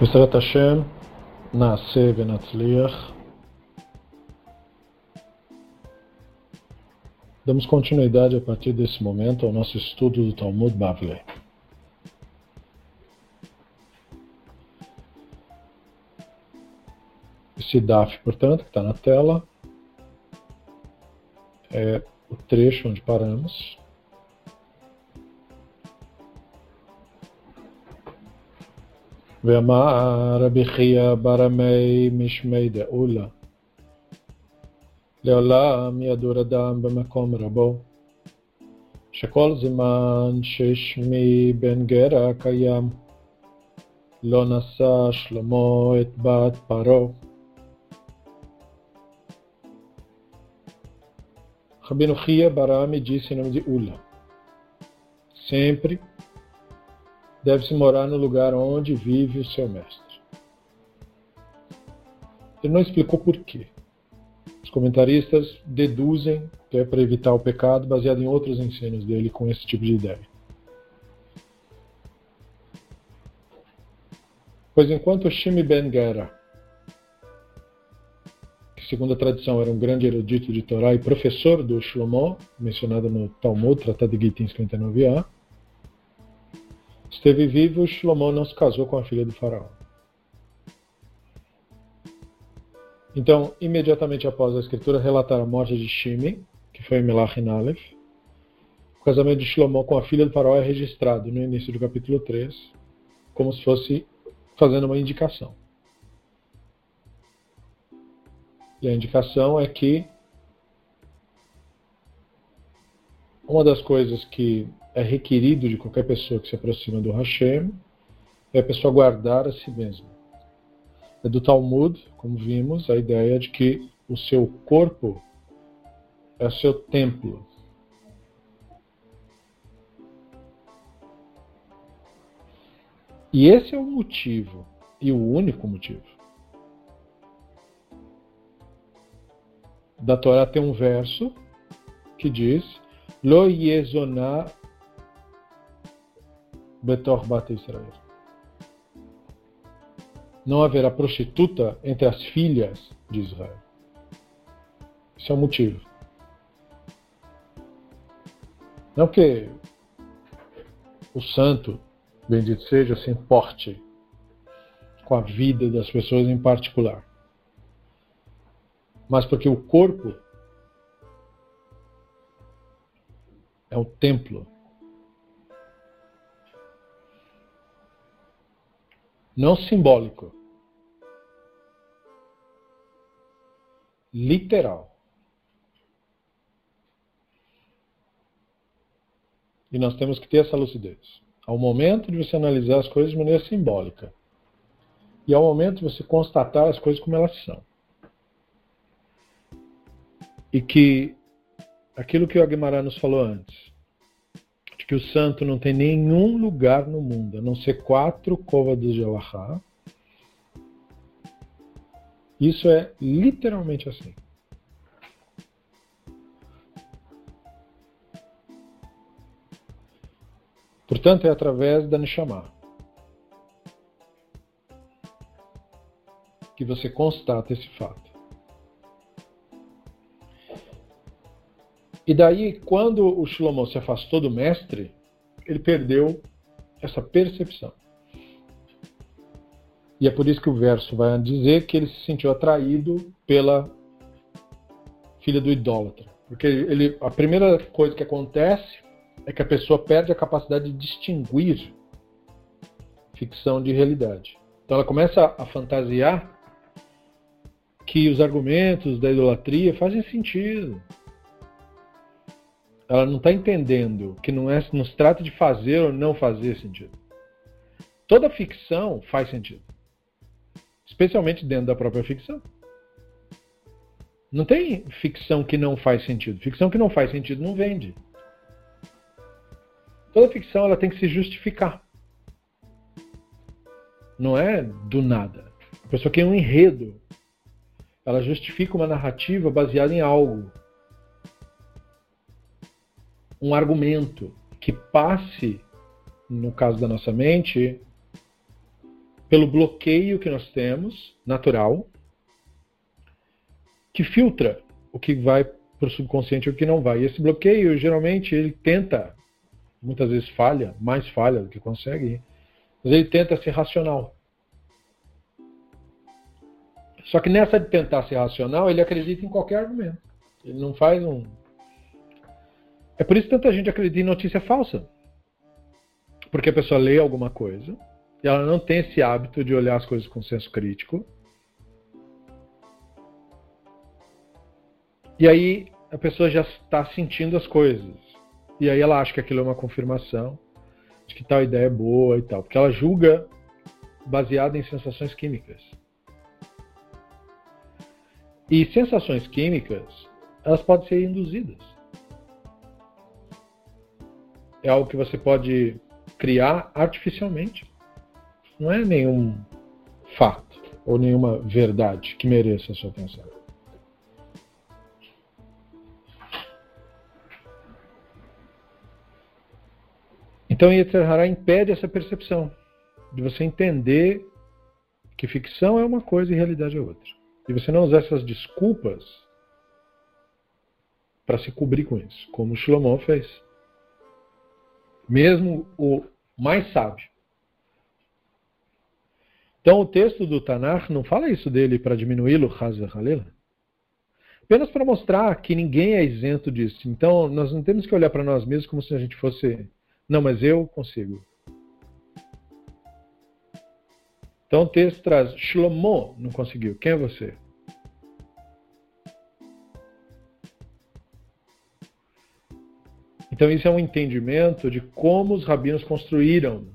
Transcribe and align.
בעזרת 0.00 0.34
השם 0.34 0.82
נעשה 1.54 2.10
ונצליח. 2.16 3.12
Damos 7.46 7.64
continuidade 7.64 8.34
a 8.36 8.40
partir 8.40 8.72
desse 8.72 9.00
momento 9.00 9.46
ao 9.46 9.52
nosso 9.52 9.76
estudo 9.76 10.24
do 10.26 10.32
Talmud 10.32 10.74
Bavli. 10.76 11.20
Esse 17.56 17.80
DAF, 17.80 18.18
portanto, 18.24 18.64
que 18.64 18.70
está 18.70 18.82
na 18.82 18.94
tela, 18.94 19.44
é 21.70 22.02
o 22.28 22.34
trecho 22.34 22.88
onde 22.88 23.00
paramos. 23.00 23.78
ואמר 29.43 30.37
רבי 30.39 30.65
חייא 30.65 31.13
ברמי 31.15 32.09
משמי 32.09 32.69
דאולה 32.69 33.25
לעולם 35.23 36.01
ידור 36.01 36.41
אדם 36.41 36.81
במקום 36.81 37.35
רבו 37.35 37.75
שכל 39.11 39.55
זמן 39.55 40.39
ששמי 40.43 41.53
בן 41.53 41.85
גרע 41.85 42.33
קיים 42.33 42.89
לא 44.23 44.45
נשא 44.45 45.11
שלמה 45.11 46.01
את 46.01 46.17
בת 46.17 46.55
פרעה. 46.67 47.07
Rabino 51.91 52.13
Ria 52.13 52.49
Barame 52.49 53.01
disse 53.01 53.33
em 53.33 53.37
nome 53.37 53.59
deve-se 57.43 57.73
morar 57.73 58.07
no 58.07 58.17
lugar 58.17 58.53
onde 58.53 58.95
vive 58.95 59.39
o 59.39 59.45
seu 59.45 59.67
mestre. 59.67 60.21
Ele 62.63 62.73
não 62.73 62.81
explicou 62.81 63.19
por 63.19 63.37
quê. 63.37 63.67
Os 64.63 64.69
comentaristas 64.69 65.57
deduzem 65.65 66.49
que 66.69 66.77
é 66.77 66.85
para 66.85 67.01
evitar 67.01 67.33
o 67.33 67.39
pecado, 67.39 67.87
baseado 67.87 68.21
em 68.21 68.27
outros 68.27 68.59
ensinos 68.59 69.03
dele 69.03 69.29
com 69.29 69.49
esse 69.49 69.65
tipo 69.65 69.83
de 69.83 69.95
ideia. 69.95 70.19
Pois 74.73 74.89
enquanto 74.89 75.29
Shimi 75.29 75.63
Ben 75.63 75.91
Gera 75.91 76.41
segundo 78.91 79.13
a 79.13 79.15
tradição, 79.15 79.61
era 79.61 79.71
um 79.71 79.79
grande 79.79 80.05
erudito 80.05 80.51
de 80.51 80.61
Torá 80.61 80.93
e 80.93 80.99
professor 80.99 81.63
do 81.63 81.81
Shlomo, 81.81 82.37
mencionado 82.59 83.09
no 83.09 83.29
Talmud, 83.29 83.81
Tratado 83.81 84.17
de 84.17 84.25
Gitin 84.25 84.47
59a. 84.47 85.23
Esteve 87.11 87.45
vivo, 87.45 87.85
Shlomo 87.85 88.31
não 88.31 88.45
se 88.45 88.55
casou 88.55 88.87
com 88.87 88.97
a 88.97 89.03
filha 89.03 89.25
do 89.25 89.33
faraó. 89.33 89.67
Então, 93.13 93.53
imediatamente 93.59 94.25
após 94.25 94.55
a 94.55 94.61
escritura 94.61 94.97
relatar 94.97 95.39
a 95.39 95.45
morte 95.45 95.77
de 95.77 95.89
Shimi, 95.89 96.45
que 96.71 96.81
foi 96.83 97.01
Melach 97.01 97.37
Aleph, 97.37 97.81
o 99.01 99.03
casamento 99.03 99.39
de 99.39 99.45
Shlomo 99.45 99.83
com 99.83 99.97
a 99.97 100.03
filha 100.03 100.25
do 100.25 100.31
faraó 100.31 100.55
é 100.55 100.63
registrado 100.63 101.29
no 101.29 101.43
início 101.43 101.73
do 101.73 101.79
capítulo 101.79 102.19
3, 102.21 102.55
como 103.33 103.51
se 103.51 103.61
fosse 103.63 104.07
fazendo 104.55 104.85
uma 104.85 104.97
indicação. 104.97 105.53
E 108.81 108.87
a 108.87 108.93
indicação 108.93 109.59
é 109.59 109.67
que 109.67 110.07
uma 113.45 113.65
das 113.65 113.81
coisas 113.81 114.23
que 114.25 114.65
é 114.93 115.01
requerido 115.01 115.67
de 115.69 115.77
qualquer 115.77 116.05
pessoa 116.05 116.39
que 116.39 116.49
se 116.49 116.55
aproxima 116.55 116.99
do 116.99 117.11
Hashem 117.11 117.71
é 118.53 118.59
a 118.59 118.63
pessoa 118.63 118.93
guardar 118.93 119.47
a 119.47 119.53
si 119.53 119.71
mesma. 119.71 120.09
É 121.23 121.29
do 121.29 121.39
Talmud, 121.39 122.05
como 122.17 122.37
vimos, 122.37 122.89
a 122.89 122.97
ideia 122.97 123.39
de 123.39 123.49
que 123.49 123.89
o 124.09 124.17
seu 124.17 124.47
corpo 124.65 125.21
é 126.37 126.47
o 126.47 126.51
seu 126.51 126.73
templo. 126.73 127.45
E 133.31 133.47
esse 133.47 133.73
é 133.73 133.77
o 133.77 133.83
motivo, 133.83 134.65
e 134.99 135.09
o 135.11 135.17
único 135.17 135.65
motivo, 135.65 136.03
da 139.97 140.17
Torá 140.17 140.45
tem 140.45 140.61
um 140.61 140.73
verso 140.73 141.33
que 142.17 142.29
diz 142.29 142.65
Lo 143.23 143.47
yezonah 143.47 144.51
betor 146.81 147.25
bat 147.25 147.51
Israel. 147.51 147.93
Não 150.45 150.63
haverá 150.63 150.89
prostituta 150.89 151.77
entre 151.83 152.07
as 152.07 152.21
filhas 152.27 152.91
de 153.09 153.21
Israel. 153.21 153.57
Esse 155.17 155.31
é 155.31 155.35
o 155.35 155.37
motivo. 155.37 155.79
Não 158.95 159.07
que 159.07 159.49
o 161.13 161.21
santo, 161.21 161.79
bendito 162.27 162.63
seja, 162.63 162.95
se 162.95 163.11
importe 163.11 163.81
com 165.05 165.15
a 165.15 165.21
vida 165.21 165.69
das 165.69 165.89
pessoas 165.91 166.27
em 166.27 166.37
particular 166.37 167.05
mas 169.11 169.25
porque 169.25 169.49
o 169.49 169.61
corpo 169.61 170.15
é 173.69 173.77
o 173.77 173.83
templo. 173.83 174.47
Não 179.35 179.55
simbólico. 179.55 180.33
Literal. 184.13 184.95
E 189.71 189.79
nós 189.79 189.95
temos 189.95 190.19
que 190.19 190.27
ter 190.27 190.45
essa 190.45 190.57
lucidez. 190.57 191.21
Ao 191.47 191.57
momento 191.57 192.11
de 192.11 192.17
você 192.17 192.35
analisar 192.35 192.79
as 192.79 192.87
coisas 192.89 193.11
de 193.11 193.17
maneira 193.17 193.43
simbólica. 193.45 194.13
E 195.25 195.33
ao 195.33 195.43
momento 195.43 195.77
de 195.77 195.83
você 195.83 196.03
constatar 196.03 196.67
as 196.67 196.77
coisas 196.79 197.01
como 197.01 197.15
elas 197.15 197.35
são 197.45 197.63
e 200.51 200.61
que 200.61 201.15
aquilo 201.95 202.27
que 202.27 202.37
o 202.37 202.43
Aguimarães 202.43 202.83
nos 202.83 202.97
falou 202.97 203.21
antes, 203.21 203.70
que 204.91 204.95
o 204.95 204.99
santo 204.99 205.45
não 205.45 205.57
tem 205.57 205.73
nenhum 205.73 206.35
lugar 206.35 206.85
no 206.85 206.99
mundo, 206.99 207.37
a 207.37 207.41
não 207.41 207.55
ser 207.55 207.81
quatro 207.81 208.35
côvados 208.35 208.93
de 208.93 209.01
Allahá, 209.01 209.61
isso 212.37 212.67
é 212.67 212.91
literalmente 212.99 213.87
assim. 213.87 214.13
Portanto, 220.85 221.25
é 221.25 221.29
através 221.29 221.87
da 221.89 221.97
Neshama 221.97 222.51
que 226.57 226.65
você 226.65 226.89
constata 226.89 227.53
esse 227.53 227.69
fato. 227.77 228.10
E 232.11 232.13
daí, 232.13 232.59
quando 232.65 233.07
o 233.07 233.25
Shlomo 233.25 233.65
se 233.67 233.77
afastou 233.77 234.19
do 234.19 234.29
mestre, 234.29 234.91
ele 235.47 235.59
perdeu 235.59 236.21
essa 236.81 237.01
percepção. 237.01 237.71
E 239.97 240.09
é 240.09 240.11
por 240.11 240.27
isso 240.27 240.41
que 240.41 240.49
o 240.49 240.53
verso 240.53 240.93
vai 240.93 241.17
dizer 241.19 241.65
que 241.65 241.77
ele 241.77 241.87
se 241.87 242.05
sentiu 242.05 242.29
atraído 242.29 243.13
pela 243.25 243.73
filha 245.21 245.39
do 245.39 245.49
idólatra. 245.49 246.05
Porque 246.27 246.47
ele, 246.47 246.97
a 246.99 247.09
primeira 247.09 247.57
coisa 247.67 247.95
que 247.95 248.03
acontece 248.03 248.79
é 249.25 249.31
que 249.31 249.41
a 249.41 249.45
pessoa 249.45 249.79
perde 249.79 250.11
a 250.11 250.15
capacidade 250.15 250.65
de 250.65 250.77
distinguir 250.77 251.73
ficção 253.13 253.63
de 253.63 253.71
realidade. 253.71 254.37
Então 254.65 254.75
ela 254.75 254.85
começa 254.85 255.33
a 255.37 255.45
fantasiar 255.45 256.29
que 257.87 258.09
os 258.09 258.19
argumentos 258.19 258.99
da 258.99 259.09
idolatria 259.09 259.73
fazem 259.75 260.03
sentido. 260.03 260.81
Ela 262.91 263.05
não 263.05 263.15
está 263.15 263.31
entendendo 263.31 264.17
que 264.21 264.33
não, 264.33 264.51
é, 264.51 264.61
não 264.73 264.83
se 264.83 264.93
trata 264.97 265.23
de 265.23 265.31
fazer 265.31 265.79
ou 265.79 265.93
não 265.93 266.13
fazer 266.13 266.57
sentido. 266.57 266.91
Toda 268.05 268.29
ficção 268.29 269.01
faz 269.03 269.29
sentido. 269.29 269.61
Especialmente 270.85 271.45
dentro 271.45 271.67
da 271.67 271.75
própria 271.75 272.03
ficção. 272.03 272.41
Não 274.29 274.43
tem 274.43 274.83
ficção 275.01 275.41
que 275.41 275.57
não 275.57 275.77
faz 275.77 276.05
sentido. 276.05 276.41
Ficção 276.41 276.69
que 276.69 276.77
não 276.77 276.89
faz 276.89 277.11
sentido 277.11 277.41
não 277.41 277.55
vende. 277.55 277.95
Toda 280.11 280.33
ficção 280.33 280.65
ela 280.65 280.75
tem 280.75 280.89
que 280.89 280.99
se 280.99 281.07
justificar. 281.07 281.81
Não 284.19 284.37
é 284.37 284.63
do 284.63 285.01
nada. 285.01 285.45
A 285.85 285.87
pessoa 285.87 286.11
quer 286.11 286.25
um 286.25 286.35
enredo. 286.35 286.99
Ela 288.05 288.21
justifica 288.21 288.75
uma 288.75 288.85
narrativa 288.85 289.49
baseada 289.49 289.93
em 289.93 290.01
algo 290.01 290.51
um 293.41 293.53
argumento 293.53 294.33
que 294.59 294.71
passe, 294.71 295.59
no 296.29 296.51
caso 296.51 296.79
da 296.79 296.87
nossa 296.87 297.11
mente, 297.11 297.81
pelo 299.27 299.47
bloqueio 299.47 300.19
que 300.19 300.29
nós 300.29 300.49
temos, 300.51 301.15
natural, 301.25 301.87
que 303.93 304.03
filtra 304.03 304.61
o 304.91 304.99
que 304.99 305.15
vai 305.15 305.43
para 305.43 305.87
o 305.87 305.91
subconsciente 305.91 306.47
e 306.47 306.51
o 306.51 306.55
que 306.55 306.65
não 306.65 306.81
vai. 306.81 306.99
E 306.99 307.05
esse 307.05 307.21
bloqueio, 307.21 307.77
geralmente, 307.77 308.35
ele 308.35 308.51
tenta, 308.51 309.15
muitas 309.81 310.09
vezes 310.09 310.29
falha, 310.29 310.75
mais 310.79 311.07
falha 311.09 311.41
do 311.41 311.49
que 311.49 311.59
consegue, 311.59 312.21
mas 312.83 312.93
ele 312.93 313.05
tenta 313.05 313.41
ser 313.41 313.51
racional. 313.51 314.15
Só 317.05 317.19
que 317.19 317.29
nessa 317.29 317.59
de 317.59 317.69
tentar 317.69 318.03
ser 318.03 318.15
racional, 318.15 318.69
ele 318.69 318.81
acredita 318.81 319.25
em 319.25 319.29
qualquer 319.29 319.59
argumento. 319.59 319.97
Ele 320.45 320.59
não 320.59 320.73
faz 320.73 321.03
um. 321.03 321.25
É 323.01 323.03
por 323.03 323.17
isso 323.17 323.27
que 323.27 323.35
tanta 323.35 323.51
gente 323.51 323.67
acredita 323.67 323.99
em 323.99 324.03
notícia 324.03 324.39
falsa. 324.39 324.87
Porque 326.29 326.51
a 326.51 326.53
pessoa 326.53 326.79
lê 326.79 326.99
alguma 326.99 327.31
coisa 327.31 327.75
e 328.23 328.27
ela 328.27 328.45
não 328.45 328.59
tem 328.59 328.77
esse 328.77 329.01
hábito 329.01 329.43
de 329.43 329.55
olhar 329.55 329.75
as 329.75 329.87
coisas 329.87 330.07
com 330.07 330.21
senso 330.21 330.51
crítico. 330.51 331.03
E 335.17 335.27
aí 335.27 335.65
a 335.91 335.97
pessoa 335.97 336.29
já 336.29 336.41
está 336.41 336.85
sentindo 336.93 337.35
as 337.35 337.47
coisas. 337.47 337.97
E 338.59 338.69
aí 338.69 338.79
ela 338.79 339.01
acha 339.01 339.11
que 339.11 339.19
aquilo 339.19 339.39
é 339.39 339.43
uma 339.43 339.55
confirmação 339.55 340.37
de 341.07 341.15
que 341.15 341.23
tal 341.23 341.41
ideia 341.41 341.65
é 341.65 341.69
boa 341.71 342.19
e 342.19 342.21
tal. 342.21 342.43
Porque 342.43 342.57
ela 342.59 342.69
julga 342.69 343.27
baseada 344.05 344.59
em 344.59 344.63
sensações 344.65 345.15
químicas. 345.15 345.59
E 348.47 348.63
sensações 348.67 349.25
químicas, 349.25 350.07
elas 350.45 350.61
podem 350.61 350.87
ser 350.87 351.01
induzidas. 351.01 351.70
É 354.63 354.69
algo 354.69 354.89
que 354.89 354.97
você 354.97 355.17
pode 355.17 355.79
criar 356.17 356.71
artificialmente. 356.75 357.69
Não 358.59 358.71
é 358.71 358.83
nenhum 358.83 359.35
fato 360.17 360.61
ou 360.85 360.97
nenhuma 360.97 361.39
verdade 361.39 362.15
que 362.15 362.27
mereça 362.27 362.71
a 362.71 362.75
sua 362.75 362.89
atenção. 362.89 363.23
Então, 370.49 370.71
Yetzirah 370.71 371.25
impede 371.25 371.71
essa 371.71 371.87
percepção 371.87 372.51
de 373.13 373.21
você 373.21 373.43
entender 373.43 374.23
que 375.17 375.27
ficção 375.27 375.79
é 375.79 375.85
uma 375.85 376.01
coisa 376.01 376.31
e 376.31 376.35
realidade 376.35 376.77
é 376.77 376.79
outra. 376.79 377.09
E 377.47 377.53
você 377.53 377.71
não 377.71 377.83
usar 377.83 377.99
essas 377.99 378.23
desculpas 378.23 379.03
para 381.25 381.39
se 381.39 381.51
cobrir 381.51 381.85
com 381.85 381.97
isso, 381.97 382.29
como 382.31 382.55
Shlomo 382.55 382.97
fez. 382.99 383.27
Mesmo 385.11 385.67
o 385.77 386.05
mais 386.37 386.71
sábio. 386.71 387.05
Então 389.59 389.81
o 389.81 389.85
texto 389.85 390.25
do 390.25 390.39
Tanakh 390.39 390.89
não 390.89 391.03
fala 391.03 391.29
isso 391.29 391.49
dele 391.49 391.77
para 391.77 391.97
diminuí-lo, 391.97 392.49
Halila. 392.57 393.27
Apenas 394.41 394.71
para 394.71 394.85
mostrar 394.85 395.35
que 395.41 395.53
ninguém 395.53 395.95
é 395.95 396.03
isento 396.05 396.49
disso. 396.49 396.87
Então 396.87 397.27
nós 397.27 397.51
não 397.51 397.61
temos 397.61 397.85
que 397.85 397.93
olhar 397.93 398.09
para 398.09 398.23
nós 398.23 398.45
mesmos 398.45 398.67
como 398.67 398.81
se 398.81 398.95
a 398.95 398.97
gente 398.97 399.17
fosse. 399.17 399.69
Não, 400.07 400.21
mas 400.21 400.41
eu 400.41 400.65
consigo. 400.65 401.21
Então 404.47 404.63
o 404.63 404.69
texto 404.69 405.03
traz: 405.03 405.33
Shlomo 405.35 406.15
não 406.17 406.31
conseguiu. 406.31 406.75
Quem 406.75 406.93
é 406.93 406.97
você? 406.97 407.33
Então 413.31 413.49
isso 413.49 413.67
é 413.67 413.71
um 413.71 413.79
entendimento 413.79 414.69
de 414.69 414.81
como 414.81 415.33
os 415.33 415.45
rabinos 415.45 415.83
construíram 415.83 416.67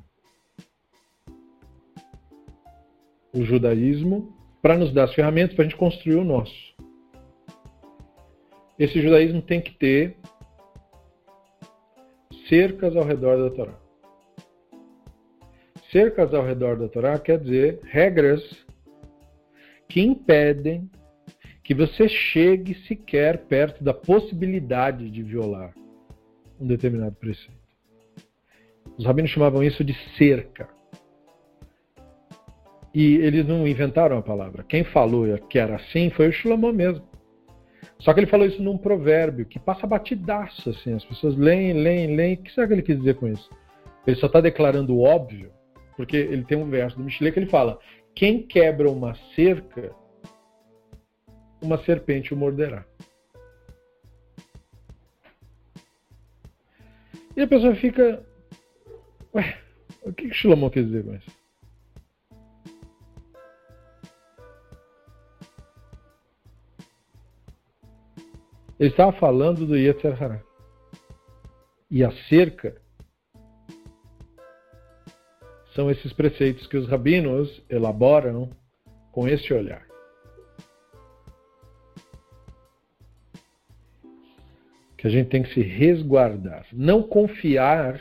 o 3.33 3.45
judaísmo 3.45 4.35
para 4.63 4.79
nos 4.79 4.93
dar 4.93 5.05
as 5.05 5.15
ferramentas 5.15 5.55
para 5.55 5.67
a 5.67 5.69
gente 5.69 5.79
construir 5.79 6.17
o 6.17 6.25
nosso. 6.25 6.75
Esse 8.79 9.01
judaísmo 9.01 9.43
tem 9.43 9.61
que 9.61 9.73
ter 9.75 10.17
cercas 12.49 12.97
ao 12.97 13.05
redor 13.05 13.37
da 13.37 13.55
Torá. 13.55 13.75
Cercas 15.93 16.33
ao 16.33 16.45
redor 16.45 16.77
da 16.79 16.89
Torá 16.89 17.19
quer 17.19 17.39
dizer 17.39 17.81
regras 17.85 18.43
que 19.89 20.01
impedem 20.01 20.91
que 21.63 21.75
você 21.75 22.09
chegue 22.09 22.75
sequer 22.87 23.47
perto 23.47 23.85
da 23.85 23.93
possibilidade 23.93 25.11
de 25.11 25.23
violar 25.23 25.75
um 26.61 26.67
determinado 26.67 27.15
preceito. 27.17 27.67
Os 28.97 29.05
rabinos 29.05 29.31
chamavam 29.31 29.63
isso 29.63 29.85
de 29.85 29.95
cerca. 30.17 30.69
E 32.95 33.17
eles 33.17 33.47
não 33.47 33.67
inventaram 33.69 34.17
a 34.17 34.23
palavra. 34.23 34.65
Quem 34.65 34.83
falou 34.83 35.27
que 35.51 35.59
era 35.59 35.77
assim 35.77 36.09
foi 36.11 36.29
o 36.29 36.33
Shlomo 36.33 36.73
mesmo. 36.73 37.07
Só 37.99 38.13
que 38.13 38.21
ele 38.21 38.27
falou 38.27 38.47
isso 38.47 38.63
num 38.63 38.79
provérbio 38.79 39.47
que 39.47 39.59
passa 39.59 39.87
batidaço, 39.87 40.71
assim. 40.71 40.95
As 40.95 41.05
pessoas 41.05 41.37
leem, 41.37 41.75
leem, 41.75 42.17
leem. 42.17 42.35
O 42.35 42.39
que 42.39 42.53
será 42.53 42.67
que 42.67 42.73
ele 42.73 42.83
quis 42.83 42.97
dizer 42.97 43.15
com 43.17 43.29
isso? 43.29 43.51
Ele 44.07 44.17
só 44.17 44.27
está 44.27 44.41
declarando 44.41 44.95
o 44.95 45.03
óbvio, 45.03 45.51
porque 45.97 46.17
ele 46.17 46.45
tem 46.45 46.57
um 46.57 46.71
verso 46.71 46.97
do 46.97 47.05
Michelet 47.05 47.33
que 47.33 47.41
ele 47.41 47.51
fala: 47.51 47.79
quem 48.15 48.43
quebra 48.43 48.91
uma 48.91 49.15
cerca, 49.35 49.91
uma 51.63 51.79
serpente 51.85 52.33
o 52.33 52.37
morderá. 52.37 52.85
E 57.37 57.43
a 57.43 57.47
pessoa 57.47 57.75
fica. 57.75 58.25
Ué, 59.35 59.59
o 60.03 60.13
que, 60.13 60.29
que 60.29 60.35
Shlomo 60.35 60.71
quer 60.71 60.85
dizer 60.85 61.05
com 61.05 61.15
isso? 61.15 61.31
Ele 68.79 68.91
estava 68.91 69.13
falando 69.13 69.67
do 69.67 69.77
Yetzer 69.77 70.23
Hará. 70.23 70.43
E 71.91 72.05
a 72.05 72.11
cerca 72.29 72.81
são 75.75 75.91
esses 75.91 76.13
preceitos 76.13 76.67
que 76.67 76.77
os 76.77 76.89
rabinos 76.89 77.63
elaboram 77.69 78.51
com 79.13 79.29
esse 79.29 79.53
olhar. 79.53 79.86
A 85.07 85.09
gente 85.09 85.29
tem 85.29 85.43
que 85.43 85.55
se 85.55 85.61
resguardar, 85.61 86.67
não 86.73 87.01
confiar 87.03 88.01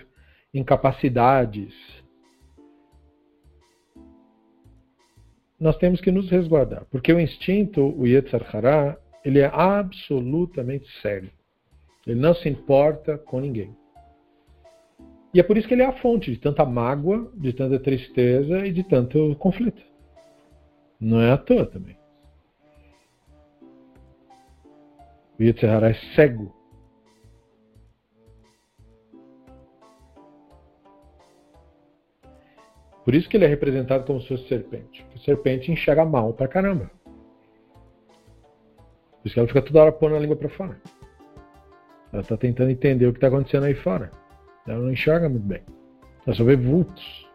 em 0.51 0.63
capacidades. 0.63 1.74
Nós 5.59 5.77
temos 5.77 6.01
que 6.01 6.12
nos 6.12 6.29
resguardar, 6.29 6.85
porque 6.89 7.13
o 7.13 7.19
instinto, 7.19 7.93
o 7.95 8.07
Yetzar 8.07 8.43
Hará, 8.55 8.97
ele 9.24 9.39
é 9.39 9.45
absolutamente 9.53 10.88
sério. 11.01 11.29
Ele 12.07 12.19
não 12.19 12.33
se 12.33 12.50
importa 12.50 13.17
com 13.19 13.39
ninguém. 13.39 13.75
E 15.33 15.39
é 15.39 15.43
por 15.43 15.57
isso 15.57 15.67
que 15.67 15.74
ele 15.74 15.83
é 15.83 15.88
a 15.88 16.00
fonte 16.00 16.31
de 16.31 16.38
tanta 16.38 16.65
mágoa, 16.65 17.31
de 17.35 17.53
tanta 17.53 17.79
tristeza 17.79 18.65
e 18.65 18.71
de 18.71 18.83
tanto 18.83 19.35
conflito. 19.35 19.83
Não 21.00 21.21
é 21.21 21.31
à 21.31 21.38
toa 21.38 21.65
também. 21.65 21.97
O 25.38 25.43
Yetzirah 25.43 25.89
é 25.89 25.93
cego 26.15 26.54
Por 33.05 33.13
isso 33.13 33.29
que 33.29 33.38
ele 33.38 33.45
é 33.45 33.47
representado 33.47 34.03
como 34.03 34.19
se 34.19 34.27
fosse 34.27 34.47
serpente. 34.47 35.05
A 35.15 35.19
serpente 35.19 35.71
enxerga 35.71 36.03
mal 36.03 36.33
pra 36.33 36.47
caramba. 36.47 36.89
Por 39.21 39.27
isso 39.27 39.35
que 39.35 39.39
ela 39.39 39.47
fica 39.47 39.62
toda 39.62 39.83
hora 39.83 39.91
pondo 39.91 40.15
a 40.15 40.19
língua 40.19 40.35
para 40.35 40.50
fora. 40.50 40.81
Ela 42.12 42.24
está 42.24 42.35
tentando 42.35 42.71
entender 42.71 43.05
o 43.05 43.12
que 43.12 43.17
está 43.17 43.27
acontecendo 43.27 43.65
aí 43.65 43.75
fora. 43.75 44.09
Ela 44.67 44.79
não 44.79 44.91
enxerga 44.91 45.29
muito 45.29 45.45
bem. 45.45 45.62
Ela 46.25 46.35
só 46.35 46.43
vê 46.43 46.55
vultos. 46.55 47.29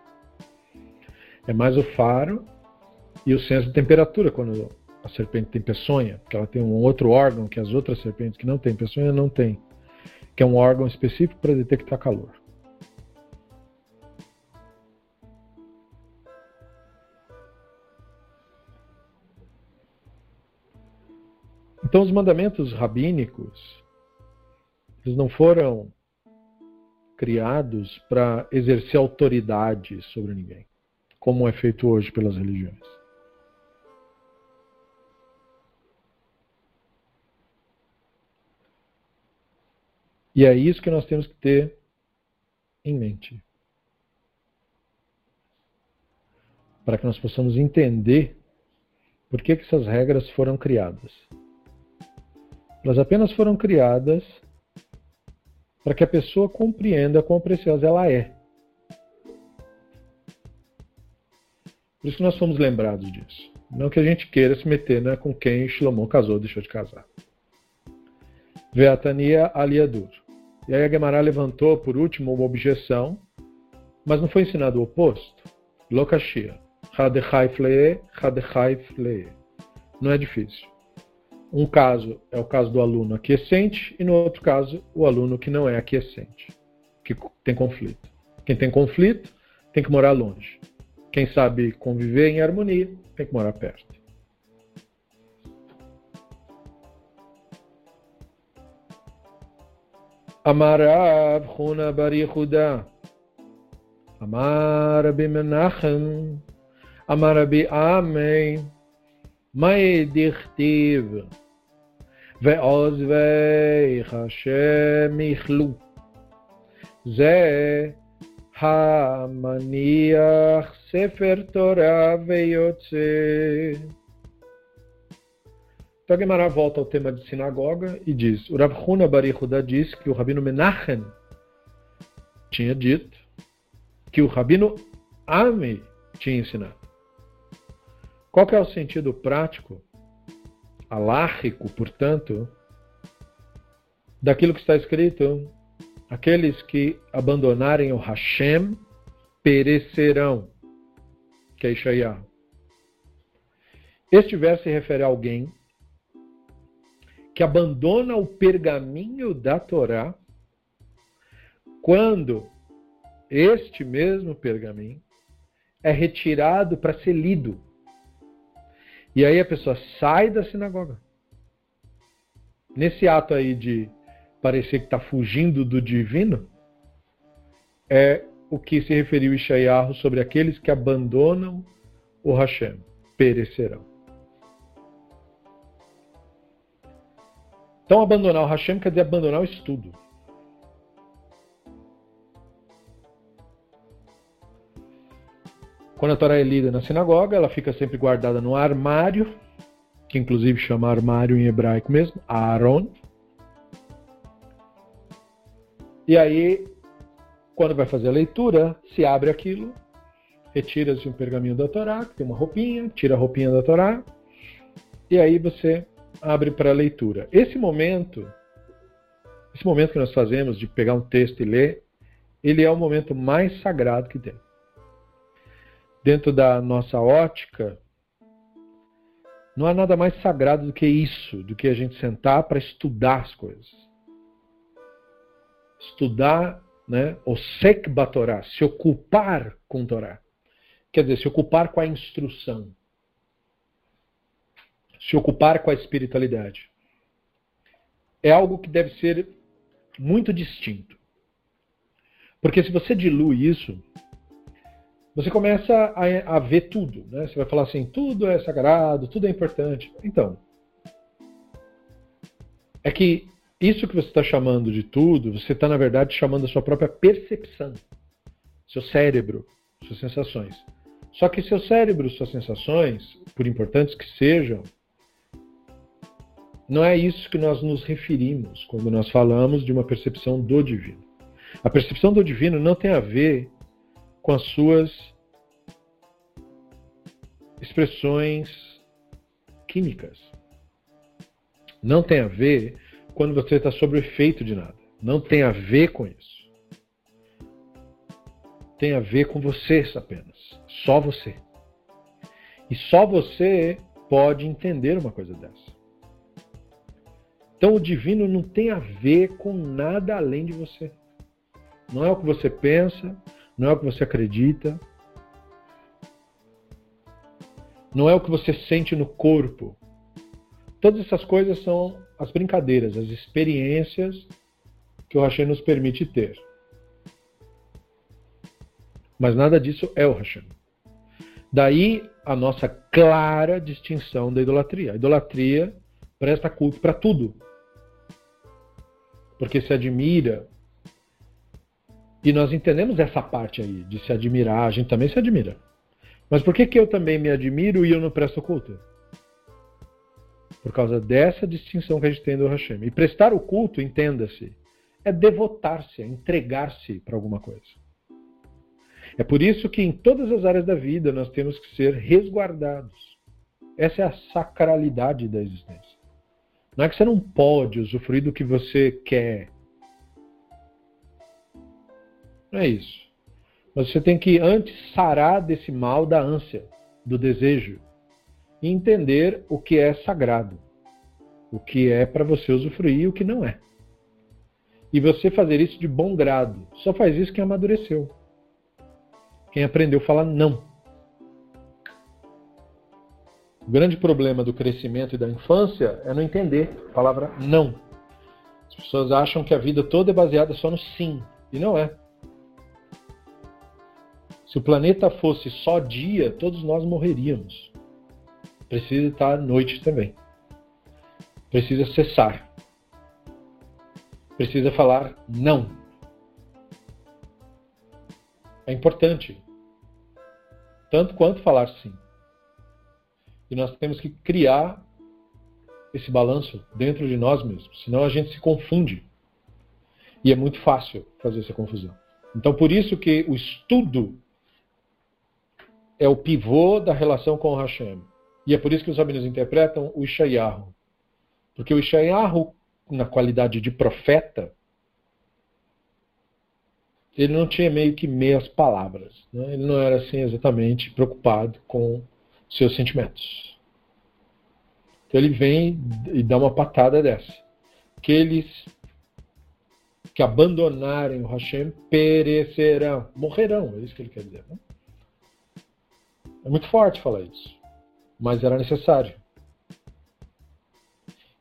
É 1.47 1.53
mais 1.53 1.77
o 1.77 1.85
faro 1.95 2.45
e 3.25 3.33
o 3.33 3.39
senso 3.39 3.69
de 3.69 3.73
temperatura 3.73 4.33
quando 4.33 4.71
a 5.05 5.09
serpente 5.09 5.51
tem 5.51 5.63
peçonha, 5.63 6.19
porque 6.19 6.37
ela 6.37 6.49
tem 6.49 6.61
um 6.61 6.73
outro 6.73 7.11
órgão 7.11 7.47
que 7.47 7.61
as 7.61 7.73
outras 7.73 8.01
serpentes 8.03 8.37
que 8.37 8.47
não 8.47 8.59
têm 8.59 8.75
peçonha 8.75 9.13
não 9.13 9.29
têm, 9.29 9.59
que 10.35 10.43
é 10.43 10.47
um 10.47 10.57
órgão 10.57 10.87
específico 10.87 11.41
para 11.41 11.55
detectar 11.55 11.99
calor. 11.99 12.40
Então, 21.91 22.03
os 22.03 22.13
mandamentos 22.13 22.73
rabínicos, 22.73 23.83
eles 25.05 25.19
não 25.19 25.29
foram 25.29 25.93
criados 27.17 27.99
para 28.09 28.47
exercer 28.53 28.95
autoridade 28.95 30.01
sobre 30.13 30.33
ninguém, 30.33 30.65
como 31.19 31.49
é 31.49 31.53
feito 31.53 31.89
hoje 31.89 32.13
pelas 32.13 32.37
religiões. 32.37 32.79
E 40.33 40.45
é 40.45 40.55
isso 40.55 40.81
que 40.81 40.93
nós 40.93 41.05
temos 41.07 41.27
que 41.27 41.35
ter 41.35 41.77
em 42.85 42.97
mente. 42.97 43.43
para 46.85 46.99
que 46.99 47.07
nós 47.07 47.19
possamos 47.19 47.57
entender 47.57 48.37
por 49.29 49.43
que, 49.43 49.55
que 49.55 49.63
essas 49.63 49.87
regras 49.87 50.29
foram 50.31 50.57
criadas. 50.57 51.13
Elas 52.85 52.99
apenas 52.99 53.33
foram 53.33 53.57
criadas 53.57 54.23
para 55.85 55.95
que 55.95 56.05
a 56.05 56.07
pessoa 56.07 56.49
compreenda 56.49 57.23
quão 57.23 57.41
preciosa 57.41 57.87
ela 57.87 58.11
é. 58.11 58.33
Por 62.01 62.09
isso 62.09 62.17
que 62.17 62.23
nós 62.23 62.39
fomos 62.39 62.59
lembrados 62.59 63.11
disso. 63.13 63.53
Não 63.71 63.91
que 63.91 64.01
a 64.01 64.03
gente 64.03 64.27
queira 64.29 64.57
se 64.57 64.67
meter 64.67 65.03
né, 65.03 65.17
com 65.17 65.35
quem 65.35 65.69
Shlomo 65.69 66.09
casou 66.09 66.35
ou 66.35 66.41
deixou 66.41 66.63
de 66.63 66.69
casar. 66.69 67.05
Veatania 68.73 69.51
aliadur. 69.55 70.09
E 70.69 70.75
aí 70.75 70.85
a 70.85 70.89
Gemara 70.89 71.21
levantou, 71.21 71.77
por 71.77 71.97
último, 71.97 72.33
uma 72.33 72.45
objeção, 72.45 73.19
mas 74.07 74.21
não 74.21 74.29
foi 74.29 74.43
ensinado 74.43 74.79
o 74.79 74.85
oposto. 74.85 75.43
Lokashia. 75.91 76.59
Não 80.01 80.11
é 80.11 80.19
difícil. 80.19 80.70
Um 81.53 81.67
caso 81.67 82.21
é 82.31 82.39
o 82.39 82.45
caso 82.45 82.71
do 82.71 82.81
aluno 82.81 83.17
aquiescente 83.17 83.95
e 83.99 84.05
no 84.05 84.15
outro 84.15 84.41
caso 84.41 84.85
o 84.95 85.05
aluno 85.05 85.39
que 85.39 85.51
não 85.51 85.69
é 85.69 85.77
aquiescente, 85.77 86.49
que 87.05 87.17
tem 87.43 87.55
conflito. 87.55 88.09
Quem 88.47 88.57
tem 88.57 88.71
conflito 88.71 89.33
tem 89.73 89.83
que 89.83 89.91
morar 89.91 90.13
longe. 90.13 90.61
Quem 91.13 91.27
sabe 91.33 91.73
conviver 91.73 92.29
em 92.29 92.41
harmonia 92.41 92.89
tem 93.17 93.27
que 93.27 93.33
morar 93.33 93.53
perto. 93.53 94.01
Amarav 100.45 101.45
Huna 101.59 101.93
Bari 101.93 102.25
Huda. 102.25 102.87
Amar 104.21 105.05
Rabbi 105.05 105.29
Menachem. 105.29 106.41
Amar 107.07 107.37
Rabbi 107.37 107.67
Amei. 109.50 110.06
Mai 110.06 110.06
dichtiv. 110.06 111.26
ועוזבי 112.42 114.02
השם 114.12 115.20
יכלו. 115.20 115.68
זה 117.06 117.90
המניח 118.60 119.86
ספר 120.92 121.36
Torá 121.54 122.18
ויוצא. 122.28 122.98
Então 126.04 126.16
a 126.16 126.20
Gemara 126.20 126.48
volta 126.48 126.80
ao 126.80 126.86
tema 126.86 127.12
de 127.12 127.28
sinagoga 127.28 128.00
e 128.06 128.14
diz: 128.14 128.48
O 128.52 128.58
Rav 128.58 128.74
Huna 128.74 129.08
Bari 129.08 129.32
Huda 129.32 129.64
diz 129.64 129.96
que 129.96 130.10
o 130.10 130.14
Rabino 130.14 130.42
Menachem 130.42 131.04
tinha 132.52 132.76
dito 132.76 133.18
que 134.12 134.22
o 134.22 134.28
Rabino 134.28 134.76
Ami 135.26 135.82
tinha 136.20 136.38
ensinado. 136.38 136.79
Qual 138.31 138.47
que 138.47 138.55
é 138.55 138.61
o 138.61 138.65
sentido 138.65 139.13
prático, 139.13 139.83
alárrico, 140.89 141.69
portanto, 141.71 142.49
daquilo 144.23 144.55
que 144.55 144.61
está 144.61 144.77
escrito? 144.77 145.51
Aqueles 146.09 146.61
que 146.63 146.99
abandonarem 147.13 147.93
o 147.93 147.97
Hashem 147.97 148.77
perecerão, 149.43 150.49
que 151.57 151.67
é. 151.67 152.19
Este 154.13 154.37
verso 154.37 154.65
se 154.65 154.71
refere 154.71 155.03
a 155.03 155.07
alguém 155.07 155.53
que 157.35 157.43
abandona 157.43 158.17
o 158.17 158.27
pergaminho 158.27 159.33
da 159.33 159.59
Torá 159.59 160.15
quando 161.81 162.49
este 163.31 163.85
mesmo 163.85 164.35
pergaminho 164.35 165.01
é 165.83 165.93
retirado 165.93 166.77
para 166.77 166.99
ser 166.99 167.13
lido. 167.13 167.70
E 169.21 169.25
aí 169.27 169.39
a 169.39 169.45
pessoa 169.45 169.77
sai 169.99 170.31
da 170.31 170.43
sinagoga. 170.45 170.99
Nesse 172.75 173.07
ato 173.07 173.35
aí 173.35 173.55
de 173.55 173.87
parecer 174.41 174.79
que 174.79 174.87
está 174.87 174.99
fugindo 174.99 175.63
do 175.63 175.79
divino, 175.79 176.49
é 177.91 178.25
o 178.49 178.59
que 178.59 178.81
se 178.81 178.95
referiu 178.95 179.35
Ishayahu 179.35 179.93
sobre 179.97 180.21
aqueles 180.21 180.59
que 180.59 180.71
abandonam 180.71 181.63
o 182.25 182.35
Hashem, 182.35 182.83
perecerão. 183.19 183.85
Então, 187.85 188.01
abandonar 188.01 188.45
o 188.45 188.47
Hashem 188.47 188.79
quer 188.79 188.89
dizer 188.89 189.03
abandonar 189.03 189.43
o 189.43 189.45
estudo. 189.45 189.93
Quando 196.01 196.13
a 196.13 196.17
Torá 196.17 196.39
é 196.39 196.43
lida 196.43 196.71
na 196.71 196.81
sinagoga, 196.81 197.37
ela 197.37 197.51
fica 197.51 197.75
sempre 197.75 197.99
guardada 197.99 198.41
no 198.41 198.57
armário, 198.57 199.35
que 200.09 200.19
inclusive 200.19 200.59
chama 200.59 200.89
armário 200.89 201.37
em 201.37 201.45
hebraico 201.45 201.93
mesmo, 201.93 202.19
Aaron. 202.27 202.89
E 206.09 206.17
aí, 206.17 206.67
quando 207.55 207.75
vai 207.75 207.85
fazer 207.85 208.09
a 208.09 208.13
leitura, 208.13 208.75
se 208.95 209.05
abre 209.05 209.29
aquilo, 209.29 209.75
retira-se 210.55 211.07
um 211.07 211.13
pergaminho 211.13 211.55
da 211.55 211.69
Torá, 211.69 212.07
que 212.07 212.15
tem 212.15 212.25
uma 212.25 212.35
roupinha, 212.35 212.89
tira 212.89 213.15
a 213.15 213.19
roupinha 213.19 213.51
da 213.51 213.63
Torá, 213.63 214.03
e 215.11 215.19
aí 215.19 215.39
você 215.39 215.87
abre 216.23 216.51
para 216.51 216.71
a 216.71 216.73
leitura. 216.73 217.29
Esse 217.31 217.59
momento, 217.59 218.27
esse 219.55 219.67
momento 219.67 219.93
que 219.93 219.99
nós 219.99 220.15
fazemos 220.15 220.59
de 220.59 220.67
pegar 220.67 220.95
um 220.95 221.03
texto 221.03 221.43
e 221.43 221.45
ler, 221.45 221.83
ele 222.43 222.63
é 222.63 222.71
o 222.71 222.77
momento 222.77 223.15
mais 223.15 223.61
sagrado 223.61 224.09
que 224.09 224.19
tem. 224.19 224.33
Dentro 226.03 226.33
da 226.33 226.61
nossa 226.61 226.99
ótica, 227.01 227.79
não 229.57 229.67
há 229.67 229.75
nada 229.75 229.97
mais 229.97 230.15
sagrado 230.23 230.67
do 230.67 230.73
que 230.73 230.87
isso, 230.87 231.43
do 231.43 231.55
que 231.55 231.69
a 231.69 231.75
gente 231.75 231.99
sentar 232.01 232.45
para 232.45 232.59
estudar 232.59 233.23
as 233.23 233.35
coisas. 233.35 233.69
Estudar, 235.81 236.63
né, 236.89 237.17
o 237.25 237.37
sekbatorá, 237.37 238.43
se 238.43 238.65
ocupar 238.65 239.57
com 239.69 239.85
Torá. 239.85 240.21
Quer 240.93 241.03
dizer, 241.03 241.19
se 241.19 241.29
ocupar 241.29 241.73
com 241.73 241.81
a 241.81 241.87
instrução 241.87 242.75
se 245.01 245.17
ocupar 245.17 245.63
com 245.63 245.71
a 245.71 245.75
espiritualidade. 245.75 246.69
É 248.23 248.31
algo 248.31 248.59
que 248.59 248.69
deve 248.69 248.91
ser 249.01 249.29
muito 249.99 250.33
distinto. 250.33 250.99
Porque 252.41 252.63
se 252.63 252.71
você 252.71 252.95
dilui 252.95 253.47
isso, 253.47 253.83
você 255.15 255.31
começa 255.31 255.75
a, 255.75 256.37
a 256.37 256.39
ver 256.39 256.63
tudo. 256.63 257.05
Né? 257.11 257.27
Você 257.27 257.37
vai 257.37 257.47
falar 257.47 257.63
assim: 257.63 257.85
tudo 257.85 258.27
é 258.27 258.39
sagrado, 258.41 259.09
tudo 259.09 259.27
é 259.27 259.31
importante. 259.31 259.93
Então, 260.05 260.39
é 262.83 262.91
que 262.91 263.29
isso 263.61 263.87
que 263.87 263.95
você 263.95 264.09
está 264.09 264.23
chamando 264.23 264.73
de 264.73 264.83
tudo, 264.83 265.33
você 265.33 265.53
está, 265.53 265.69
na 265.69 265.77
verdade, 265.77 266.15
chamando 266.15 266.47
a 266.47 266.49
sua 266.49 266.63
própria 266.63 266.89
percepção, 266.89 267.75
seu 268.67 268.83
cérebro, 268.83 269.45
suas 269.87 270.01
sensações. 270.01 270.57
Só 271.13 271.29
que 271.29 271.43
seu 271.43 271.59
cérebro, 271.61 272.09
suas 272.11 272.31
sensações, 272.31 273.03
por 273.35 273.47
importantes 273.47 273.95
que 273.95 274.09
sejam, 274.17 274.63
não 276.69 276.85
é 276.85 276.97
isso 276.97 277.29
que 277.29 277.37
nós 277.37 277.61
nos 277.63 277.83
referimos 277.83 278.65
quando 278.67 278.91
nós 278.91 279.11
falamos 279.11 279.65
de 279.65 279.73
uma 279.73 279.85
percepção 279.85 280.41
do 280.41 280.63
divino. 280.63 281.03
A 281.65 281.69
percepção 281.69 282.13
do 282.13 282.23
divino 282.23 282.61
não 282.61 282.77
tem 282.77 282.93
a 282.93 283.01
ver 283.01 283.51
com 284.31 284.35
as 284.35 284.45
suas 284.51 285.15
expressões 287.61 288.49
químicas. 289.67 290.17
Não 291.83 292.01
tem 292.01 292.21
a 292.21 292.29
ver 292.29 292.79
quando 293.13 293.35
você 293.35 293.57
está 293.57 293.73
sob 293.73 293.97
o 293.97 293.99
efeito 293.99 294.45
de 294.45 294.55
nada. 294.55 294.77
Não 295.03 295.21
tem 295.21 295.43
a 295.43 295.51
ver 295.51 295.91
com 295.91 296.07
isso. 296.07 296.49
Tem 298.79 298.93
a 298.93 299.01
ver 299.01 299.25
com 299.25 299.41
você 299.41 299.85
apenas. 299.97 300.37
Só 300.85 301.01
você. 301.01 301.35
E 302.71 302.77
só 302.77 303.05
você 303.05 303.81
pode 304.09 304.47
entender 304.47 304.97
uma 304.97 305.11
coisa 305.11 305.35
dessa. 305.35 305.73
Então 307.57 307.75
o 307.75 307.81
divino 307.81 308.29
não 308.29 308.45
tem 308.45 308.71
a 308.71 308.79
ver 308.79 309.37
com 309.39 309.53
nada 309.53 310.17
além 310.17 310.45
de 310.45 310.53
você. 310.53 310.93
Não 311.93 312.05
é 312.05 312.11
o 312.13 312.17
que 312.17 312.25
você 312.25 312.49
pensa, 312.49 313.17
não 313.61 313.69
é 313.69 313.73
o 313.75 313.79
que 313.79 313.85
você 313.85 314.05
acredita, 314.05 314.81
não 317.95 318.09
é 318.09 318.15
o 318.15 318.21
que 318.21 318.31
você 318.31 318.55
sente 318.55 318.97
no 318.97 319.05
corpo. 319.05 319.77
Todas 320.81 321.05
essas 321.05 321.23
coisas 321.27 321.63
são 321.63 322.03
as 322.19 322.33
brincadeiras, 322.33 322.97
as 322.97 323.09
experiências 323.09 324.27
que 325.11 325.19
o 325.19 325.21
Hashem 325.21 325.45
nos 325.45 325.61
permite 325.61 326.07
ter. 326.07 326.41
Mas 329.19 329.37
nada 329.37 329.61
disso 329.61 329.93
é 329.95 330.07
o 330.07 330.15
Hashem. 330.15 330.49
Daí 331.53 332.09
a 332.25 332.35
nossa 332.35 332.67
clara 332.67 333.61
distinção 333.61 334.33
da 334.33 334.41
idolatria. 334.41 334.93
A 334.93 334.97
idolatria 334.97 335.77
presta 336.19 336.49
culto 336.49 336.81
para 336.81 336.95
tudo 336.95 337.35
porque 339.39 339.61
se 339.61 339.75
admira. 339.75 340.49
E 342.23 342.33
nós 342.33 342.53
entendemos 342.53 342.99
essa 342.99 343.23
parte 343.23 343.63
aí, 343.63 343.83
de 343.85 343.99
se 344.01 344.13
admirar, 344.13 344.67
a 344.67 344.71
gente 344.71 344.89
também 344.89 345.09
se 345.09 345.19
admira. 345.19 345.57
Mas 346.29 346.43
por 346.43 346.55
que, 346.55 346.67
que 346.67 346.79
eu 346.79 346.87
também 346.87 347.19
me 347.19 347.31
admiro 347.31 347.85
e 347.85 347.91
eu 347.91 348.01
não 348.01 348.11
presto 348.11 348.43
culto? 348.43 348.79
Por 350.63 350.73
causa 350.73 351.01
dessa 351.01 351.47
distinção 351.47 352.01
que 352.01 352.07
a 352.07 352.11
gente 352.11 352.23
tem 352.23 352.37
do 352.37 352.47
Hashem. 352.47 352.85
E 352.85 352.91
prestar 352.91 353.33
o 353.33 353.41
culto, 353.41 353.81
entenda-se, 353.81 354.55
é 355.05 355.11
devotar-se, 355.11 356.03
é 356.03 356.07
entregar-se 356.07 357.01
para 357.01 357.17
alguma 357.17 357.41
coisa. 357.41 357.61
É 359.19 359.25
por 359.25 359.43
isso 359.43 359.69
que 359.69 359.83
em 359.83 359.91
todas 359.91 360.31
as 360.31 360.45
áreas 360.45 360.65
da 360.65 360.75
vida 360.75 361.13
nós 361.13 361.31
temos 361.31 361.59
que 361.59 361.75
ser 361.75 361.95
resguardados. 361.95 363.19
Essa 363.77 364.03
é 364.03 364.05
a 364.05 364.13
sacralidade 364.33 365.27
da 365.27 365.41
existência. 365.41 365.99
Não 366.77 366.85
é 366.85 366.89
que 366.89 366.97
você 366.97 367.05
não 367.05 367.19
pode 367.19 367.81
usufruir 367.81 368.23
do 368.23 368.33
que 368.33 368.45
você 368.45 368.93
quer. 368.93 369.49
É 372.53 372.67
isso. 372.67 373.01
Mas 373.75 373.91
você 373.91 374.01
tem 374.01 374.19
que 374.19 374.39
antes 374.39 374.75
sarar 374.93 375.41
desse 375.41 375.71
mal 375.71 376.05
da 376.05 376.21
ânsia, 376.21 376.65
do 377.07 377.17
desejo, 377.17 377.81
e 378.63 378.69
entender 378.69 379.45
o 379.49 379.59
que 379.59 379.79
é 379.79 379.95
sagrado, 379.95 380.59
o 381.51 381.59
que 381.59 381.91
é 381.91 382.05
para 382.05 382.25
você 382.25 382.53
usufruir 382.53 383.01
e 383.01 383.09
o 383.09 383.13
que 383.13 383.25
não 383.25 383.45
é. 383.45 383.59
E 384.93 385.01
você 385.01 385.31
fazer 385.31 385.61
isso 385.61 385.79
de 385.79 385.87
bom 385.87 386.17
grado. 386.17 386.67
Só 386.83 386.93
faz 386.93 387.17
isso 387.17 387.33
quem 387.33 387.45
amadureceu. 387.45 388.11
Quem 389.53 389.63
aprendeu 389.63 390.01
a 390.01 390.05
falar 390.05 390.25
não. 390.25 390.65
O 393.61 393.71
grande 393.71 393.97
problema 393.97 394.43
do 394.43 394.53
crescimento 394.53 395.15
e 395.15 395.19
da 395.19 395.29
infância 395.29 396.03
é 396.05 396.13
não 396.13 396.23
entender 396.23 396.71
a 396.89 396.93
palavra 396.93 397.31
não. 397.41 397.75
As 398.69 398.75
pessoas 398.75 399.13
acham 399.13 399.45
que 399.45 399.55
a 399.55 399.59
vida 399.59 399.83
toda 399.83 400.11
é 400.11 400.15
baseada 400.15 400.55
só 400.55 400.71
no 400.71 400.79
sim. 400.79 401.23
E 401.53 401.59
não 401.59 401.79
é. 401.79 401.95
Se 404.51 404.59
o 404.59 404.61
planeta 404.61 405.09
fosse 405.09 405.49
só 405.49 405.79
dia, 405.79 406.33
todos 406.33 406.65
nós 406.65 406.85
morreríamos. 406.85 407.73
Precisa 408.69 409.07
estar 409.07 409.39
noite 409.39 409.81
também. 409.81 410.13
Precisa 411.51 411.87
cessar. 411.93 412.51
Precisa 414.37 414.73
falar 414.73 415.15
não. 415.29 415.71
É 418.67 418.73
importante. 418.73 419.41
Tanto 420.91 421.15
quanto 421.15 421.41
falar 421.43 421.69
sim. 421.81 421.93
E 423.49 423.55
nós 423.55 423.77
temos 423.77 424.01
que 424.01 424.11
criar 424.11 424.85
esse 425.95 426.11
balanço 426.11 426.65
dentro 426.75 427.07
de 427.07 427.17
nós 427.17 427.45
mesmos. 427.45 427.85
Senão 427.85 428.03
a 428.03 428.09
gente 428.09 428.33
se 428.33 428.41
confunde. 428.41 429.05
E 430.25 430.33
é 430.33 430.37
muito 430.37 430.61
fácil 430.63 431.07
fazer 431.23 431.39
essa 431.39 431.53
confusão. 431.53 431.97
Então, 432.35 432.53
por 432.53 432.73
isso 432.73 432.97
que 432.97 433.25
o 433.29 433.35
estudo 433.37 434.19
é 436.01 436.09
o 436.09 436.17
pivô 436.17 436.81
da 436.81 436.95
relação 436.95 437.37
com 437.37 437.53
o 437.53 437.57
Hashem. 437.57 438.03
E 438.47 438.55
é 438.55 438.59
por 438.59 438.73
isso 438.73 438.83
que 438.83 438.91
os 438.91 438.97
rabinos 438.97 439.27
interpretam 439.27 439.93
o 439.95 440.03
Ishayahu. 440.03 440.75
Porque 441.55 441.75
o 441.75 441.79
Ishayahu, 441.79 442.55
na 442.91 443.05
qualidade 443.05 443.61
de 443.61 443.71
profeta, 443.71 444.51
ele 447.17 447.35
não 447.35 447.47
tinha 447.47 447.71
meio 447.71 447.95
que 447.95 448.09
meias 448.09 448.49
palavras. 448.49 449.13
Né? 449.31 449.53
Ele 449.53 449.67
não 449.67 449.79
era 449.79 449.97
assim 449.97 450.21
exatamente 450.23 450.91
preocupado 450.91 451.61
com 451.69 452.03
seus 452.49 452.75
sentimentos. 452.75 453.59
Então 455.07 455.21
ele 455.21 455.35
vem 455.35 455.79
e 456.15 456.23
dá 456.23 456.39
uma 456.39 456.55
patada 456.55 457.03
dessa. 457.03 457.33
Aqueles 457.99 458.47
que 460.15 460.23
abandonarem 460.23 461.23
o 461.23 461.27
Hashem 461.27 461.71
perecerão, 461.91 463.09
morrerão, 463.15 463.75
é 463.77 463.81
isso 463.81 463.95
que 463.95 464.03
ele 464.03 464.09
quer 464.09 464.25
dizer. 464.25 464.45
Né? 464.49 464.57
É 466.45 466.49
muito 466.49 466.69
forte 466.69 467.01
falar 467.03 467.21
isso, 467.21 467.55
mas 468.19 468.43
era 468.43 468.57
necessário. 468.57 469.15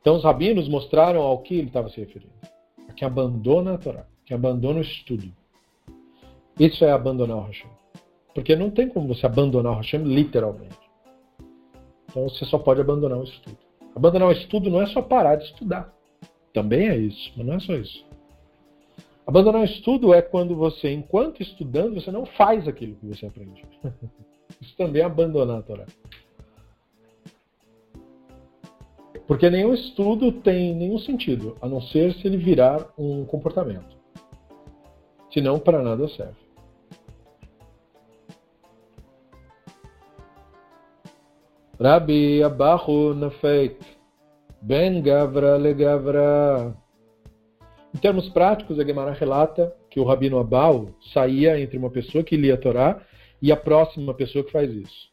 Então 0.01 0.15
os 0.15 0.23
rabinos 0.23 0.67
mostraram 0.67 1.21
ao 1.21 1.41
que 1.41 1.55
ele 1.55 1.67
estava 1.67 1.89
se 1.89 1.99
referindo. 1.99 2.33
A 2.87 2.93
quem 2.93 3.07
abandona 3.07 3.75
a 3.75 3.77
Torá, 3.77 4.05
que 4.25 4.33
abandona 4.33 4.79
o 4.79 4.81
estudo. 4.81 5.31
Isso 6.59 6.83
é 6.83 6.91
abandonar 6.91 7.37
o 7.37 7.45
Hashem. 7.45 7.69
Porque 8.33 8.55
não 8.55 8.69
tem 8.69 8.89
como 8.89 9.07
você 9.07 9.25
abandonar 9.25 9.73
o 9.73 9.77
Hashem 9.77 10.03
literalmente. 10.03 10.77
Então 12.09 12.27
você 12.27 12.45
só 12.45 12.57
pode 12.57 12.81
abandonar 12.81 13.19
o 13.19 13.23
estudo. 13.23 13.57
Abandonar 13.95 14.29
o 14.29 14.31
estudo 14.31 14.69
não 14.69 14.81
é 14.81 14.87
só 14.87 15.01
parar 15.01 15.35
de 15.35 15.45
estudar. 15.45 15.93
Também 16.53 16.87
é 16.87 16.97
isso, 16.97 17.31
mas 17.37 17.45
não 17.45 17.53
é 17.53 17.59
só 17.59 17.73
isso. 17.75 18.05
Abandonar 19.25 19.61
o 19.61 19.65
estudo 19.65 20.13
é 20.13 20.21
quando 20.21 20.55
você, 20.55 20.91
enquanto 20.91 21.41
estudando, 21.41 21.95
você 21.95 22.11
não 22.11 22.25
faz 22.25 22.67
aquilo 22.67 22.95
que 22.95 23.05
você 23.05 23.27
aprende. 23.27 23.63
Isso 24.61 24.75
também 24.77 25.01
é 25.01 25.05
abandonar 25.05 25.59
a 25.59 25.61
Torá. 25.61 25.85
Porque 29.27 29.49
nenhum 29.49 29.73
estudo 29.73 30.31
tem 30.31 30.73
nenhum 30.73 30.97
sentido, 30.97 31.55
a 31.61 31.67
não 31.67 31.79
ser 31.81 32.13
se 32.13 32.25
ele 32.25 32.37
virar 32.37 32.91
um 32.97 33.25
comportamento. 33.25 33.95
Senão, 35.31 35.59
para 35.59 35.83
nada 35.83 36.07
serve. 36.09 36.49
Rabi 41.79 42.43
Abahu 42.43 43.13
Nafeit 43.13 43.77
Ben 44.61 45.01
Gavra 45.01 45.55
Legavra. 45.55 46.75
Em 47.95 47.97
termos 47.99 48.27
práticos, 48.29 48.77
a 48.79 48.83
Gemara 48.83 49.13
relata 49.13 49.73
que 49.89 49.99
o 49.99 50.03
Rabino 50.03 50.39
Abau 50.39 50.89
saía 51.13 51.59
entre 51.59 51.77
uma 51.77 51.89
pessoa 51.89 52.23
que 52.23 52.35
lia 52.35 52.55
a 52.55 52.57
Torá 52.57 53.01
e 53.41 53.51
a 53.51 53.57
próxima 53.57 54.13
pessoa 54.13 54.43
que 54.43 54.51
faz 54.51 54.71
isso. 54.71 55.09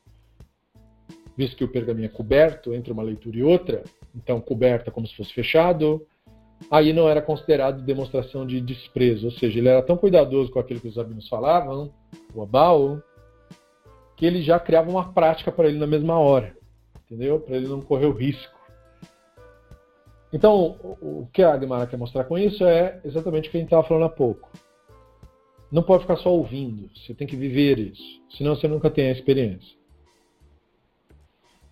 Visto 1.37 1.57
que 1.57 1.65
o 1.65 1.69
pergaminho 1.69 2.07
é 2.07 2.09
coberto 2.09 2.75
entre 2.75 2.93
uma 2.93 3.03
leitura 3.03 3.37
e 3.37 3.43
outra, 3.43 3.85
então 4.15 4.41
coberta 4.41 4.91
como 4.91 5.07
se 5.07 5.15
fosse 5.15 5.33
fechado, 5.33 6.07
aí 6.71 6.93
não 6.93 7.09
era 7.09 7.21
considerado 7.21 7.85
demonstração 7.85 8.47
de 8.47 8.61
desprezo, 8.61 9.27
ou 9.27 9.33
seja, 9.33 9.59
ele 9.59 9.69
era 9.69 9.83
tão 9.83 9.97
cuidadoso 9.97 10.51
com 10.51 10.59
aquilo 10.59 10.81
que 10.81 10.89
os 10.89 10.97
rabinos 10.97 11.29
falavam, 11.29 11.93
o 12.35 12.43
Abal, 12.43 13.01
que 14.17 14.25
ele 14.25 14.43
já 14.43 14.59
criava 14.59 14.91
uma 14.91 15.13
prática 15.13 15.53
para 15.53 15.69
ele 15.69 15.79
na 15.79 15.87
mesma 15.87 16.19
hora, 16.19 16.57
entendeu? 17.05 17.39
Para 17.39 17.57
ele 17.57 17.69
não 17.69 17.83
correr 17.83 18.07
o 18.07 18.13
risco. 18.13 18.57
Então, 20.33 20.77
o 21.01 21.29
que 21.33 21.43
a 21.43 21.59
Gemara 21.59 21.87
quer 21.87 21.97
mostrar 21.97 22.25
com 22.25 22.37
isso 22.37 22.65
é 22.65 23.01
exatamente 23.05 23.49
o 23.49 23.53
que 23.53 23.59
a 23.59 23.61
gente 23.61 23.69
estava 23.69 23.87
falando 23.87 24.07
há 24.07 24.09
pouco 24.09 24.51
não 25.71 25.83
pode 25.83 26.03
ficar 26.03 26.17
só 26.17 26.33
ouvindo, 26.33 26.89
você 26.95 27.15
tem 27.15 27.27
que 27.27 27.37
viver 27.37 27.79
isso, 27.79 28.23
senão 28.31 28.55
você 28.55 28.69
nunca 28.69 28.91
tem 28.91 29.09
a 29.09 29.13
experiência. 29.13 29.77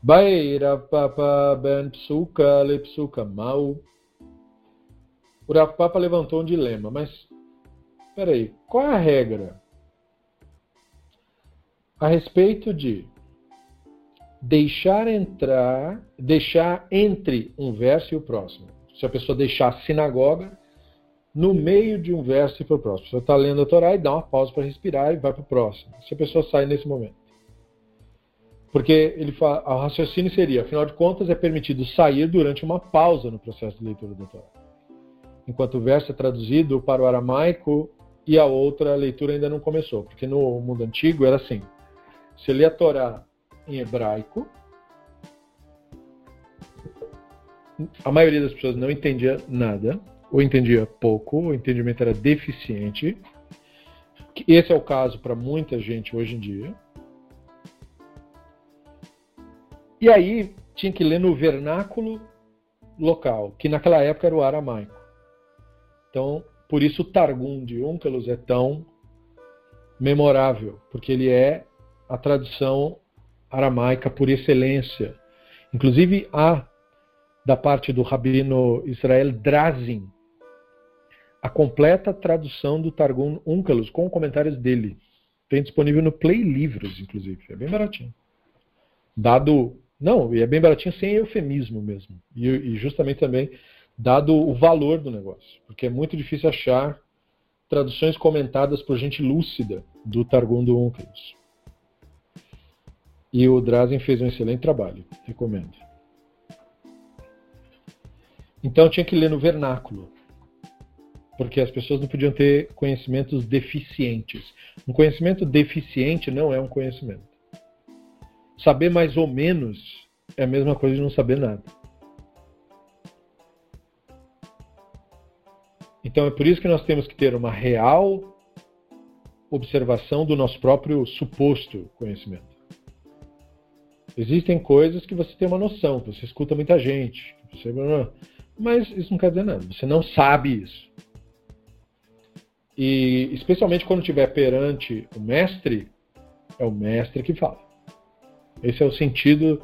Baira 0.03 0.77
Papa 0.77 1.59
Ben 1.63 1.89
Psuka 1.89 2.63
Le 2.63 2.81
Psuka 2.81 3.25
Mau. 3.25 3.81
O 5.47 5.53
Rav 5.55 5.77
Papa 5.77 5.99
levantou 5.99 6.43
um 6.43 6.45
dilema, 6.45 6.91
mas 6.91 7.11
peraí, 8.15 8.53
qual 8.67 8.85
é 8.85 8.95
a 8.95 8.99
regra 8.99 9.63
a 11.99 12.09
respeito 12.09 12.75
de 12.75 13.07
deixar 14.43 15.09
entrar, 15.09 16.03
deixar 16.19 16.87
entre 16.91 17.55
um 17.57 17.73
verso 17.73 18.13
e 18.13 18.17
o 18.19 18.21
próximo? 18.21 18.67
Se 18.99 19.07
a 19.07 19.09
pessoa 19.09 19.37
deixar 19.37 19.69
a 19.69 19.81
sinagoga 19.83 20.59
no 21.35 21.53
meio 21.53 22.01
de 22.01 22.15
um 22.15 22.23
verso 22.23 22.63
e 22.63 22.65
para 22.65 22.77
o 22.77 22.79
próximo. 22.79 23.11
Você 23.11 23.17
está 23.17 23.35
lendo 23.35 23.61
a 23.63 23.67
Torá 23.67 23.95
e 23.95 23.99
dá 23.99 24.13
uma 24.13 24.23
pausa 24.23 24.53
para 24.53 24.63
respirar 24.63 25.13
e 25.13 25.17
vai 25.17 25.33
para 25.33 25.43
o 25.43 25.45
próximo. 25.45 25.93
Se 26.07 26.15
a 26.15 26.17
pessoa 26.17 26.45
sai 26.45 26.65
nesse 26.65 26.87
momento. 26.87 27.17
Porque 28.71 29.15
ele 29.17 29.33
fala, 29.33 29.63
o 29.69 29.81
raciocínio 29.81 30.33
seria, 30.33 30.63
afinal 30.63 30.87
de 30.87 30.93
contas, 30.93 31.29
é 31.29 31.35
permitido 31.35 31.85
sair 31.85 32.27
durante 32.27 32.65
uma 32.65 32.79
pausa 32.79 33.31
no 33.31 33.39
processo 33.39 33.79
de 33.79 33.85
leitura 33.85 34.15
da 34.15 34.27
Torá. 34.27 34.45
Enquanto 35.47 35.79
o 35.79 35.81
verso 35.81 36.13
é 36.13 36.15
traduzido 36.15 36.81
para 36.81 37.03
o 37.03 37.07
aramaico 37.07 37.91
e 38.27 38.39
a 38.39 38.45
outra 38.45 38.95
leitura 38.95 39.35
ainda 39.35 39.49
não 39.49 39.61
começou. 39.61 40.05
Porque 40.05 40.27
no 40.27 40.61
mundo 40.61 40.85
antigo 40.85 41.25
era 41.25 41.37
assim. 41.37 41.63
Você 42.37 42.53
lê 42.53 42.65
a 42.65 42.71
Torá 42.71 43.25
em 43.67 43.79
hebraico, 43.79 44.47
a 48.05 48.13
maioria 48.13 48.41
das 48.41 48.53
pessoas 48.53 48.77
não 48.77 48.91
entendia 48.91 49.37
nada 49.49 49.99
ou 50.35 50.43
entendia 50.43 50.85
pouco, 50.85 51.39
o 51.39 51.55
entendimento 51.55 52.03
era 52.03 52.13
deficiente. 52.13 53.17
Esse 54.49 54.73
é 54.73 54.75
o 54.75 54.81
caso 54.81 55.21
para 55.21 55.33
muita 55.33 55.79
gente 55.79 56.17
hoje 56.17 56.35
em 56.35 56.41
dia. 56.41 56.75
E 60.01 60.11
aí 60.11 60.53
tinha 60.75 60.93
que 60.93 61.05
ler 61.05 61.21
no 61.21 61.37
vernáculo 61.37 62.21
local, 62.99 63.55
que 63.57 63.69
naquela 63.69 64.03
época 64.03 64.27
era 64.27 64.35
o 64.35 64.43
aramaico. 64.43 64.97
Então, 66.11 66.43
por 66.69 66.83
isso 66.83 67.03
o 67.03 67.13
Targum 67.13 67.65
de 67.65 67.81
Onkelos 67.85 68.27
é 68.27 68.37
tão 68.37 68.85
memorável, 70.01 70.81
porque 70.91 71.13
ele 71.13 71.29
é 71.29 71.65
a 72.09 72.19
tradução 72.19 72.99
aramaica 73.49 74.11
por 74.11 74.29
excelência. 74.29 75.15
Inclusive 75.73 76.29
há 76.33 76.67
da 77.47 77.57
parte 77.57 77.93
do 77.93 78.03
rabino 78.03 78.83
Israel 78.85 79.31
Drazin, 79.31 80.13
a 81.45 81.49
completa 81.51 82.15
tradução 82.15 82.81
do 82.81 82.91
Targum 82.91 83.39
Onkelos 83.45 83.91
com 83.91 84.09
comentários 84.09 84.57
dele. 84.57 84.97
Tem 85.47 85.63
disponível 85.63 86.03
no 86.03 86.11
Play 86.11 86.43
Livros, 86.43 86.99
inclusive. 86.99 87.45
É 87.51 87.55
bem 87.55 87.69
baratinho. 87.69 88.15
Dado. 89.15 89.79
Não, 90.01 90.35
e 90.35 90.41
é 90.41 90.47
bem 90.47 90.59
baratinho 90.59 90.95
sem 90.95 91.11
eufemismo 91.11 91.83
mesmo. 91.83 92.19
E, 92.35 92.49
e 92.49 92.77
justamente 92.79 93.21
também 93.21 93.51
dado 93.97 94.35
o 94.35 94.55
valor 94.55 94.99
do 94.99 95.11
negócio. 95.11 95.61
Porque 95.67 95.85
é 95.85 95.91
muito 95.91 96.17
difícil 96.17 96.49
achar 96.49 96.99
traduções 97.69 98.17
comentadas 98.17 98.81
por 98.81 98.97
gente 98.97 99.23
lúcida 99.23 99.85
do 100.03 100.25
Targum 100.25 100.65
do 100.65 100.79
Unclus. 100.79 101.37
E 103.31 103.47
o 103.51 103.61
Drazen 103.61 103.99
fez 103.99 104.23
um 104.23 104.27
excelente 104.27 104.61
trabalho, 104.61 105.05
recomendo. 105.25 105.77
Então 108.63 108.89
tinha 108.89 109.05
que 109.05 109.15
ler 109.15 109.29
no 109.29 109.39
vernáculo, 109.39 110.14
porque 111.37 111.61
as 111.61 111.71
pessoas 111.71 112.01
não 112.01 112.09
podiam 112.09 112.33
ter 112.33 112.73
conhecimentos 112.75 113.45
deficientes. 113.45 114.43
Um 114.87 114.93
conhecimento 114.93 115.45
deficiente 115.45 116.31
não 116.31 116.53
é 116.53 116.61
um 116.61 116.69
conhecimento. 116.69 117.23
Saber 118.59 118.91
mais 118.91 119.17
ou 119.17 119.27
menos 119.27 119.79
é 120.37 120.45
a 120.45 120.47
mesma 120.47 120.75
coisa 120.75 120.95
de 120.95 121.03
não 121.03 121.11
saber 121.11 121.39
nada. 121.39 121.63
Então 126.05 126.27
é 126.27 126.31
por 126.31 126.47
isso 126.47 126.61
que 126.61 126.69
nós 126.69 126.85
temos 126.85 127.07
que 127.07 127.15
ter 127.15 127.35
uma 127.35 127.51
real 127.51 128.35
observação 129.51 130.25
do 130.25 130.37
nosso 130.37 130.61
próprio 130.61 131.07
suposto 131.07 131.91
conhecimento. 131.97 132.55
Existem 134.17 134.59
coisas 134.59 135.05
que 135.07 135.15
você 135.15 135.35
tem 135.35 135.49
uma 135.49 135.59
noção, 135.59 135.99
você 135.99 136.25
escuta 136.25 136.55
muita 136.55 136.79
gente, 136.79 137.35
você... 137.51 137.73
mas 138.57 138.89
isso 138.91 139.11
não 139.11 139.19
quer 139.19 139.31
dizer 139.31 139.45
nada. 139.45 139.67
Você 139.67 139.87
não 139.87 140.03
sabe 140.03 140.63
isso. 140.63 140.89
E 142.77 143.31
especialmente 143.33 143.85
quando 143.85 144.01
estiver 144.01 144.27
perante 144.29 145.09
o 145.17 145.21
mestre, 145.21 145.89
é 146.59 146.65
o 146.65 146.71
mestre 146.71 147.23
que 147.23 147.35
fala. 147.35 147.61
Esse 148.63 148.83
é 148.83 148.87
o 148.87 148.93
sentido, 148.93 149.63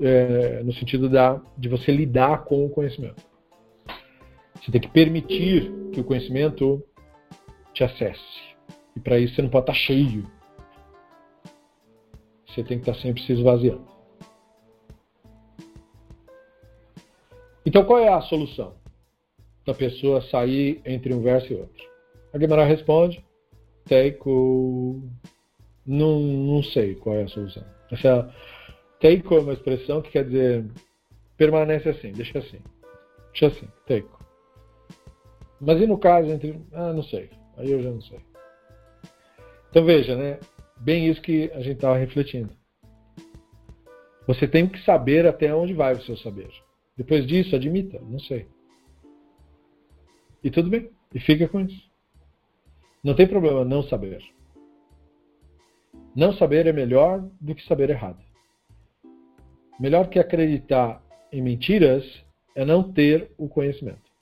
é, 0.00 0.62
no 0.62 0.72
sentido 0.72 1.08
da, 1.08 1.40
de 1.56 1.68
você 1.68 1.92
lidar 1.92 2.44
com 2.44 2.64
o 2.64 2.70
conhecimento. 2.70 3.22
Você 4.56 4.70
tem 4.70 4.80
que 4.80 4.88
permitir 4.88 5.72
que 5.92 6.00
o 6.00 6.04
conhecimento 6.04 6.82
te 7.72 7.82
acesse. 7.82 8.54
E 8.94 9.00
para 9.00 9.18
isso 9.18 9.34
você 9.34 9.42
não 9.42 9.48
pode 9.48 9.64
estar 9.64 9.74
cheio. 9.74 10.30
Você 12.46 12.62
tem 12.62 12.78
que 12.78 12.88
estar 12.88 13.00
sempre 13.00 13.22
se 13.22 13.32
esvaziando. 13.32 13.86
Então 17.64 17.84
qual 17.84 17.98
é 17.98 18.08
a 18.08 18.20
solução? 18.20 18.74
Da 19.64 19.72
pessoa 19.72 20.20
sair 20.22 20.82
entre 20.84 21.14
um 21.14 21.22
verso 21.22 21.52
e 21.52 21.56
outro. 21.56 21.91
A 22.32 22.38
Guimarães 22.38 22.68
responde, 22.68 23.24
Teiko. 23.84 25.02
Não, 25.84 26.20
não 26.20 26.62
sei 26.62 26.94
qual 26.94 27.16
é 27.16 27.24
a 27.24 27.28
solução. 27.28 27.64
Essa 27.90 28.32
Teiko 29.00 29.34
é 29.34 29.40
uma 29.40 29.52
expressão 29.52 30.00
que 30.00 30.10
quer 30.10 30.24
dizer 30.24 30.64
permanece 31.36 31.88
assim, 31.88 32.12
deixa 32.12 32.38
assim. 32.38 32.60
Deixa 33.32 33.48
assim, 33.48 33.68
Teiko. 33.86 34.18
Mas 35.60 35.80
e 35.80 35.86
no 35.86 35.98
caso 35.98 36.30
entre. 36.30 36.60
Ah, 36.72 36.92
não 36.92 37.02
sei. 37.02 37.30
Aí 37.56 37.70
eu 37.70 37.82
já 37.82 37.90
não 37.90 38.00
sei. 38.00 38.20
Então 39.70 39.84
veja, 39.84 40.16
né? 40.16 40.38
Bem 40.78 41.08
isso 41.08 41.20
que 41.20 41.50
a 41.52 41.60
gente 41.60 41.76
estava 41.76 41.96
refletindo. 41.96 42.50
Você 44.26 44.46
tem 44.46 44.68
que 44.68 44.82
saber 44.84 45.26
até 45.26 45.54
onde 45.54 45.74
vai 45.74 45.94
o 45.94 46.02
seu 46.02 46.16
saber. 46.16 46.48
Depois 46.96 47.26
disso, 47.26 47.56
admita, 47.56 48.00
não 48.00 48.18
sei. 48.18 48.46
E 50.42 50.50
tudo 50.50 50.70
bem. 50.70 50.90
E 51.14 51.20
fica 51.20 51.48
com 51.48 51.60
isso. 51.60 51.91
Não 53.02 53.14
tem 53.14 53.26
problema 53.26 53.64
não 53.64 53.82
saber. 53.82 54.22
Não 56.14 56.32
saber 56.34 56.66
é 56.66 56.72
melhor 56.72 57.28
do 57.40 57.54
que 57.54 57.66
saber 57.66 57.90
errado. 57.90 58.22
Melhor 59.80 60.08
que 60.08 60.20
acreditar 60.20 61.02
em 61.32 61.42
mentiras 61.42 62.04
é 62.54 62.64
não 62.64 62.92
ter 62.92 63.32
o 63.36 63.48
conhecimento. 63.48 64.12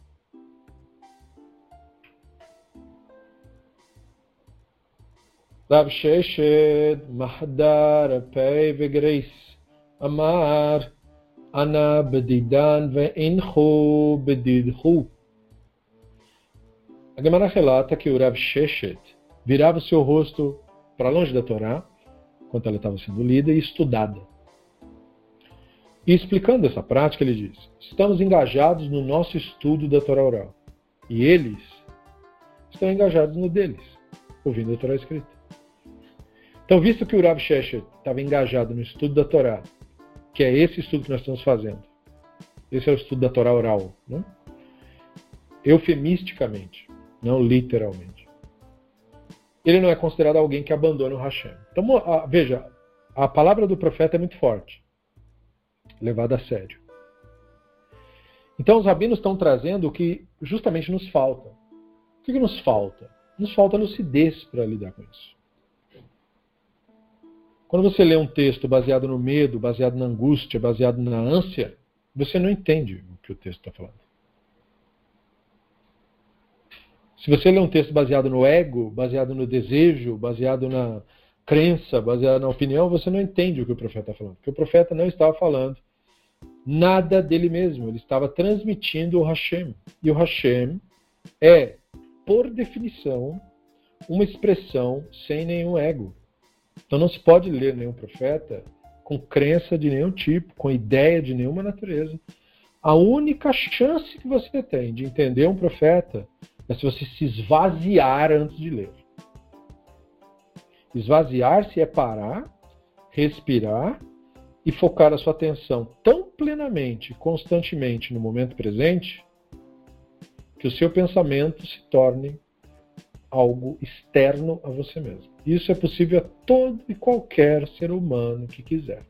Rav 5.71 5.91
Sheshed 5.91 7.05
Mahdar 7.11 8.23
Pei 8.33 8.73
Vegreis 8.73 9.31
Amar 10.01 10.91
Ana 11.53 12.03
Bedidan 12.03 12.89
Veinchu 12.89 14.17
Bedidhu 14.25 15.11
a 17.21 17.23
Gemara 17.23 17.49
relata 17.49 17.97
que 17.97 18.09
o 18.09 18.17
Rav 18.17 18.35
Sheshet 18.35 18.99
virava 19.45 19.77
o 19.77 19.81
seu 19.83 20.01
rosto 20.01 20.59
para 20.97 21.11
longe 21.11 21.35
da 21.35 21.43
Torá, 21.43 21.87
enquanto 22.41 22.67
ela 22.67 22.77
estava 22.77 22.97
sendo 22.97 23.23
lida 23.23 23.53
e 23.53 23.59
estudada. 23.59 24.23
E 26.07 26.15
explicando 26.15 26.67
essa 26.67 26.83
prática, 26.83 27.23
ele 27.23 27.35
diz: 27.35 27.71
estamos 27.79 28.23
engajados 28.23 28.89
no 28.89 29.05
nosso 29.05 29.37
estudo 29.37 29.87
da 29.87 30.01
Torá 30.01 30.25
oral. 30.25 30.55
E 31.11 31.23
eles 31.23 31.59
estão 32.71 32.91
engajados 32.91 33.37
no 33.37 33.51
deles, 33.51 33.83
ouvindo 34.43 34.73
a 34.73 34.79
Torá 34.79 34.95
escrita. 34.95 35.29
Então, 36.65 36.81
visto 36.81 37.05
que 37.05 37.17
o 37.17 37.23
Rav 37.23 37.39
Sheshet 37.39 37.85
estava 37.99 38.23
engajado 38.23 38.75
no 38.75 38.81
estudo 38.81 39.13
da 39.13 39.27
Torá, 39.27 39.63
que 40.33 40.43
é 40.43 40.51
esse 40.51 40.81
estudo 40.81 41.05
que 41.05 41.11
nós 41.11 41.21
estamos 41.21 41.43
fazendo, 41.43 41.83
esse 42.73 42.89
é 42.89 42.95
o 42.95 42.97
estudo 42.97 43.21
da 43.21 43.29
Torá 43.29 43.53
oral, 43.53 43.93
né? 44.09 44.25
eufemisticamente, 45.63 46.90
não 47.23 47.43
literalmente. 47.43 48.29
Ele 49.65 49.81
não 49.81 49.91
é 49.91 49.97
considerado 49.97 50.37
alguém 50.37 50.63
que 50.63 50.73
abandona 50.73 51.15
o 51.15 51.19
Hashem. 51.19 51.55
Então, 51.71 51.97
a, 51.97 52.27
veja, 52.27 52.67
a 53.15 53.29
palavra 53.29 53.67
do 53.67 53.77
profeta 53.77 54.17
é 54.17 54.19
muito 54.19 54.39
forte, 54.39 54.83
levada 56.01 56.37
a 56.37 56.41
sério. 56.41 56.81
Então, 58.59 58.79
os 58.79 58.87
rabinos 58.87 59.19
estão 59.19 59.37
trazendo 59.37 59.89
o 59.89 59.93
que 59.93 60.27
justamente 60.41 60.91
nos 60.91 61.09
falta. 61.09 61.49
O 61.49 62.23
que, 62.23 62.33
que 62.33 62.39
nos 62.39 62.59
falta? 62.61 63.11
Nos 63.39 63.55
falta 63.55 63.77
lucidez 63.77 64.45
para 64.45 64.67
lidar 64.67 64.93
com 64.93 65.03
isso. 65.03 65.41
Quando 67.67 67.91
você 67.91 68.03
lê 68.03 68.17
um 68.17 68.27
texto 68.27 68.67
baseado 68.67 69.07
no 69.07 69.19
medo, 69.19 69.59
baseado 69.59 69.97
na 69.97 70.05
angústia, 70.05 70.59
baseado 70.59 70.99
na 70.99 71.19
ânsia, 71.19 71.79
você 72.15 72.39
não 72.39 72.51
entende 72.51 73.05
o 73.13 73.17
que 73.23 73.33
o 73.33 73.37
texto 73.37 73.61
está 73.61 73.71
falando. 73.71 74.10
Se 77.25 77.31
você 77.31 77.51
lê 77.51 77.59
um 77.59 77.69
texto 77.69 77.93
baseado 77.93 78.31
no 78.31 78.47
ego, 78.47 78.91
baseado 78.91 79.35
no 79.35 79.47
desejo, 79.47 80.17
baseado 80.17 80.69
na 80.69 81.03
crença, 81.45 82.01
baseado 82.01 82.41
na 82.41 82.49
opinião, 82.49 82.89
você 82.89 83.11
não 83.11 83.21
entende 83.21 83.61
o 83.61 83.67
que 83.67 83.73
o 83.73 83.77
profeta 83.77 84.11
está 84.11 84.15
falando. 84.15 84.37
Porque 84.37 84.51
o 84.51 84.55
profeta 84.55 84.95
não 84.95 85.07
estava 85.07 85.35
falando 85.35 85.77
nada 86.65 87.23
dele 87.23 87.49
mesmo, 87.49 87.89
ele 87.89 87.99
estava 87.99 88.29
transmitindo 88.29 89.21
o 89.21 89.23
Hashem. 89.23 89.75
E 90.03 90.11
o 90.11 90.15
Hashem 90.15 90.81
é, 91.41 91.77
por 92.25 92.49
definição, 92.49 93.41
uma 94.09 94.25
expressão 94.25 95.05
sem 95.27 95.45
nenhum 95.45 95.77
ego. 95.77 96.15
Então 96.87 96.99
não 96.99 97.09
se 97.09 97.19
pode 97.19 97.51
ler 97.51 97.77
nenhum 97.77 97.93
profeta 97.93 98.65
com 99.05 99.19
crença 99.19 99.77
de 99.77 99.91
nenhum 99.91 100.11
tipo, 100.11 100.55
com 100.55 100.71
ideia 100.71 101.21
de 101.21 101.35
nenhuma 101.35 101.63
natureza. 101.63 102.19
A 102.83 102.95
única 102.95 103.53
chance 103.53 104.17
que 104.17 104.27
você 104.27 104.63
tem 104.63 104.95
de 104.95 105.05
entender 105.05 105.47
um 105.47 105.57
profeta 105.57 106.27
é 106.71 106.75
se 106.75 106.85
você 106.85 107.05
se 107.05 107.25
esvaziar 107.25 108.31
antes 108.31 108.57
de 108.57 108.71
ler. 108.71 108.93
Esvaziar-se 110.95 111.81
é 111.81 111.87
parar, 111.87 112.49
respirar 113.11 114.01
e 114.65 114.71
focar 114.71 115.13
a 115.13 115.19
sua 115.19 115.33
atenção 115.33 115.89
tão 116.05 116.31
plenamente, 116.31 117.13
constantemente 117.15 118.15
no 118.15 118.21
momento 118.21 118.55
presente, 118.55 119.25
que 120.61 120.69
o 120.69 120.71
seu 120.71 120.89
pensamento 120.91 121.67
se 121.67 121.83
torne 121.91 122.39
algo 123.29 123.77
externo 123.83 124.61
a 124.63 124.71
você 124.71 125.01
mesmo. 125.01 125.33
Isso 125.45 125.73
é 125.73 125.75
possível 125.75 126.21
a 126.21 126.45
todo 126.47 126.81
e 126.89 126.95
qualquer 126.95 127.67
ser 127.71 127.91
humano 127.91 128.47
que 128.47 128.63
quiser. 128.63 129.03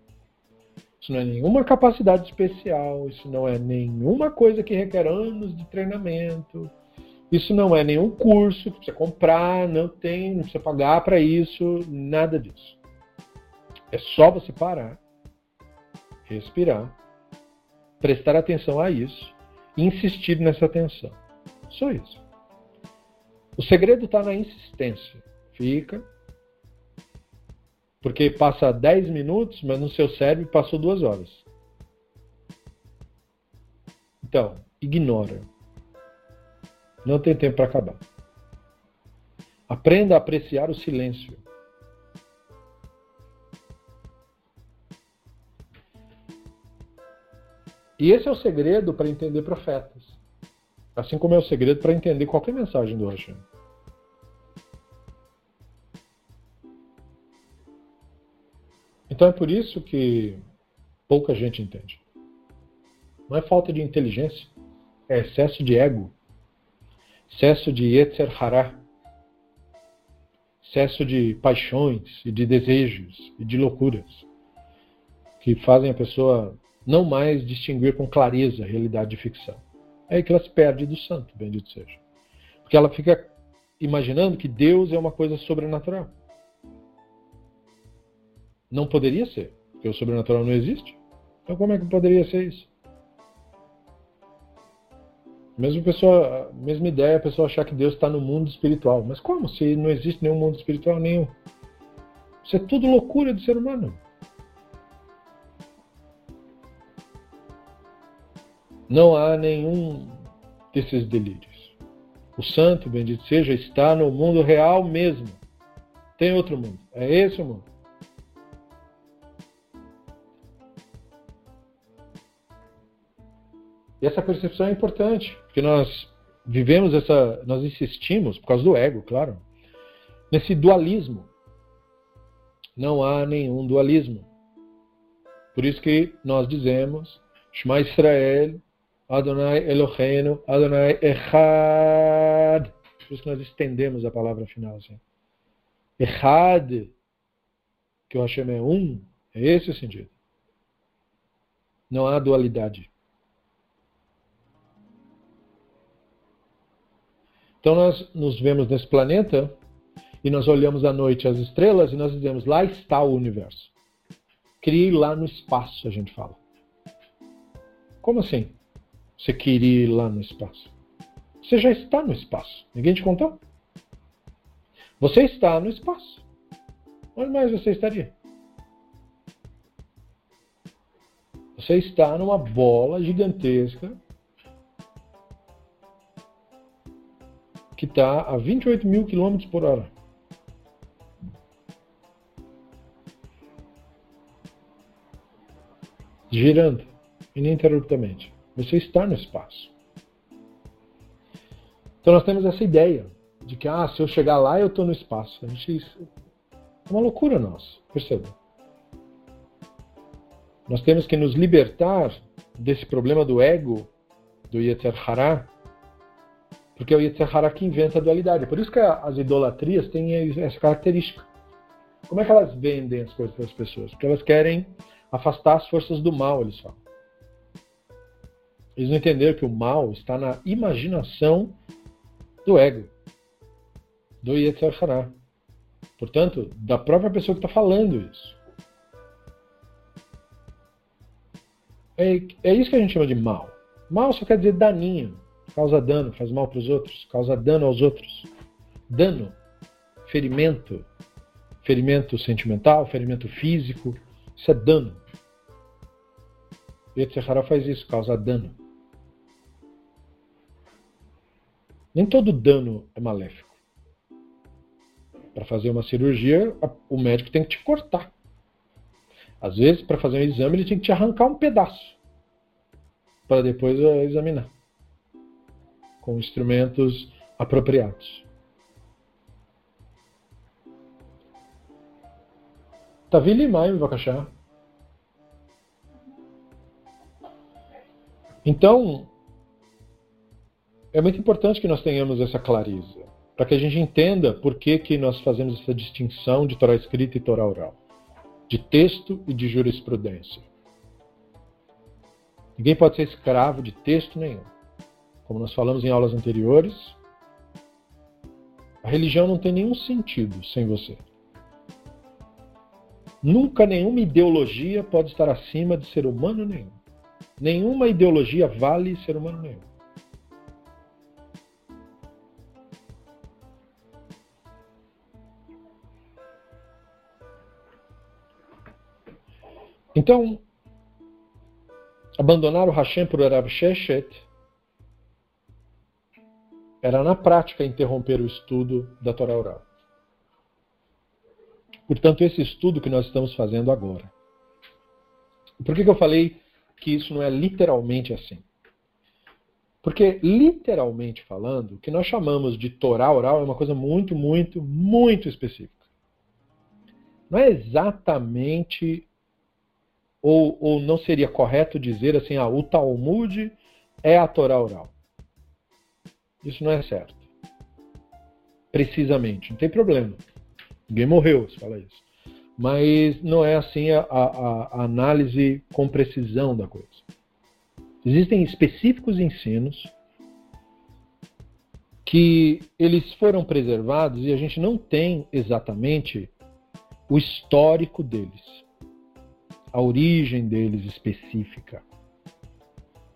Isso 0.98 1.12
não 1.12 1.20
é 1.20 1.24
nenhuma 1.24 1.62
capacidade 1.62 2.26
especial, 2.26 3.06
isso 3.08 3.28
não 3.28 3.46
é 3.46 3.58
nenhuma 3.58 4.30
coisa 4.30 4.62
que 4.62 4.74
requer 4.74 5.06
anos 5.06 5.54
de 5.54 5.64
treinamento, 5.66 6.70
isso 7.30 7.54
não 7.54 7.74
é 7.74 7.84
nenhum 7.84 8.10
curso 8.10 8.64
que 8.64 8.76
precisa 8.78 8.96
comprar, 8.96 9.68
não 9.68 9.88
tem, 9.88 10.34
não 10.34 10.42
precisa 10.42 10.62
pagar 10.62 11.02
para 11.02 11.20
isso, 11.20 11.80
nada 11.88 12.38
disso. 12.38 12.78
É 13.92 13.98
só 13.98 14.30
você 14.30 14.52
parar, 14.52 14.98
respirar, 16.24 16.96
prestar 18.00 18.36
atenção 18.36 18.80
a 18.80 18.90
isso 18.90 19.34
insistir 19.76 20.38
nessa 20.38 20.66
atenção. 20.66 21.10
Só 21.68 21.90
isso. 21.90 22.22
O 23.56 23.62
segredo 23.62 24.04
está 24.04 24.22
na 24.22 24.34
insistência. 24.34 25.22
Fica. 25.52 26.02
Porque 28.00 28.30
passa 28.30 28.72
10 28.72 29.10
minutos, 29.10 29.62
mas 29.62 29.78
no 29.78 29.88
seu 29.90 30.08
cérebro 30.10 30.50
passou 30.50 30.78
duas 30.78 31.02
horas. 31.02 31.28
Então, 34.24 34.56
ignora. 34.80 35.42
Não 37.04 37.18
tem 37.18 37.34
tempo 37.36 37.56
para 37.56 37.66
acabar. 37.66 37.96
Aprenda 39.68 40.14
a 40.14 40.18
apreciar 40.18 40.68
o 40.68 40.74
silêncio. 40.74 41.36
E 47.98 48.12
esse 48.12 48.26
é 48.26 48.30
o 48.30 48.36
segredo 48.36 48.94
para 48.94 49.08
entender 49.08 49.42
profetas. 49.42 50.02
Assim 50.96 51.18
como 51.18 51.34
é 51.34 51.38
o 51.38 51.42
segredo 51.42 51.80
para 51.80 51.92
entender 51.92 52.26
qualquer 52.26 52.52
mensagem 52.52 52.96
do 52.96 53.06
Hashem. 53.06 53.36
Então 59.10 59.28
é 59.28 59.32
por 59.32 59.50
isso 59.50 59.82
que 59.82 60.38
pouca 61.06 61.34
gente 61.34 61.60
entende. 61.60 62.00
Não 63.28 63.36
é 63.36 63.42
falta 63.42 63.70
de 63.70 63.82
inteligência, 63.82 64.48
é 65.08 65.18
excesso 65.18 65.62
de 65.62 65.76
ego 65.76 66.10
excesso 67.30 67.72
de 67.72 67.84
Yetzer 67.84 68.30
Hará, 68.42 68.74
excesso 70.62 71.04
de 71.04 71.34
paixões 71.36 72.20
e 72.24 72.30
de 72.30 72.44
desejos 72.46 73.32
e 73.38 73.44
de 73.44 73.56
loucuras 73.56 74.28
que 75.40 75.54
fazem 75.56 75.90
a 75.90 75.94
pessoa 75.94 76.56
não 76.86 77.04
mais 77.04 77.46
distinguir 77.46 77.96
com 77.96 78.06
clareza 78.06 78.62
a 78.62 78.66
realidade 78.66 79.10
de 79.10 79.16
ficção. 79.16 79.56
É 80.08 80.16
aí 80.16 80.22
que 80.22 80.32
ela 80.32 80.42
se 80.42 80.50
perde 80.50 80.86
do 80.86 80.96
santo, 80.96 81.32
bendito 81.36 81.70
seja. 81.70 81.98
Porque 82.62 82.76
ela 82.76 82.90
fica 82.90 83.26
imaginando 83.80 84.36
que 84.36 84.48
Deus 84.48 84.92
é 84.92 84.98
uma 84.98 85.10
coisa 85.10 85.36
sobrenatural. 85.38 86.10
Não 88.70 88.86
poderia 88.86 89.26
ser, 89.26 89.52
porque 89.72 89.88
o 89.88 89.94
sobrenatural 89.94 90.44
não 90.44 90.52
existe. 90.52 90.96
Então 91.42 91.56
como 91.56 91.72
é 91.72 91.78
que 91.78 91.86
poderia 91.86 92.24
ser 92.26 92.48
isso? 92.48 92.69
Mesma 95.60 95.82
pessoa, 95.82 96.50
mesma 96.54 96.88
ideia, 96.88 97.18
a 97.18 97.20
pessoa 97.20 97.44
achar 97.44 97.66
que 97.66 97.74
Deus 97.74 97.92
está 97.92 98.08
no 98.08 98.18
mundo 98.18 98.48
espiritual. 98.48 99.04
Mas 99.06 99.20
como? 99.20 99.46
Se 99.46 99.76
não 99.76 99.90
existe 99.90 100.22
nenhum 100.22 100.36
mundo 100.36 100.56
espiritual 100.56 100.98
nenhum. 100.98 101.28
Isso 102.42 102.56
é 102.56 102.58
tudo 102.60 102.86
loucura 102.86 103.34
do 103.34 103.42
ser 103.42 103.58
humano. 103.58 103.92
Não 108.88 109.14
há 109.14 109.36
nenhum 109.36 110.08
desses 110.72 111.06
delírios. 111.06 111.76
O 112.38 112.42
santo, 112.42 112.88
bendito 112.88 113.22
seja, 113.26 113.52
está 113.52 113.94
no 113.94 114.10
mundo 114.10 114.40
real 114.40 114.82
mesmo. 114.82 115.28
Tem 116.16 116.32
outro 116.32 116.56
mundo. 116.56 116.78
É 116.94 117.06
esse 117.06 117.42
o 117.42 117.44
mundo. 117.44 117.64
E 124.00 124.06
essa 124.06 124.22
percepção 124.22 124.66
é 124.66 124.72
importante, 124.72 125.36
porque 125.44 125.60
nós 125.60 126.10
vivemos 126.46 126.94
essa, 126.94 127.42
nós 127.46 127.62
insistimos, 127.62 128.38
por 128.38 128.46
causa 128.48 128.64
do 128.64 128.76
ego, 128.76 129.02
claro, 129.02 129.36
nesse 130.32 130.54
dualismo. 130.54 131.28
Não 132.76 133.02
há 133.02 133.26
nenhum 133.26 133.66
dualismo. 133.66 134.24
Por 135.54 135.64
isso 135.64 135.82
que 135.82 136.14
nós 136.24 136.48
dizemos, 136.48 137.20
Shema 137.52 137.80
Israel, 137.80 138.60
Adonai 139.08 139.68
Eloheinu, 139.68 140.42
Adonai 140.46 140.98
Echad. 141.02 142.72
Por 143.06 143.14
isso 143.14 143.22
que 143.22 143.30
nós 143.30 143.40
estendemos 143.40 144.04
a 144.04 144.10
palavra 144.10 144.46
final 144.46 144.76
assim. 144.76 144.98
Echad, 145.98 146.88
que 148.08 148.16
o 148.16 148.22
Hashem 148.22 148.50
é 148.50 148.62
um, 148.62 149.04
é 149.34 149.42
esse 149.42 149.70
o 149.70 149.74
sentido. 149.74 150.08
Não 151.90 152.06
há 152.06 152.18
dualidade. 152.18 152.88
Então 157.60 157.74
nós 157.74 158.08
nos 158.14 158.40
vemos 158.40 158.68
nesse 158.68 158.86
planeta 158.86 159.54
e 160.24 160.30
nós 160.30 160.48
olhamos 160.48 160.84
à 160.84 160.92
noite 160.92 161.28
as 161.28 161.36
estrelas 161.36 161.92
e 161.92 161.96
nós 161.96 162.12
dizemos: 162.12 162.46
lá 162.46 162.64
está 162.64 163.02
o 163.02 163.14
universo. 163.14 163.70
Crie 164.62 164.90
lá 164.90 165.14
no 165.14 165.24
espaço, 165.26 165.86
a 165.86 165.90
gente 165.90 166.12
fala. 166.12 166.34
Como 168.00 168.20
assim? 168.20 168.48
Você 169.18 169.32
queria 169.32 169.84
ir 169.84 169.88
lá 169.88 170.08
no 170.08 170.20
espaço? 170.20 170.70
Você 171.42 171.58
já 171.58 171.70
está 171.70 172.02
no 172.02 172.12
espaço. 172.12 172.66
Ninguém 172.74 172.94
te 172.94 173.02
contou? 173.02 173.38
Você 174.98 175.22
está 175.24 175.60
no 175.60 175.68
espaço. 175.68 176.24
Onde 177.16 177.30
mais 177.30 177.50
você 177.50 177.70
estaria? 177.72 178.14
Você 181.56 181.76
está 181.76 182.16
numa 182.16 182.38
bola 182.38 183.02
gigantesca 183.02 183.92
que 187.80 187.86
está 187.86 188.20
a 188.20 188.36
28 188.36 188.86
mil 188.86 189.06
quilômetros 189.06 189.48
por 189.48 189.64
hora. 189.64 189.90
Girando 196.30 196.84
ininterruptamente. 197.34 198.34
Você 198.54 198.76
está 198.76 199.06
no 199.06 199.14
espaço. 199.14 199.72
Então 202.02 202.12
nós 202.12 202.22
temos 202.22 202.44
essa 202.44 202.62
ideia 202.62 203.06
de 203.46 203.56
que 203.56 203.66
ah, 203.66 203.88
se 203.88 204.02
eu 204.02 204.06
chegar 204.06 204.36
lá 204.36 204.60
eu 204.60 204.66
estou 204.66 204.84
no 204.84 204.92
espaço. 204.92 205.42
A 205.42 205.48
gente, 205.48 205.82
é 206.06 206.90
uma 206.90 207.00
loucura 207.00 207.38
nossa, 207.38 207.78
perceba. 207.94 208.28
Nós 210.68 210.82
temos 210.82 211.06
que 211.06 211.16
nos 211.16 211.32
libertar 211.32 212.12
desse 212.58 212.84
problema 212.84 213.24
do 213.24 213.40
ego, 213.40 213.88
do 214.50 214.60
Yetzer 214.60 214.94
Hará, 215.08 215.48
porque 216.80 216.94
o 216.94 217.00
Yetzirah 217.00 217.50
que 217.50 217.66
inventa 217.66 217.98
a 217.98 218.00
dualidade. 218.00 218.46
Por 218.46 218.58
isso 218.58 218.72
que 218.72 218.78
as 218.78 219.18
idolatrias 219.18 219.86
têm 219.88 220.14
essa 220.40 220.58
característica. 220.58 221.22
Como 222.08 222.22
é 222.22 222.24
que 222.24 222.30
elas 222.30 222.54
vendem 222.54 223.02
as 223.02 223.12
coisas 223.12 223.36
para 223.36 223.44
as 223.44 223.52
pessoas? 223.52 223.90
Porque 223.90 224.06
elas 224.06 224.22
querem 224.22 224.66
afastar 225.12 225.58
as 225.58 225.68
forças 225.68 226.00
do 226.00 226.10
mal, 226.10 226.40
eles 226.40 226.58
falam. 226.58 226.78
Eles 228.74 228.88
não 228.88 228.96
entenderam 228.96 229.38
que 229.38 229.44
o 229.44 229.48
mal 229.50 229.92
está 229.92 230.16
na 230.16 230.40
imaginação 230.46 231.52
do 232.46 232.58
ego, 232.58 232.88
do 234.22 234.38
Yetzirah. 234.38 235.12
Portanto, 235.98 236.50
da 236.56 236.78
própria 236.78 237.10
pessoa 237.10 237.36
que 237.38 237.44
está 237.44 237.54
falando 237.54 238.10
isso. 238.10 238.38
É, 241.98 242.22
é 242.42 242.54
isso 242.54 242.70
que 242.70 242.76
a 242.76 242.80
gente 242.80 242.94
chama 242.94 243.06
de 243.06 243.14
mal. 243.14 243.50
Mal 243.90 244.14
só 244.14 244.24
quer 244.24 244.38
dizer 244.38 244.54
daninho 244.54 245.19
causa 245.54 245.80
dano, 245.80 246.12
faz 246.12 246.30
mal 246.30 246.48
para 246.48 246.58
os 246.58 246.68
outros, 246.68 247.06
causa 247.10 247.36
dano 247.36 247.66
aos 247.66 247.80
outros. 247.80 248.24
Dano, 248.88 249.32
ferimento, 250.06 250.84
ferimento 251.62 252.18
sentimental, 252.18 252.86
ferimento 252.86 253.28
físico, 253.28 253.96
isso 254.36 254.50
é 254.50 254.54
dano. 254.54 254.96
Yetzirah 256.96 257.42
faz 257.44 257.66
isso, 257.66 257.86
causa 257.86 258.16
dano. 258.16 258.54
Nem 261.94 262.06
todo 262.06 262.32
dano 262.32 262.88
é 262.94 263.00
maléfico. 263.00 263.48
Para 265.34 265.44
fazer 265.44 265.70
uma 265.70 265.82
cirurgia, 265.82 266.54
o 266.88 267.00
médico 267.00 267.30
tem 267.30 267.42
que 267.42 267.50
te 267.50 267.64
cortar. 267.64 268.12
Às 269.40 269.56
vezes, 269.56 269.82
para 269.82 269.98
fazer 269.98 270.18
um 270.18 270.22
exame, 270.22 270.56
ele 270.56 270.68
tem 270.68 270.78
que 270.78 270.84
te 270.84 270.92
arrancar 270.92 271.26
um 271.26 271.36
pedaço 271.36 271.98
para 273.26 273.42
depois 273.42 273.78
eh, 273.78 274.04
examinar 274.04 274.50
com 276.09 276.19
instrumentos 276.19 277.11
apropriados. 277.37 278.25
תביא 283.09 283.33
לי 283.33 283.47
מים 283.47 283.79
בבקשה. 283.79 284.23
Então, 288.45 289.07
é 290.93 291.01
muito 291.01 291.17
importante 291.17 291.59
que 291.59 291.67
nós 291.67 291.81
tenhamos 291.81 292.21
essa 292.21 292.37
clareza, 292.37 293.03
para 293.35 293.45
que 293.45 293.55
a 293.55 293.57
gente 293.57 293.79
entenda 293.79 294.33
por 294.33 294.55
que, 294.55 294.77
que 294.77 294.97
nós 294.99 295.19
fazemos 295.21 295.59
essa 295.59 295.73
distinção 295.73 296.45
de 296.45 296.55
Torá 296.55 296.75
escrita 296.75 297.17
e 297.17 297.21
Torá 297.21 297.43
oral, 297.45 297.73
de 298.47 298.59
texto 298.59 299.19
e 299.27 299.33
de 299.33 299.47
jurisprudência. 299.47 300.43
Ninguém 302.57 302.75
pode 302.75 302.97
ser 302.97 303.03
escravo 303.03 303.63
de 303.63 303.71
texto 303.71 304.19
nenhum 304.19 304.43
como 305.30 305.38
nós 305.38 305.54
falamos 305.54 305.84
em 305.84 305.90
aulas 305.90 306.12
anteriores, 306.12 306.74
a 308.82 308.90
religião 308.90 309.28
não 309.28 309.38
tem 309.38 309.52
nenhum 309.52 309.76
sentido 309.76 310.44
sem 310.44 310.66
você. 310.66 310.98
Nunca 313.22 313.64
nenhuma 313.64 314.00
ideologia 314.00 314.82
pode 314.82 315.12
estar 315.12 315.28
acima 315.28 315.76
de 315.76 315.86
ser 315.92 316.04
humano 316.04 316.44
nenhum. 316.44 316.72
Nenhuma 317.40 317.86
ideologia 317.86 318.48
vale 318.48 318.96
ser 319.04 319.16
humano 319.16 319.40
nenhum. 319.40 319.60
Então, 329.94 330.40
abandonar 332.18 332.68
o 332.68 332.72
Hashem 332.72 333.06
por 333.06 333.22
Arab 333.22 333.48
Sheshet 333.48 334.28
era 336.82 337.02
na 337.02 337.14
prática 337.14 337.64
interromper 337.64 338.20
o 338.20 338.26
estudo 338.26 338.96
da 339.00 339.12
Torá 339.12 339.36
oral. 339.36 339.62
Portanto, 341.86 342.22
esse 342.22 342.40
estudo 342.40 342.80
que 342.80 342.88
nós 342.88 343.06
estamos 343.06 343.34
fazendo 343.34 343.70
agora. 343.70 344.10
Por 345.64 345.74
que, 345.74 345.84
que 345.84 345.90
eu 345.90 345.96
falei 345.96 346.40
que 346.80 346.92
isso 346.92 347.12
não 347.14 347.22
é 347.22 347.30
literalmente 347.30 348.12
assim. 348.12 348.42
Porque, 349.82 350.18
literalmente 350.22 351.22
falando, 351.24 351.72
o 351.72 351.78
que 351.78 351.90
nós 351.90 352.06
chamamos 352.06 352.58
de 352.58 352.68
Torá 352.68 353.10
oral 353.12 353.40
é 353.40 353.44
uma 353.44 353.54
coisa 353.54 353.74
muito, 353.74 354.14
muito, 354.14 354.60
muito 354.60 355.28
específica. 355.28 355.86
Não 357.30 357.38
é 357.38 357.48
exatamente, 357.48 359.06
ou, 360.20 360.58
ou 360.60 360.80
não 360.80 360.98
seria 360.98 361.28
correto 361.28 361.78
dizer 361.78 362.16
assim, 362.16 362.36
ah, 362.36 362.48
o 362.48 362.62
Talmud 362.62 363.50
é 364.02 364.18
a 364.18 364.26
Torá 364.26 364.60
oral. 364.60 364.88
Isso 366.44 366.64
não 366.64 366.72
é 366.72 366.82
certo. 366.82 367.14
Precisamente, 368.72 369.50
não 369.50 369.58
tem 369.58 369.68
problema. 369.68 370.16
Ninguém 370.88 371.06
morreu 371.06 371.48
se 371.48 371.58
fala 371.58 371.78
isso. 371.78 372.02
Mas 372.58 373.22
não 373.22 373.44
é 373.44 373.56
assim 373.56 373.90
a, 373.90 374.00
a, 374.00 374.80
a 374.80 374.84
análise 374.84 375.62
com 375.72 375.88
precisão 375.88 376.56
da 376.56 376.66
coisa. 376.66 376.88
Existem 378.04 378.42
específicos 378.42 379.18
ensinos 379.18 379.86
que 382.04 382.60
eles 382.78 383.12
foram 383.14 383.44
preservados 383.44 384.24
e 384.24 384.32
a 384.32 384.36
gente 384.36 384.58
não 384.58 384.76
tem 384.76 385.26
exatamente 385.32 386.28
o 387.08 387.16
histórico 387.18 388.02
deles, 388.02 388.64
a 389.72 389.80
origem 389.80 390.48
deles 390.48 390.84
específica. 390.86 391.82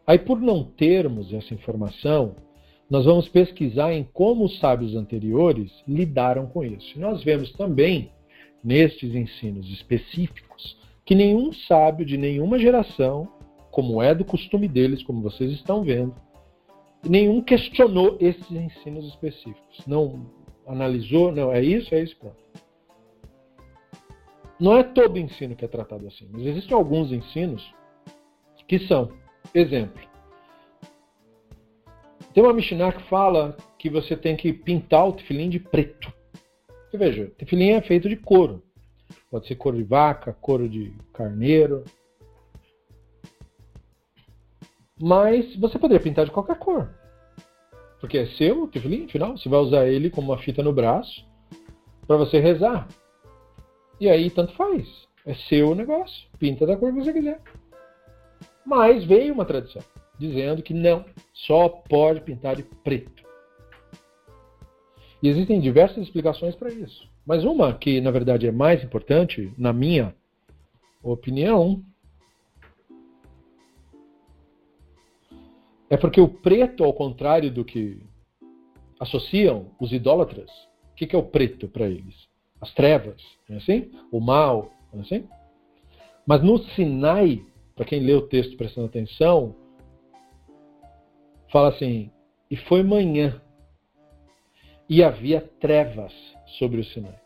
Aí, 0.07 0.19
por 0.19 0.41
não 0.41 0.65
termos 0.65 1.33
essa 1.33 1.55
informação, 1.55 2.37
nós 2.94 3.07
vamos 3.07 3.28
pesquisar 3.28 3.92
em 3.92 4.04
como 4.04 4.44
os 4.44 4.61
sábios 4.61 4.94
anteriores 4.94 5.83
lidaram 5.87 6.46
com 6.46 6.62
isso. 6.62 6.96
nós 6.96 7.24
vemos 7.24 7.50
também, 7.54 8.12
nestes 8.62 9.12
ensinos 9.16 9.68
específicos, 9.68 10.78
que 11.04 11.12
nenhum 11.12 11.52
sábio 11.52 12.07
de 12.07 12.16
nenhuma 12.16 12.57
geração 12.57 13.28
como 13.68 14.00
é 14.00 14.14
do 14.14 14.24
costume 14.24 14.68
deles, 14.68 15.02
como 15.02 15.20
vocês 15.20 15.50
estão 15.50 15.83
vendo. 15.83 16.14
Nenhum 17.04 17.42
questionou 17.42 18.16
esses 18.20 18.48
ensinos 18.48 19.09
específicos. 19.09 19.85
Não 19.88 20.30
analisou, 20.64 21.33
não, 21.33 21.50
é 21.50 21.61
isso, 21.61 21.92
é 21.96 22.00
isso, 22.00 22.16
pronto. 22.16 22.37
Não 24.61 24.76
é 24.76 24.85
todo 24.85 25.18
ensino 25.18 25.57
que 25.57 25.64
é 25.64 25.68
tratado 25.68 26.07
assim, 26.07 26.28
mas 26.30 26.46
existem 26.46 26.76
alguns 26.76 27.11
ensinos 27.11 27.74
que 28.68 28.78
são. 28.78 29.11
Exemplo. 29.52 30.13
Tem 32.35 32.42
uma 32.42 32.53
Mishnah 32.53 32.92
que 32.92 33.09
fala 33.09 33.57
que 33.79 33.88
você 33.88 34.16
tem 34.16 34.37
que 34.37 34.53
pintar 34.53 35.07
o 35.07 35.12
tefilim 35.12 35.49
de 35.49 35.61
preto. 35.61 36.12
Você 36.90 36.99
veja, 36.99 37.31
tefilim 37.38 37.70
é 37.70 37.81
feito 37.81 38.09
de 38.09 38.16
couro. 38.16 38.61
Pode 39.31 39.47
ser 39.47 39.55
couro 39.55 39.77
de 39.77 39.85
vaca, 39.85 40.33
couro 40.33 40.68
de 40.68 40.92
carneiro, 41.12 41.85
mas 45.01 45.55
você 45.57 45.79
poderia 45.79 46.03
pintar 46.03 46.25
de 46.25 46.33
qualquer 46.33 46.59
cor. 46.59 46.90
Porque 48.01 48.18
é 48.18 48.27
seu, 48.27 48.66
tefilim, 48.66 49.05
afinal, 49.05 49.38
você 49.38 49.49
vai 49.49 49.61
usar 49.61 49.87
ele 49.87 50.11
como 50.11 50.33
uma 50.33 50.38
fita 50.38 50.62
no 50.62 50.73
braço 50.73 51.25
para 52.05 52.16
você 52.16 52.40
rezar. 52.40 52.88
E 54.01 54.09
aí 54.09 54.29
tanto 54.29 54.53
faz. 54.57 54.88
É 55.25 55.35
seu 55.35 55.70
o 55.70 55.75
negócio. 55.75 56.29
Pinta 56.38 56.66
da 56.66 56.77
cor 56.77 56.92
que 56.92 57.01
você 57.01 57.12
quiser. 57.12 57.40
Mas 58.66 59.05
veio 59.05 59.33
uma 59.33 59.44
tradição 59.44 59.83
dizendo 60.18 60.62
que 60.62 60.74
não, 60.74 61.05
só 61.33 61.68
pode 61.68 62.20
pintar 62.20 62.57
de 62.57 62.62
preto. 62.62 63.24
E 65.22 65.29
existem 65.29 65.61
diversas 65.61 65.98
explicações 65.98 66.55
para 66.55 66.72
isso. 66.72 67.09
Mas 67.27 67.44
uma 67.44 67.72
que, 67.72 68.00
na 68.00 68.11
verdade, 68.11 68.46
é 68.46 68.53
mais 68.53 68.85
importante, 68.85 69.53
na 69.57 69.72
minha 69.72 70.14
opinião, 71.03 71.83
É 75.94 75.96
porque 75.96 76.20
o 76.20 76.27
preto, 76.27 76.83
ao 76.83 76.92
contrário 76.92 77.53
do 77.53 77.64
que 77.64 78.03
associam 78.98 79.70
os 79.79 79.92
idólatras, 79.92 80.50
o 80.90 80.94
que, 80.96 81.14
é 81.14 81.18
o 81.18 81.22
preto 81.22 81.68
para 81.68 81.87
eles? 81.87 82.16
As 82.61 82.74
trevas, 82.74 83.22
é 83.48 83.55
assim? 83.55 83.92
O 84.11 84.18
mal, 84.18 84.72
é 84.92 84.98
assim? 84.98 85.29
Mas 86.27 86.42
no 86.42 86.59
Sinai, 86.59 87.44
para 87.77 87.85
quem 87.85 88.00
lê 88.00 88.12
o 88.12 88.27
texto 88.27 88.57
prestando 88.57 88.88
atenção, 88.88 89.55
fala 91.55 91.69
assim: 91.69 92.11
e 92.51 92.57
foi 92.57 92.83
manhã, 92.83 93.40
e 94.88 95.05
havia 95.05 95.40
trevas 95.61 96.12
sobre 96.59 96.81
o 96.81 96.85
Sinai. 96.85 97.21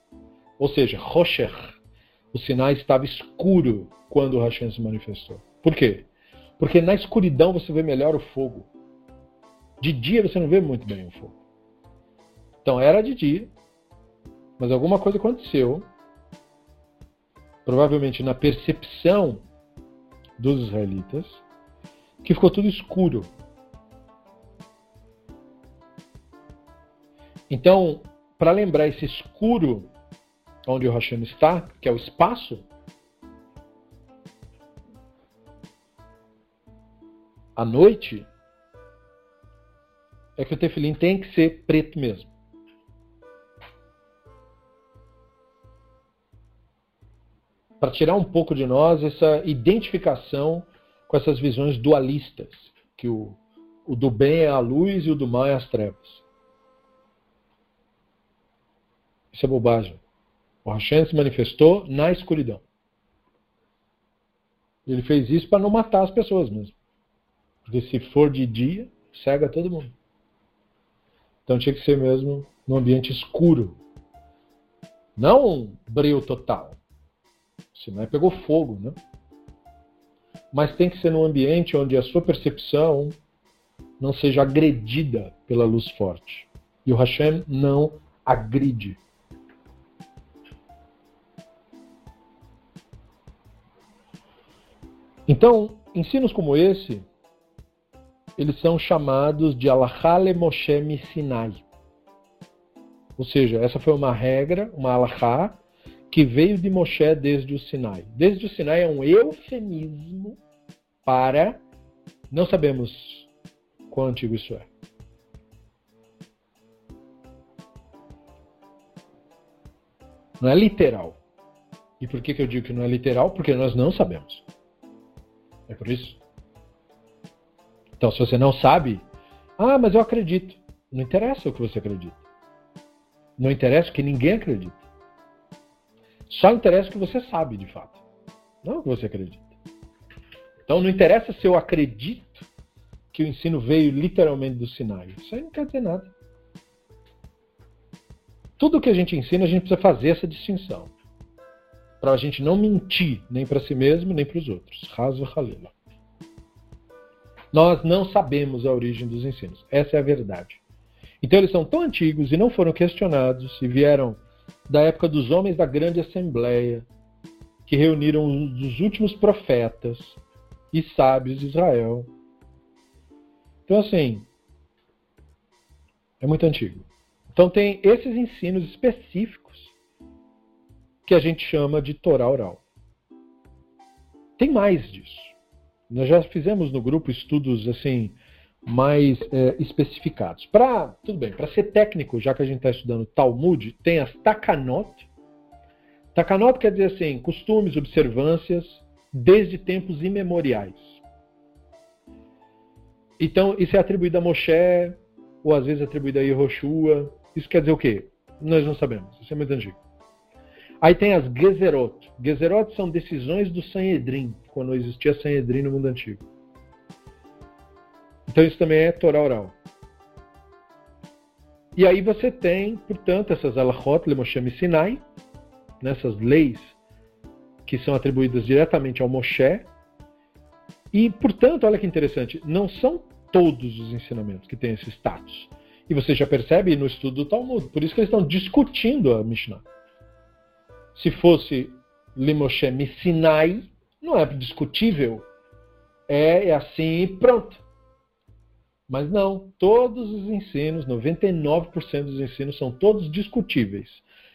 Ou 0.58 0.68
seja, 0.68 0.98
Rocher, 0.98 1.50
o 2.34 2.38
Sinai 2.38 2.74
estava 2.74 3.06
escuro 3.06 3.88
quando 4.10 4.36
o 4.36 4.42
Hashem 4.42 4.70
se 4.70 4.82
manifestou. 4.82 5.40
Por 5.62 5.74
quê? 5.74 6.04
Porque 6.58 6.82
na 6.82 6.92
escuridão 6.92 7.54
você 7.54 7.72
vê 7.72 7.82
melhor 7.82 8.14
o 8.14 8.20
fogo. 8.20 8.66
De 9.80 9.94
dia 9.94 10.22
você 10.22 10.38
não 10.38 10.48
vê 10.48 10.60
muito 10.60 10.86
bem 10.86 11.06
o 11.06 11.10
fogo. 11.12 11.34
Então 12.60 12.78
era 12.78 13.00
de 13.00 13.14
dia, 13.14 13.48
mas 14.58 14.70
alguma 14.70 14.98
coisa 14.98 15.16
aconteceu, 15.16 15.82
provavelmente 17.64 18.22
na 18.22 18.34
percepção 18.34 19.40
dos 20.38 20.68
israelitas, 20.68 21.24
que 22.22 22.34
ficou 22.34 22.50
tudo 22.50 22.68
escuro. 22.68 23.22
Então, 27.50 28.02
para 28.38 28.52
lembrar 28.52 28.86
esse 28.88 29.04
escuro 29.04 29.90
onde 30.66 30.86
o 30.86 30.92
Hashem 30.92 31.22
está, 31.22 31.62
que 31.80 31.88
é 31.88 31.92
o 31.92 31.96
espaço, 31.96 32.62
à 37.56 37.64
noite, 37.64 38.26
é 40.36 40.44
que 40.44 40.54
o 40.54 40.56
tefilim 40.56 40.94
tem 40.94 41.20
que 41.20 41.34
ser 41.34 41.64
preto 41.64 41.98
mesmo. 41.98 42.30
Para 47.80 47.90
tirar 47.92 48.14
um 48.14 48.24
pouco 48.24 48.54
de 48.54 48.66
nós 48.66 49.02
essa 49.02 49.42
identificação 49.44 50.64
com 51.06 51.16
essas 51.16 51.40
visões 51.40 51.78
dualistas, 51.78 52.50
que 52.96 53.08
o, 53.08 53.34
o 53.86 53.96
do 53.96 54.10
bem 54.10 54.40
é 54.40 54.48
a 54.48 54.58
luz 54.58 55.06
e 55.06 55.10
o 55.10 55.16
do 55.16 55.26
mal 55.26 55.46
é 55.46 55.54
as 55.54 55.68
trevas. 55.70 56.27
Isso 59.38 59.46
é 59.46 59.48
bobagem. 59.48 59.94
O 60.64 60.72
Hashem 60.72 61.06
se 61.06 61.14
manifestou 61.14 61.86
na 61.86 62.10
escuridão. 62.10 62.60
Ele 64.84 65.00
fez 65.02 65.30
isso 65.30 65.48
para 65.48 65.60
não 65.60 65.70
matar 65.70 66.02
as 66.02 66.10
pessoas 66.10 66.50
mesmo. 66.50 66.74
Porque 67.62 67.82
se 67.82 68.00
for 68.10 68.30
de 68.30 68.44
dia, 68.44 68.90
cega 69.22 69.48
todo 69.48 69.70
mundo. 69.70 69.92
Então 71.44 71.56
tinha 71.56 71.72
que 71.72 71.84
ser 71.84 71.96
mesmo 71.96 72.44
num 72.66 72.78
ambiente 72.78 73.12
escuro. 73.12 73.76
Não 75.16 75.46
um 75.46 75.76
breu 75.88 76.20
total. 76.20 76.72
Senão 77.72 78.04
pegou 78.08 78.32
fogo, 78.32 78.76
né? 78.80 78.92
Mas 80.52 80.74
tem 80.74 80.90
que 80.90 80.98
ser 80.98 81.12
num 81.12 81.24
ambiente 81.24 81.76
onde 81.76 81.96
a 81.96 82.02
sua 82.02 82.22
percepção 82.22 83.10
não 84.00 84.12
seja 84.12 84.42
agredida 84.42 85.32
pela 85.46 85.64
luz 85.64 85.88
forte. 85.92 86.48
E 86.84 86.92
o 86.92 86.96
Hashem 86.96 87.44
não 87.46 88.00
agride. 88.26 88.98
Então, 95.28 95.78
ensinos 95.94 96.32
como 96.32 96.56
esse 96.56 97.02
eles 98.38 98.58
são 98.60 98.78
chamados 98.78 99.58
de 99.58 99.68
Alahale 99.68 100.32
Moshe 100.32 101.00
Sinai. 101.12 101.52
Ou 103.18 103.24
seja, 103.24 103.58
essa 103.58 103.80
foi 103.80 103.92
uma 103.92 104.12
regra, 104.12 104.70
uma 104.74 104.92
alahá, 104.92 105.58
que 106.10 106.24
veio 106.24 106.56
de 106.56 106.70
Moshe 106.70 107.14
desde 107.16 107.52
o 107.52 107.58
Sinai. 107.58 108.06
Desde 108.14 108.46
o 108.46 108.48
Sinai 108.48 108.84
é 108.84 108.88
um 108.88 109.02
eufemismo 109.02 110.38
para. 111.04 111.60
Não 112.30 112.46
sabemos 112.46 112.90
quão 113.90 114.06
antigo 114.06 114.36
isso 114.36 114.54
é. 114.54 114.64
Não 120.40 120.48
é 120.48 120.54
literal. 120.54 121.16
E 122.00 122.06
por 122.06 122.22
que, 122.22 122.32
que 122.32 122.42
eu 122.42 122.46
digo 122.46 122.66
que 122.66 122.72
não 122.72 122.84
é 122.84 122.86
literal? 122.86 123.32
Porque 123.32 123.52
nós 123.52 123.74
não 123.74 123.90
sabemos. 123.90 124.44
É 125.68 125.74
por 125.74 125.88
isso. 125.88 126.18
Então, 127.96 128.10
se 128.10 128.18
você 128.18 128.38
não 128.38 128.52
sabe, 128.52 129.00
ah, 129.58 129.78
mas 129.78 129.94
eu 129.94 130.00
acredito. 130.00 130.56
Não 130.90 131.02
interessa 131.02 131.48
o 131.48 131.52
que 131.52 131.60
você 131.60 131.78
acredita. 131.78 132.16
Não 133.38 133.50
interessa 133.50 133.90
o 133.90 133.92
que 133.92 134.02
ninguém 134.02 134.34
acredita. 134.34 134.76
Só 136.28 136.50
interessa 136.50 136.88
o 136.88 136.92
que 136.92 136.98
você 136.98 137.20
sabe, 137.22 137.56
de 137.56 137.66
fato. 137.72 138.00
Não 138.64 138.78
o 138.78 138.82
que 138.82 138.88
você 138.88 139.06
acredita. 139.06 139.44
Então, 140.64 140.80
não 140.80 140.88
interessa 140.88 141.32
se 141.32 141.46
eu 141.46 141.56
acredito 141.56 142.46
que 143.12 143.22
o 143.22 143.26
ensino 143.26 143.60
veio 143.60 143.90
literalmente 143.90 144.56
do 144.56 144.66
Sinai. 144.66 145.08
Isso 145.18 145.34
aí 145.34 145.42
não 145.42 145.50
quer 145.50 145.66
dizer 145.66 145.80
nada. 145.80 146.08
Tudo 148.56 148.80
que 148.80 148.90
a 148.90 148.94
gente 148.94 149.16
ensina, 149.16 149.44
a 149.44 149.48
gente 149.48 149.62
precisa 149.62 149.80
fazer 149.80 150.10
essa 150.10 150.26
distinção. 150.26 150.88
Para 152.00 152.12
a 152.12 152.16
gente 152.16 152.42
não 152.42 152.56
mentir 152.56 153.22
nem 153.30 153.46
para 153.46 153.60
si 153.60 153.74
mesmo, 153.74 154.14
nem 154.14 154.24
para 154.24 154.38
os 154.38 154.48
outros. 154.48 154.82
Raso 154.92 155.24
Halila. 155.24 155.70
Nós 157.52 157.82
não 157.82 158.04
sabemos 158.06 158.66
a 158.66 158.72
origem 158.72 159.08
dos 159.08 159.24
ensinos. 159.24 159.64
Essa 159.70 159.96
é 159.96 159.98
a 159.98 160.02
verdade. 160.02 160.60
Então 161.22 161.38
eles 161.38 161.50
são 161.50 161.64
tão 161.64 161.82
antigos 161.82 162.30
e 162.30 162.36
não 162.36 162.50
foram 162.50 162.72
questionados 162.72 163.60
e 163.60 163.66
vieram 163.66 164.16
da 164.68 164.82
época 164.82 165.08
dos 165.08 165.30
homens 165.30 165.56
da 165.56 165.66
grande 165.66 166.00
assembleia, 166.00 166.86
que 167.66 167.76
reuniram 167.76 168.24
os 168.26 168.80
últimos 168.80 169.12
profetas 169.14 169.98
e 170.72 170.82
sábios 170.94 171.40
de 171.40 171.46
Israel. 171.46 172.04
Então, 173.64 173.80
assim, 173.80 174.22
é 176.20 176.26
muito 176.26 176.46
antigo. 176.46 176.84
Então, 177.30 177.50
tem 177.50 177.80
esses 177.82 178.14
ensinos 178.14 178.64
específicos 178.64 179.67
que 181.08 181.14
a 181.14 181.18
gente 181.18 181.42
chama 181.46 181.80
de 181.80 181.94
Torá 181.94 182.28
oral. 182.28 182.62
Tem 184.36 184.50
mais 184.52 184.92
disso. 184.92 185.18
Nós 185.90 186.06
já 186.06 186.22
fizemos 186.22 186.70
no 186.70 186.82
grupo 186.82 187.10
estudos 187.10 187.66
assim 187.66 188.12
mais 188.60 189.18
é, 189.32 189.56
especificados. 189.58 190.44
Para 190.44 190.88
tudo 191.06 191.18
bem, 191.18 191.32
para 191.32 191.48
ser 191.48 191.72
técnico, 191.72 192.20
já 192.20 192.34
que 192.34 192.42
a 192.42 192.44
gente 192.44 192.58
está 192.58 192.68
estudando 192.68 193.06
Talmud, 193.06 193.74
tem 193.82 194.00
as 194.00 194.14
takanot. 194.16 195.08
Takanot 196.14 196.58
quer 196.58 196.72
dizer 196.72 196.92
assim, 196.92 197.18
costumes, 197.20 197.74
observâncias 197.78 198.66
desde 199.10 199.56
tempos 199.56 200.02
imemoriais. 200.02 200.74
Então, 203.18 203.56
isso 203.58 203.74
é 203.74 203.80
atribuído 203.80 204.18
a 204.18 204.20
Moshe, 204.20 204.92
ou 205.42 205.54
às 205.54 205.64
vezes 205.64 205.82
atribuído 205.82 206.18
a 206.18 206.22
Yehoshua. 206.22 207.10
Isso 207.34 207.48
quer 207.48 207.60
dizer 207.60 207.72
o 207.72 207.78
quê? 207.78 208.08
Nós 208.42 208.62
não 208.66 208.74
sabemos. 208.74 209.18
Isso 209.22 209.32
é 209.32 209.36
muito 209.36 209.54
antigo. 209.54 209.87
Aí 210.80 210.94
tem 210.94 211.14
as 211.14 211.24
Gezerot. 211.32 212.10
Gezerot 212.22 212.74
são 212.74 212.88
decisões 212.88 213.50
do 213.50 213.62
Sanhedrin, 213.62 214.34
quando 214.48 214.74
existia 214.74 215.14
Sanhedrin 215.14 215.62
no 215.62 215.72
mundo 215.72 215.88
antigo. 215.88 216.24
Então 218.28 218.44
isso 218.44 218.58
também 218.58 218.78
é 218.78 218.92
Torá 218.92 219.20
oral. 219.20 219.54
E 221.76 221.86
aí 221.86 222.00
você 222.00 222.30
tem, 222.30 222.76
portanto, 222.76 223.32
essas 223.32 223.56
Alachot, 223.56 224.08
Lemoshe 224.08 224.38
e 224.38 224.50
Sinai, 224.58 225.00
nessas 225.82 226.18
leis 226.20 226.58
que 227.66 227.78
são 227.78 227.94
atribuídas 227.94 228.46
diretamente 228.46 229.02
ao 229.02 229.08
Moshe. 229.08 229.60
E, 230.92 231.10
portanto, 231.10 231.64
olha 231.64 231.78
que 231.78 231.86
interessante, 231.86 232.40
não 232.44 232.68
são 232.68 233.02
todos 233.30 233.78
os 233.78 233.92
ensinamentos 233.92 234.48
que 234.48 234.56
têm 234.56 234.72
esse 234.72 234.90
status. 234.90 235.48
E 235.88 235.94
você 235.94 236.14
já 236.14 236.26
percebe 236.26 236.74
no 236.76 236.86
estudo 236.86 237.16
do 237.16 237.24
Talmud, 237.26 237.68
por 237.68 237.84
isso 237.84 237.94
que 237.94 238.00
eles 238.00 238.08
estão 238.08 238.26
discutindo 238.26 239.14
a 239.14 239.22
Mishnah. 239.22 239.60
Se 241.02 241.10
fosse 241.12 241.70
Limoshe 242.16 242.66
Sinai, 243.02 243.62
não 244.02 244.18
é 244.18 244.26
discutível. 244.26 245.24
É, 246.08 246.48
é 246.48 246.54
assim 246.54 247.02
e 247.02 247.06
pronto. 247.06 247.56
Mas 248.88 249.10
não, 249.10 249.52
todos 249.58 250.10
os 250.10 250.24
ensinos, 250.28 250.86
99% 250.86 252.04
dos 252.04 252.20
ensinos 252.20 252.56
são 252.56 252.72
todos 252.72 253.10
discutíveis. 253.12 253.90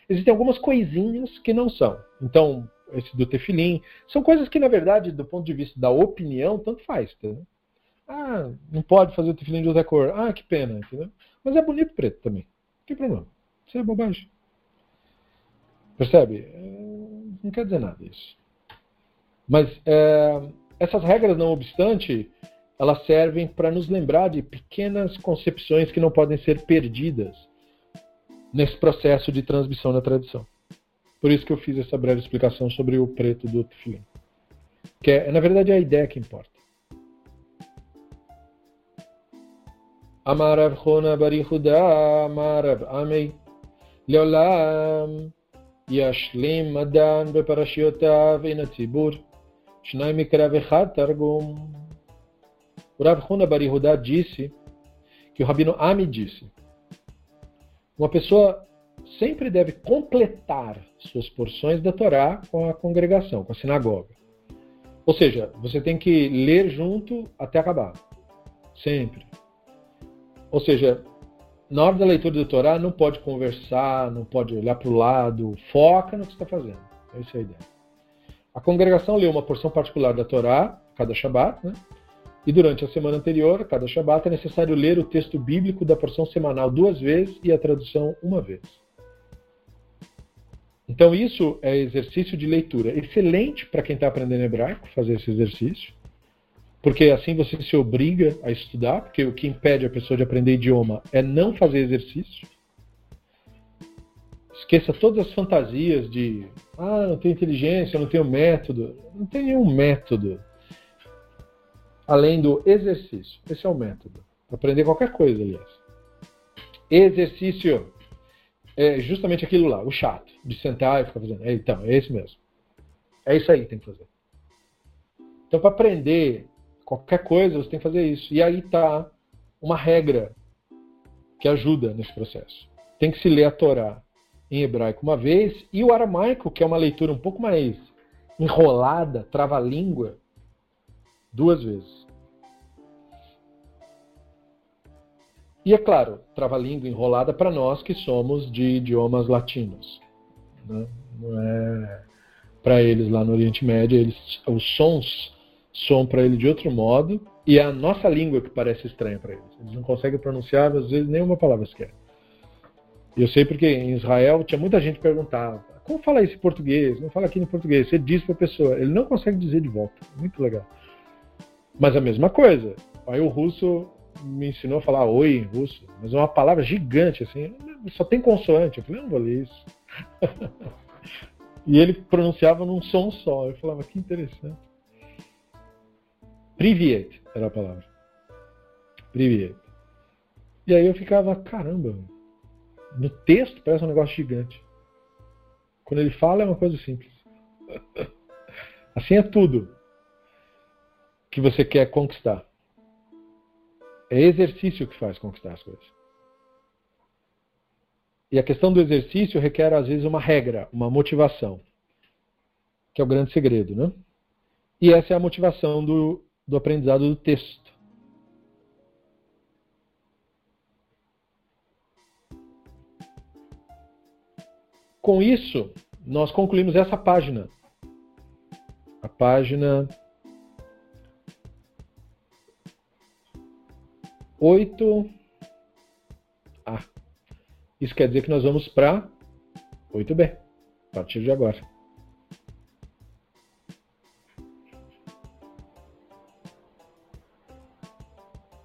Existem 0.07 0.31
algumas 0.31 0.59
coisinhas 0.59 1.39
que 1.39 1.53
não 1.53 1.69
são. 1.69 1.99
Então, 2.21 2.69
esse 2.93 3.15
do 3.17 3.25
tefilim, 3.25 3.81
são 4.07 4.21
coisas 4.21 4.47
que, 4.47 4.59
na 4.59 4.67
verdade, 4.67 5.11
do 5.11 5.25
ponto 5.25 5.45
de 5.45 5.53
vista 5.53 5.79
da 5.79 5.89
opinião, 5.89 6.59
tanto 6.59 6.83
faz. 6.85 7.13
Tá? 7.15 7.29
Ah, 8.07 8.51
não 8.71 8.83
pode 8.83 9.15
fazer 9.15 9.31
o 9.31 9.33
tefilim 9.33 9.63
de 9.63 9.67
outra 9.67 9.83
cor. 9.83 10.11
Ah, 10.15 10.31
que 10.31 10.43
pena. 10.43 10.79
Entendeu? 10.79 11.09
Mas 11.43 11.55
é 11.55 11.61
bonito 11.61 11.93
preto 11.95 12.21
também. 12.21 12.43
Não 12.43 12.85
tem 12.85 12.95
problema. 12.95 13.27
Isso 13.65 13.77
é 13.77 13.83
bobagem. 13.83 14.29
Percebe? 15.97 16.45
É, 16.53 16.93
não 17.43 17.51
quer 17.51 17.65
dizer 17.65 17.79
nada 17.79 17.97
isso. 18.03 18.35
Mas 19.47 19.69
é, 19.85 20.41
essas 20.79 21.03
regras, 21.03 21.37
não 21.37 21.51
obstante, 21.51 22.29
elas 22.79 23.05
servem 23.05 23.47
para 23.47 23.71
nos 23.71 23.89
lembrar 23.89 24.29
de 24.29 24.41
pequenas 24.41 25.15
concepções 25.17 25.91
que 25.91 25.99
não 25.99 26.11
podem 26.11 26.37
ser 26.39 26.61
perdidas 26.65 27.35
nesse 28.53 28.77
processo 28.77 29.31
de 29.31 29.41
transmissão 29.41 29.93
da 29.93 30.01
tradição. 30.01 30.45
Por 31.21 31.31
isso 31.31 31.45
que 31.45 31.53
eu 31.53 31.57
fiz 31.57 31.77
essa 31.77 31.97
breve 31.97 32.19
explicação 32.21 32.69
sobre 32.69 32.97
o 32.97 33.07
preto 33.07 33.47
do 33.47 33.63
tefilim. 33.63 34.03
Que 35.01 35.11
é, 35.11 35.31
na 35.31 35.39
verdade, 35.39 35.71
é 35.71 35.75
a 35.75 35.79
ideia 35.79 36.07
que 36.07 36.19
importa. 36.19 36.51
Amarav 40.25 40.75
Chona 40.83 41.17
Barihuda, 41.17 42.25
Amarav 42.25 42.83
Amei, 42.89 43.33
Leolam, 44.07 45.31
Yashlim 45.97 46.71
Madan 46.71 47.31
Beparashiotav 47.31 48.45
in 48.45 48.65
Tzibur, 48.67 49.13
Shnai 49.83 50.13
Mikrav 50.13 50.55
Echad 50.55 50.95
Targum, 50.95 51.55
o 52.97 53.03
Rav 53.03 53.21
Huna 53.29 53.45
Barihudá 53.45 53.95
disse 53.95 54.51
que 55.35 55.43
o 55.43 55.45
Rabino 55.45 55.75
Ami 55.77 56.05
disse: 56.05 56.45
uma 57.97 58.09
pessoa 58.09 58.65
sempre 59.19 59.49
deve 59.49 59.73
completar 59.73 60.79
suas 60.97 61.29
porções 61.29 61.81
da 61.81 61.91
Torá 61.91 62.41
com 62.49 62.69
a 62.69 62.73
congregação, 62.73 63.43
com 63.43 63.51
a 63.51 63.55
sinagoga. 63.55 64.09
Ou 65.05 65.13
seja, 65.13 65.51
você 65.61 65.81
tem 65.81 65.97
que 65.97 66.29
ler 66.29 66.69
junto 66.69 67.29
até 67.37 67.59
acabar. 67.59 67.93
Sempre. 68.83 69.25
Ou 70.49 70.59
seja, 70.59 71.03
na 71.73 71.85
hora 71.85 71.95
da 71.95 72.05
leitura 72.05 72.35
da 72.35 72.45
Torá 72.45 72.77
não 72.77 72.91
pode 72.91 73.17
conversar, 73.21 74.11
não 74.11 74.23
pode 74.23 74.55
olhar 74.55 74.75
para 74.75 74.87
o 74.87 74.95
lado, 74.95 75.57
foca 75.71 76.15
no 76.15 76.23
que 76.23 76.33
está 76.33 76.45
fazendo. 76.45 76.77
Essa 77.19 77.37
é 77.37 77.39
a 77.39 77.41
ideia. 77.41 77.59
A 78.53 78.61
congregação 78.61 79.15
lê 79.15 79.25
uma 79.25 79.41
porção 79.41 79.71
particular 79.71 80.13
da 80.13 80.23
Torá, 80.23 80.79
cada 80.95 81.15
Shabat, 81.15 81.65
né? 81.65 81.73
E 82.45 82.51
durante 82.51 82.85
a 82.85 82.87
semana 82.89 83.17
anterior, 83.17 83.65
cada 83.65 83.87
Shabat, 83.87 84.27
é 84.27 84.31
necessário 84.31 84.75
ler 84.75 84.99
o 84.99 85.03
texto 85.03 85.39
bíblico 85.39 85.83
da 85.83 85.95
porção 85.95 86.27
semanal 86.27 86.69
duas 86.69 86.99
vezes 86.99 87.39
e 87.43 87.51
a 87.51 87.57
tradução 87.57 88.15
uma 88.21 88.39
vez. 88.39 88.61
Então, 90.87 91.15
isso 91.15 91.57
é 91.63 91.75
exercício 91.75 92.37
de 92.37 92.45
leitura 92.45 92.91
excelente 92.91 93.65
para 93.65 93.81
quem 93.81 93.95
está 93.95 94.05
aprendendo 94.05 94.43
hebraico, 94.43 94.87
fazer 94.93 95.13
esse 95.13 95.31
exercício, 95.31 95.91
porque 96.83 97.05
assim 97.05 97.33
você 97.33 97.59
se 97.63 97.77
obriga 97.77 98.37
a 98.43 98.51
estudar, 98.51 99.03
porque 99.03 99.23
o 99.23 99.31
que 99.31 99.47
impede 99.47 99.85
a 99.85 99.89
pessoa 99.89 100.17
de 100.17 100.23
aprender 100.23 100.55
idioma 100.55 101.01
é 101.13 101.21
não 101.21 101.55
fazer 101.55 101.79
exercício. 101.79 102.45
Esqueça 104.53 104.91
todas 104.91 105.25
as 105.25 105.33
fantasias 105.33 106.11
de, 106.11 106.45
ah, 106.77 107.07
não 107.07 107.17
tenho 107.17 107.31
inteligência, 107.31 107.97
não 107.97 108.07
tenho 108.07 108.25
método. 108.25 108.97
Não 109.15 109.25
tem 109.25 109.43
nenhum 109.43 109.73
método 109.73 110.41
além 112.05 112.41
do 112.41 112.61
exercício. 112.65 113.39
Esse 113.49 113.65
é 113.65 113.69
o 113.69 113.73
método. 113.73 114.21
Aprender 114.51 114.83
qualquer 114.83 115.13
coisa, 115.13 115.41
aliás. 115.41 115.67
Exercício 116.91 117.93
é 118.75 118.99
justamente 118.99 119.45
aquilo 119.45 119.69
lá, 119.69 119.81
o 119.81 119.89
chato, 119.89 120.31
de 120.43 120.59
sentar 120.59 121.01
e 121.01 121.05
ficar 121.05 121.21
fazendo. 121.21 121.45
É, 121.45 121.53
então, 121.53 121.81
é 121.85 121.95
esse 121.95 122.11
mesmo. 122.11 122.37
É 123.25 123.37
isso 123.37 123.49
aí 123.49 123.61
que 123.61 123.67
tem 123.67 123.79
que 123.79 123.85
fazer. 123.85 124.05
Então, 125.47 125.61
para 125.61 125.69
aprender 125.69 126.49
qualquer 126.85 127.23
coisa, 127.23 127.57
você 127.57 127.69
tem 127.69 127.79
que 127.79 127.83
fazer 127.83 128.05
isso. 128.05 128.33
E 128.33 128.41
aí 128.41 128.59
está 128.59 129.09
uma 129.61 129.77
regra 129.77 130.31
que 131.39 131.47
ajuda 131.47 131.93
nesse 131.93 132.13
processo. 132.13 132.69
Tem 132.99 133.11
que 133.11 133.19
se 133.19 133.29
ler 133.29 133.45
a 133.45 133.51
Torá 133.51 134.01
em 134.49 134.61
hebraico 134.61 135.03
uma 135.03 135.17
vez 135.17 135.65
e 135.73 135.83
o 135.83 135.93
aramaico, 135.93 136.51
que 136.51 136.63
é 136.63 136.65
uma 136.65 136.77
leitura 136.77 137.11
um 137.11 137.17
pouco 137.17 137.41
mais 137.41 137.77
enrolada, 138.39 139.27
trava-língua, 139.31 140.17
duas 141.31 141.63
vezes. 141.63 142.03
E 145.65 145.73
é 145.73 145.77
claro, 145.77 146.19
trava-língua 146.35 146.89
enrolada 146.89 147.33
para 147.33 147.49
nós 147.49 147.81
que 147.81 147.93
somos 147.93 148.51
de 148.51 148.63
idiomas 148.63 149.27
latinos. 149.27 150.01
Né? 150.65 150.87
Não 151.19 151.41
é 151.41 152.03
para 152.61 152.81
eles 152.81 153.09
lá 153.09 153.25
no 153.25 153.33
Oriente 153.33 153.65
Médio, 153.65 153.99
eles, 153.99 154.41
os 154.47 154.63
sons 154.77 155.33
soam 155.73 156.05
para 156.05 156.21
ele 156.21 156.37
de 156.37 156.47
outro 156.47 156.71
modo 156.71 157.19
e 157.45 157.59
é 157.59 157.63
a 157.63 157.73
nossa 157.73 158.07
língua 158.07 158.39
que 158.39 158.49
parece 158.49 158.87
estranha 158.87 159.19
para 159.19 159.33
eles. 159.33 159.43
Eles 159.59 159.73
não 159.73 159.81
conseguem 159.81 160.19
pronunciar 160.19 160.75
às 160.75 160.89
vezes 160.89 161.09
nenhuma 161.09 161.35
palavra 161.35 161.65
sequer. 161.65 161.91
Eu 163.17 163.27
sei 163.27 163.43
porque 163.43 163.67
em 163.67 163.93
Israel 163.93 164.43
tinha 164.43 164.59
muita 164.59 164.79
gente 164.79 164.95
que 164.95 165.01
perguntava 165.01 165.73
como 165.85 166.01
fala 166.01 166.21
isso 166.21 166.35
em 166.35 166.39
português? 166.39 166.99
Não 166.99 167.09
fala 167.09 167.25
aqui 167.25 167.39
em 167.39 167.45
português. 167.45 167.89
Você 167.89 167.99
diz 167.99 168.23
para 168.23 168.33
a 168.33 168.37
pessoa, 168.37 168.75
ele 168.75 168.91
não 168.93 169.05
consegue 169.05 169.37
dizer 169.37 169.61
de 169.61 169.67
volta. 169.67 169.93
Muito 170.15 170.41
legal. 170.41 170.65
Mas 171.77 171.95
a 171.95 172.01
mesma 172.01 172.29
coisa. 172.29 172.75
Aí 173.05 173.19
o 173.19 173.27
russo 173.27 173.89
me 174.23 174.49
ensinou 174.49 174.79
a 174.79 174.81
falar 174.81 175.05
oi 175.05 175.37
em 175.37 175.43
russo, 175.43 175.85
mas 176.01 176.13
é 176.13 176.17
uma 176.17 176.27
palavra 176.27 176.63
gigante, 176.63 177.23
assim, 177.23 177.53
só 177.89 178.03
tem 178.03 178.21
consoante. 178.21 178.77
Eu 178.77 178.83
falei, 178.85 179.01
não 179.01 179.09
vou 179.09 179.19
ler 179.19 179.43
isso. 179.43 179.65
e 181.67 181.77
ele 181.77 181.93
pronunciava 181.93 182.65
num 182.65 182.81
som 182.81 183.11
só. 183.11 183.47
Eu 183.47 183.55
falava, 183.57 183.83
que 183.83 183.99
interessante. 183.99 184.57
Privet 186.63 187.21
era 187.35 187.47
a 187.47 187.49
palavra. 187.49 187.83
Privet. 189.11 189.53
E 190.65 190.73
aí 190.73 190.85
eu 190.85 190.93
ficava, 190.93 191.35
caramba, 191.35 191.93
no 192.97 193.09
texto 193.09 193.61
parece 193.63 193.83
um 193.83 193.89
negócio 193.89 194.15
gigante. 194.15 194.63
Quando 195.83 195.99
ele 195.99 196.11
fala 196.11 196.41
é 196.41 196.45
uma 196.45 196.55
coisa 196.55 196.77
simples. 196.77 197.11
Assim 198.95 199.15
é 199.15 199.23
tudo 199.23 199.75
que 201.29 201.41
você 201.41 201.65
quer 201.65 201.87
conquistar. 201.87 202.45
É 204.09 204.21
exercício 204.21 204.87
que 204.87 204.97
faz 204.97 205.19
conquistar 205.19 205.51
as 205.51 205.63
coisas. 205.63 205.85
E 208.31 208.39
a 208.39 208.43
questão 208.43 208.71
do 208.71 208.79
exercício 208.79 209.41
requer, 209.41 209.73
às 209.73 209.89
vezes, 209.89 210.05
uma 210.05 210.21
regra, 210.21 210.69
uma 210.71 210.89
motivação, 210.89 211.59
que 212.93 213.01
é 213.01 213.03
o 213.03 213.07
grande 213.07 213.33
segredo, 213.33 213.75
né? 213.75 213.91
E 214.79 214.93
essa 214.93 215.13
é 215.13 215.17
a 215.17 215.19
motivação 215.19 215.83
do, 215.83 216.22
do 216.47 216.57
aprendizado 216.57 217.07
do 217.07 217.15
texto. 217.15 217.71
Com 225.01 225.21
isso, 225.21 225.69
nós 226.05 226.31
concluímos 226.31 226.75
essa 226.75 226.97
página. 226.97 227.49
A 229.01 229.09
página 229.09 229.87
8. 234.39 235.09
Ah, 236.65 236.83
isso 237.79 237.95
quer 237.95 238.07
dizer 238.07 238.23
que 238.23 238.29
nós 238.29 238.43
vamos 238.43 238.67
para 238.69 239.09
8B, 239.93 240.37
a 240.91 240.95
partir 240.95 241.21
de 241.21 241.31
agora. 241.31 241.72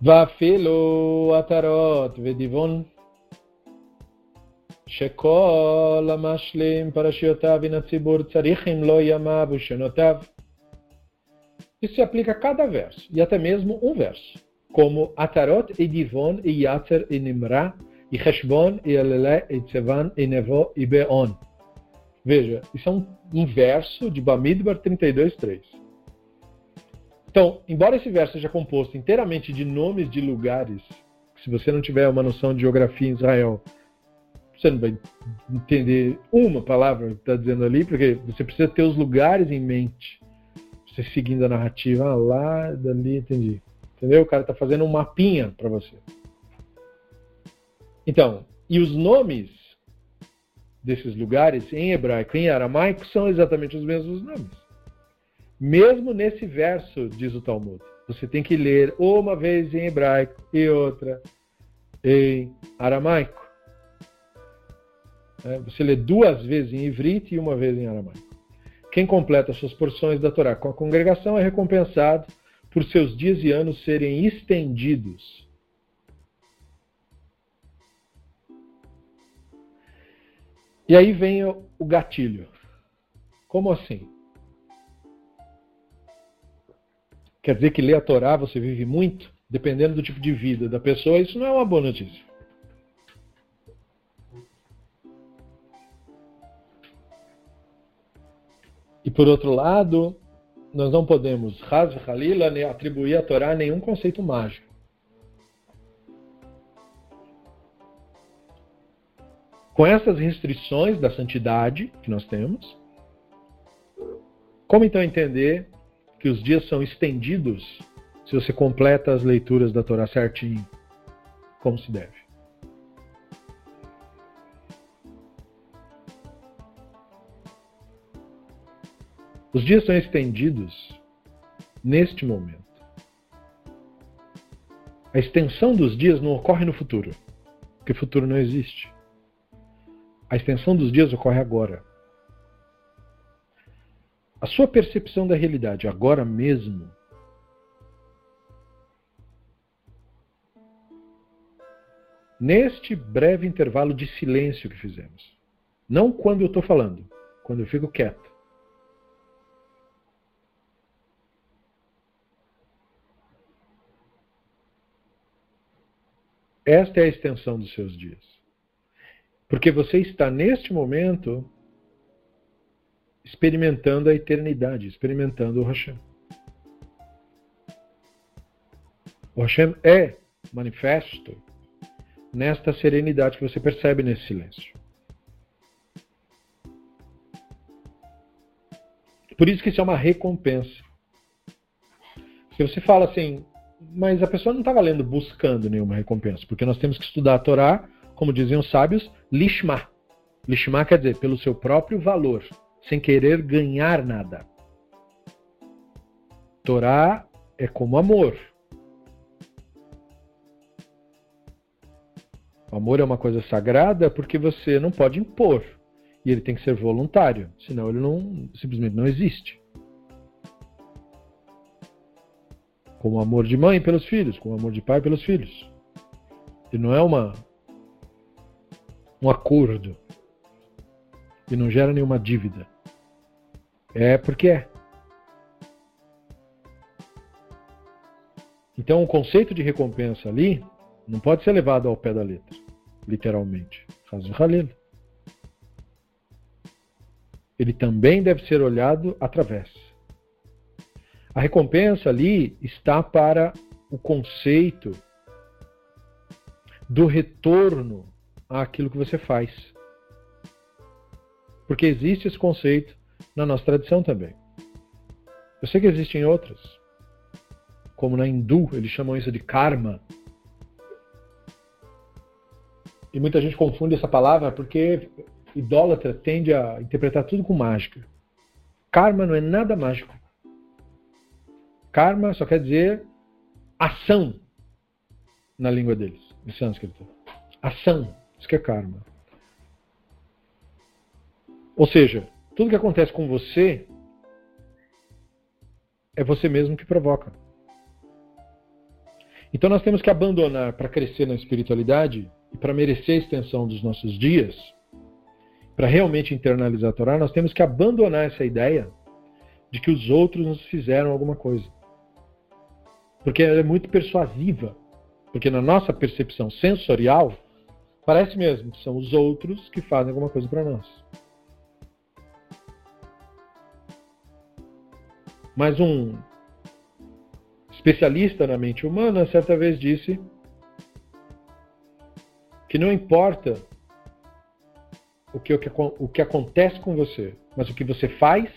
ואפילו 0.02 1.36
עטרות 1.38 2.20
ודיבון 2.24 2.84
שכל 4.88 6.10
המשלים 6.12 6.92
פרשיותיו 6.92 7.60
מן 7.62 7.74
הציבור 7.74 8.24
צריך 8.24 8.68
אם 8.68 8.84
לא 8.84 9.02
ימיו 9.02 9.48
ושנותיו. 9.52 10.16
Isso 11.84 11.96
se 11.96 12.02
aplica 12.02 12.32
a 12.32 12.36
cada 12.36 12.66
verso, 12.66 13.10
e 13.12 13.20
até 13.20 13.38
mesmo 13.38 13.78
um 13.84 13.94
verso, 13.94 14.40
como 14.72 15.12
Atarot 15.18 15.74
e 15.78 15.86
Divon 15.86 16.40
e 16.42 16.64
Yatzer 16.64 17.06
e 17.10 17.20
Nimra 17.20 17.74
e 18.10 18.16
Heshbon 18.16 18.80
e 18.86 18.94
Elele 18.94 19.44
e 19.50 19.60
Tsevan 19.60 20.12
e 20.16 20.26
Nevo 20.26 20.72
e 20.78 20.86
Beon. 20.86 21.32
Veja, 22.24 22.62
isso 22.74 22.88
é 22.88 22.92
um, 22.92 23.06
um 23.34 23.46
verso 23.46 24.10
de 24.10 24.22
Bamidbar 24.22 24.78
32.3. 24.78 25.62
Então, 27.39 27.63
embora 27.69 27.95
esse 27.95 28.11
verso 28.11 28.33
seja 28.33 28.49
composto 28.49 28.97
inteiramente 28.97 29.53
de 29.53 29.65
nomes 29.65 30.11
de 30.11 30.21
lugares, 30.21 30.83
se 31.45 31.49
você 31.49 31.71
não 31.71 31.81
tiver 31.81 32.09
uma 32.09 32.21
noção 32.21 32.53
de 32.53 32.63
geografia 32.63 33.09
em 33.09 33.13
Israel, 33.13 33.63
você 34.57 34.69
não 34.69 34.81
vai 34.81 34.99
entender 35.49 36.19
uma 36.33 36.61
palavra 36.61 37.11
que 37.11 37.15
está 37.15 37.37
dizendo 37.37 37.65
ali, 37.65 37.85
porque 37.85 38.15
você 38.27 38.43
precisa 38.43 38.67
ter 38.67 38.83
os 38.83 38.97
lugares 38.97 39.53
em 39.53 39.61
mente. 39.61 40.19
Você 40.89 41.05
seguindo 41.15 41.45
a 41.45 41.49
narrativa, 41.49 42.09
ah, 42.09 42.17
lá, 42.17 42.73
dali, 42.73 43.19
entendi. 43.19 43.63
Entendeu? 43.97 44.23
O 44.23 44.27
cara 44.27 44.43
está 44.43 44.53
fazendo 44.53 44.83
um 44.83 44.91
mapinha 44.91 45.55
para 45.57 45.69
você. 45.69 45.95
Então, 48.05 48.45
e 48.69 48.81
os 48.81 48.91
nomes 48.97 49.49
desses 50.83 51.15
lugares 51.15 51.73
em 51.73 51.93
hebraico 51.93 52.37
e 52.37 52.41
em 52.41 52.49
aramaico 52.49 53.07
são 53.07 53.29
exatamente 53.29 53.77
os 53.77 53.85
mesmos 53.85 54.25
nomes. 54.25 54.68
Mesmo 55.61 56.15
nesse 56.15 56.47
verso, 56.47 57.09
diz 57.09 57.35
o 57.35 57.41
Talmud, 57.41 57.83
você 58.07 58.27
tem 58.27 58.43
que 58.43 58.57
ler 58.57 58.95
uma 58.99 59.35
vez 59.35 59.75
em 59.75 59.87
hebraico 59.87 60.41
e 60.53 60.69
outra 60.69 61.21
em 62.03 62.55
aramaico. 62.79 63.39
É, 65.45 65.59
você 65.59 65.83
lê 65.83 65.97
duas 65.97 66.45
vezes 66.45 66.73
em 66.73 66.85
ivrit 66.87 67.35
e 67.35 67.39
uma 67.39 67.57
vez 67.57 67.77
em 67.77 67.87
aramaico. 67.87 68.29
Quem 68.93 69.07
completa 69.07 69.53
suas 69.53 69.75
porções 69.75 70.21
da 70.21 70.31
Torá 70.31 70.57
com 70.57 70.69
a 70.69 70.75
congregação 70.75 71.37
é 71.37 71.43
recompensado 71.43 72.27
por 72.71 72.85
seus 72.85 73.17
dias 73.17 73.43
e 73.43 73.51
anos 73.51 73.83
serem 73.85 74.27
estendidos. 74.27 75.47
E 80.89 80.97
aí 80.97 81.13
vem 81.13 81.45
o 81.45 81.85
gatilho. 81.85 82.49
Como 83.47 83.71
assim? 83.71 84.18
Quer 87.49 87.55
dizer 87.55 87.71
que 87.71 87.81
ler 87.81 87.95
a 87.95 88.01
Torá 88.03 88.37
você 88.37 88.61
vive 88.61 88.85
muito? 88.85 89.33
Dependendo 89.49 89.95
do 89.95 90.03
tipo 90.03 90.21
de 90.21 90.35
vida 90.35 90.69
da 90.69 90.79
pessoa, 90.79 91.17
isso 91.17 91.39
não 91.39 91.47
é 91.47 91.51
uma 91.51 91.65
boa 91.65 91.81
notícia. 91.81 92.23
E 99.03 99.11
por 99.11 99.27
outro 99.27 99.55
lado, 99.55 100.15
nós 100.75 100.93
não 100.93 101.07
podemos, 101.07 101.59
Halila, 102.07 102.49
atribuir 102.71 103.17
à 103.17 103.23
Torá 103.23 103.55
nenhum 103.55 103.81
conceito 103.81 104.23
mágico. 104.23 104.69
Com 109.73 109.87
essas 109.87 110.19
restrições 110.19 111.01
da 111.01 111.11
santidade 111.13 111.91
que 112.03 112.11
nós 112.11 112.27
temos, 112.27 112.77
como 114.67 114.85
então 114.85 115.03
entender 115.03 115.67
que 116.19 116.29
os 116.29 116.43
dias 116.43 116.69
são 116.69 116.83
estendidos 116.83 117.65
se 118.27 118.35
você 118.35 118.53
completa 118.53 119.15
as 119.15 119.23
leituras 119.23 119.73
da 119.73 119.83
Torá 119.83 120.07
certinho, 120.07 120.67
como 121.61 121.79
se 121.79 121.91
deve? 121.91 122.19
Os 129.53 129.65
dias 129.65 129.85
são 129.87 129.97
estendidos 129.97 131.01
neste 131.83 132.27
momento. 132.27 132.69
A 135.15 135.19
extensão 135.19 135.75
dos 135.75 135.97
dias 135.97 136.21
não 136.21 136.33
ocorre 136.33 136.67
no 136.67 136.73
futuro, 136.73 137.13
porque 137.79 137.95
futuro 137.95 138.27
não 138.27 138.37
existe. 138.37 138.93
A 140.29 140.37
extensão 140.37 140.77
dos 140.77 140.93
dias 140.93 141.13
ocorre 141.15 141.41
agora. 141.41 141.83
A 144.41 144.47
sua 144.47 144.69
percepção 144.69 145.27
da 145.27 145.35
realidade 145.35 145.89
agora 145.89 146.25
mesmo 146.25 146.89
neste 152.41 152.95
breve 152.95 153.47
intervalo 153.47 153.93
de 153.93 154.07
silêncio 154.19 154.71
que 154.71 154.77
fizemos. 154.77 155.37
Não 155.89 156.13
quando 156.13 156.43
eu 156.43 156.47
estou 156.47 156.63
falando, 156.63 157.05
quando 157.43 157.61
eu 157.61 157.67
fico 157.67 157.89
quieto. 157.89 158.29
Esta 166.65 167.01
é 167.01 167.05
a 167.05 167.09
extensão 167.09 167.59
dos 167.59 167.73
seus 167.73 167.97
dias. 167.97 168.23
Porque 169.49 169.73
você 169.73 169.99
está 169.99 170.31
neste 170.31 170.73
momento 170.73 171.51
experimentando 173.29 174.09
a 174.09 174.15
eternidade, 174.15 174.87
experimentando 174.87 175.61
o 175.61 175.65
Hashem. 175.65 175.99
O 179.37 179.43
Hashem 179.43 179.75
é 179.85 180.17
manifesto 180.51 181.37
nesta 182.33 182.73
serenidade 182.73 183.37
que 183.37 183.47
você 183.47 183.61
percebe 183.61 184.03
nesse 184.03 184.27
silêncio. 184.27 184.75
Por 189.37 189.49
isso 189.49 189.63
que 189.63 189.69
isso 189.69 189.81
é 189.81 189.85
uma 189.85 189.97
recompensa. 189.97 190.83
Se 192.57 192.63
você 192.63 192.81
fala 192.81 193.05
assim, 193.05 193.45
mas 193.93 194.23
a 194.23 194.27
pessoa 194.27 194.55
não 194.55 194.63
estava 194.63 194.81
lendo 194.81 195.05
buscando 195.05 195.71
nenhuma 195.71 195.95
recompensa, 195.95 196.45
porque 196.49 196.65
nós 196.65 196.79
temos 196.79 196.97
que 196.97 197.05
estudar 197.05 197.35
a 197.35 197.39
Torá, 197.39 197.89
como 198.15 198.33
diziam 198.33 198.61
os 198.61 198.71
sábios, 198.71 199.09
lishma. 199.31 199.87
Lishma 200.49 200.85
quer 200.87 200.97
dizer 200.97 201.19
pelo 201.19 201.39
seu 201.39 201.55
próprio 201.55 202.01
valor, 202.01 202.43
sem 202.83 203.01
querer 203.01 203.43
ganhar 203.43 204.05
nada. 204.05 204.47
Torá 206.65 207.27
é 207.57 207.67
como 207.67 207.97
amor. 207.97 208.37
O 212.71 212.77
amor 212.77 213.01
é 213.01 213.05
uma 213.05 213.17
coisa 213.17 213.43
sagrada 213.49 214.11
porque 214.11 214.39
você 214.39 214.79
não 214.79 214.91
pode 214.91 215.19
impor. 215.19 215.65
E 216.25 216.31
ele 216.31 216.41
tem 216.41 216.55
que 216.55 216.63
ser 216.63 216.75
voluntário, 216.75 217.51
senão 217.67 217.89
ele 217.89 218.01
não 218.01 218.51
simplesmente 218.55 218.95
não 218.95 219.07
existe. 219.07 219.59
Como 222.99 223.21
amor 223.21 223.47
de 223.47 223.57
mãe 223.57 223.81
pelos 223.81 224.05
filhos, 224.05 224.39
como 224.39 224.55
amor 224.55 224.73
de 224.73 224.83
pai 224.83 225.01
pelos 225.01 225.23
filhos. 225.23 225.71
E 226.73 226.77
não 226.77 226.95
é 226.95 227.01
uma 227.01 227.33
um 229.23 229.31
acordo. 229.31 229.97
E 231.51 231.57
não 231.57 231.71
gera 231.71 231.93
nenhuma 231.93 232.19
dívida. 232.19 232.67
É 233.95 234.19
porque 234.19 234.49
é. 234.49 234.69
Então 238.77 239.03
o 239.03 239.07
conceito 239.07 239.55
de 239.55 239.63
recompensa 239.63 240.29
ali 240.29 240.65
não 241.07 241.19
pode 241.19 241.43
ser 241.43 241.53
levado 241.53 241.89
ao 241.89 241.97
pé 241.97 242.13
da 242.13 242.23
letra, 242.23 242.57
literalmente. 243.07 243.87
Faz 244.11 244.29
o 244.29 244.33
Halil. 244.33 244.69
Ele 247.59 247.73
também 247.73 248.23
deve 248.23 248.47
ser 248.47 248.63
olhado 248.63 249.17
através. 249.19 249.69
A 251.35 251.41
recompensa 251.41 252.09
ali 252.09 252.57
está 252.63 253.03
para 253.03 253.53
o 253.91 253.99
conceito 253.99 254.93
do 256.89 257.07
retorno 257.07 258.07
àquilo 258.49 258.91
que 258.91 258.97
você 258.97 259.19
faz. 259.19 259.51
Porque 261.69 261.87
existe 261.87 262.27
esse 262.27 262.39
conceito 262.39 262.97
na 263.37 263.47
nossa 263.47 263.65
tradição 263.65 264.03
também. 264.03 264.35
Eu 265.61 265.69
sei 265.69 265.81
que 265.81 265.87
existem 265.87 266.25
outras, 266.25 266.59
como 267.95 268.17
na 268.17 268.27
hindu, 268.27 268.69
eles 268.73 268.91
chamam 268.91 269.17
isso 269.17 269.31
de 269.31 269.39
karma. 269.39 270.01
E 273.13 273.21
muita 273.21 273.41
gente 273.41 273.57
confunde 273.57 273.95
essa 273.95 274.09
palavra 274.09 274.51
porque 274.51 275.11
idólatra 275.55 276.15
tende 276.15 276.55
a 276.55 276.81
interpretar 276.81 277.25
tudo 277.25 277.45
com 277.45 277.55
mágica. 277.55 278.05
Karma 278.91 279.27
não 279.27 279.35
é 279.35 279.41
nada 279.41 279.77
mágico. 279.77 280.17
Karma 281.93 282.33
só 282.33 282.47
quer 282.47 282.63
dizer 282.63 283.05
ação 283.79 284.35
na 285.59 285.71
língua 285.71 285.95
deles, 285.95 286.23
em 286.47 286.53
sânscrito. 286.53 287.07
Ação, 287.61 288.15
isso 288.39 288.49
que 288.49 288.57
é 288.57 288.59
karma. 288.59 289.05
Ou 291.79 291.87
seja, 291.87 292.29
tudo 292.57 292.71
que 292.71 292.77
acontece 292.77 293.13
com 293.13 293.29
você 293.29 293.87
é 296.17 296.25
você 296.25 296.49
mesmo 296.49 296.77
que 296.77 296.85
provoca. 296.85 297.33
Então 299.55 299.71
nós 299.71 299.81
temos 299.83 300.03
que 300.03 300.11
abandonar 300.11 300.73
para 300.73 300.89
crescer 300.89 301.25
na 301.25 301.37
espiritualidade 301.37 302.29
e 302.53 302.57
para 302.57 302.75
merecer 302.75 303.15
a 303.15 303.19
extensão 303.19 303.69
dos 303.69 303.81
nossos 303.81 304.19
dias, 304.19 304.57
para 305.77 305.87
realmente 305.87 306.35
internalizar 306.35 306.91
a 306.91 306.93
Torá, 306.93 307.17
nós 307.17 307.31
temos 307.31 307.53
que 307.53 307.63
abandonar 307.63 308.27
essa 308.27 308.45
ideia 308.45 308.91
de 309.71 309.81
que 309.81 309.93
os 309.93 310.11
outros 310.11 310.45
nos 310.45 310.61
fizeram 310.67 311.13
alguma 311.13 311.37
coisa. 311.37 311.65
Porque 313.23 313.45
ela 313.45 313.61
é 313.61 313.63
muito 313.63 313.89
persuasiva. 313.89 314.77
Porque 315.31 315.49
na 315.49 315.63
nossa 315.63 315.93
percepção 315.93 316.51
sensorial, 316.51 317.33
parece 318.05 318.37
mesmo 318.37 318.73
que 318.73 318.83
são 318.83 318.97
os 318.97 319.13
outros 319.13 319.69
que 319.69 319.81
fazem 319.83 320.11
alguma 320.11 320.29
coisa 320.29 320.49
para 320.49 320.65
nós. 320.65 320.87
Mas 325.59 325.81
um 325.81 326.17
especialista 327.73 328.47
na 328.47 328.57
mente 328.57 328.87
humana 328.87 329.27
certa 329.27 329.57
vez 329.57 329.77
disse 329.77 330.21
que 332.69 332.79
não 332.79 332.93
importa 332.93 333.55
o 335.35 335.41
que, 335.41 335.53
o 335.53 335.59
que, 335.59 335.69
o 335.77 336.09
que 336.09 336.23
acontece 336.23 336.79
com 336.79 336.95
você, 336.95 337.37
mas 337.57 337.69
o 337.69 337.75
que 337.75 337.83
você 337.83 338.09
faz 338.21 338.49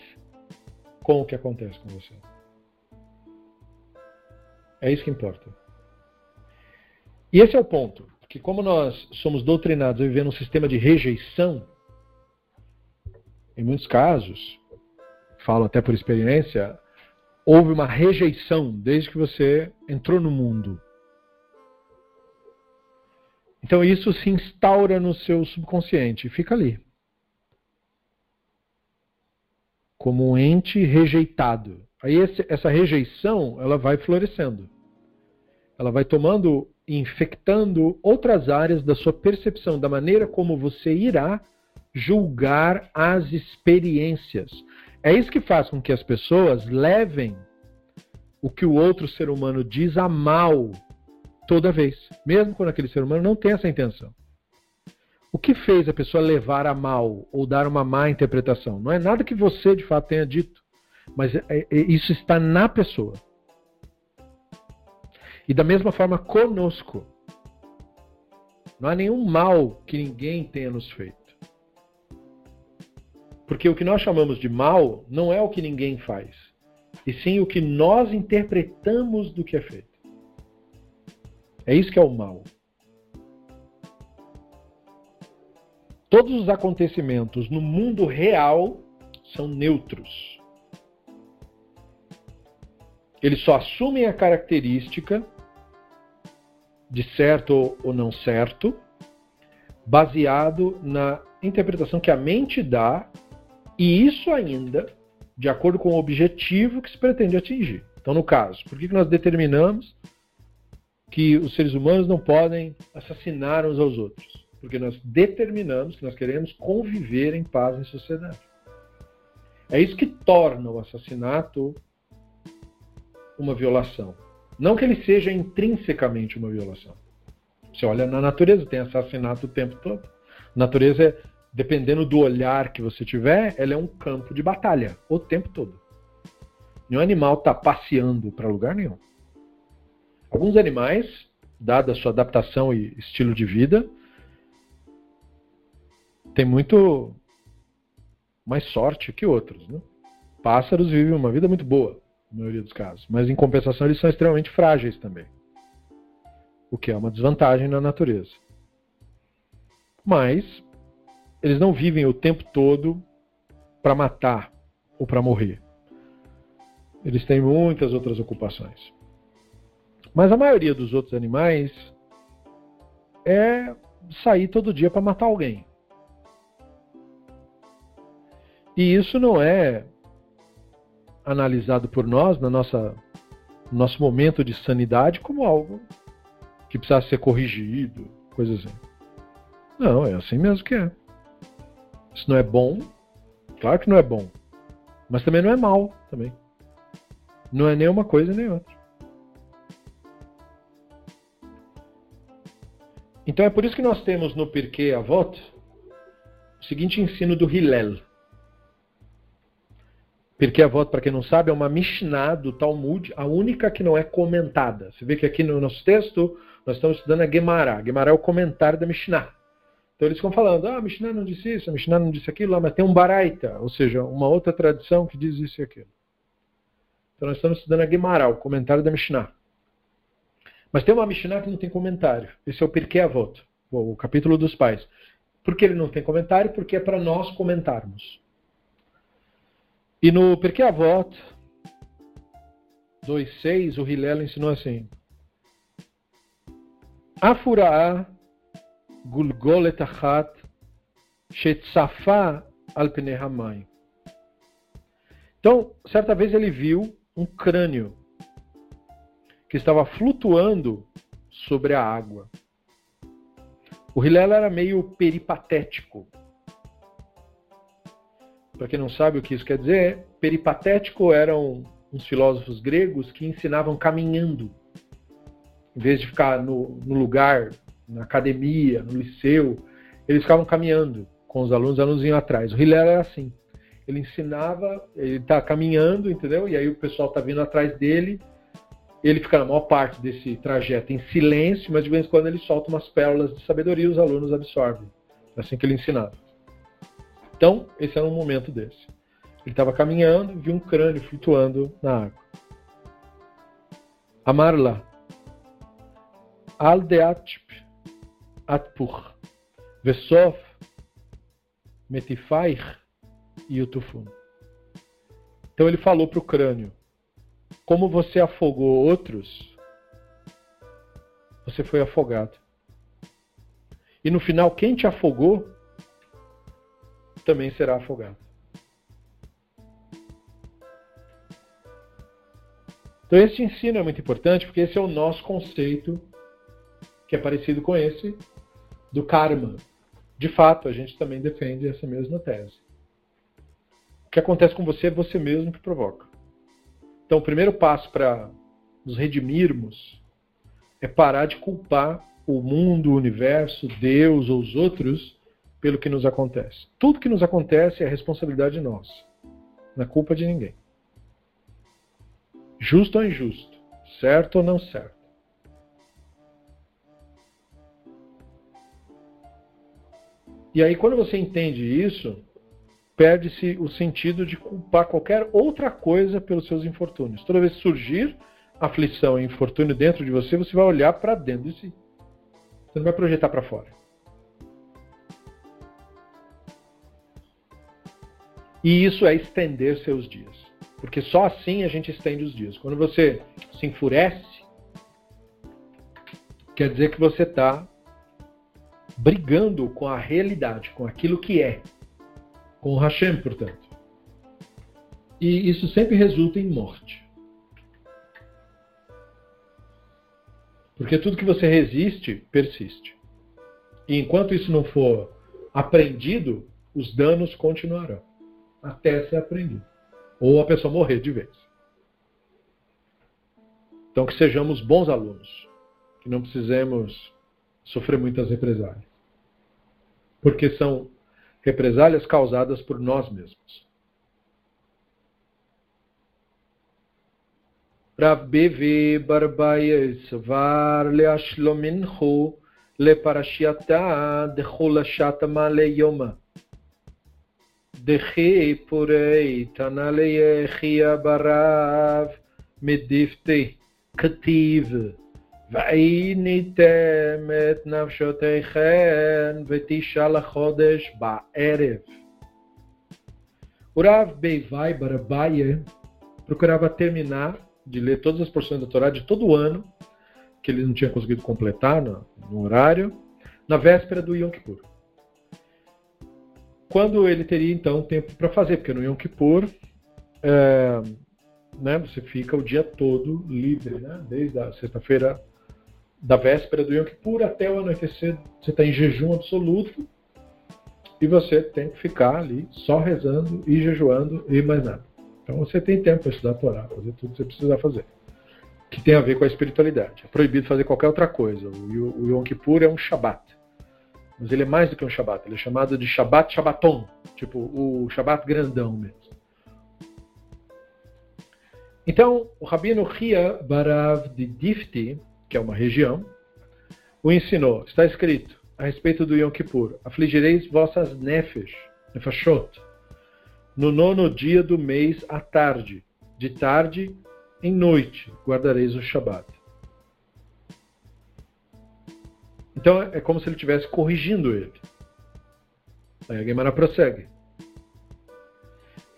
com 1.02 1.20
o 1.20 1.24
que 1.24 1.34
acontece 1.34 1.76
com 1.80 1.88
você. 1.88 2.14
É 4.80 4.92
isso 4.92 5.02
que 5.02 5.10
importa. 5.10 5.52
E 7.32 7.40
esse 7.40 7.56
é 7.56 7.58
o 7.58 7.64
ponto. 7.64 8.06
Que 8.28 8.38
como 8.38 8.62
nós 8.62 9.08
somos 9.14 9.42
doutrinados 9.42 10.00
a 10.00 10.04
viver 10.04 10.24
num 10.24 10.30
sistema 10.30 10.68
de 10.68 10.78
rejeição, 10.78 11.66
em 13.56 13.64
muitos 13.64 13.88
casos, 13.88 14.56
falo 15.44 15.64
até 15.64 15.82
por 15.82 15.94
experiência, 15.94 16.78
houve 17.44 17.72
uma 17.72 17.86
rejeição 17.86 18.72
desde 18.72 19.10
que 19.10 19.18
você 19.18 19.72
entrou 19.88 20.20
no 20.20 20.30
mundo. 20.30 20.80
Então 23.62 23.84
isso 23.84 24.12
se 24.12 24.28
instaura 24.28 24.98
no 24.98 25.14
seu 25.14 25.44
subconsciente 25.44 26.26
e 26.26 26.30
fica 26.30 26.54
ali. 26.54 26.80
Como 29.96 30.30
um 30.30 30.36
ente 30.36 30.84
rejeitado. 30.84 31.80
Aí 32.02 32.16
esse, 32.16 32.44
essa 32.48 32.68
rejeição 32.68 33.60
ela 33.60 33.78
vai 33.78 33.96
florescendo. 33.96 34.68
Ela 35.78 35.92
vai 35.92 36.04
tomando 36.04 36.68
e 36.86 36.98
infectando 36.98 37.98
outras 38.02 38.48
áreas 38.48 38.82
da 38.82 38.94
sua 38.94 39.12
percepção, 39.12 39.78
da 39.78 39.88
maneira 39.88 40.26
como 40.26 40.56
você 40.56 40.92
irá 40.92 41.40
julgar 41.94 42.90
as 42.92 43.32
experiências. 43.32 44.50
É 45.02 45.12
isso 45.12 45.30
que 45.30 45.40
faz 45.40 45.68
com 45.68 45.82
que 45.82 45.92
as 45.92 46.02
pessoas 46.02 46.64
levem 46.66 47.36
o 48.40 48.48
que 48.48 48.64
o 48.64 48.74
outro 48.74 49.08
ser 49.08 49.28
humano 49.28 49.64
diz 49.64 49.96
a 49.96 50.08
mal 50.08 50.70
toda 51.48 51.72
vez, 51.72 51.96
mesmo 52.24 52.54
quando 52.54 52.68
aquele 52.68 52.88
ser 52.88 53.02
humano 53.02 53.22
não 53.22 53.36
tem 53.36 53.52
essa 53.52 53.68
intenção. 53.68 54.14
O 55.32 55.38
que 55.38 55.54
fez 55.54 55.88
a 55.88 55.94
pessoa 55.94 56.22
levar 56.22 56.66
a 56.66 56.74
mal 56.74 57.26
ou 57.32 57.46
dar 57.46 57.66
uma 57.66 57.82
má 57.82 58.10
interpretação? 58.10 58.78
Não 58.78 58.92
é 58.92 58.98
nada 58.98 59.24
que 59.24 59.34
você 59.34 59.74
de 59.74 59.84
fato 59.84 60.08
tenha 60.08 60.26
dito, 60.26 60.60
mas 61.16 61.34
é, 61.34 61.44
é, 61.48 61.66
isso 61.70 62.12
está 62.12 62.38
na 62.38 62.68
pessoa. 62.68 63.14
E 65.48 65.54
da 65.54 65.64
mesma 65.64 65.90
forma 65.90 66.18
conosco. 66.18 67.06
Não 68.78 68.88
há 68.88 68.94
nenhum 68.94 69.24
mal 69.24 69.82
que 69.86 69.96
ninguém 69.96 70.44
tenha 70.44 70.70
nos 70.70 70.90
feito. 70.92 71.21
Porque 73.52 73.68
o 73.68 73.74
que 73.74 73.84
nós 73.84 74.00
chamamos 74.00 74.38
de 74.38 74.48
mal 74.48 75.04
não 75.10 75.30
é 75.30 75.38
o 75.38 75.50
que 75.50 75.60
ninguém 75.60 75.98
faz, 75.98 76.34
e 77.06 77.12
sim 77.12 77.38
o 77.38 77.44
que 77.44 77.60
nós 77.60 78.10
interpretamos 78.10 79.30
do 79.30 79.44
que 79.44 79.58
é 79.58 79.60
feito. 79.60 80.00
É 81.66 81.74
isso 81.74 81.92
que 81.92 81.98
é 81.98 82.02
o 82.02 82.08
mal. 82.08 82.42
Todos 86.08 86.32
os 86.32 86.48
acontecimentos 86.48 87.50
no 87.50 87.60
mundo 87.60 88.06
real 88.06 88.80
são 89.36 89.46
neutros. 89.46 90.40
Eles 93.22 93.44
só 93.44 93.56
assumem 93.56 94.06
a 94.06 94.14
característica 94.14 95.22
de 96.90 97.02
certo 97.16 97.76
ou 97.84 97.92
não 97.92 98.10
certo, 98.10 98.74
baseado 99.84 100.80
na 100.82 101.20
interpretação 101.42 102.00
que 102.00 102.10
a 102.10 102.16
mente 102.16 102.62
dá, 102.62 103.10
e 103.78 104.06
isso 104.06 104.30
ainda 104.30 104.86
de 105.36 105.48
acordo 105.48 105.78
com 105.78 105.90
o 105.90 105.98
objetivo 105.98 106.82
que 106.82 106.90
se 106.90 106.98
pretende 106.98 107.36
atingir. 107.36 107.84
Então, 108.00 108.14
no 108.14 108.22
caso, 108.22 108.62
por 108.68 108.78
que 108.78 108.88
nós 108.88 109.08
determinamos 109.08 109.96
que 111.10 111.36
os 111.36 111.54
seres 111.54 111.74
humanos 111.74 112.06
não 112.06 112.18
podem 112.18 112.76
assassinar 112.94 113.66
uns 113.66 113.78
aos 113.78 113.96
outros? 113.98 114.46
Porque 114.60 114.78
nós 114.78 115.00
determinamos 115.04 115.96
que 115.96 116.04
nós 116.04 116.14
queremos 116.14 116.52
conviver 116.52 117.34
em 117.34 117.42
paz 117.42 117.78
em 117.78 117.84
sociedade. 117.84 118.38
É 119.70 119.80
isso 119.80 119.96
que 119.96 120.06
torna 120.06 120.70
o 120.70 120.78
assassinato 120.78 121.74
uma 123.38 123.54
violação. 123.54 124.14
Não 124.58 124.76
que 124.76 124.84
ele 124.84 125.02
seja 125.04 125.32
intrinsecamente 125.32 126.38
uma 126.38 126.50
violação. 126.50 126.94
Você 127.72 127.86
olha 127.86 128.06
na 128.06 128.20
natureza, 128.20 128.66
tem 128.66 128.80
assassinato 128.80 129.46
o 129.46 129.48
tempo 129.48 129.76
todo. 129.76 130.02
natureza, 130.54 131.16
dependendo 131.52 132.06
do 132.06 132.18
olhar 132.18 132.72
que 132.72 132.80
você 132.80 133.04
tiver, 133.04 133.54
ela 133.58 133.74
é 133.74 133.76
um 133.76 133.86
campo 133.86 134.32
de 134.32 134.42
batalha 134.42 134.96
o 135.08 135.18
tempo 135.18 135.48
todo. 135.50 135.78
Nenhum 136.88 137.02
animal 137.02 137.34
está 137.34 137.52
passeando 137.54 138.32
para 138.32 138.48
lugar 138.48 138.74
nenhum. 138.74 138.98
Alguns 140.30 140.56
animais, 140.56 141.06
dada 141.60 141.92
a 141.92 141.94
sua 141.94 142.10
adaptação 142.10 142.72
e 142.72 142.94
estilo 142.98 143.34
de 143.34 143.44
vida, 143.44 143.86
têm 146.34 146.44
muito 146.44 147.14
mais 148.46 148.64
sorte 148.72 149.12
que 149.12 149.26
outros. 149.26 149.68
Né? 149.68 149.80
Pássaros 150.42 150.90
vivem 150.90 151.12
uma 151.12 151.30
vida 151.30 151.46
muito 151.46 151.64
boa 151.64 152.00
na 152.30 152.40
maioria 152.40 152.62
dos 152.62 152.72
casos. 152.72 153.06
Mas 153.08 153.28
em 153.28 153.34
compensação 153.34 153.86
eles 153.86 154.00
são 154.00 154.08
extremamente 154.08 154.50
frágeis 154.50 154.96
também. 154.98 155.26
O 156.70 156.78
que 156.78 156.90
é 156.90 156.96
uma 156.96 157.10
desvantagem 157.10 157.68
na 157.68 157.80
natureza. 157.80 158.32
Mas 160.04 160.44
eles 161.42 161.58
não 161.58 161.72
vivem 161.72 162.06
o 162.06 162.14
tempo 162.14 162.44
todo 162.52 163.02
para 163.82 163.94
matar 163.94 164.52
ou 164.98 165.06
para 165.06 165.20
morrer. 165.20 165.60
Eles 167.04 167.24
têm 167.24 167.40
muitas 167.40 167.92
outras 167.92 168.20
ocupações. 168.20 168.92
Mas 170.14 170.30
a 170.30 170.36
maioria 170.36 170.74
dos 170.74 170.94
outros 170.94 171.14
animais 171.14 171.72
é 173.26 173.74
sair 174.22 174.46
todo 174.48 174.74
dia 174.74 174.90
para 174.90 175.00
matar 175.00 175.26
alguém. 175.26 175.64
E 178.76 178.94
isso 178.94 179.18
não 179.18 179.40
é 179.40 179.84
analisado 181.24 181.88
por 181.88 182.06
nós, 182.06 182.38
na 182.40 182.48
nossa 182.48 182.94
no 183.70 183.78
nosso 183.78 184.00
momento 184.02 184.44
de 184.44 184.54
sanidade, 184.64 185.20
como 185.20 185.44
algo 185.44 185.80
que 186.68 186.78
precisa 186.78 187.00
ser 187.08 187.18
corrigido, 187.18 188.06
coisas 188.34 188.64
assim. 188.64 188.76
Não, 189.78 190.04
é 190.04 190.14
assim 190.14 190.36
mesmo 190.36 190.62
que 190.62 190.74
é. 190.74 190.90
Isso 192.14 192.28
não 192.28 192.36
é 192.36 192.42
bom, 192.42 192.78
claro 193.60 193.78
que 193.78 193.88
não 193.88 193.96
é 193.96 194.02
bom, 194.02 194.28
mas 195.08 195.24
também 195.24 195.42
não 195.42 195.50
é 195.50 195.56
mal 195.56 195.94
também. 196.10 196.32
Não 197.52 197.68
é 197.68 197.76
nem 197.76 197.88
uma 197.88 198.04
coisa 198.04 198.32
nem 198.32 198.48
outra. 198.48 198.72
Então 203.26 203.44
é 203.44 203.50
por 203.50 203.64
isso 203.64 203.76
que 203.76 203.82
nós 203.82 204.02
temos 204.04 204.34
no 204.34 204.46
Pirkei 204.46 204.94
Avot 204.94 205.40
o 206.60 206.64
seguinte 206.64 207.00
ensino 207.00 207.36
do 207.36 207.50
Hillel. 207.50 207.98
Porque 210.38 210.60
a 210.60 210.66
voto, 210.66 210.90
para 210.90 211.00
quem 211.00 211.12
não 211.12 211.22
sabe, 211.22 211.50
é 211.50 211.52
uma 211.52 211.68
Mishnah 211.68 212.34
do 212.34 212.52
Talmud, 212.52 213.12
a 213.16 213.24
única 213.24 213.70
que 213.70 213.84
não 213.84 213.96
é 213.96 214.02
comentada. 214.02 214.90
Você 214.90 215.04
vê 215.04 215.14
que 215.14 215.24
aqui 215.24 215.44
no 215.44 215.60
nosso 215.60 215.84
texto, 215.84 216.36
Nós 216.66 216.76
estamos 216.76 216.96
estudando 216.96 217.22
a 217.22 217.30
Gemara. 217.30 217.76
A 217.76 217.82
Gemara 217.82 218.10
é 218.10 218.12
o 218.12 218.18
comentário 218.18 218.78
da 218.78 218.86
Mishnah. 218.86 219.32
Então 220.02 220.08
eles 220.08 220.18
ficam 220.18 220.32
falando, 220.32 220.66
ah, 220.66 220.80
Mishnah 220.80 221.12
não 221.12 221.24
disse 221.24 221.48
isso, 221.48 221.70
a 221.70 221.72
Mishnah 221.72 222.00
não 222.00 222.10
disse 222.10 222.28
aquilo, 222.28 222.60
mas 222.60 222.74
tem 222.74 222.84
um 222.84 222.92
Baraita, 222.92 223.56
ou 223.60 223.68
seja, 223.68 224.02
uma 224.02 224.26
outra 224.26 224.52
tradição 224.52 225.06
que 225.06 225.16
diz 225.16 225.38
isso 225.38 225.60
e 225.60 225.62
aquilo. 225.62 225.86
Então 227.14 227.28
nós 227.28 227.36
estamos 227.38 227.58
estudando 227.58 227.82
a 227.82 227.86
Gemara, 227.86 228.26
o 228.26 228.34
comentário 228.34 228.82
da 228.82 228.90
Mishnah. 228.90 229.32
Mas 230.72 230.82
tem 230.82 230.92
uma 230.92 231.06
Mishnah 231.06 231.40
que 231.40 231.48
não 231.48 231.56
tem 231.56 231.70
comentário. 231.70 232.28
Esse 232.44 232.60
é 232.64 232.66
o 232.66 232.68
Pirkei 232.68 233.00
Avot, 233.00 233.46
o 233.70 233.94
capítulo 233.94 234.36
dos 234.36 234.56
pais. 234.56 234.84
Por 235.44 235.54
que 235.54 235.66
ele 235.66 235.74
não 235.74 235.88
tem 235.88 236.02
comentário? 236.02 236.50
Porque 236.50 236.74
é 236.74 236.80
para 236.80 236.98
nós 236.98 237.30
comentarmos. 237.36 238.20
E 240.02 240.10
no 240.10 240.36
Pirkei 240.36 240.64
Avot 240.64 241.16
2.6, 243.06 243.78
o 243.78 243.88
Hillel 243.88 244.24
ensinou 244.24 244.50
assim. 244.50 244.88
Afura'a 247.20 248.04
gulgolet 249.04 249.82
achat 249.82 250.30
shetzafa 251.32 252.46
al 252.74 252.90
pnei 252.90 253.16
Então, 255.38 255.72
certa 255.86 256.14
vez 256.14 256.32
ele 256.34 256.50
viu 256.50 256.96
um 257.16 257.26
crânio 257.26 257.96
que 259.48 259.56
estava 259.56 259.84
flutuando 259.84 260.86
sobre 261.28 261.74
a 261.74 261.82
água. 261.82 262.28
O 263.94 264.02
Hillel 264.02 264.32
era 264.32 264.48
meio 264.48 264.82
peripatético. 264.82 266.06
Para 268.56 268.68
quem 268.68 268.78
não 268.78 268.88
sabe 268.88 269.18
o 269.18 269.22
que 269.22 269.34
isso 269.34 269.44
quer 269.44 269.58
dizer, 269.58 270.06
peripatético 270.20 271.12
eram 271.12 271.64
uns 271.92 272.06
filósofos 272.06 272.60
gregos 272.60 273.12
que 273.12 273.26
ensinavam 273.26 273.76
caminhando. 273.76 274.50
Em 275.76 275.80
vez 275.80 276.00
de 276.00 276.06
ficar 276.06 276.42
no, 276.42 276.80
no 276.84 276.94
lugar, 276.94 277.50
na 277.88 278.02
academia, 278.02 278.82
no 278.82 278.98
liceu, 278.98 279.58
eles 280.08 280.22
ficavam 280.22 280.44
caminhando 280.44 281.06
com 281.26 281.42
os 281.42 281.52
alunos, 281.52 281.74
os 281.74 281.80
alunos 281.80 282.04
iam 282.04 282.18
atrás. 282.18 282.52
O 282.52 282.60
Hillel 282.60 282.88
era 282.88 283.00
assim. 283.00 283.32
Ele 283.86 284.00
ensinava, 284.00 284.84
ele 284.96 285.16
está 285.16 285.40
caminhando, 285.40 286.10
entendeu? 286.10 286.48
E 286.48 286.56
aí 286.56 286.68
o 286.68 286.74
pessoal 286.74 287.08
está 287.08 287.20
vindo 287.20 287.40
atrás 287.40 287.76
dele 287.78 288.20
ele 289.02 289.20
fica 289.20 289.38
na 289.38 289.44
maior 289.44 289.62
parte 289.62 290.00
desse 290.00 290.36
trajeto 290.36 290.92
em 290.92 291.00
silêncio, 291.08 291.72
mas 291.72 291.82
de 291.82 291.90
vez 291.90 292.06
em 292.06 292.08
quando 292.08 292.28
ele 292.28 292.38
solta 292.38 292.68
umas 292.68 292.88
pérolas 292.90 293.34
de 293.34 293.44
sabedoria 293.44 293.84
e 293.84 293.88
os 293.88 293.98
alunos 293.98 294.32
absorvem. 294.32 294.88
É 295.36 295.40
assim 295.40 295.56
que 295.56 295.66
ele 295.66 295.74
ensinava. 295.74 296.12
Então, 297.36 297.66
esse 297.80 297.98
era 297.98 298.06
um 298.06 298.14
momento 298.14 298.52
desse. 298.52 298.86
Ele 299.44 299.52
estava 299.52 299.72
caminhando, 299.72 300.38
viu 300.38 300.54
um 300.54 300.60
crânio 300.60 301.02
flutuando 301.02 301.72
na 301.82 302.04
água. 302.04 302.22
Amarla. 304.24 304.82
Aldeatp 306.56 307.41
atpur. 308.46 309.14
Vesof 309.82 310.38
metifair 311.88 312.78
yutufun. 313.50 314.04
Então 315.52 315.68
ele 315.68 315.76
falou 315.76 316.08
para 316.08 316.18
o 316.18 316.22
crânio: 316.22 316.72
como 317.66 317.88
você 317.88 318.20
afogou 318.20 318.86
outros, 318.86 319.56
você 321.44 321.62
foi 321.62 321.80
afogado. 321.80 322.38
E 324.04 324.10
no 324.10 324.18
final, 324.18 324.50
quem 324.50 324.74
te 324.74 324.86
afogou 324.86 325.48
também 327.24 327.50
será 327.52 327.76
afogado. 327.76 328.16
Então, 333.06 333.18
esse 333.18 333.42
ensino 333.42 333.78
é 333.78 333.82
muito 333.82 334.00
importante 334.00 334.46
porque 334.46 334.62
esse 334.62 334.78
é 334.78 334.80
o 334.80 334.88
nosso 334.88 335.22
conceito, 335.22 336.00
que 337.06 337.14
é 337.14 337.18
parecido 337.18 337.60
com 337.60 337.76
esse, 337.76 338.16
do 338.92 339.04
karma. 339.04 339.56
De 340.18 340.28
fato, 340.28 340.68
a 340.68 340.72
gente 340.72 340.96
também 340.98 341.20
defende 341.20 341.66
essa 341.66 341.86
mesma 341.86 342.18
tese. 342.18 342.54
O 344.06 344.10
que 344.10 344.20
acontece 344.20 344.54
com 344.54 344.64
você 344.64 344.88
é 344.88 344.90
você 344.90 345.18
mesmo 345.18 345.50
que 345.50 345.58
provoca. 345.58 346.06
Então, 347.06 347.18
o 347.18 347.22
primeiro 347.22 347.52
passo 347.52 347.90
para 347.90 348.30
nos 348.84 348.96
redimirmos 348.96 350.00
é 350.80 350.88
parar 350.88 351.26
de 351.26 351.36
culpar 351.36 352.06
o 352.26 352.40
mundo, 352.40 352.90
o 352.90 352.96
universo, 352.96 353.66
Deus 353.80 354.28
ou 354.28 354.40
os 354.40 354.54
outros 354.54 355.18
pelo 355.60 355.78
que 355.78 355.88
nos 355.88 356.04
acontece. 356.04 356.66
Tudo 356.78 357.00
que 357.00 357.08
nos 357.08 357.22
acontece 357.22 357.82
é 357.82 357.88
responsabilidade 357.88 358.60
nossa, 358.60 358.92
não 359.76 359.84
é 359.84 359.88
culpa 359.88 360.14
de 360.14 360.26
ninguém. 360.26 360.54
Justo 362.58 362.98
ou 362.98 363.04
injusto, 363.04 363.56
certo 364.00 364.36
ou 364.36 364.44
não 364.44 364.58
certo. 364.58 365.01
E 370.54 370.62
aí, 370.62 370.76
quando 370.76 370.96
você 370.96 371.16
entende 371.16 371.64
isso, 371.64 372.22
perde-se 372.96 373.56
o 373.58 373.68
sentido 373.68 374.26
de 374.26 374.36
culpar 374.36 374.86
qualquer 374.86 375.28
outra 375.32 375.70
coisa 375.70 376.20
pelos 376.20 376.46
seus 376.46 376.64
infortúnios. 376.64 377.24
Toda 377.24 377.40
vez 377.40 377.54
que 377.54 377.62
surgir 377.62 378.16
aflição 378.60 379.18
e 379.18 379.24
infortúnio 379.24 379.74
dentro 379.74 380.04
de 380.04 380.10
você, 380.10 380.36
você 380.36 380.54
vai 380.54 380.64
olhar 380.64 380.92
para 380.94 381.14
dentro 381.14 381.50
de 381.50 381.58
si. 381.58 381.72
Você 382.66 382.78
não 382.78 382.84
vai 382.84 382.92
projetar 382.92 383.28
para 383.28 383.42
fora. 383.42 383.66
E 388.62 388.84
isso 388.84 389.04
é 389.06 389.14
estender 389.14 389.78
seus 389.78 390.08
dias. 390.08 390.52
Porque 390.78 391.00
só 391.02 391.24
assim 391.24 391.64
a 391.64 391.68
gente 391.68 391.90
estende 391.90 392.24
os 392.24 392.34
dias. 392.34 392.56
Quando 392.58 392.76
você 392.76 393.20
se 393.58 393.66
enfurece, 393.66 394.44
quer 396.54 396.70
dizer 396.70 396.90
que 396.90 397.00
você 397.00 397.24
está 397.24 397.66
brigando 398.96 399.68
com 399.70 399.86
a 399.86 399.98
realidade, 399.98 400.70
com 400.70 400.86
aquilo 400.86 401.18
que 401.18 401.42
é 401.42 401.62
com 402.62 402.74
o 402.74 402.78
Hashem, 402.78 403.20
portanto. 403.20 403.68
E 405.20 405.50
isso 405.50 405.66
sempre 405.68 405.96
resulta 405.96 406.38
em 406.38 406.48
morte. 406.48 407.02
Porque 410.76 410.96
tudo 410.96 411.16
que 411.16 411.24
você 411.24 411.46
resiste, 411.46 412.26
persiste. 412.30 412.96
E 413.88 413.98
enquanto 413.98 414.32
isso 414.32 414.50
não 414.50 414.64
for 414.64 415.12
aprendido, 415.52 416.48
os 416.74 416.94
danos 416.94 417.34
continuarão. 417.34 418.00
Até 418.62 419.08
ser 419.08 419.16
aprendido. 419.16 419.64
Ou 420.20 420.40
a 420.40 420.46
pessoa 420.46 420.72
morrer 420.72 421.00
de 421.00 421.10
vez. 421.10 421.30
Então 423.90 424.06
que 424.06 424.14
sejamos 424.14 424.60
bons 424.60 424.88
alunos. 424.88 425.48
Que 426.00 426.08
não 426.08 426.22
precisemos 426.22 427.12
sofrer 427.64 427.98
muitas 427.98 428.28
represálias. 428.28 428.84
Porque 430.20 430.50
são 430.50 430.90
represálias 431.42 432.06
causadas 432.06 432.62
por 432.62 432.78
nós 432.78 433.10
mesmos. 433.10 433.66
Rav 437.98 438.26
BV 438.26 438.98
Barbaye 439.00 439.94
Svar 440.08 440.86
Leashlominchu 440.86 442.34
Leparashiata 442.78 444.26
Dechulashat 444.34 445.24
Male 445.26 445.66
Yoma 445.76 446.18
Dechi 447.76 448.56
Purei 448.68 449.46
Tanale 449.54 450.48
Chia 450.58 450.96
Barav 450.96 452.10
Medifte 452.60 453.58
Kativ 453.96 454.96
ועיניתם 455.51 457.29
את 457.51 457.67
נפשותיכן 457.67 459.35
ותשעה 459.47 460.07
לחודש 460.09 460.91
בערב. 460.99 461.77
O 463.77 463.81
Rav 463.81 464.15
Beivai 464.19 464.73
Barabaia 464.73 465.63
procurava 466.25 466.67
terminar 466.67 467.37
de 467.63 467.79
ler 467.79 468.01
todas 468.01 468.21
as 468.21 468.29
porções 468.29 468.59
da 468.59 468.65
Torá 468.65 468.89
de 468.89 469.03
todo 469.03 469.27
o 469.27 469.35
ano, 469.35 469.63
que 470.41 470.49
ele 470.49 470.65
não 470.65 470.73
tinha 470.73 470.89
conseguido 470.89 471.21
completar 471.21 471.79
no, 471.79 472.03
no 472.27 472.41
horário, 472.41 472.91
na 473.47 473.55
véspera 473.55 474.01
do 474.01 474.15
Yom 474.15 474.31
Kippur. 474.31 474.63
Quando 476.69 477.07
ele 477.07 477.23
teria 477.23 477.53
então 477.53 477.83
tempo 477.83 478.15
para 478.15 478.29
fazer, 478.29 478.57
porque 478.57 478.73
no 478.73 478.83
Yom 478.83 478.95
Kippur 478.95 479.47
é, 480.23 480.81
né, 481.61 481.77
você 481.77 482.01
fica 482.01 482.35
o 482.35 482.43
dia 482.43 482.63
todo 482.63 483.25
livre, 483.29 483.75
né, 483.75 484.03
desde 484.09 484.39
a 484.39 484.51
sexta-feira 484.53 485.21
da 486.02 486.16
véspera 486.16 486.64
do 486.64 486.74
Yom 486.74 486.84
Kippur 486.84 487.22
até 487.22 487.48
o 487.48 487.60
anoitecer, 487.60 488.18
você 488.40 488.50
está 488.50 488.64
em 488.64 488.72
jejum 488.72 489.14
absoluto 489.14 489.86
e 491.00 491.06
você 491.06 491.40
tem 491.40 491.68
que 491.68 491.78
ficar 491.78 492.16
ali 492.16 492.48
só 492.50 492.80
rezando 492.80 493.44
e 493.46 493.62
jejuando 493.62 494.24
e 494.28 494.42
mais 494.42 494.64
nada. 494.64 494.84
Então 495.22 495.38
você 495.38 495.60
tem 495.60 495.80
tempo 495.80 496.02
para 496.02 496.10
estudar 496.10 496.32
a 496.32 496.34
Torá, 496.34 496.64
fazer 496.64 496.92
tudo 496.94 497.12
que 497.12 497.18
você 497.18 497.24
precisa 497.24 497.56
fazer, 497.56 497.84
que 498.68 498.82
tem 498.82 498.96
a 498.96 499.00
ver 499.00 499.16
com 499.16 499.22
a 499.22 499.28
espiritualidade. 499.28 500.02
É 500.04 500.08
proibido 500.08 500.48
fazer 500.48 500.64
qualquer 500.64 500.88
outra 500.88 501.06
coisa. 501.06 501.48
O 501.48 502.08
Yom 502.08 502.24
Kippur 502.24 502.64
é 502.64 502.68
um 502.68 502.76
Shabat, 502.76 503.22
mas 504.18 504.32
ele 504.32 504.42
é 504.42 504.46
mais 504.46 504.70
do 504.70 504.76
que 504.76 504.84
um 504.84 504.90
Shabat, 504.90 505.26
ele 505.26 505.36
é 505.36 505.38
chamado 505.38 505.78
de 505.78 505.86
Shabat 505.86 506.34
Shabbaton, 506.34 506.84
tipo 507.14 507.38
o 507.38 507.88
Shabat 507.90 508.26
grandão 508.26 508.72
mesmo. 508.72 509.02
Então, 511.86 512.28
o 512.38 512.44
Rabino 512.44 512.82
Ria 512.84 513.40
Barav 513.42 514.08
de 514.08 514.24
Difti 514.24 515.00
que 515.31 515.37
é 515.37 515.39
uma 515.39 515.55
região, 515.55 516.05
o 517.03 517.11
ensinou. 517.11 517.63
Está 517.65 517.85
escrito 517.85 518.35
a 518.57 518.63
respeito 518.63 519.05
do 519.05 519.15
Yom 519.15 519.31
Kippur: 519.31 519.79
Afligireis 519.83 520.47
vossas 520.49 520.97
nefesh, 520.99 521.55
nefashot, 521.93 522.61
no 523.55 523.71
nono 523.71 524.09
dia 524.09 524.43
do 524.43 524.57
mês 524.57 525.03
à 525.09 525.19
tarde, 525.19 525.83
de 526.17 526.29
tarde 526.29 526.95
em 527.41 527.51
noite 527.51 528.11
guardareis 528.25 528.75
o 528.75 528.81
Shabat. 528.81 529.25
Então 532.55 532.81
é 532.81 532.99
como 532.99 533.19
se 533.19 533.27
ele 533.27 533.35
estivesse 533.35 533.67
corrigindo 533.67 534.35
ele. 534.35 534.53
Aí 536.09 536.17
a 536.17 536.23
Gemara 536.23 536.51
prossegue. 536.51 537.07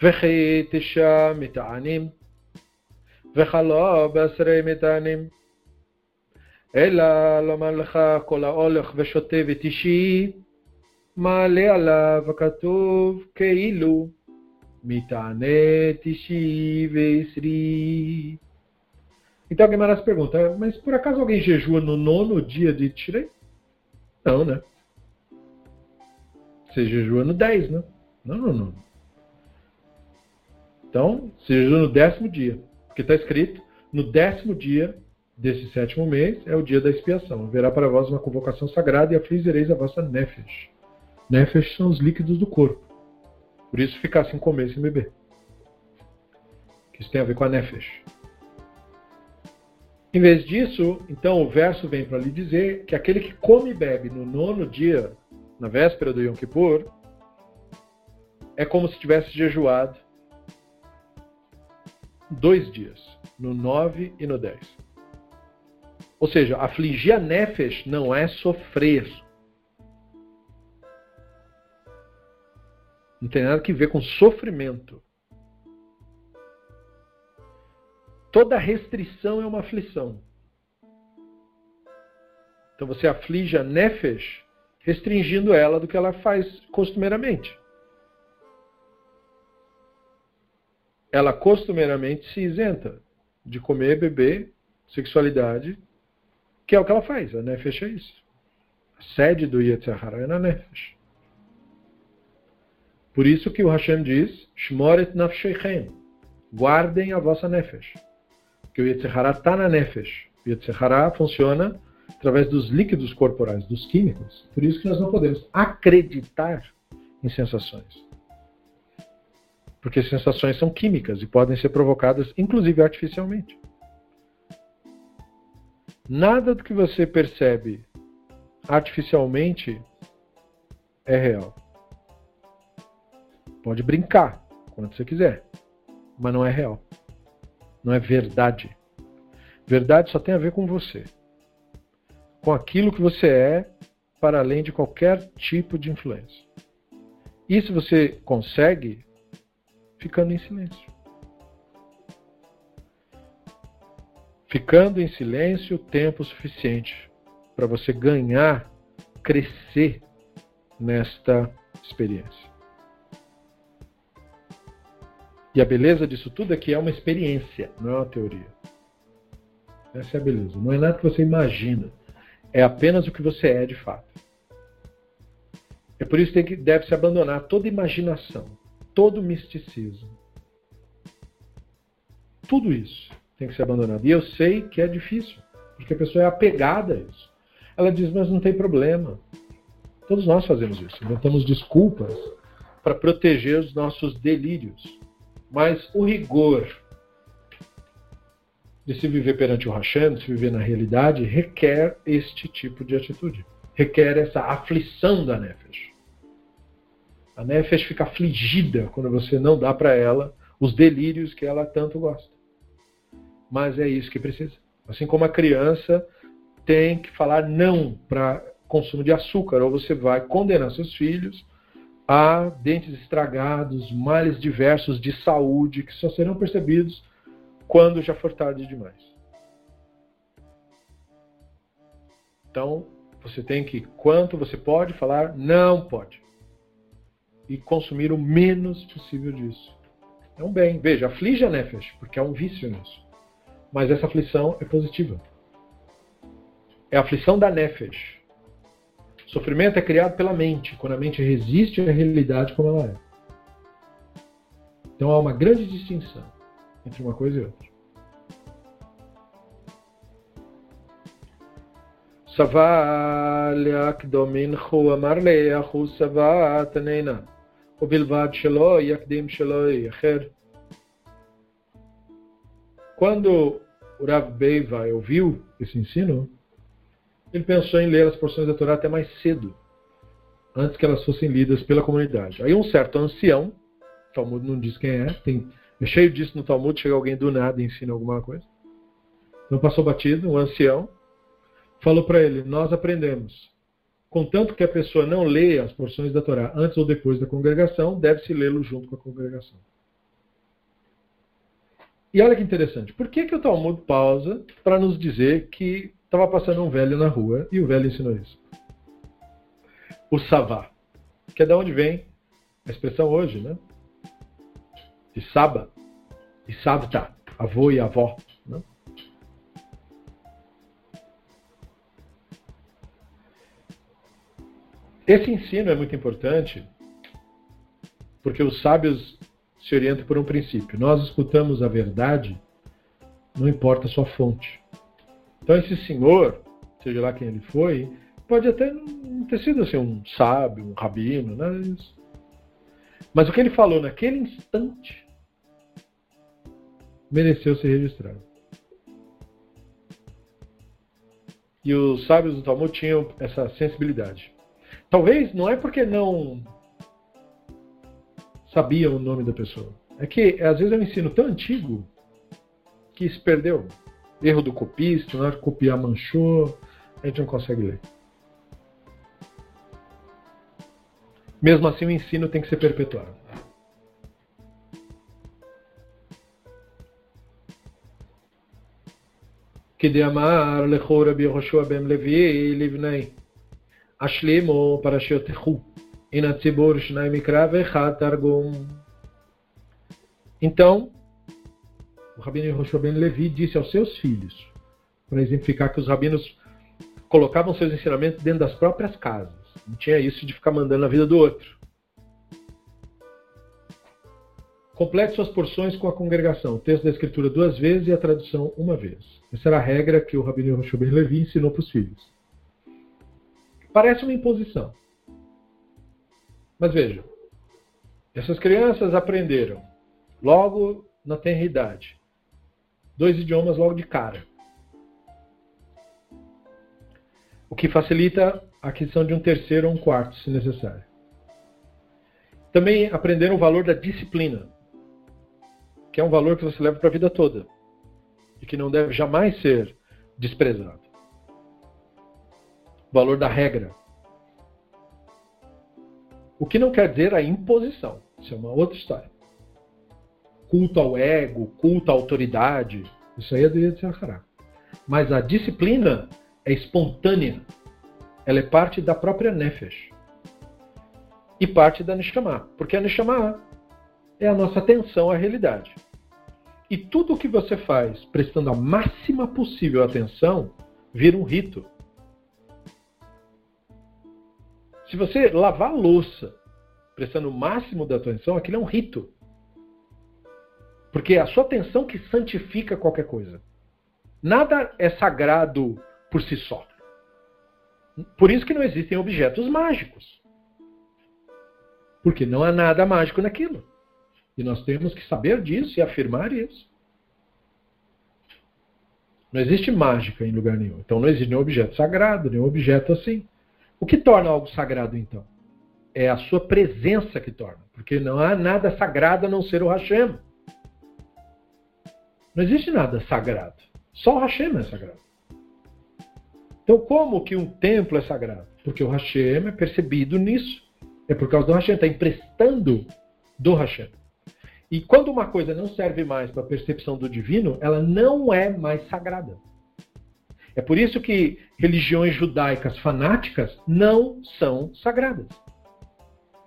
וכי 0.03 0.67
תשע 0.71 1.33
מטענים, 1.33 2.09
וכלו 3.35 4.09
בעשרי 4.13 4.61
מטענים. 4.61 5.27
אלא 6.75 7.39
לומר 7.39 7.71
לך 7.71 7.99
כל 8.25 8.43
ההולך 8.43 8.93
ושותה 8.95 9.37
ותשעי, 9.47 10.31
מעלה 11.17 11.75
עליו 11.75 12.23
הכתוב 12.29 13.23
כאילו 13.35 14.07
מטעני 14.83 15.93
תשעי 16.01 16.87
ועשרי. 16.93 18.37
Então 19.51 19.65
alguém 19.65 19.79
mais 19.79 19.99
pergunta, 20.01 20.55
mas 20.59 20.77
por 20.77 20.93
acaso 20.93 21.19
alguém 21.19 21.41
jejua 21.41 21.81
no 21.81 21.97
nono 21.97 22.39
dia 22.39 22.71
de 22.71 22.87
Tirei? 22.89 23.29
Não, 24.23 24.45
né? 24.45 24.61
Você 26.67 26.85
jejua 26.85 27.23
no 27.23 27.33
10, 27.33 27.71
né? 27.71 27.83
Não, 28.23 28.37
não, 28.37 28.53
não. 28.53 28.73
Então, 30.87 31.31
você 31.39 31.63
jejua 31.63 31.79
no 31.79 31.89
décimo 31.89 32.29
dia. 32.29 32.59
Porque 32.87 33.01
está 33.01 33.15
escrito, 33.15 33.59
no 33.91 34.11
décimo 34.11 34.53
dia 34.53 34.95
desse 35.36 35.68
sétimo 35.72 36.06
mês 36.06 36.46
é 36.46 36.54
o 36.54 36.62
dia 36.62 36.80
da 36.80 36.90
expiação. 36.90 37.44
Haverá 37.44 37.70
para 37.70 37.88
vós 37.88 38.08
uma 38.08 38.18
convocação 38.18 38.68
sagrada 38.68 39.12
e 39.12 39.16
afligireis 39.16 39.70
a 39.70 39.74
vossa 39.74 40.02
nefesh. 40.02 40.70
Nefesh 41.28 41.76
são 41.76 41.88
os 41.88 41.98
líquidos 41.98 42.38
do 42.38 42.46
corpo. 42.46 42.80
Por 43.70 43.80
isso 43.80 43.98
ficar 44.00 44.24
sem 44.26 44.38
comer, 44.38 44.70
sem 44.70 44.82
beber. 44.82 45.10
Isso 46.98 47.10
tem 47.10 47.20
a 47.20 47.24
ver 47.24 47.34
com 47.34 47.44
a 47.44 47.48
nefesh. 47.48 47.86
Em 50.12 50.20
vez 50.20 50.44
disso, 50.44 51.00
então 51.08 51.42
o 51.42 51.48
verso 51.48 51.88
vem 51.88 52.04
para 52.04 52.18
lhe 52.18 52.30
dizer 52.30 52.84
que 52.84 52.94
aquele 52.94 53.18
que 53.18 53.34
come 53.34 53.70
e 53.70 53.74
bebe 53.74 54.08
no 54.08 54.24
nono 54.24 54.64
dia, 54.64 55.12
na 55.58 55.66
véspera 55.66 56.12
do 56.12 56.22
Yom 56.22 56.34
Kippur, 56.34 56.84
é 58.56 58.64
como 58.64 58.88
se 58.88 58.98
tivesse 59.00 59.30
jejuado 59.30 59.98
dois 62.30 62.70
dias, 62.72 63.00
no 63.36 63.52
9 63.52 64.14
e 64.20 64.26
no 64.26 64.38
10. 64.38 64.83
Ou 66.18 66.28
seja, 66.28 66.56
afligir 66.56 67.12
a 67.12 67.18
nefesh 67.18 67.84
não 67.86 68.14
é 68.14 68.28
sofrer. 68.28 69.06
Não 73.20 73.28
tem 73.28 73.42
nada 73.42 73.60
que 73.60 73.72
ver 73.72 73.88
com 73.88 74.00
sofrimento. 74.00 75.02
Toda 78.30 78.58
restrição 78.58 79.40
é 79.40 79.46
uma 79.46 79.60
aflição. 79.60 80.20
Então 82.74 82.86
você 82.86 83.06
aflige 83.06 83.56
a 83.56 83.62
nefesh 83.62 84.44
restringindo 84.80 85.54
ela 85.54 85.80
do 85.80 85.88
que 85.88 85.96
ela 85.96 86.12
faz 86.12 86.60
costumeiramente. 86.66 87.58
Ela 91.10 91.32
costumeiramente 91.32 92.30
se 92.32 92.40
isenta 92.40 93.00
de 93.46 93.60
comer, 93.60 93.98
beber, 93.98 94.52
sexualidade, 94.88 95.78
que 96.66 96.74
é 96.74 96.80
o 96.80 96.84
que 96.84 96.92
ela 96.92 97.02
faz. 97.02 97.34
A 97.34 97.42
nefesh 97.42 97.82
é 97.82 97.88
isso. 97.88 98.14
A 98.98 99.02
sede 99.14 99.46
do 99.46 99.60
Yetzirah 99.60 100.18
é 100.18 100.26
na 100.26 100.38
nefesh. 100.38 100.94
Por 103.12 103.26
isso 103.26 103.50
que 103.50 103.62
o 103.62 103.68
Hashem 103.68 104.02
diz, 104.02 104.48
Shmoret 104.56 105.14
nafsheichem, 105.14 105.92
guardem 106.52 107.12
a 107.12 107.18
vossa 107.18 107.48
nefesh 107.48 107.94
que 108.74 108.82
o 108.82 108.86
Yetzirah 108.86 109.30
está 109.30 109.56
na 109.56 109.68
Nefesh. 109.68 110.26
O 110.44 110.50
Yetzirah 110.50 111.12
funciona 111.12 111.80
através 112.10 112.48
dos 112.48 112.68
líquidos 112.68 113.14
corporais, 113.14 113.64
dos 113.66 113.86
químicos. 113.86 114.46
Por 114.52 114.64
isso 114.64 114.82
que 114.82 114.88
nós 114.88 115.00
não 115.00 115.10
podemos 115.10 115.46
acreditar 115.52 116.64
em 117.22 117.28
sensações. 117.28 118.04
Porque 119.80 120.02
sensações 120.02 120.58
são 120.58 120.70
químicas 120.70 121.22
e 121.22 121.26
podem 121.26 121.56
ser 121.56 121.68
provocadas, 121.68 122.32
inclusive 122.36 122.82
artificialmente. 122.82 123.56
Nada 126.08 126.54
do 126.54 126.62
que 126.62 126.74
você 126.74 127.06
percebe 127.06 127.84
artificialmente 128.68 129.80
é 131.04 131.16
real. 131.16 131.54
Pode 133.62 133.82
brincar 133.82 134.44
quando 134.74 134.94
você 134.94 135.04
quiser, 135.04 135.44
mas 136.18 136.32
não 136.32 136.44
é 136.44 136.50
real 136.50 136.80
não 137.84 137.92
é 137.92 137.98
verdade. 137.98 138.74
Verdade 139.66 140.10
só 140.10 140.18
tem 140.18 140.34
a 140.34 140.38
ver 140.38 140.52
com 140.52 140.66
você. 140.66 141.04
Com 142.42 142.52
aquilo 142.52 142.92
que 142.92 143.00
você 143.00 143.28
é, 143.28 143.70
para 144.20 144.38
além 144.38 144.62
de 144.62 144.72
qualquer 144.72 145.30
tipo 145.36 145.78
de 145.78 145.90
influência. 145.90 146.44
Isso 147.46 147.74
você 147.74 148.20
consegue 148.24 149.04
ficando 149.98 150.32
em 150.32 150.38
silêncio. 150.38 150.93
Ficando 154.54 155.00
em 155.00 155.08
silêncio 155.08 155.76
tempo 155.76 156.22
suficiente 156.22 157.10
para 157.56 157.66
você 157.66 157.92
ganhar, 157.92 158.70
crescer 159.20 160.00
nesta 160.78 161.52
experiência. 161.82 162.52
E 165.52 165.60
a 165.60 165.64
beleza 165.64 166.06
disso 166.06 166.30
tudo 166.30 166.54
é 166.54 166.56
que 166.56 166.72
é 166.72 166.78
uma 166.78 166.90
experiência, 166.90 167.72
não 167.80 167.94
é 167.94 167.96
uma 167.96 168.06
teoria. 168.06 168.46
Essa 169.92 170.18
é 170.18 170.20
a 170.20 170.22
beleza. 170.22 170.56
Não 170.56 170.72
é 170.72 170.78
nada 170.78 170.98
que 170.98 171.02
você 171.02 171.22
imagina. 171.22 171.90
É 172.52 172.62
apenas 172.62 173.08
o 173.08 173.12
que 173.12 173.22
você 173.22 173.48
é 173.48 173.66
de 173.66 173.74
fato. 173.74 174.20
É 175.98 176.04
por 176.04 176.20
isso 176.20 176.32
que 176.32 176.54
deve 176.54 176.86
se 176.86 176.94
abandonar 176.94 177.48
toda 177.48 177.66
imaginação, 177.66 178.46
todo 178.94 179.20
misticismo. 179.20 180.16
Tudo 182.46 182.72
isso 182.72 183.23
tem 183.38 183.48
que 183.48 183.54
ser 183.54 183.62
abandonado. 183.62 184.04
E 184.04 184.10
eu 184.10 184.22
sei 184.22 184.62
que 184.62 184.80
é 184.80 184.86
difícil, 184.86 185.36
porque 185.76 185.94
a 185.94 185.96
pessoa 185.96 186.24
é 186.24 186.26
apegada 186.26 186.94
a 186.94 186.98
isso. 186.98 187.32
Ela 187.76 187.90
diz, 187.90 188.12
mas 188.12 188.30
não 188.30 188.40
tem 188.40 188.52
problema. 188.52 189.18
Todos 190.08 190.26
nós 190.26 190.46
fazemos 190.46 190.80
isso. 190.80 191.02
Inventamos 191.04 191.44
desculpas 191.44 192.14
para 192.82 192.94
proteger 192.94 193.60
os 193.60 193.74
nossos 193.74 194.18
delírios. 194.20 194.98
Mas 195.50 195.88
o 195.94 196.04
rigor 196.04 196.68
de 198.86 198.94
se 199.00 199.08
viver 199.08 199.36
perante 199.36 199.68
o 199.68 199.72
Hashem, 199.72 200.14
de 200.14 200.20
se 200.20 200.26
viver 200.26 200.52
na 200.52 200.58
realidade, 200.58 201.24
requer 201.24 201.96
este 202.04 202.46
tipo 202.48 202.84
de 202.84 202.94
atitude. 202.94 203.44
Requer 203.74 204.18
essa 204.18 204.40
aflição 204.40 205.24
da 205.24 205.38
Nefesh. 205.38 205.92
A 207.36 207.44
Nefesh 207.44 207.82
fica 207.84 208.04
afligida 208.04 208.88
quando 208.92 209.10
você 209.10 209.38
não 209.38 209.58
dá 209.58 209.72
para 209.74 209.94
ela 209.94 210.34
os 210.60 210.74
delírios 210.74 211.34
que 211.34 211.44
ela 211.44 211.64
tanto 211.64 211.98
gosta. 211.98 212.33
Mas 213.54 213.78
é 213.78 213.86
isso 213.86 214.10
que 214.10 214.18
precisa. 214.18 214.52
Assim 214.88 215.06
como 215.06 215.24
a 215.24 215.28
criança 215.28 216.04
tem 216.66 216.98
que 216.98 217.08
falar 217.12 217.48
não 217.48 217.96
para 218.08 218.44
consumo 218.66 219.04
de 219.04 219.12
açúcar, 219.12 219.62
ou 219.62 219.70
você 219.70 219.94
vai 219.94 220.22
condenar 220.22 220.72
seus 220.72 220.92
filhos 220.96 221.46
há 222.08 222.48
dentes 222.48 222.92
estragados, 223.00 223.92
males 223.92 224.40
diversos 224.40 225.00
de 225.00 225.12
saúde 225.22 225.84
que 225.84 225.92
só 225.92 226.10
serão 226.10 226.34
percebidos 226.34 227.04
quando 227.68 228.02
já 228.02 228.12
for 228.16 228.32
tarde 228.32 228.66
demais. 228.66 229.00
Então, 232.50 232.88
você 233.22 233.40
tem 233.40 233.62
que, 233.62 233.82
quanto 233.82 234.36
você 234.36 234.56
pode 234.56 234.94
falar, 234.94 235.36
não 235.36 235.86
pode. 235.86 236.20
E 237.48 237.56
consumir 237.56 238.10
o 238.10 238.18
menos 238.18 238.84
possível 238.86 239.30
disso. 239.30 239.72
É 240.36 240.42
um 240.42 240.52
bem. 240.52 240.80
Veja, 240.80 241.06
aflige 241.06 241.44
a 241.44 241.50
nefesh, 241.50 241.94
porque 242.00 242.18
há 242.18 242.22
um 242.24 242.32
vício 242.32 242.68
nisso. 242.68 243.03
Mas 243.73 243.91
essa 243.91 244.05
aflição 244.05 244.57
é 244.59 244.65
positiva. 244.65 245.19
É 246.91 246.97
a 246.97 247.01
aflição 247.01 247.37
da 247.37 247.51
nefesh. 247.51 248.19
Sofrimento 249.27 249.77
é 249.77 249.81
criado 249.81 250.15
pela 250.15 250.33
mente, 250.33 250.75
quando 250.77 250.93
a 250.93 250.97
mente 250.97 251.21
resiste 251.21 251.81
à 251.81 251.91
realidade 251.91 252.53
como 252.53 252.69
ela 252.69 252.85
é. 252.87 252.95
Então 254.95 255.11
há 255.11 255.19
uma 255.19 255.33
grande 255.33 255.65
distinção 255.67 256.23
entre 256.85 257.03
uma 257.03 257.13
coisa 257.13 257.39
e 257.39 257.45
outra. 257.45 257.69
סבל 262.39 263.67
יקדומינכו 263.67 264.93
אמר 264.93 265.13
ליחו 265.13 265.87
סבה 265.87 266.63
תננה 266.73 267.19
ובלבד 267.81 268.27
שלא 268.31 268.81
יקדים 268.81 269.29
שלא 269.29 269.71
יאחר. 269.71 270.17
Quando 272.99 273.61
o 274.04 274.06
Rav 274.06 274.30
Beiva 274.32 274.86
ouviu 274.88 275.42
esse 275.58 275.78
ensino, 275.78 276.28
ele 277.32 277.42
pensou 277.42 277.80
em 277.80 277.88
ler 277.88 278.06
as 278.06 278.16
porções 278.16 278.46
da 278.46 278.52
Torá 278.52 278.74
até 278.74 278.86
mais 278.86 279.08
cedo, 279.22 279.56
antes 280.54 280.76
que 280.76 280.84
elas 280.84 281.02
fossem 281.06 281.30
lidas 281.30 281.62
pela 281.62 281.82
comunidade. 281.82 282.42
Aí 282.42 282.54
um 282.54 282.62
certo 282.64 282.98
ancião, 282.98 283.50
o 284.10 284.14
Talmud 284.14 284.46
não 284.46 284.60
diz 284.60 284.76
quem 284.76 284.90
é, 284.90 285.06
tem, 285.24 285.48
é 285.80 285.86
cheio 285.86 286.10
disso 286.12 286.36
no 286.36 286.44
Talmud, 286.44 286.78
chega 286.78 286.94
alguém 286.94 287.16
do 287.16 287.32
nada 287.32 287.62
e 287.62 287.64
ensina 287.64 287.94
alguma 287.94 288.20
coisa. 288.20 288.44
Não 289.50 289.58
passou 289.58 289.82
batido, 289.82 290.30
um 290.30 290.36
ancião, 290.36 290.86
falou 291.80 292.04
para 292.04 292.22
ele: 292.22 292.42
Nós 292.42 292.74
aprendemos. 292.74 293.50
Contanto 294.10 294.54
que 294.54 294.64
a 294.64 294.68
pessoa 294.68 295.06
não 295.06 295.24
leia 295.24 295.64
as 295.64 295.72
porções 295.72 296.12
da 296.12 296.20
Torá 296.20 296.52
antes 296.54 296.76
ou 296.76 296.84
depois 296.84 297.18
da 297.18 297.26
congregação, 297.26 297.98
deve-se 297.98 298.34
lê-lo 298.34 298.62
junto 298.62 298.86
com 298.86 298.96
a 298.96 298.98
congregação. 298.98 299.58
E 302.14 302.22
olha 302.22 302.36
que 302.36 302.42
interessante, 302.44 302.92
por 302.92 303.08
que, 303.08 303.24
que 303.24 303.34
o 303.34 303.40
Talmud 303.40 303.82
pausa 303.82 304.46
para 304.62 304.78
nos 304.78 304.96
dizer 304.96 305.48
que 305.48 305.92
estava 306.04 306.28
passando 306.28 306.62
um 306.62 306.70
velho 306.70 306.96
na 306.96 307.08
rua 307.08 307.48
e 307.50 307.58
o 307.58 307.66
velho 307.66 307.88
ensinou 307.88 308.14
isso? 308.14 308.38
O 310.08 310.20
Savá, 310.20 310.70
que 311.34 311.42
é 311.42 311.46
de 311.46 311.52
onde 311.52 311.72
vem 311.72 312.06
a 312.68 312.70
expressão 312.70 313.08
hoje, 313.08 313.40
né? 313.40 313.58
De 315.12 315.28
Saba 315.32 315.68
e 316.46 316.54
Savta, 316.62 317.12
avô 317.36 317.72
e 317.72 317.80
avó. 317.80 318.16
Né? 318.46 318.62
Esse 325.04 325.32
ensino 325.32 325.68
é 325.68 325.74
muito 325.74 325.96
importante 325.96 326.64
porque 328.22 328.42
os 328.42 328.62
sábios 328.62 329.18
se 329.64 329.74
orientam 329.74 330.04
por 330.04 330.18
um 330.18 330.24
princípio. 330.24 330.78
Nós 330.78 331.02
escutamos 331.02 331.62
a 331.62 331.68
verdade, 331.68 332.40
não 333.38 333.48
importa 333.48 333.86
a 333.86 333.90
sua 333.90 334.04
fonte. 334.04 334.60
Então 335.42 335.56
esse 335.56 335.76
senhor, 335.86 336.40
seja 336.82 337.00
lá 337.00 337.12
quem 337.12 337.28
ele 337.28 337.40
foi, 337.40 337.90
pode 338.28 338.46
até 338.46 338.70
não 338.70 339.24
ter 339.24 339.38
sido 339.40 339.62
assim, 339.62 339.76
um 339.76 340.04
sábio, 340.16 340.64
um 340.64 340.74
rabino. 340.74 341.36
Mas 343.12 343.28
o 343.28 343.32
que 343.32 343.40
ele 343.40 343.50
falou 343.50 343.80
naquele 343.80 344.18
instante 344.18 345.04
mereceu 347.10 347.56
ser 347.56 347.68
registrado. 347.68 348.22
E 351.64 351.72
os 351.72 352.06
sábios 352.06 352.34
do 352.34 352.42
Talmud 352.42 352.70
tinham 352.72 353.08
essa 353.18 353.48
sensibilidade. 353.50 354.34
Talvez 354.90 355.32
não 355.32 355.48
é 355.48 355.56
porque 355.56 355.86
não 355.86 356.42
sabiam 358.53 358.95
o 358.95 358.99
nome 358.99 359.23
da 359.23 359.33
pessoa. 359.33 359.73
É 359.97 360.07
que 360.07 360.41
às 360.41 360.59
vezes 360.59 360.71
é 360.71 360.77
um 360.77 360.81
ensino 360.81 361.09
tão 361.09 361.25
antigo 361.25 361.85
que 362.93 363.09
se 363.09 363.19
perdeu. 363.19 363.67
Erro 364.21 364.41
do 364.41 364.51
copista, 364.51 365.17
na 365.17 365.25
hora 365.25 365.35
que 365.35 365.41
copiar 365.41 365.77
manchou, 365.77 366.57
a 367.01 367.07
gente 367.07 367.19
não 367.19 367.27
consegue 367.27 367.61
ler. 367.61 367.79
Mesmo 371.41 371.67
assim, 371.67 371.85
o 371.85 371.91
ensino 371.91 372.27
tem 372.27 372.41
que 372.41 372.49
ser 372.49 372.57
perpetuado. 372.57 373.17
Que 379.77 379.87
de 379.87 380.03
amar 380.03 380.67
lechora 380.67 381.13
bi 381.13 381.23
Yoshua 381.23 381.63
ben 381.63 381.85
Levi 381.85 382.53
livnei 382.53 383.13
השלימו 383.99 384.81
In 386.14 386.26
atzibur 386.26 386.78
shnai 386.78 387.10
mikra 387.10 387.48
targum. 387.98 388.68
Então, 390.40 390.92
o 392.16 392.20
Rabino 392.20 392.46
Yehoshua 392.46 392.78
Ben 392.78 392.92
Levi 392.92 393.28
disse 393.28 393.58
aos 393.58 393.68
seus 393.72 393.98
filhos, 393.98 394.32
para 395.10 395.20
exemplificar 395.20 395.74
que 395.74 395.80
os 395.80 395.88
rabinos 395.88 396.22
colocavam 397.08 397.52
seus 397.56 397.72
ensinamentos 397.72 398.22
dentro 398.22 398.38
das 398.46 398.54
próprias 398.54 398.94
casas. 398.94 399.34
Não 399.66 399.74
tinha 399.74 399.98
isso 399.98 400.24
de 400.24 400.32
ficar 400.32 400.52
mandando 400.52 400.84
a 400.84 400.88
vida 400.88 401.04
do 401.04 401.18
outro. 401.18 401.58
Complete 404.76 405.16
suas 405.16 405.30
porções 405.30 405.74
com 405.74 405.88
a 405.88 405.92
congregação. 405.92 406.54
O 406.54 406.60
texto 406.60 406.84
da 406.84 406.90
escritura 406.90 407.28
duas 407.28 407.58
vezes 407.58 407.88
e 407.88 407.92
a 407.92 407.98
tradução 407.98 408.52
uma 408.56 408.76
vez. 408.76 409.04
Essa 409.32 409.48
era 409.48 409.56
a 409.56 409.60
regra 409.60 410.00
que 410.00 410.16
o 410.16 410.22
Rabino 410.22 410.50
Yehoshua 410.50 410.78
Ben 410.78 410.90
Levi 410.90 411.22
ensinou 411.22 411.50
para 411.50 411.60
os 411.60 411.70
filhos. 411.72 412.14
Parece 413.72 414.04
uma 414.04 414.12
imposição. 414.12 414.72
Mas 416.58 416.72
vejam, 416.72 417.04
essas 418.14 418.38
crianças 418.38 418.94
aprenderam 418.94 419.62
logo 420.22 420.86
na 421.04 421.16
tenra 421.16 421.44
idade 421.44 421.98
dois 422.96 423.18
idiomas 423.18 423.58
logo 423.58 423.74
de 423.74 423.82
cara. 423.82 424.24
O 427.50 427.56
que 427.56 427.68
facilita 427.68 428.42
a 428.62 428.68
aquisição 428.68 429.04
de 429.04 429.12
um 429.12 429.20
terceiro 429.20 429.68
ou 429.68 429.74
um 429.74 429.78
quarto, 429.78 430.16
se 430.16 430.30
necessário. 430.30 430.84
Também 432.52 432.86
aprenderam 432.86 433.34
o 433.34 433.38
valor 433.38 433.64
da 433.64 433.74
disciplina, 433.74 434.48
que 435.92 436.00
é 436.00 436.04
um 436.04 436.10
valor 436.10 436.36
que 436.36 436.44
você 436.44 436.62
leva 436.62 436.78
para 436.78 436.88
a 436.88 436.92
vida 436.92 437.10
toda 437.10 437.46
e 438.40 438.46
que 438.46 438.56
não 438.56 438.70
deve 438.70 438.92
jamais 438.92 439.40
ser 439.42 439.76
desprezado 440.16 440.84
valor 442.94 443.18
da 443.18 443.26
regra. 443.26 443.74
O 446.38 446.46
que 446.46 446.58
não 446.58 446.72
quer 446.72 446.88
dizer 446.88 447.14
a 447.14 447.22
imposição. 447.22 448.02
Isso 448.20 448.34
é 448.34 448.36
uma 448.36 448.50
outra 448.50 448.76
história. 448.76 449.10
Culto 450.48 450.80
ao 450.80 450.96
ego, 450.96 451.46
culto 451.58 451.90
à 451.90 451.94
autoridade, 451.94 452.84
isso 453.16 453.34
aí 453.34 453.44
é 453.44 453.48
do 453.48 453.58
Yetzirah. 453.58 454.22
Mas 454.86 455.12
a 455.12 455.20
disciplina 455.20 456.08
é 456.44 456.52
espontânea. 456.52 457.40
Ela 458.26 458.40
é 458.40 458.42
parte 458.42 458.80
da 458.80 458.94
própria 458.94 459.32
Nefesh. 459.32 459.90
E 461.40 461.46
parte 461.46 461.82
da 461.82 461.94
Neshama. 461.94 462.48
Porque 462.56 462.76
a 462.76 462.80
Neshama 462.80 463.40
é 464.18 464.28
a 464.28 464.34
nossa 464.34 464.58
atenção 464.58 465.10
à 465.10 465.16
realidade. 465.16 465.74
E 466.70 466.76
tudo 466.76 467.14
o 467.14 467.18
que 467.18 467.28
você 467.28 467.56
faz 467.56 468.04
prestando 468.06 468.50
a 468.50 468.54
máxima 468.54 469.28
possível 469.28 469.82
atenção 469.84 470.50
vira 470.92 471.16
um 471.16 471.22
rito. 471.22 471.64
Se 474.90 474.96
você 474.96 475.28
lavar 475.30 475.70
a 475.70 475.74
louça 475.74 476.34
prestando 476.94 477.28
o 477.28 477.32
máximo 477.32 477.86
da 477.86 477.96
atenção, 477.96 478.36
aquilo 478.36 478.56
é 478.56 478.60
um 478.60 478.64
rito. 478.64 479.10
Porque 480.92 481.14
é 481.14 481.20
a 481.20 481.26
sua 481.26 481.42
atenção 481.44 481.86
que 481.86 481.98
santifica 482.10 482.76
qualquer 482.76 483.06
coisa. 483.06 483.42
Nada 484.22 484.72
é 484.78 484.90
sagrado 484.90 485.80
por 486.10 486.22
si 486.22 486.36
só. 486.36 486.66
Por 488.16 488.30
isso 488.30 488.46
que 488.46 488.54
não 488.54 488.62
existem 488.62 488.96
objetos 488.96 489.48
mágicos. 489.48 490.22
Porque 492.02 492.24
não 492.26 492.44
há 492.44 492.52
nada 492.52 492.86
mágico 492.86 493.22
naquilo. 493.22 493.66
E 494.36 494.42
nós 494.42 494.64
temos 494.64 494.94
que 494.94 495.06
saber 495.08 495.40
disso 495.42 495.78
e 495.78 495.82
afirmar 495.82 496.32
isso. 496.32 496.68
Não 499.32 499.40
existe 499.40 499.70
mágica 499.70 500.24
em 500.24 500.30
lugar 500.30 500.56
nenhum. 500.56 500.78
Então 500.78 501.00
não 501.00 501.08
existe 501.08 501.28
nenhum 501.28 501.40
objeto 501.40 501.74
sagrado, 501.74 502.30
nenhum 502.30 502.44
objeto 502.44 502.92
assim. 502.92 503.26
O 503.80 503.86
que 503.86 503.96
torna 503.96 504.30
algo 504.30 504.48
sagrado, 504.48 504.96
então? 504.96 505.24
É 505.94 506.08
a 506.08 506.16
sua 506.16 506.40
presença 506.40 507.20
que 507.20 507.30
torna. 507.30 507.64
Porque 507.72 508.00
não 508.00 508.18
há 508.18 508.34
nada 508.34 508.76
sagrado 508.76 509.26
a 509.26 509.28
não 509.28 509.42
ser 509.42 509.62
o 509.62 509.68
Hashem. 509.68 510.16
Não 512.34 512.42
existe 512.42 512.70
nada 512.70 513.00
sagrado. 513.02 513.62
Só 513.92 514.16
o 514.16 514.20
Hashem 514.20 514.56
é 514.56 514.62
sagrado. 514.64 514.98
Então, 516.62 516.78
como 516.78 517.22
que 517.22 517.36
um 517.36 517.46
templo 517.46 517.98
é 517.98 518.02
sagrado? 518.02 518.46
Porque 518.64 518.82
o 518.82 518.88
Hashem 518.88 519.46
é 519.46 519.52
percebido 519.52 520.18
nisso. 520.18 520.62
É 521.08 521.14
por 521.14 521.28
causa 521.28 521.46
do 521.46 521.52
Hashem, 521.52 521.74
está 521.74 521.86
emprestando 521.86 522.86
do 523.38 523.54
Hashem. 523.54 523.90
E 524.70 524.80
quando 524.80 525.10
uma 525.10 525.26
coisa 525.26 525.54
não 525.54 525.68
serve 525.68 526.04
mais 526.04 526.30
para 526.30 526.42
a 526.42 526.46
percepção 526.46 526.96
do 526.96 527.08
divino, 527.08 527.58
ela 527.60 527.82
não 527.82 528.32
é 528.32 528.48
mais 528.48 528.88
sagrada. 528.88 529.36
É 530.56 530.62
por 530.62 530.78
isso 530.78 531.00
que 531.00 531.38
religiões 531.58 532.14
judaicas 532.14 532.78
fanáticas 532.78 533.58
não 533.66 534.22
são 534.38 534.72
sagradas. 534.74 535.26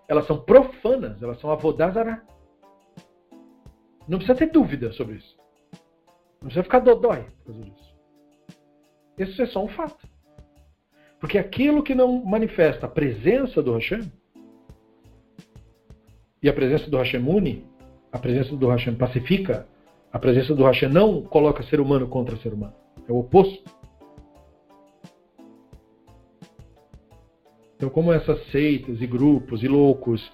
Elas 0.07 0.25
são 0.25 0.39
profanas, 0.39 1.21
elas 1.21 1.39
são 1.39 1.51
avodazará. 1.51 2.23
Não 4.07 4.17
precisa 4.17 4.37
ter 4.37 4.51
dúvida 4.51 4.91
sobre 4.93 5.15
isso. 5.15 5.35
Não 6.41 6.47
precisa 6.47 6.63
ficar 6.63 6.79
dodói 6.79 7.25
por 7.43 7.53
causa 7.53 7.63
disso. 7.63 7.95
Isso 9.17 9.41
é 9.41 9.45
só 9.47 9.63
um 9.63 9.67
fato. 9.67 10.07
Porque 11.19 11.37
aquilo 11.37 11.83
que 11.83 11.95
não 11.95 12.23
manifesta 12.23 12.85
a 12.85 12.89
presença 12.89 13.61
do 13.61 13.73
Hashem, 13.73 14.09
e 16.41 16.47
a 16.47 16.53
presença 16.53 16.89
do 16.89 16.97
Hashem 16.97 17.27
une, 17.27 17.65
a 18.11 18.19
presença 18.19 18.55
do 18.55 18.67
Hashem 18.69 18.95
pacifica, 18.95 19.67
a 20.13 20.19
presença 20.19 20.53
do 20.53 20.63
Hashem 20.63 20.89
não 20.89 21.23
coloca 21.23 21.63
ser 21.63 21.81
humano 21.81 22.07
contra 22.07 22.37
ser 22.37 22.53
humano. 22.53 22.73
É 23.07 23.11
o 23.11 23.17
oposto. 23.17 23.76
Então, 27.77 27.89
como 27.89 28.11
essas 28.11 28.43
seitas 28.47 28.99
e 28.99 29.05
grupos 29.05 29.61
e 29.61 29.67
loucos, 29.67 30.31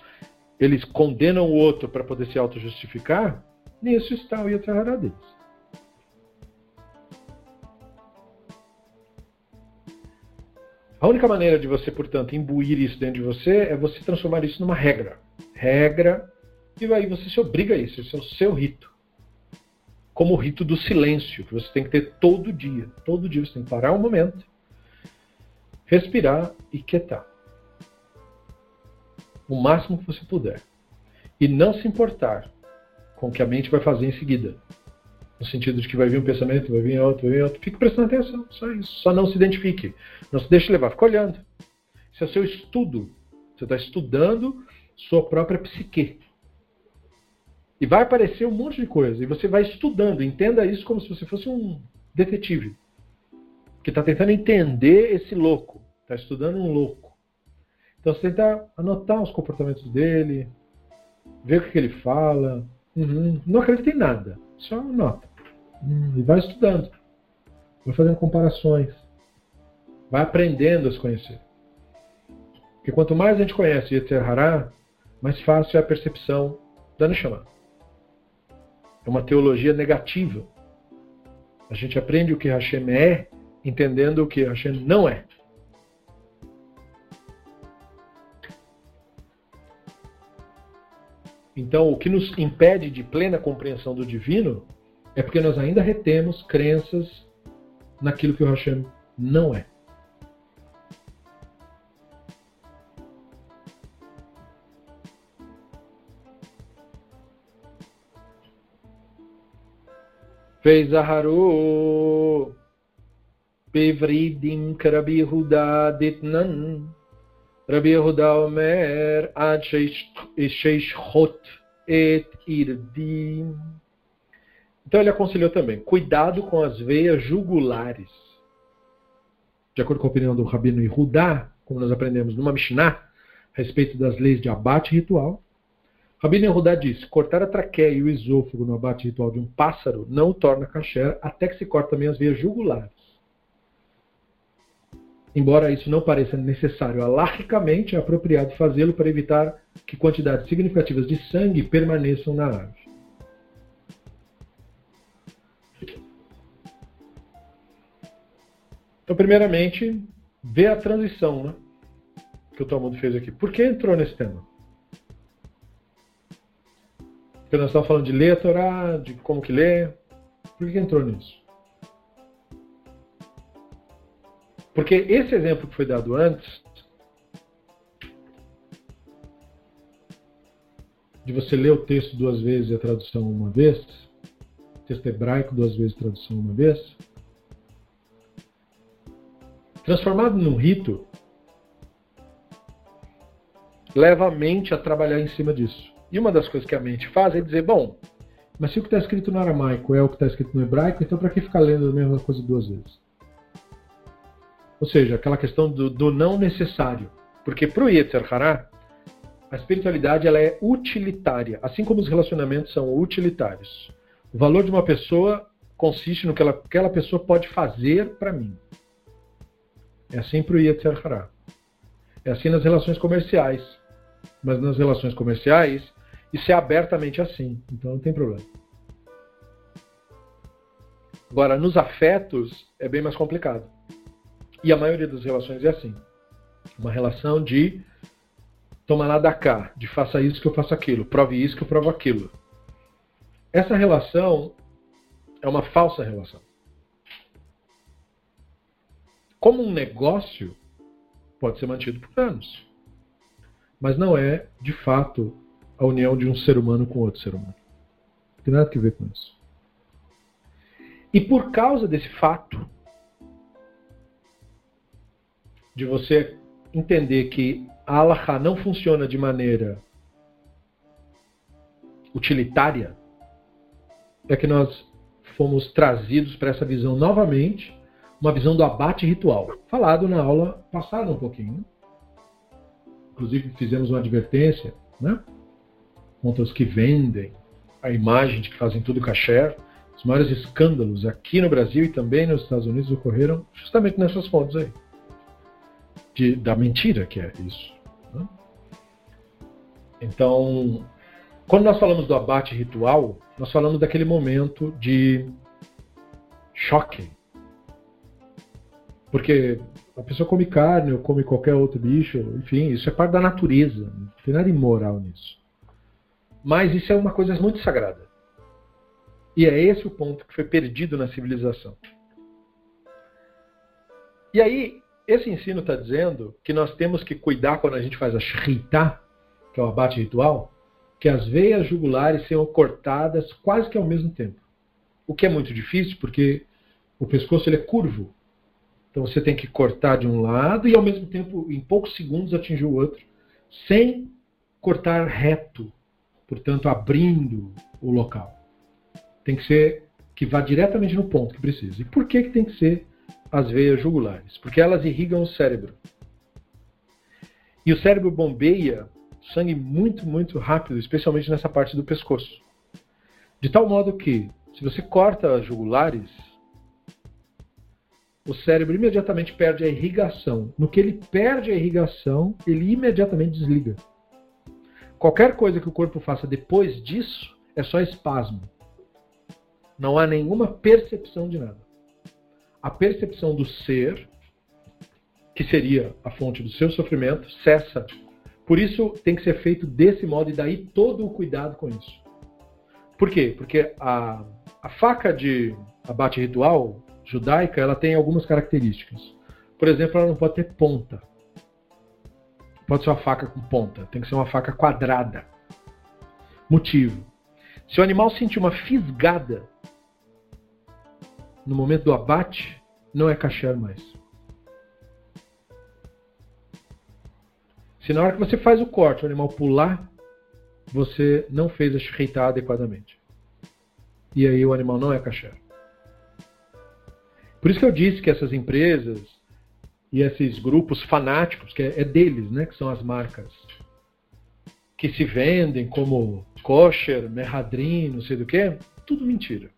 eles 0.58 0.84
condenam 0.86 1.46
o 1.46 1.54
outro 1.54 1.90
para 1.90 2.04
poder 2.04 2.26
se 2.28 2.40
auto-justificar, 2.40 3.44
nisso 3.82 4.14
está 4.14 4.42
o 4.42 4.50
Yetzirah 4.50 4.96
deles. 4.96 5.14
A 11.02 11.08
única 11.08 11.28
maneira 11.28 11.60
de 11.60 11.68
você, 11.68 11.92
portanto, 11.92 12.34
imbuir 12.34 12.80
isso 12.80 12.98
dentro 12.98 13.16
de 13.16 13.28
você 13.28 13.58
é 13.58 13.76
você 13.76 14.00
transformar 14.00 14.46
isso 14.46 14.62
numa 14.62 14.74
regra. 14.74 15.20
Regra, 15.54 16.32
e 16.80 16.86
aí 16.94 17.08
você 17.08 17.30
se 17.30 17.42
obriga 17.42 17.76
a 17.76 17.78
isso, 17.78 18.00
esse 18.00 18.16
é 18.16 18.20
o 18.20 18.24
seu 18.24 18.54
rito. 18.54 18.90
Como 20.14 20.34
o 20.34 20.38
rito 20.38 20.64
do 20.64 20.78
silêncio, 20.78 21.44
que 21.44 21.54
você 21.54 21.68
tem 21.74 21.84
que 21.84 21.90
ter 21.90 22.14
todo 22.22 22.54
dia. 22.54 22.88
Todo 23.04 23.28
dia 23.28 23.46
você 23.46 23.56
tem 23.56 23.64
que 23.64 23.70
parar 23.70 23.92
um 23.92 23.98
momento, 23.98 24.46
respirar 25.86 26.54
e 26.72 26.82
quietar. 26.82 27.33
O 29.54 29.62
máximo 29.62 30.00
que 30.00 30.08
você 30.08 30.26
puder. 30.26 30.60
E 31.40 31.48
não 31.48 31.76
se 31.76 31.88
importar 31.88 32.52
com 33.16 33.28
o 33.28 33.32
que 33.32 33.44
a 33.44 33.46
mente 33.46 33.70
vai 33.70 33.80
fazer 33.82 34.08
em 34.08 34.14
seguida. 34.14 34.56
No 35.40 35.46
sentido 35.46 35.80
de 35.80 35.88
que 35.88 35.96
vai 35.96 36.10
vir 36.10 36.20
um 36.20 36.24
pensamento, 36.24 36.72
vai 36.72 36.82
vir 36.82 37.00
outro, 37.00 37.28
vai 37.28 37.38
vir 37.38 37.44
outro. 37.44 37.62
Fique 37.62 37.78
prestando 37.78 38.08
atenção, 38.08 38.48
só 38.50 38.72
isso. 38.72 38.92
Só 39.04 39.14
não 39.14 39.28
se 39.28 39.36
identifique. 39.36 39.94
Não 40.32 40.40
se 40.40 40.50
deixe 40.50 40.72
levar, 40.72 40.90
fique 40.90 41.06
olhando. 41.06 41.38
Isso 42.12 42.24
é 42.24 42.28
seu 42.30 42.44
estudo. 42.44 43.12
Você 43.56 43.66
está 43.66 43.76
estudando 43.76 44.66
sua 44.96 45.24
própria 45.30 45.60
psique. 45.60 46.20
E 47.80 47.86
vai 47.86 48.02
aparecer 48.02 48.48
um 48.48 48.52
monte 48.52 48.82
de 48.82 48.88
coisa. 48.88 49.22
E 49.22 49.28
você 49.28 49.48
vai 49.48 49.62
estudando. 49.62 50.24
Entenda 50.24 50.66
isso 50.66 50.84
como 50.84 51.00
se 51.00 51.10
você 51.10 51.28
fosse 51.28 51.48
um 51.48 51.80
detetive. 52.16 52.76
Que 53.84 53.92
está 53.92 54.02
tentando 54.02 54.32
entender 54.32 55.14
esse 55.14 55.36
louco. 55.36 55.80
Está 56.02 56.16
estudando 56.16 56.58
um 56.58 56.74
louco. 56.74 57.03
Então 58.04 58.14
você 58.14 58.30
tenta 58.30 58.66
anotar 58.76 59.24
os 59.24 59.32
comportamentos 59.32 59.90
dele, 59.94 60.50
ver 61.46 61.62
o 61.62 61.72
que 61.72 61.78
ele 61.78 62.02
fala. 62.02 62.68
Uhum. 62.98 63.40
Não 63.48 63.62
acredita 63.62 63.92
em 63.92 63.98
nada. 63.98 64.38
Só 64.58 64.78
anota. 64.78 65.26
Hum, 65.82 66.12
e 66.18 66.22
vai 66.22 66.40
estudando. 66.40 66.92
Vai 67.86 67.96
fazendo 67.96 68.18
comparações. 68.18 68.94
Vai 70.12 70.22
aprendendo 70.22 70.90
a 70.90 70.92
se 70.92 71.00
conhecer. 71.00 71.40
Porque 72.76 72.92
quanto 72.92 73.16
mais 73.16 73.38
a 73.38 73.40
gente 73.40 73.54
conhece 73.54 73.96
Yetzer 73.96 74.30
Hará, 74.30 74.70
mais 75.22 75.40
fácil 75.44 75.78
é 75.78 75.80
a 75.80 75.86
percepção 75.86 76.60
da 77.00 77.08
Neshama. 77.08 77.46
É 79.06 79.10
uma 79.10 79.24
teologia 79.24 79.72
negativa. 79.72 80.44
A 81.70 81.74
gente 81.74 81.98
aprende 81.98 82.34
o 82.34 82.38
que 82.38 82.50
Hashem 82.50 82.90
é, 82.92 83.30
entendendo 83.64 84.20
o 84.20 84.28
que 84.28 84.44
Hashem 84.44 84.74
não 84.86 85.08
é. 85.08 85.24
Então, 91.56 91.92
o 91.92 91.98
que 91.98 92.10
nos 92.10 92.36
impede 92.38 92.90
de 92.90 93.04
plena 93.04 93.38
compreensão 93.38 93.94
do 93.94 94.06
divino 94.06 94.66
é 95.16 95.22
porque 95.22 95.40
nós 95.40 95.58
ainda 95.58 95.82
retemos 95.82 96.42
crenças 96.44 97.08
naquilo 98.02 98.34
que 98.34 98.44
o 98.44 98.50
Hashem 98.50 98.86
não 99.18 99.54
é. 99.54 99.66
Fez 110.62 110.94
Aharu 110.94 112.56
Bevridim 113.72 114.74
Karabi 114.76 115.22
Huda 115.22 115.92
Ditnan 116.00 116.88
Rabi 117.70 117.92
Yehuda 117.92 118.34
Omer 118.40 119.32
Ad 119.36 119.64
Sheishchot 120.38 121.40
Et 121.88 122.28
Irdim 122.48 123.56
então 124.94 125.02
ele 125.02 125.10
aconselhou 125.10 125.50
também: 125.50 125.80
cuidado 125.80 126.44
com 126.44 126.62
as 126.62 126.80
veias 126.80 127.24
jugulares. 127.24 128.10
De 129.76 129.82
acordo 129.82 130.00
com 130.00 130.08
a 130.08 130.10
opinião 130.12 130.36
do 130.36 130.44
Rabino 130.44 130.84
Yehudá, 130.84 131.50
como 131.66 131.80
nós 131.80 131.92
aprendemos 131.92 132.36
numa 132.36 132.54
Mishnah, 132.54 132.90
a 132.90 133.58
respeito 133.58 133.98
das 133.98 134.20
leis 134.20 134.40
de 134.40 134.50
abate 134.50 134.92
ritual, 134.92 135.42
Rabino 136.22 136.46
Yehudá 136.46 136.76
disse: 136.76 137.08
cortar 137.08 137.42
a 137.42 137.48
traqueia 137.48 137.90
e 137.90 138.04
o 138.04 138.10
esôfago 138.10 138.66
no 138.66 138.76
abate 138.76 139.06
ritual 139.06 139.32
de 139.32 139.40
um 139.40 139.48
pássaro 139.48 140.06
não 140.10 140.30
o 140.30 140.34
torna 140.34 140.68
kasher 140.68 141.18
até 141.22 141.48
que 141.48 141.58
se 141.58 141.66
corte 141.66 141.90
também 141.90 142.08
as 142.08 142.18
veias 142.18 142.38
jugulares. 142.38 142.92
Embora 145.36 145.72
isso 145.72 145.90
não 145.90 146.02
pareça 146.02 146.38
necessário 146.38 147.04
alarricamente, 147.04 147.96
é 147.96 148.00
apropriado 148.00 148.56
fazê-lo 148.56 148.94
para 148.94 149.10
evitar 149.10 149.60
que 149.86 149.98
quantidades 149.98 150.48
significativas 150.48 151.08
de 151.08 151.18
sangue 151.30 151.64
permaneçam 151.64 152.36
na 152.36 152.46
árvore. 152.46 152.84
Então, 159.04 159.16
primeiramente, 159.16 160.02
ver 160.44 160.68
a 160.68 160.76
transição 160.76 161.44
né, 161.44 161.54
que 162.56 162.64
o 162.64 162.66
Talmud 162.66 162.98
fez 163.00 163.16
aqui. 163.16 163.32
Por 163.32 163.52
que 163.52 163.64
entrou 163.64 163.98
nesse 163.98 164.16
tema? 164.16 164.46
Porque 167.42 167.58
nós 167.58 167.68
estamos 167.68 167.88
falando 167.88 168.06
de 168.06 168.12
ler 168.12 168.32
a 168.32 168.36
Torá, 168.36 168.98
de 168.98 169.14
como 169.16 169.42
que 169.42 169.52
lê. 169.52 169.90
Por 170.58 170.72
que 170.72 170.80
entrou 170.80 171.04
nisso? 171.04 171.43
Porque 174.74 174.96
esse 174.96 175.36
exemplo 175.36 175.68
que 175.68 175.76
foi 175.76 175.86
dado 175.86 176.16
antes, 176.16 176.64
de 181.26 181.32
você 181.32 181.56
ler 181.56 181.72
o 181.72 181.86
texto 181.86 182.18
duas 182.18 182.42
vezes 182.42 182.72
e 182.72 182.76
a 182.76 182.80
tradução 182.80 183.30
uma 183.30 183.50
vez, 183.50 183.86
texto 184.88 185.06
hebraico 185.06 185.56
duas 185.56 185.76
vezes 185.76 185.96
tradução 185.96 186.38
uma 186.38 186.54
vez, 186.54 186.96
transformado 189.86 190.38
num 190.38 190.56
rito, 190.56 191.06
leva 193.96 194.28
a 194.28 194.32
mente 194.32 194.74
a 194.74 194.78
trabalhar 194.78 195.20
em 195.20 195.28
cima 195.30 195.54
disso. 195.54 195.94
E 196.12 196.20
uma 196.20 196.32
das 196.32 196.48
coisas 196.50 196.68
que 196.68 196.76
a 196.76 196.80
mente 196.80 197.08
faz 197.10 197.36
é 197.36 197.42
dizer, 197.42 197.62
bom, 197.62 197.98
mas 198.60 198.72
se 198.72 198.80
o 198.80 198.82
que 198.82 198.88
está 198.88 198.98
escrito 198.98 199.32
no 199.32 199.40
aramaico 199.40 199.96
é 199.96 200.02
o 200.02 200.10
que 200.10 200.16
está 200.16 200.28
escrito 200.28 200.56
no 200.56 200.64
hebraico, 200.64 201.04
então 201.04 201.18
para 201.18 201.30
que 201.30 201.42
ficar 201.42 201.60
lendo 201.60 201.90
a 201.90 201.94
mesma 201.94 202.20
coisa 202.20 202.42
duas 202.42 202.68
vezes? 202.68 203.03
Ou 204.84 204.90
seja, 204.90 205.16
aquela 205.16 205.38
questão 205.38 205.72
do, 205.72 205.90
do 205.90 206.12
não 206.12 206.38
necessário. 206.38 207.10
Porque 207.46 207.66
para 207.66 207.86
o 207.86 207.90
Yetzer 207.90 208.28
Hará, 208.30 208.68
a 209.50 209.56
espiritualidade 209.56 210.28
ela 210.28 210.38
é 210.38 210.58
utilitária, 210.62 211.58
assim 211.64 211.86
como 211.86 212.02
os 212.02 212.10
relacionamentos 212.10 212.74
são 212.74 212.94
utilitários. 212.94 213.90
O 214.34 214.38
valor 214.38 214.62
de 214.62 214.70
uma 214.70 214.84
pessoa 214.84 215.48
consiste 215.78 216.28
no 216.28 216.34
que 216.34 216.42
ela, 216.42 216.52
aquela 216.52 216.90
pessoa 216.90 217.24
pode 217.24 217.48
fazer 217.48 218.16
para 218.16 218.34
mim. 218.34 218.58
É 220.12 220.20
assim 220.20 220.44
para 220.44 220.58
o 220.58 220.60
Yetzer 220.60 221.00
Hará. 221.02 221.30
É 222.26 222.32
assim 222.32 222.50
nas 222.50 222.66
relações 222.66 222.98
comerciais. 222.98 223.62
Mas 224.44 224.60
nas 224.60 224.78
relações 224.78 225.14
comerciais, 225.14 225.82
isso 226.34 226.52
é 226.52 226.56
abertamente 226.56 227.22
assim. 227.22 227.64
Então 227.72 227.92
não 227.92 228.00
tem 228.00 228.12
problema. 228.12 228.44
Agora, 231.32 231.58
nos 231.58 231.78
afetos, 231.78 232.68
é 232.78 232.90
bem 232.90 233.02
mais 233.02 233.16
complicado. 233.16 233.73
E 234.64 234.72
a 234.72 234.78
maioria 234.78 235.08
das 235.08 235.24
relações 235.24 235.64
é 235.64 235.70
assim. 235.70 235.94
Uma 236.80 236.92
relação 236.92 237.44
de 237.44 237.82
toma 238.86 239.06
lá 239.06 239.20
da 239.20 239.34
cá, 239.34 239.72
de 239.76 239.88
faça 239.88 240.22
isso 240.22 240.42
que 240.42 240.48
eu 240.48 240.54
faço 240.54 240.74
aquilo, 240.74 241.06
prove 241.06 241.36
isso 241.36 241.56
que 241.56 241.64
eu 241.64 241.68
provo 241.68 241.90
aquilo. 241.90 242.30
Essa 243.52 243.76
relação 243.76 244.54
é 245.42 245.48
uma 245.48 245.62
falsa 245.62 246.04
relação. 246.04 246.40
Como 249.40 249.62
um 249.62 249.72
negócio, 249.72 250.56
pode 251.40 251.60
ser 251.60 251.68
mantido 251.68 252.00
por 252.00 252.24
anos. 252.24 252.66
Mas 253.80 253.98
não 253.98 254.18
é, 254.18 254.48
de 254.62 254.72
fato, 254.72 255.38
a 255.78 255.86
união 255.86 256.16
de 256.16 256.28
um 256.28 256.36
ser 256.36 256.58
humano 256.58 256.86
com 256.86 257.00
outro 257.00 257.20
ser 257.20 257.36
humano. 257.36 257.54
Não 258.38 258.44
tem 258.46 258.54
nada 258.54 258.72
a 258.74 258.80
ver 258.80 258.96
com 258.96 259.06
isso. 259.06 259.38
E 261.14 261.20
por 261.20 261.52
causa 261.52 261.88
desse 261.88 262.08
fato, 262.16 262.68
de 265.76 265.86
você 265.86 266.38
entender 266.74 267.26
que 267.26 267.68
a 267.86 267.98
Allah 267.98 268.40
não 268.40 268.56
funciona 268.58 269.08
de 269.08 269.18
maneira 269.18 269.78
utilitária, 272.14 272.96
é 274.30 274.36
que 274.36 274.48
nós 274.48 274.86
fomos 275.36 275.72
trazidos 275.74 276.36
para 276.36 276.50
essa 276.50 276.66
visão 276.66 276.96
novamente 276.96 277.76
uma 278.22 278.32
visão 278.32 278.56
do 278.56 278.64
abate 278.64 279.06
ritual, 279.06 279.52
falado 279.68 280.08
na 280.08 280.22
aula 280.22 280.66
passada 280.72 281.12
um 281.12 281.18
pouquinho. 281.18 281.66
Inclusive 283.12 283.50
fizemos 283.58 283.90
uma 283.90 284.00
advertência 284.00 284.74
né, 285.00 285.20
contra 286.22 286.42
os 286.42 286.54
que 286.54 286.64
vendem 286.64 287.34
a 287.82 287.92
imagem 287.92 288.40
de 288.40 288.50
que 288.50 288.58
fazem 288.58 288.82
tudo 288.82 289.02
caché. 289.02 289.58
Os 289.98 290.06
maiores 290.06 290.32
escândalos 290.32 291.06
aqui 291.06 291.42
no 291.42 291.50
Brasil 291.50 291.84
e 291.84 291.90
também 291.90 292.26
nos 292.26 292.44
Estados 292.44 292.66
Unidos 292.66 292.90
ocorreram 292.90 293.46
justamente 293.54 294.00
nessas 294.00 294.26
fontes 294.28 294.56
aí. 294.56 294.72
De, 296.14 296.36
da 296.36 296.56
mentira 296.56 297.06
que 297.06 297.20
é 297.20 297.32
isso. 297.40 297.74
Né? 298.14 298.28
Então, 300.02 300.86
quando 301.48 301.64
nós 301.64 301.80
falamos 301.80 302.08
do 302.08 302.16
abate 302.16 302.56
ritual, 302.56 303.18
nós 303.38 303.52
falamos 303.52 303.80
daquele 303.80 304.06
momento 304.06 304.72
de 304.80 305.30
choque 306.54 307.12
porque 309.14 309.60
A 309.96 310.02
pessoa 310.02 310.28
come 310.28 310.44
carne 310.44 310.92
ou 310.92 310.98
come 310.98 311.24
qualquer 311.24 311.54
outro 311.54 311.80
bicho, 311.80 312.18
enfim, 312.18 312.70
isso 312.70 312.90
é 312.90 312.92
parte 312.92 313.12
da 313.12 313.22
natureza. 313.22 313.94
Não 313.96 314.12
tem 314.26 314.34
nada 314.34 314.50
imoral 314.50 315.00
nisso. 315.00 315.40
Mas 316.44 316.74
isso 316.74 316.92
é 316.92 316.96
uma 316.96 317.12
coisa 317.12 317.36
muito 317.36 317.60
sagrada. 317.60 318.10
E 319.38 319.46
é 319.46 319.62
esse 319.62 319.86
o 319.86 319.92
ponto 319.92 320.26
que 320.26 320.34
foi 320.34 320.44
perdido 320.44 320.98
na 320.98 321.08
civilização. 321.10 321.78
E 324.34 324.42
aí, 324.42 324.82
esse 325.08 325.30
ensino 325.30 325.60
está 325.60 325.76
dizendo 325.76 326.36
que 326.44 326.54
nós 326.54 326.74
temos 326.76 327.04
que 327.04 327.16
cuidar 327.16 327.58
quando 327.58 327.76
a 327.76 327.82
gente 327.82 327.98
faz 327.98 328.16
a 328.16 328.20
shrita, 328.20 329.00
que 329.54 329.60
é 329.60 329.64
o 329.64 329.68
abate 329.68 330.00
ritual, 330.00 330.54
que 331.00 331.10
as 331.10 331.28
veias 331.28 331.68
jugulares 331.68 332.22
sejam 332.24 332.46
cortadas 332.46 333.32
quase 333.34 333.70
que 333.70 333.78
ao 333.78 333.86
mesmo 333.86 334.10
tempo. 334.12 334.40
O 335.06 335.14
que 335.14 335.26
é 335.26 335.30
muito 335.30 335.54
difícil, 335.54 335.98
porque 336.00 336.46
o 336.98 337.06
pescoço 337.06 337.50
ele 337.50 337.58
é 337.58 337.60
curvo. 337.60 338.14
Então 338.90 339.06
você 339.06 339.20
tem 339.20 339.36
que 339.36 339.48
cortar 339.48 339.98
de 339.98 340.08
um 340.08 340.22
lado 340.22 340.68
e 340.68 340.76
ao 340.76 340.82
mesmo 340.82 341.06
tempo, 341.08 341.48
em 341.52 341.60
poucos 341.60 341.96
segundos, 341.96 342.34
atingir 342.34 342.64
o 342.64 342.76
outro, 342.76 343.04
sem 343.68 344.10
cortar 344.62 345.08
reto, 345.08 345.72
portanto, 346.26 346.70
abrindo 346.70 347.52
o 347.82 347.92
local. 347.92 348.40
Tem 349.26 349.36
que 349.36 349.44
ser 349.46 349.84
que 350.16 350.26
vá 350.26 350.40
diretamente 350.40 350.96
no 350.96 351.10
ponto 351.10 351.36
que 351.36 351.42
precisa. 351.42 351.82
E 351.82 351.86
por 351.86 352.08
que, 352.08 352.24
que 352.24 352.30
tem 352.30 352.46
que 352.46 352.58
ser 352.58 352.88
as 353.34 353.50
veias 353.50 353.82
jugulares? 353.82 354.38
Porque 354.38 354.62
elas 354.62 354.86
irrigam 354.86 355.24
o 355.24 355.28
cérebro. 355.28 355.74
E 357.66 357.74
o 357.74 357.78
cérebro 357.80 358.12
bombeia 358.12 358.88
sangue 359.34 359.56
muito, 359.56 360.06
muito 360.06 360.38
rápido, 360.38 360.78
especialmente 360.78 361.32
nessa 361.32 361.50
parte 361.50 361.76
do 361.76 361.84
pescoço. 361.84 362.44
De 363.42 363.50
tal 363.50 363.68
modo 363.68 363.98
que, 363.98 364.30
se 364.54 364.64
você 364.64 364.84
corta 364.84 365.34
as 365.34 365.46
jugulares, 365.46 366.10
o 368.28 368.36
cérebro 368.36 368.76
imediatamente 368.76 369.34
perde 369.34 369.64
a 369.64 369.68
irrigação. 369.68 370.54
No 370.56 370.68
que 370.68 370.80
ele 370.80 371.02
perde 371.10 371.52
a 371.52 371.56
irrigação, 371.56 372.36
ele 372.46 372.72
imediatamente 372.72 373.40
desliga. 373.40 373.76
Qualquer 375.00 375.36
coisa 375.36 375.60
que 375.60 375.68
o 375.68 375.74
corpo 375.74 376.00
faça 376.00 376.28
depois 376.28 376.82
disso 376.84 377.36
é 377.56 377.64
só 377.64 377.82
espasmo. 377.82 378.42
Não 379.78 379.98
há 379.98 380.06
nenhuma 380.06 380.48
percepção 380.48 381.28
de 381.28 381.40
nada. 381.40 381.63
A 382.64 382.72
percepção 382.72 383.36
do 383.36 383.46
ser, 383.46 384.08
que 385.36 385.44
seria 385.44 385.94
a 386.02 386.10
fonte 386.12 386.42
do 386.42 386.50
seu 386.50 386.72
sofrimento, 386.72 387.30
cessa. 387.44 387.86
Por 388.48 388.58
isso 388.58 388.92
tem 389.04 389.16
que 389.16 389.24
ser 389.24 389.42
feito 389.42 389.68
desse 389.68 390.06
modo 390.06 390.30
e 390.30 390.34
daí 390.34 390.66
todo 390.68 391.06
o 391.06 391.10
cuidado 391.10 391.58
com 391.58 391.68
isso. 391.68 392.02
Por 392.98 393.10
quê? 393.10 393.36
Porque 393.38 393.74
a, 393.78 394.24
a 394.62 394.70
faca 394.70 395.12
de 395.12 395.54
abate 395.86 396.22
ritual 396.22 396.82
judaica 397.04 397.60
ela 397.60 397.76
tem 397.76 397.96
algumas 397.96 398.26
características. 398.26 399.02
Por 399.60 399.68
exemplo, 399.68 400.00
ela 400.00 400.08
não 400.08 400.16
pode 400.16 400.36
ter 400.36 400.54
ponta. 400.54 401.04
Pode 402.66 402.86
ser 402.86 402.92
uma 402.92 403.02
faca 403.02 403.28
com 403.28 403.42
ponta, 403.42 403.86
tem 403.88 404.02
que 404.02 404.08
ser 404.08 404.16
uma 404.16 404.26
faca 404.26 404.54
quadrada. 404.54 405.26
Motivo: 406.50 407.06
se 407.68 407.82
o 407.82 407.84
animal 407.84 408.10
sentir 408.12 408.40
uma 408.40 408.52
fisgada 408.52 409.44
no 411.46 411.56
momento 411.56 411.84
do 411.84 411.94
abate, 411.94 412.62
não 412.94 413.10
é 413.10 413.16
kasher 413.16 413.58
mais. 413.58 413.82
Se 417.82 417.92
na 417.92 418.02
hora 418.02 418.14
que 418.14 418.20
você 418.20 418.38
faz 418.38 418.62
o 418.62 418.66
corte 418.66 419.04
o 419.04 419.06
animal 419.06 419.28
pular, 419.28 419.90
você 420.72 421.28
não 421.30 421.50
fez 421.50 421.76
a 421.76 421.80
shreitá 421.80 422.28
adequadamente. 422.28 422.98
E 424.16 424.26
aí 424.26 424.46
o 424.46 424.54
animal 424.54 424.78
não 424.78 424.94
é 424.94 425.00
kasher. 425.00 425.34
Por 427.42 427.52
isso 427.52 427.60
que 427.60 427.66
eu 427.66 427.72
disse 427.72 428.02
que 428.02 428.10
essas 428.10 428.32
empresas 428.32 429.02
e 429.92 430.02
esses 430.02 430.40
grupos 430.40 430.82
fanáticos, 430.84 431.54
que 431.54 431.62
é, 431.62 431.82
é 431.82 431.84
deles, 431.84 432.32
né, 432.32 432.46
que 432.46 432.56
são 432.56 432.70
as 432.70 432.82
marcas, 432.82 433.32
que 434.78 434.90
se 434.94 435.04
vendem 435.04 435.68
como 435.68 436.26
kosher, 436.42 437.10
merhadrin, 437.10 437.90
não 437.90 438.02
sei 438.02 438.18
do 438.18 438.26
que, 438.26 438.58
tudo 438.86 439.06
mentira. 439.06 439.50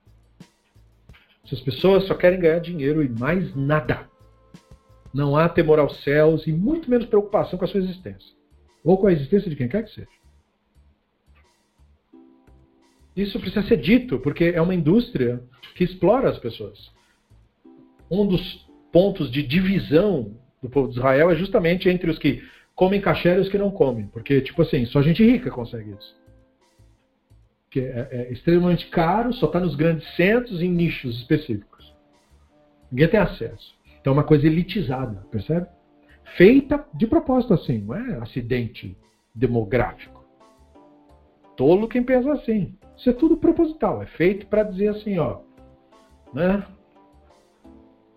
Essas 1.45 1.61
pessoas 1.61 2.05
só 2.05 2.15
querem 2.15 2.39
ganhar 2.39 2.59
dinheiro 2.59 3.03
e 3.03 3.09
mais 3.09 3.55
nada. 3.55 4.09
Não 5.13 5.37
há 5.37 5.47
temor 5.47 5.79
aos 5.79 6.03
céus 6.03 6.45
e 6.47 6.51
muito 6.51 6.89
menos 6.89 7.05
preocupação 7.05 7.57
com 7.57 7.65
a 7.65 7.67
sua 7.67 7.79
existência. 7.79 8.33
Ou 8.83 8.97
com 8.97 9.07
a 9.07 9.13
existência 9.13 9.49
de 9.49 9.55
quem 9.55 9.69
quer 9.69 9.83
que 9.83 9.93
seja. 9.93 10.07
Isso 13.15 13.39
precisa 13.39 13.65
ser 13.65 13.77
dito, 13.77 14.19
porque 14.19 14.45
é 14.45 14.61
uma 14.61 14.75
indústria 14.75 15.41
que 15.75 15.83
explora 15.83 16.29
as 16.29 16.37
pessoas 16.37 16.93
um 18.09 18.25
dos 18.25 18.65
pontos 18.91 19.31
de 19.31 19.43
divisão 19.43 20.37
do 20.61 20.69
povo 20.69 20.89
de 20.89 20.97
Israel 20.97 21.31
é 21.31 21.35
justamente 21.35 21.89
entre 21.89 22.09
os 22.09 22.17
que 22.17 22.43
comem 22.73 23.01
kasher 23.01 23.37
e 23.37 23.41
os 23.41 23.49
que 23.49 23.57
não 23.57 23.71
comem. 23.71 24.07
Porque, 24.07 24.41
tipo 24.41 24.61
assim, 24.61 24.85
só 24.85 25.01
gente 25.01 25.23
rica 25.23 25.49
consegue 25.49 25.91
isso. 25.91 26.15
Que 27.75 27.81
é, 27.81 28.07
é 28.09 28.31
extremamente 28.31 28.87
caro, 28.87 29.33
só 29.33 29.47
está 29.47 29.59
nos 29.59 29.75
grandes 29.75 30.07
centros 30.15 30.61
em 30.61 30.69
nichos 30.69 31.17
específicos. 31.17 31.93
Ninguém 32.89 33.09
tem 33.09 33.19
acesso. 33.19 33.75
Então 33.99 34.11
é 34.11 34.15
uma 34.15 34.23
coisa 34.23 34.47
elitizada, 34.47 35.27
percebe? 35.29 35.67
Feita 36.37 36.87
de 36.93 37.05
propósito 37.05 37.53
assim, 37.53 37.79
não 37.79 37.93
é 37.93 38.15
acidente 38.19 38.97
demográfico. 39.35 40.23
Tolo 41.57 41.89
quem 41.89 42.01
pensa 42.01 42.31
assim. 42.31 42.77
Isso 42.95 43.09
é 43.09 43.13
tudo 43.13 43.35
proposital, 43.35 44.01
é 44.01 44.05
feito 44.05 44.47
para 44.47 44.63
dizer 44.63 44.87
assim, 44.87 45.19
ó, 45.19 45.41
né? 46.33 46.65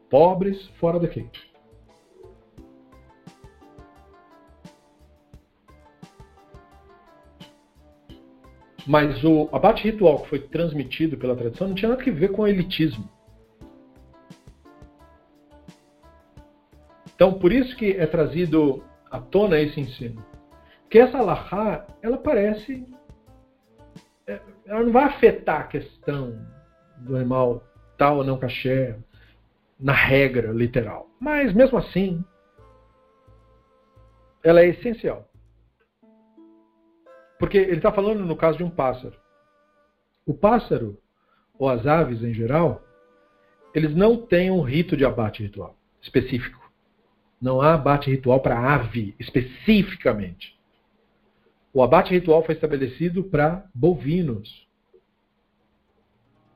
Pobres 0.09 0.69
fora 0.79 1.01
daqui. 1.01 1.29
Mas 8.89 9.23
o 9.23 9.51
abate 9.53 9.85
ritual 9.85 10.23
que 10.23 10.31
foi 10.31 10.39
transmitido 10.39 11.19
pela 11.19 11.37
tradição 11.37 11.69
não 11.69 11.75
tinha 11.75 11.91
nada 11.91 12.01
a 12.01 12.11
ver 12.11 12.33
com 12.33 12.49
elitismo. 12.49 13.07
Então, 17.15 17.39
por 17.39 17.53
isso 17.53 17.77
que 17.77 17.93
é 17.93 18.07
trazido 18.07 18.83
à 19.11 19.21
tona 19.21 19.61
esse 19.61 19.79
ensino. 19.79 20.25
Que 20.89 21.01
essa 21.01 21.19
alahá, 21.19 21.87
ela 22.01 22.17
parece. 22.17 22.87
É, 24.27 24.41
ela 24.65 24.83
não 24.83 24.93
vai 24.93 25.05
afetar 25.05 25.61
a 25.61 25.65
questão 25.65 26.41
do 26.97 27.15
animal 27.15 27.63
tal 27.99 28.19
ou 28.19 28.25
não 28.25 28.39
caché, 28.39 28.97
na 29.79 29.93
regra 29.93 30.51
literal. 30.51 31.11
Mas 31.21 31.53
mesmo 31.53 31.77
assim, 31.77 32.25
ela 34.43 34.63
é 34.63 34.69
essencial. 34.69 35.29
Porque 37.39 37.57
ele 37.57 37.77
está 37.77 37.93
falando 37.93 38.25
no 38.25 38.37
caso 38.37 38.59
de 38.59 38.65
um 38.65 38.71
pássaro. 38.71 39.15
O 40.27 40.35
pássaro, 40.35 40.99
ou 41.59 41.69
as 41.69 41.87
aves 41.87 42.23
em 42.23 42.35
geral, 42.35 42.83
eles 43.75 43.95
não 43.95 44.17
têm 44.17 44.51
um 44.51 44.61
rito 44.61 44.97
de 44.97 45.05
abate 45.05 45.43
ritual 45.43 45.77
específico. 46.01 46.71
Não 47.41 47.61
há 47.61 47.75
abate 47.75 48.11
ritual 48.11 48.41
para 48.41 48.59
ave 48.59 49.15
especificamente. 49.19 50.59
O 51.73 51.83
abate 51.83 52.11
ritual 52.11 52.45
foi 52.45 52.55
estabelecido 52.55 53.23
para 53.23 53.65
bovinos, 53.75 54.67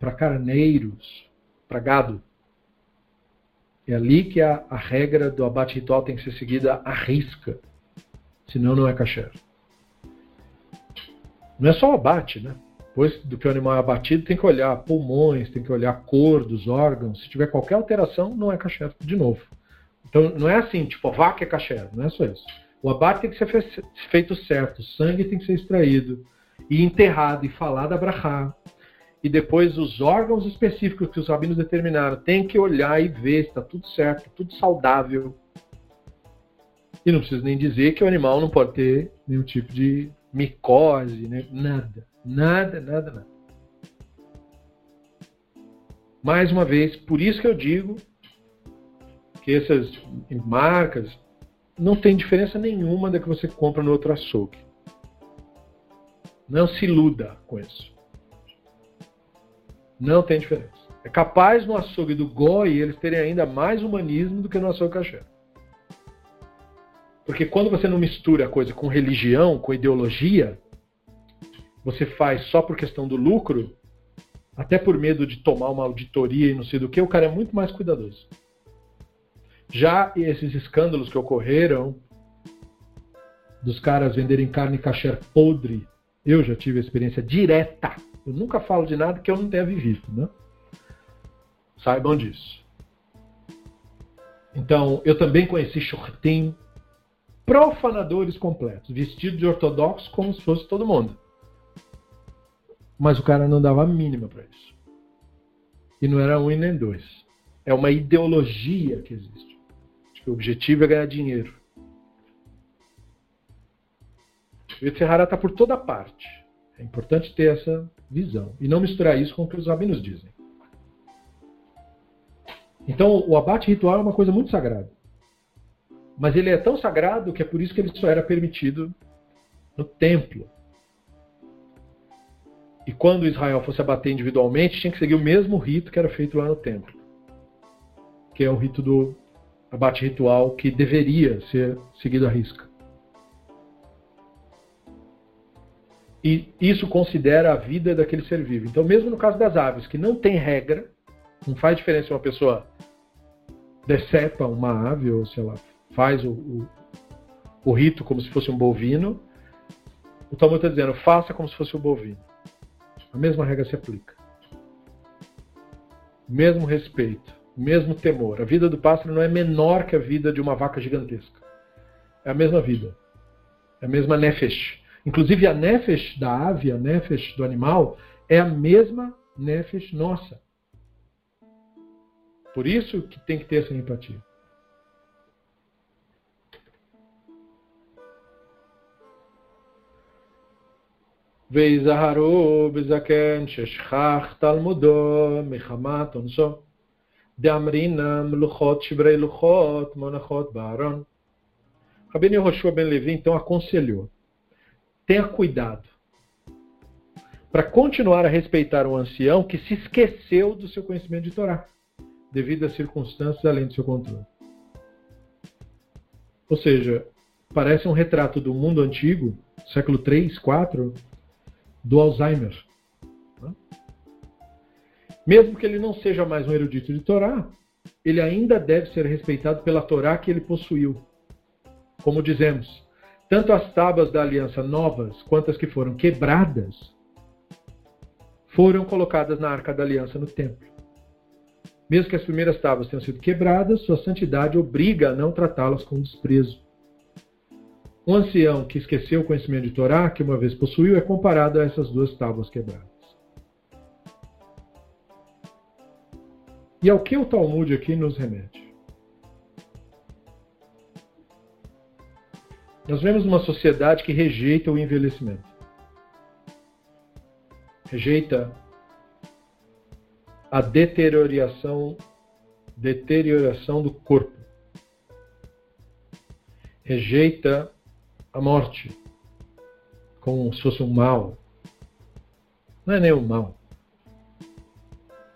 para 0.00 0.12
carneiros, 0.12 1.30
para 1.68 1.78
gado. 1.78 2.22
É 3.86 3.94
ali 3.94 4.24
que 4.24 4.40
a, 4.40 4.64
a 4.68 4.76
regra 4.76 5.30
do 5.30 5.44
abate 5.44 5.74
ritual 5.74 6.02
tem 6.02 6.16
que 6.16 6.24
ser 6.24 6.32
seguida 6.32 6.80
à 6.84 6.92
risca. 6.92 7.58
Senão 8.48 8.74
não 8.74 8.88
é 8.88 8.94
kasher. 8.94 9.30
Não 11.62 11.70
é 11.70 11.72
só 11.74 11.92
o 11.92 11.94
abate, 11.94 12.40
né? 12.40 12.56
Depois 12.88 13.16
do 13.24 13.38
que 13.38 13.46
o 13.46 13.50
animal 13.50 13.76
é 13.76 13.78
abatido, 13.78 14.24
tem 14.24 14.36
que 14.36 14.44
olhar 14.44 14.74
pulmões, 14.78 15.48
tem 15.50 15.62
que 15.62 15.70
olhar 15.70 15.90
a 15.90 15.94
cor 15.94 16.44
dos 16.44 16.66
órgãos. 16.66 17.22
Se 17.22 17.30
tiver 17.30 17.46
qualquer 17.46 17.76
alteração, 17.76 18.34
não 18.34 18.50
é 18.50 18.56
kasher 18.56 18.92
de 19.00 19.14
novo. 19.14 19.40
Então 20.08 20.30
não 20.30 20.48
é 20.48 20.56
assim, 20.56 20.84
tipo, 20.86 21.06
a 21.06 21.12
vaca 21.12 21.44
é 21.44 21.46
kasher, 21.46 21.88
não 21.94 22.04
é 22.04 22.10
só 22.10 22.24
isso. 22.24 22.44
O 22.82 22.90
abate 22.90 23.20
tem 23.20 23.30
que 23.30 23.38
ser 23.38 23.46
feito 24.10 24.34
certo, 24.34 24.80
o 24.80 24.82
sangue 24.82 25.22
tem 25.22 25.38
que 25.38 25.46
ser 25.46 25.52
extraído 25.52 26.26
e 26.68 26.82
enterrado 26.82 27.46
e 27.46 27.48
falado 27.48 27.92
a 27.92 27.96
brahá 27.96 28.52
e 29.22 29.28
depois 29.28 29.78
os 29.78 30.00
órgãos 30.00 30.44
específicos 30.44 31.08
que 31.10 31.20
os 31.20 31.28
rabinos 31.28 31.56
determinaram 31.56 32.16
tem 32.16 32.44
que 32.44 32.58
olhar 32.58 33.00
e 33.00 33.06
ver 33.06 33.44
se 33.44 33.48
está 33.50 33.62
tudo 33.62 33.86
certo, 33.86 34.28
tudo 34.34 34.52
saudável. 34.54 35.36
E 37.06 37.12
não 37.12 37.20
preciso 37.20 37.44
nem 37.44 37.56
dizer 37.56 37.92
que 37.92 38.02
o 38.02 38.08
animal 38.08 38.40
não 38.40 38.50
pode 38.50 38.72
ter 38.72 39.12
nenhum 39.26 39.44
tipo 39.44 39.72
de 39.72 40.10
micose, 40.32 41.28
né? 41.28 41.46
nada, 41.50 42.06
nada, 42.24 42.80
nada, 42.80 43.10
nada. 43.10 43.26
Mais 46.22 46.50
uma 46.52 46.64
vez, 46.64 46.96
por 46.96 47.20
isso 47.20 47.40
que 47.40 47.46
eu 47.46 47.54
digo 47.54 47.96
que 49.42 49.54
essas 49.54 49.90
marcas 50.46 51.10
não 51.78 51.96
tem 51.96 52.16
diferença 52.16 52.58
nenhuma 52.58 53.10
da 53.10 53.18
que 53.18 53.28
você 53.28 53.48
compra 53.48 53.82
no 53.82 53.90
outro 53.90 54.12
açougue. 54.12 54.58
Não 56.48 56.68
se 56.68 56.84
iluda 56.84 57.36
com 57.46 57.58
isso. 57.58 57.92
Não 59.98 60.22
tem 60.22 60.38
diferença. 60.38 60.70
É 61.04 61.08
capaz 61.08 61.66
no 61.66 61.76
açougue 61.76 62.14
do 62.14 62.28
Goi 62.28 62.78
eles 62.78 62.96
terem 62.96 63.18
ainda 63.18 63.44
mais 63.44 63.82
humanismo 63.82 64.42
do 64.42 64.48
que 64.48 64.60
no 64.60 64.68
açougue 64.68 64.94
caché. 64.94 65.31
Porque 67.24 67.46
quando 67.46 67.70
você 67.70 67.86
não 67.86 67.98
mistura 67.98 68.46
a 68.46 68.48
coisa 68.48 68.72
com 68.74 68.88
religião, 68.88 69.58
com 69.58 69.72
ideologia, 69.72 70.58
você 71.84 72.04
faz 72.04 72.44
só 72.46 72.62
por 72.62 72.76
questão 72.76 73.06
do 73.06 73.16
lucro, 73.16 73.76
até 74.56 74.78
por 74.78 74.98
medo 74.98 75.26
de 75.26 75.36
tomar 75.36 75.70
uma 75.70 75.84
auditoria 75.84 76.50
e 76.50 76.54
não 76.54 76.64
sei 76.64 76.78
do 76.78 76.88
que, 76.88 77.00
o 77.00 77.08
cara 77.08 77.26
é 77.26 77.30
muito 77.30 77.54
mais 77.54 77.70
cuidadoso. 77.72 78.26
Já 79.70 80.12
esses 80.16 80.54
escândalos 80.54 81.08
que 81.08 81.16
ocorreram, 81.16 81.96
dos 83.62 83.80
caras 83.80 84.16
venderem 84.16 84.48
carne 84.48 84.76
kasher 84.76 85.18
podre, 85.32 85.86
eu 86.26 86.42
já 86.42 86.54
tive 86.54 86.78
a 86.78 86.82
experiência 86.82 87.22
direta. 87.22 87.96
Eu 88.26 88.32
nunca 88.32 88.60
falo 88.60 88.84
de 88.84 88.96
nada 88.96 89.20
que 89.20 89.30
eu 89.30 89.36
não 89.36 89.48
tenha 89.48 89.64
vivido, 89.64 90.02
né? 90.08 90.28
Saibam 91.78 92.16
disso. 92.16 92.62
Então, 94.54 95.00
eu 95.04 95.16
também 95.16 95.46
conheci 95.46 95.80
shortim 95.80 96.54
profanadores 97.44 98.38
completos, 98.38 98.90
vestidos 98.90 99.38
de 99.38 99.46
ortodoxo 99.46 100.10
como 100.12 100.32
se 100.32 100.40
fosse 100.42 100.66
todo 100.68 100.86
mundo. 100.86 101.16
Mas 102.98 103.18
o 103.18 103.22
cara 103.22 103.48
não 103.48 103.60
dava 103.60 103.82
a 103.82 103.86
mínima 103.86 104.28
para 104.28 104.44
isso. 104.44 104.74
E 106.00 106.08
não 106.08 106.20
era 106.20 106.40
um 106.40 106.50
e 106.50 106.56
nem 106.56 106.76
dois. 106.76 107.04
É 107.64 107.72
uma 107.74 107.90
ideologia 107.90 109.02
que 109.02 109.14
existe. 109.14 109.58
O 110.26 110.32
objetivo 110.32 110.84
é 110.84 110.86
ganhar 110.86 111.06
dinheiro. 111.06 111.52
O 114.80 114.84
Yetzirah 114.84 115.24
está 115.24 115.36
por 115.36 115.52
toda 115.52 115.76
parte. 115.76 116.26
É 116.78 116.82
importante 116.82 117.34
ter 117.34 117.56
essa 117.56 117.90
visão. 118.10 118.54
E 118.60 118.66
não 118.66 118.80
misturar 118.80 119.20
isso 119.20 119.34
com 119.34 119.42
o 119.44 119.48
que 119.48 119.56
os 119.56 119.66
rabinos 119.66 120.02
dizem. 120.02 120.30
Então, 122.86 123.24
o 123.28 123.36
abate 123.36 123.68
ritual 123.68 123.98
é 123.98 124.02
uma 124.02 124.12
coisa 124.12 124.32
muito 124.32 124.50
sagrada. 124.50 124.90
Mas 126.18 126.36
ele 126.36 126.50
é 126.50 126.56
tão 126.56 126.76
sagrado 126.76 127.32
que 127.32 127.42
é 127.42 127.44
por 127.44 127.60
isso 127.60 127.74
que 127.74 127.80
ele 127.80 127.96
só 127.96 128.08
era 128.08 128.22
permitido 128.22 128.92
no 129.76 129.84
templo. 129.84 130.46
E 132.86 132.92
quando 132.92 133.26
Israel 133.26 133.62
fosse 133.62 133.80
abater 133.80 134.12
individualmente, 134.12 134.80
tinha 134.80 134.92
que 134.92 134.98
seguir 134.98 135.14
o 135.14 135.18
mesmo 135.18 135.56
rito 135.56 135.90
que 135.90 135.98
era 135.98 136.08
feito 136.08 136.36
lá 136.36 136.46
no 136.46 136.56
templo. 136.56 136.94
Que 138.34 138.44
é 138.44 138.50
o 138.50 138.56
rito 138.56 138.82
do 138.82 139.14
abate 139.70 140.04
ritual 140.04 140.50
que 140.50 140.70
deveria 140.70 141.40
ser 141.46 141.78
seguido 142.00 142.26
à 142.26 142.30
risca. 142.30 142.70
E 146.24 146.54
isso 146.60 146.86
considera 146.86 147.52
a 147.52 147.56
vida 147.56 147.94
daquele 147.94 148.24
ser 148.26 148.44
vivo. 148.44 148.66
Então, 148.66 148.84
mesmo 148.84 149.10
no 149.10 149.16
caso 149.16 149.38
das 149.38 149.56
aves, 149.56 149.86
que 149.88 149.98
não 149.98 150.14
tem 150.14 150.36
regra, 150.36 150.88
não 151.46 151.56
faz 151.56 151.76
diferença 151.76 152.08
se 152.08 152.12
uma 152.12 152.20
pessoa 152.20 152.66
decepa 153.86 154.46
uma 154.46 154.90
ave 154.90 155.10
ou 155.10 155.26
se 155.26 155.40
ela 155.40 155.54
faz 155.92 156.24
o, 156.24 156.30
o, 156.30 156.68
o 157.64 157.72
rito 157.72 158.04
como 158.04 158.20
se 158.20 158.30
fosse 158.30 158.50
um 158.50 158.56
bovino, 158.56 159.20
o 160.30 160.36
Talmud 160.36 160.56
está 160.56 160.68
dizendo, 160.68 160.94
faça 160.94 161.34
como 161.34 161.48
se 161.48 161.54
fosse 161.54 161.76
um 161.76 161.80
bovino. 161.80 162.18
A 163.12 163.18
mesma 163.18 163.44
regra 163.44 163.64
se 163.64 163.74
aplica. 163.74 164.14
Mesmo 166.26 166.64
respeito, 166.64 167.32
mesmo 167.54 167.94
temor. 167.94 168.40
A 168.40 168.44
vida 168.44 168.68
do 168.68 168.78
pássaro 168.78 169.12
não 169.12 169.20
é 169.20 169.28
menor 169.28 169.84
que 169.84 169.94
a 169.94 169.98
vida 169.98 170.32
de 170.32 170.40
uma 170.40 170.54
vaca 170.54 170.80
gigantesca. 170.80 171.40
É 172.24 172.30
a 172.30 172.34
mesma 172.34 172.62
vida. 172.62 172.96
É 173.82 173.86
a 173.86 173.88
mesma 173.88 174.16
nefesh. 174.16 174.80
Inclusive 175.04 175.46
a 175.46 175.52
nefesh 175.52 176.18
da 176.18 176.48
ave, 176.48 176.72
a 176.72 176.78
nefesh 176.78 177.36
do 177.36 177.44
animal, 177.44 177.98
é 178.28 178.40
a 178.40 178.46
mesma 178.46 179.14
nefesh 179.36 179.92
nossa. 179.92 180.40
Por 182.54 182.66
isso 182.66 183.02
que 183.02 183.20
tem 183.26 183.38
que 183.38 183.44
ter 183.44 183.64
essa 183.64 183.74
empatia. 183.74 184.22
ויזהרו 191.51 192.69
בזקן 192.73 193.47
ששכח 193.47 194.35
תלמודו 194.39 195.41
מחמת 195.49 196.15
עונשו. 196.15 196.55
דאמרינם 197.39 198.35
לוחות 198.35 198.81
שברי 198.81 199.17
לוחות 199.17 199.95
מונחות 199.95 200.53
בארון. 200.53 201.03
Rabino 202.13 202.35
Yehoshua 202.35 202.71
Ben 202.71 202.83
Levi 202.83 203.11
então 203.11 203.35
aconselhou: 203.35 204.09
tenha 205.05 205.27
cuidado 205.27 205.87
para 207.51 207.63
continuar 207.63 208.25
a 208.25 208.29
respeitar 208.29 208.87
um 208.87 208.95
ancião 208.95 209.43
que 209.43 209.57
se 209.57 209.73
esqueceu 209.73 210.55
do 210.55 210.67
seu 210.67 210.83
conhecimento 210.83 211.25
de 211.25 211.31
Torá, 211.31 211.65
devido 212.31 212.65
a 212.65 212.69
circunstâncias 212.69 213.45
além 213.45 213.67
do 213.67 213.73
seu 213.73 213.83
controle. 213.83 214.25
Ou 216.49 216.57
seja, 216.57 217.05
parece 217.53 217.87
um 217.87 217.91
retrato 217.91 218.39
do 218.39 218.53
mundo 218.53 218.81
antigo, 218.81 219.37
século 219.73 219.97
3, 219.97 220.39
4, 220.39 220.93
do 221.84 222.00
Alzheimer. 222.00 222.56
Mesmo 225.26 225.56
que 225.56 225.64
ele 225.64 225.78
não 225.78 225.94
seja 225.94 226.24
mais 226.24 226.48
um 226.48 226.52
erudito 226.52 226.92
de 226.92 227.00
Torá, 227.00 227.48
ele 228.04 228.20
ainda 228.20 228.58
deve 228.58 228.92
ser 228.92 229.06
respeitado 229.06 229.62
pela 229.62 229.82
Torá 229.82 230.16
que 230.18 230.30
ele 230.30 230.40
possuiu. 230.40 231.00
Como 232.02 232.22
dizemos, 232.22 232.66
tanto 233.30 233.52
as 233.52 233.72
tábuas 233.72 234.10
da 234.10 234.22
aliança 234.22 234.62
novas 234.62 235.22
quanto 235.22 235.50
as 235.50 235.56
que 235.56 235.66
foram 235.66 235.94
quebradas 235.94 236.74
foram 238.48 238.84
colocadas 238.84 239.38
na 239.40 239.48
arca 239.48 239.72
da 239.72 239.82
aliança 239.82 240.18
no 240.18 240.26
templo. 240.26 240.68
Mesmo 241.88 242.10
que 242.10 242.16
as 242.16 242.24
primeiras 242.24 242.60
tábuas 242.60 242.88
tenham 242.88 243.02
sido 243.02 243.20
quebradas, 243.20 243.82
sua 243.82 243.96
santidade 243.98 244.58
obriga 244.58 245.10
a 245.10 245.14
não 245.14 245.32
tratá-las 245.32 245.84
com 245.84 246.00
desprezo. 246.00 246.60
Um 248.06 248.16
ancião 248.16 248.64
que 248.64 248.78
esqueceu 248.78 249.20
o 249.20 249.24
conhecimento 249.24 249.64
de 249.64 249.70
Torá, 249.70 250.10
que 250.10 250.22
uma 250.22 250.36
vez 250.36 250.54
possuiu, 250.54 250.96
é 250.96 251.00
comparado 251.00 251.60
a 251.60 251.64
essas 251.64 251.88
duas 251.90 252.12
tábuas 252.16 252.50
quebradas. 252.50 252.90
E 256.82 256.90
ao 256.90 256.98
que 256.98 257.16
o 257.16 257.24
Talmud 257.24 257.72
aqui 257.72 257.94
nos 257.94 258.18
remete? 258.18 258.60
Nós 262.88 263.00
vemos 263.00 263.24
uma 263.24 263.38
sociedade 263.38 264.02
que 264.02 264.12
rejeita 264.12 264.72
o 264.72 264.76
envelhecimento. 264.76 265.48
Rejeita 267.88 268.50
a 270.50 270.60
deterioração, 270.60 271.96
deterioração 272.76 273.80
do 273.80 273.92
corpo. 273.92 274.36
Rejeita 276.82 277.70
a 278.32 278.40
morte 278.40 278.96
como 280.20 280.52
se 280.54 280.62
fosse 280.62 280.82
um 280.82 280.92
mal. 280.92 281.36
Não 282.86 282.94
é 282.94 283.00
nem 283.00 283.12
um 283.12 283.26
mal. 283.26 283.56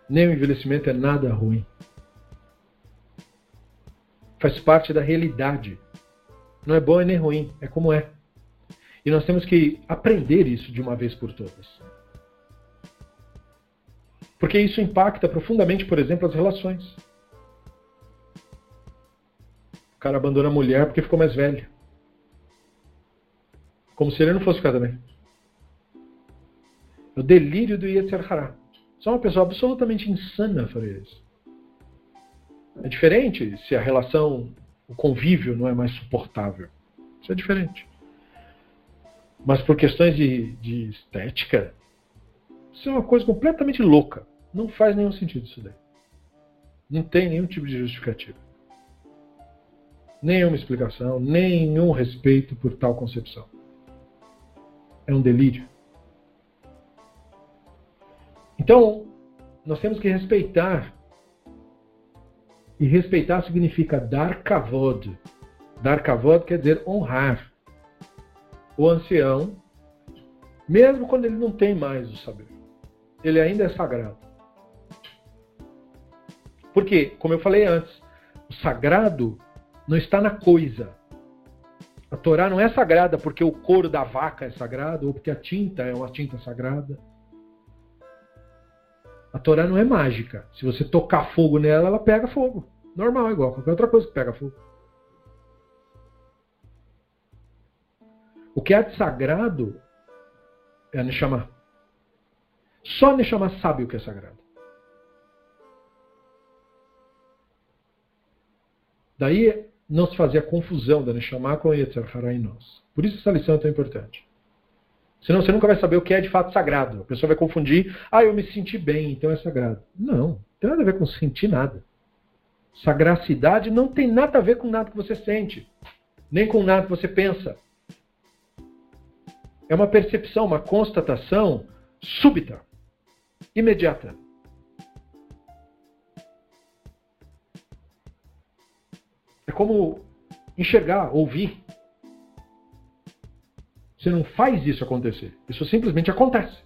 Nem 0.09 0.29
o 0.29 0.33
envelhecimento 0.33 0.89
é 0.89 0.93
nada 0.93 1.33
ruim. 1.33 1.67
Faz 4.41 4.59
parte 4.61 4.93
da 4.93 5.01
realidade. 5.01 5.79
Não 6.65 6.75
é 6.75 6.81
bom 6.81 7.01
e 7.01 7.05
nem 7.05 7.17
ruim, 7.17 7.53
é 7.61 7.67
como 7.67 7.93
é. 7.93 8.11
E 9.05 9.11
nós 9.11 9.25
temos 9.25 9.45
que 9.45 9.81
aprender 9.89 10.47
isso 10.47 10.73
de 10.73 10.81
uma 10.81 10.97
vez 10.97 11.15
por 11.15 11.33
todas. 11.33 11.81
Porque 14.39 14.59
isso 14.59 14.81
impacta 14.81 15.29
profundamente, 15.29 15.85
por 15.85 15.99
exemplo, 15.99 16.29
as 16.29 16.35
relações. 16.35 16.97
O 19.97 19.99
cara 19.99 20.17
abandona 20.17 20.49
a 20.49 20.53
mulher 20.53 20.87
porque 20.87 21.03
ficou 21.03 21.19
mais 21.19 21.35
velho. 21.35 21.67
Como 23.97 24.11
se 24.11 24.23
ele 24.23 24.35
não 24.35 24.41
fosse 24.41 24.59
ficar 24.59 24.73
também. 24.73 24.97
É 27.17 27.21
o 27.21 27.23
delírio 27.23 27.79
do 27.79 27.89
Yetzer 27.89 28.31
Hará. 28.31 28.55
Só 29.01 29.11
uma 29.11 29.19
pessoa 29.19 29.47
absolutamente 29.47 30.11
insana 30.11 30.69
faria 30.69 30.99
isso. 30.99 31.25
É 32.85 32.89
diferente 32.89 33.57
se 33.67 33.75
a 33.75 33.81
relação, 33.81 34.53
o 34.87 34.95
convívio 34.95 35.57
não 35.57 35.67
é 35.67 35.73
mais 35.73 35.91
suportável. 35.93 36.69
Isso 37.23 37.33
é 37.33 37.35
diferente. 37.35 37.89
Mas 39.45 39.63
por 39.63 39.77
questões 39.77 40.15
de, 40.15 40.53
de 40.57 40.91
estética, 40.91 41.73
isso 42.75 42.89
é 42.91 42.93
uma 42.93 43.03
coisa 43.03 43.25
completamente 43.25 43.81
louca. 43.81 44.27
Não 44.53 44.69
faz 44.69 44.95
nenhum 44.95 45.13
sentido 45.13 45.47
isso 45.47 45.61
daí. 45.63 45.73
Não 46.91 47.03
tem 47.03 47.31
nenhum 47.31 47.47
tipo 47.47 47.67
de 47.67 47.79
justificativa. 47.79 48.39
Nenhuma 50.23 50.57
explicação, 50.57 51.19
nenhum 51.19 51.93
respeito 51.93 52.55
por 52.57 52.75
tal 52.75 52.95
concepção 52.95 53.56
é 55.07 55.15
um 55.15 55.21
delírio. 55.21 55.69
Então, 58.59 59.07
nós 59.65 59.81
temos 59.81 59.99
que 59.99 60.09
respeitar. 60.09 60.93
E 62.79 62.87
respeitar 62.87 63.43
significa 63.43 64.01
dar 64.01 64.43
kavod. 64.43 65.19
Dar 65.83 66.03
kavod 66.03 66.45
quer 66.45 66.59
dizer 66.59 66.83
honrar 66.87 67.53
o 68.77 68.89
ancião, 68.89 69.57
mesmo 70.69 71.07
quando 71.07 71.25
ele 71.25 71.37
não 71.37 71.51
tem 71.51 71.75
mais 71.75 72.11
o 72.13 72.17
saber. 72.19 72.47
Ele 73.25 73.41
ainda 73.41 73.65
é 73.65 73.69
sagrado. 73.71 74.19
Porque, 76.75 77.07
como 77.19 77.33
eu 77.33 77.39
falei 77.39 77.65
antes, 77.65 78.03
o 78.51 78.55
sagrado 78.55 79.39
não 79.89 79.97
está 79.97 80.21
na 80.21 80.31
coisa. 80.31 80.96
A 82.11 82.17
Torá 82.17 82.49
não 82.49 82.61
é 82.61 82.69
sagrada 82.69 83.19
porque 83.19 83.43
o 83.43 83.51
couro 83.51 83.89
da 83.89 84.05
vaca 84.05 84.45
é 84.45 84.51
sagrado 84.51 85.09
ou 85.09 85.15
porque 85.15 85.31
a 85.31 85.37
tinta 85.37 85.83
é 85.83 85.93
uma 85.93 86.11
tinta 86.11 86.39
sagrada. 86.39 86.99
A 89.33 89.39
Torá 89.39 89.67
não 89.67 89.77
é 89.77 89.85
mágica. 89.85 90.47
Se 90.55 90.65
você 90.65 90.85
tocar 90.85 91.35
fogo 91.35 91.59
nela, 91.59 91.89
ela 91.89 91.99
pega 91.99 92.29
fogo. 92.29 92.67
Normal, 92.95 93.31
igual 93.33 93.53
qualquer 93.53 93.71
outra 93.71 93.89
coisa 93.89 94.07
que 94.07 94.13
pega 94.13 94.33
fogo. 94.33 94.55
O 98.55 98.63
que 98.63 98.73
é 98.73 98.83
de 98.83 98.97
sagrado 98.97 99.81
é 100.93 101.01
a 101.01 101.05
Neshama. 101.05 101.51
Só 102.83 103.11
a 103.11 103.17
Neshama 103.17 103.51
sabe 103.61 103.83
o 103.83 103.89
que 103.89 103.97
é 103.97 104.01
sagrado. 104.01 104.39
Daí 109.19 109.69
não 109.89 110.07
se 110.07 110.17
fazia 110.17 110.43
confusão 110.43 111.05
da 111.05 111.13
Neshama 111.13 111.57
com 111.57 111.73
Yetzer 111.73 112.17
Hará 112.17 112.33
em 112.33 112.39
nós. 112.39 112.83
Por 112.95 113.05
isso 113.05 113.19
essa 113.19 113.31
lição 113.31 113.55
é 113.55 113.59
tão 113.59 113.71
importante. 113.71 114.27
Senão 115.23 115.43
você 115.43 115.53
nunca 115.53 115.67
vai 115.67 115.79
saber 115.79 115.97
o 115.97 116.03
que 116.03 116.15
é 116.15 116.21
de 116.21 116.29
fato 116.29 116.53
sagrado. 116.53 117.03
A 117.03 117.05
pessoa 117.05 117.29
vai 117.29 117.37
confundir, 117.37 117.97
ah, 118.11 118.23
eu 118.23 118.35
me 118.35 118.45
senti 118.53 118.79
bem, 118.79 119.13
então 119.13 119.31
é 119.31 119.37
sagrado. 119.37 119.83
Não, 119.99 120.17
não 120.17 120.39
tem 120.61 120.71
nada 120.71 120.83
a 120.83 120.85
ver 120.85 120.99
com 120.99 121.07
sentir 121.07 121.49
nada. 121.49 121.85
Sagracidade 122.85 123.71
não 123.71 123.89
tem 123.89 124.11
nada 124.11 124.39
a 124.39 124.43
ver 124.43 124.57
com 124.57 124.69
nada 124.69 124.91
que 124.91 124.97
você 124.97 125.15
sente, 125.17 125.67
nem 126.31 126.47
com 126.47 126.63
nada 126.63 126.83
que 126.85 126.91
você 126.91 127.09
pensa. 127.09 127.57
É 129.69 129.75
uma 129.75 129.87
percepção, 129.87 130.45
uma 130.45 130.61
constatação 130.61 131.67
súbita, 132.01 132.61
imediata. 133.55 134.15
É 139.47 139.53
como 139.53 140.01
enxergar, 140.57 141.15
ouvir. 141.15 141.63
Você 143.99 144.11
não 144.11 144.25
faz 144.25 144.67
isso 144.67 144.85
acontecer. 144.85 145.37
Isso 145.49 145.65
simplesmente 145.65 146.11
acontece. 146.11 146.65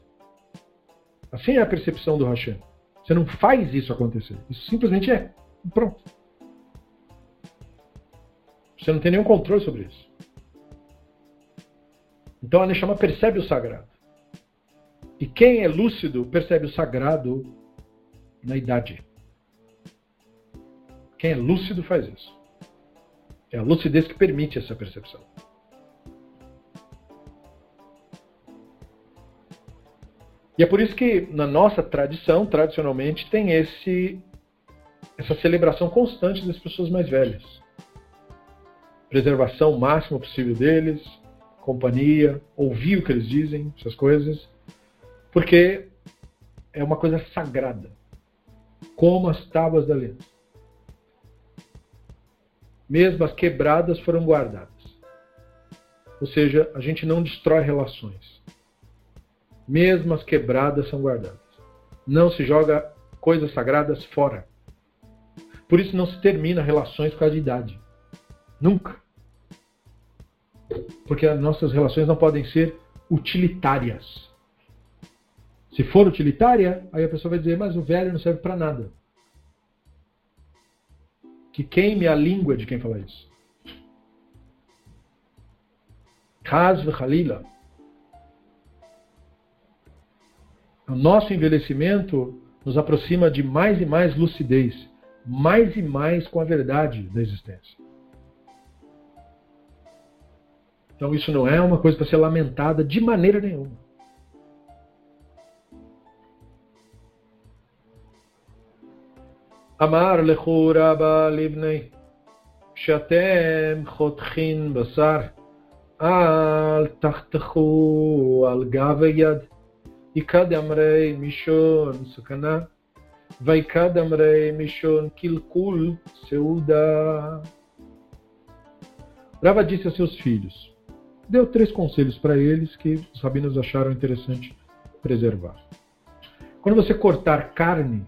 Assim 1.31 1.53
é 1.53 1.63
a 1.63 1.67
percepção 1.67 2.19
do 2.19 2.25
Hashem. 2.25 2.61
Você 3.05 3.15
não 3.15 3.27
faz 3.27 3.73
isso 3.73 3.93
acontecer. 3.93 4.37
Isso 4.49 4.69
simplesmente 4.69 5.11
é. 5.11 5.33
Pronto. 5.73 6.03
Você 8.79 8.93
não 8.93 9.01
tem 9.01 9.13
nenhum 9.13 9.25
controle 9.25 9.63
sobre 9.63 9.83
isso. 9.83 10.11
Então 12.43 12.63
a 12.63 12.67
Neshama 12.67 12.97
percebe 12.97 13.39
o 13.39 13.43
sagrado. 13.43 13.89
E 15.19 15.27
quem 15.27 15.63
é 15.63 15.69
lúcido 15.69 16.25
percebe 16.25 16.67
o 16.67 16.73
sagrado 16.73 17.45
na 18.43 18.57
idade. 18.57 19.05
Quem 21.19 21.33
é 21.33 21.37
lúcido 21.37 21.83
faz 21.83 22.09
isso. 22.09 22.40
É 23.53 23.59
a 23.59 23.63
lucidez 23.63 24.07
que 24.07 24.15
permite 24.15 24.59
essa 24.59 24.75
percepção. 24.75 25.21
E 30.57 30.63
é 30.63 30.67
por 30.67 30.81
isso 30.81 30.95
que 30.95 31.23
na 31.31 31.47
nossa 31.47 31.83
tradição, 31.83 32.45
tradicionalmente, 32.47 33.31
tem 33.31 33.51
esse 33.53 34.21
essa 35.17 35.35
celebração 35.37 35.91
constante 35.91 36.47
das 36.47 36.59
pessoas 36.59 36.89
mais 36.89 37.09
velhas. 37.09 37.43
Preservação 39.09 39.79
máxima 39.79 40.19
possível 40.19 40.55
deles, 40.55 41.03
companhia, 41.61 42.41
ouvir 42.57 42.99
o 42.99 43.05
que 43.05 43.13
eles 43.13 43.29
dizem, 43.29 43.73
essas 43.79 43.95
coisas, 43.95 44.49
porque 45.33 45.89
é 46.73 46.83
uma 46.83 46.97
coisa 46.97 47.25
sagrada, 47.35 47.91
como 48.97 49.29
as 49.29 49.45
tábuas 49.47 49.87
da 49.87 49.95
aliança. 49.95 50.30
Mesmo 52.91 53.25
as 53.25 53.33
quebradas 53.33 53.99
foram 54.01 54.25
guardadas. 54.25 54.69
Ou 56.21 56.27
seja, 56.27 56.71
a 56.75 56.81
gente 56.81 57.07
não 57.07 57.23
destrói 57.23 57.63
relações 57.63 58.41
mesmo 59.71 60.13
as 60.13 60.25
quebradas 60.25 60.89
são 60.91 61.01
guardadas. 61.01 61.39
Não 62.05 62.29
se 62.29 62.45
joga 62.45 62.93
coisas 63.21 63.55
sagradas 63.55 64.05
fora. 64.07 64.45
Por 65.69 65.79
isso 65.79 65.97
não 65.97 66.07
se 66.07 66.21
termina 66.21 66.61
relações 66.61 67.15
com 67.15 67.23
a 67.23 67.29
idade. 67.29 67.81
Nunca. 68.61 68.97
Porque 71.07 71.25
as 71.25 71.39
nossas 71.39 71.73
relações 71.73 72.09
não 72.09 72.17
podem 72.17 72.45
ser 72.47 72.77
utilitárias. 73.09 74.29
Se 75.77 75.85
for 75.85 76.09
utilitária, 76.09 76.85
aí 76.93 77.05
a 77.05 77.09
pessoa 77.09 77.31
vai 77.31 77.39
dizer, 77.39 77.57
mas 77.57 77.77
o 77.77 77.83
velho 77.83 78.13
não 78.13 78.19
serve 78.19 78.41
para 78.41 78.57
nada. 78.57 78.91
Que 81.53 81.65
queime 81.65 82.07
a 82.07 82.15
língua 82.15 82.57
de 82.57 82.67
quem 82.67 82.79
fala 82.79 82.99
isso. 82.99 83.31
Hasv 86.45 86.89
Halila. 86.91 87.45
O 90.89 90.95
nosso 90.95 91.33
envelhecimento 91.33 92.43
nos 92.65 92.77
aproxima 92.77 93.31
de 93.31 93.43
mais 93.43 93.81
e 93.81 93.87
mais 93.87 94.17
lucidez, 94.17 94.75
mais 95.25 95.77
e 95.77 95.83
mais 95.83 96.27
com 96.29 96.41
a 96.41 96.45
verdade 96.45 97.03
da 97.11 97.23
existência. 97.23 97.79
Então 100.97 101.15
isso 101.15 101.33
não 101.33 101.47
é 101.47 101.61
uma 101.61 101.79
coisa 101.79 101.97
para 101.97 102.07
ser 102.07 102.17
lamentada 102.17 102.85
de 102.85 103.01
maneira 103.01 103.41
nenhuma. 103.41 103.71
אמר 109.84 110.22
לכו 110.22 110.72
רבה 110.76 111.30
לבני, 111.30 111.80
כשאתם 112.76 113.84
חותכין 113.86 114.74
בשר, 114.74 115.20
אל 116.02 116.88
תחתכו 116.88 118.48
על 118.52 118.64
גב 118.70 119.04
היד. 119.04 119.38
Ikad 120.16 120.54
amrei 120.54 121.14
mishon 121.18 122.06
sukana. 122.16 122.68
Vaikad 123.42 123.98
amrei 123.98 124.54
mishon 124.54 125.12
kilkul 125.18 125.98
seuda. 126.30 127.44
Rava 129.44 129.64
disse 129.64 129.90
a 129.90 129.92
seus 129.92 130.18
filhos. 130.22 130.74
Deu 131.28 131.46
três 131.48 131.70
conselhos 131.74 132.18
para 132.20 132.38
eles 132.38 132.76
que 132.78 132.94
os 133.14 133.22
rabinos 133.22 133.58
acharam 133.58 133.92
interessante 133.92 134.56
preservar. 135.02 135.58
Quando 136.62 136.78
você 136.78 136.94
cortar 136.94 137.54
carne, 137.54 138.08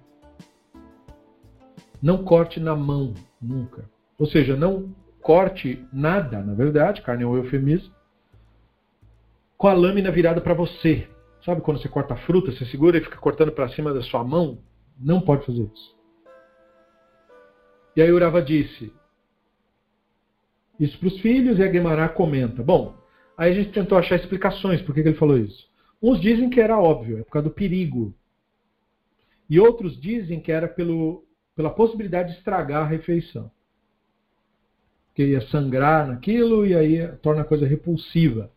não 2.02 2.24
corte 2.24 2.58
na 2.58 2.74
mão, 2.74 3.14
nunca. 3.40 3.88
Ou 4.18 4.26
seja, 4.26 4.56
não 4.56 4.92
corte 5.20 5.86
nada, 5.92 6.42
na 6.42 6.52
verdade, 6.52 7.00
carne 7.00 7.22
é 7.22 7.26
um 7.26 7.36
eufemismo, 7.36 7.94
com 9.56 9.68
a 9.68 9.72
lâmina 9.72 10.10
virada 10.10 10.40
para 10.40 10.52
você. 10.52 11.08
Sabe 11.44 11.60
quando 11.60 11.80
você 11.80 11.88
corta 11.88 12.16
fruta, 12.16 12.50
você 12.50 12.64
segura 12.66 12.98
e 12.98 13.04
fica 13.04 13.16
cortando 13.16 13.52
para 13.52 13.68
cima 13.68 13.94
da 13.94 14.02
sua 14.02 14.24
mão? 14.24 14.58
Não 14.98 15.20
pode 15.20 15.46
fazer 15.46 15.62
isso. 15.62 15.96
E 17.94 18.02
aí 18.02 18.10
Urava 18.10 18.42
disse 18.42 18.92
isso 20.80 20.98
para 20.98 21.08
os 21.08 21.20
filhos 21.20 21.58
e 21.58 21.62
a 21.62 21.68
Guemará 21.68 22.08
comenta. 22.08 22.62
Bom, 22.62 22.96
aí 23.36 23.52
a 23.52 23.54
gente 23.54 23.70
tentou 23.70 23.96
achar 23.96 24.16
explicações 24.16 24.82
por 24.82 24.94
que, 24.94 25.02
que 25.02 25.08
ele 25.10 25.18
falou 25.18 25.38
isso. 25.38 25.70
Uns 26.02 26.20
dizem 26.20 26.50
que 26.50 26.60
era 26.60 26.76
óbvio, 26.76 27.18
é 27.18 27.22
por 27.22 27.30
causa 27.30 27.48
do 27.48 27.54
perigo. 27.54 28.12
E 29.48 29.60
outros 29.60 30.00
dizem 30.00 30.40
que 30.40 30.50
era 30.50 30.66
pelo, 30.66 31.24
pela 31.54 31.70
possibilidade 31.70 32.32
de 32.32 32.38
estragar 32.38 32.82
a 32.82 32.88
refeição. 32.88 33.50
Que 35.14 35.26
ia 35.26 35.40
sangrar 35.48 36.06
naquilo 36.06 36.66
e 36.66 36.74
aí 36.74 37.06
torna 37.18 37.42
a 37.42 37.44
coisa 37.44 37.66
repulsiva. 37.66 38.50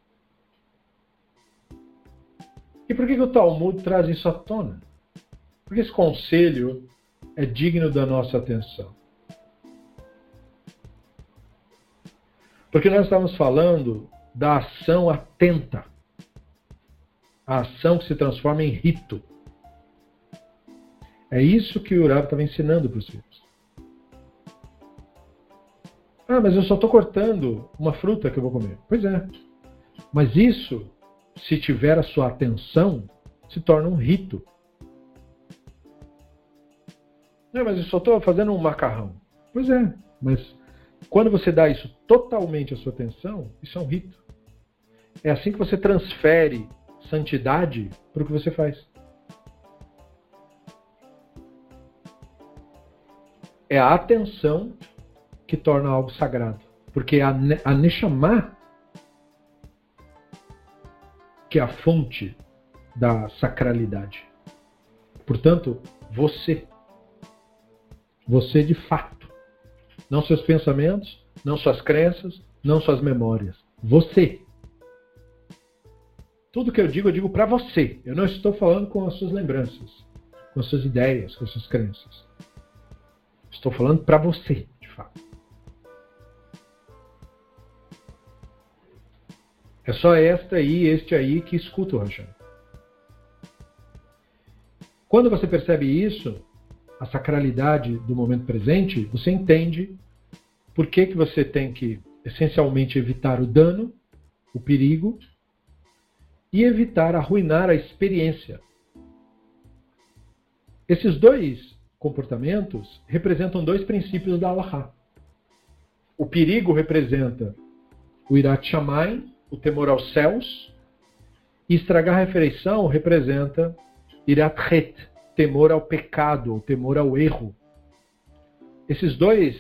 E 2.88 2.94
por 2.94 3.08
que, 3.08 3.16
que 3.16 3.22
o 3.22 3.32
Talmud 3.32 3.84
traz 3.84 4.08
isso 4.08 4.30
à 4.30 4.34
tona? 4.34 4.80
Porque 5.66 5.82
esse 5.82 5.92
conselho 5.92 6.88
é 7.36 7.46
digno 7.46 7.92
da 7.92 8.06
nossa 8.06 8.38
atenção. 8.38 8.96
Porque 12.72 12.90
nós 12.90 13.06
estamos 13.06 13.36
falando 13.36 14.10
da 14.34 14.58
ação 14.58 15.10
atenta, 15.10 15.86
a 17.48 17.62
ação 17.62 17.98
que 17.98 18.06
se 18.06 18.16
transforma 18.16 18.64
em 18.64 18.70
rito. 18.70 19.24
É 21.36 21.42
isso 21.42 21.82
que 21.82 21.94
o 21.98 22.06
Urav 22.06 22.24
estava 22.24 22.42
ensinando 22.42 22.90
para 22.90 23.00
os 23.00 23.10
filhos. 23.10 23.44
Ah, 26.30 26.40
mas 26.40 26.56
eu 26.56 26.64
só 26.64 26.76
estou 26.76 26.90
cortando 26.90 27.70
uma 27.78 27.92
fruta 27.92 28.32
que 28.32 28.38
eu 28.38 28.42
vou 28.42 28.54
comer. 28.54 28.78
Pois 28.88 29.04
é. 29.04 29.28
Mas 30.14 30.34
isso 30.34 30.90
se 31.36 31.60
tiver 31.60 32.00
a 32.00 32.04
sua 32.04 32.28
atenção, 32.28 33.04
se 33.50 33.60
torna 33.60 33.90
um 33.90 33.96
rito. 33.96 34.42
Não, 37.52 37.66
mas 37.66 37.80
eu 37.80 37.84
só 37.84 37.98
estou 37.98 38.22
fazendo 38.22 38.54
um 38.54 38.58
macarrão. 38.58 39.18
Pois 39.52 39.70
é, 39.70 39.94
mas 40.22 40.40
quando 41.10 41.30
você 41.30 41.52
dá 41.52 41.68
isso 41.68 41.90
totalmente 42.08 42.74
a 42.74 42.78
sua 42.78 42.94
atenção, 42.94 43.52
isso 43.62 43.78
é 43.78 43.82
um 43.82 43.88
rito. 43.88 44.18
É 45.22 45.32
assim 45.32 45.52
que 45.52 45.60
você 45.60 45.76
transfere 45.76 46.66
santidade 47.10 47.90
para 48.14 48.24
o 48.24 48.26
que 48.26 48.32
você 48.32 48.52
faz. 48.52 48.95
É 53.70 53.80
a 53.80 53.94
atenção 53.94 54.74
que 55.48 55.58
torna 55.58 55.90
algo 55.90 56.12
sagrado. 56.12 56.60
Porque 56.94 57.20
a, 57.20 57.36
a 57.64 57.74
Neshama 57.74 58.56
que 61.56 61.60
é 61.60 61.62
a 61.62 61.70
fonte 61.70 62.36
da 62.98 63.30
sacralidade. 63.30 64.26
Portanto, 65.26 65.82
você. 66.12 66.68
Você 68.28 68.62
de 68.62 68.74
fato. 68.74 69.26
Não 70.10 70.22
seus 70.22 70.42
pensamentos, 70.42 71.26
não 71.46 71.56
suas 71.56 71.82
crenças, 71.82 72.42
não 72.62 72.82
suas 72.82 73.02
memórias. 73.02 73.56
Você. 73.82 74.42
Tudo 76.52 76.74
que 76.74 76.82
eu 76.82 76.90
digo, 76.90 77.08
eu 77.08 77.14
digo 77.14 77.30
para 77.30 77.46
você. 77.46 78.02
Eu 78.04 78.16
não 78.16 78.26
estou 78.26 78.52
falando 78.54 78.88
com 78.88 79.08
as 79.08 79.14
suas 79.14 79.32
lembranças, 79.32 80.06
com 80.54 80.60
as 80.60 80.66
suas 80.66 80.84
ideias, 80.84 81.38
com 81.38 81.46
as 81.46 81.52
suas 81.52 81.68
crenças. 81.68 82.25
Estou 83.56 83.72
falando 83.72 84.04
para 84.04 84.18
você, 84.18 84.68
de 84.80 84.88
fato. 84.90 85.20
É 89.84 89.94
só 89.94 90.14
esta 90.14 90.58
aí, 90.58 90.86
este 90.88 91.16
aí 91.16 91.42
que 91.42 91.56
escuta 91.56 91.96
o 91.96 92.00
Rajan. 92.00 92.28
Quando 95.08 95.30
você 95.30 95.48
percebe 95.48 95.86
isso, 95.86 96.44
a 97.00 97.06
sacralidade 97.06 97.98
do 98.00 98.16
momento 98.16 98.46
presente, 98.46 99.06
você 99.06 99.32
entende 99.32 99.96
por 100.74 100.88
que, 100.88 101.08
que 101.08 101.16
você 101.16 101.46
tem 101.46 101.72
que 101.72 102.00
essencialmente 102.26 103.00
evitar 103.00 103.40
o 103.40 103.48
dano, 103.48 103.94
o 104.54 104.60
perigo 104.60 105.18
e 106.52 106.64
evitar 106.64 107.16
arruinar 107.16 107.70
a 107.70 107.76
experiência. 107.76 108.60
Esses 110.88 111.18
dois 111.20 111.76
comportamentos 112.00 113.02
representam 113.08 113.64
dois 113.64 113.84
princípios 113.84 114.40
da 114.40 114.50
Allah. 114.50 114.94
O 116.18 116.26
perigo 116.26 116.74
representa 116.74 117.56
o 118.30 118.38
Irat 118.38 118.68
Shamayim, 118.68 119.34
o 119.52 119.58
temor 119.58 119.90
aos 119.90 120.14
céus, 120.14 120.74
e 121.70 121.76
estragar 121.76 122.16
a 122.16 122.26
refeição 122.26 122.88
representa 122.88 123.76
Irat 124.28 124.58
Het, 124.72 124.96
temor 125.36 125.72
ao 125.72 125.82
pecado, 125.82 126.56
o 126.56 126.62
temor 126.62 126.98
ao 126.98 127.18
erro. 127.18 127.56
Esses 128.88 129.18
dois 129.18 129.56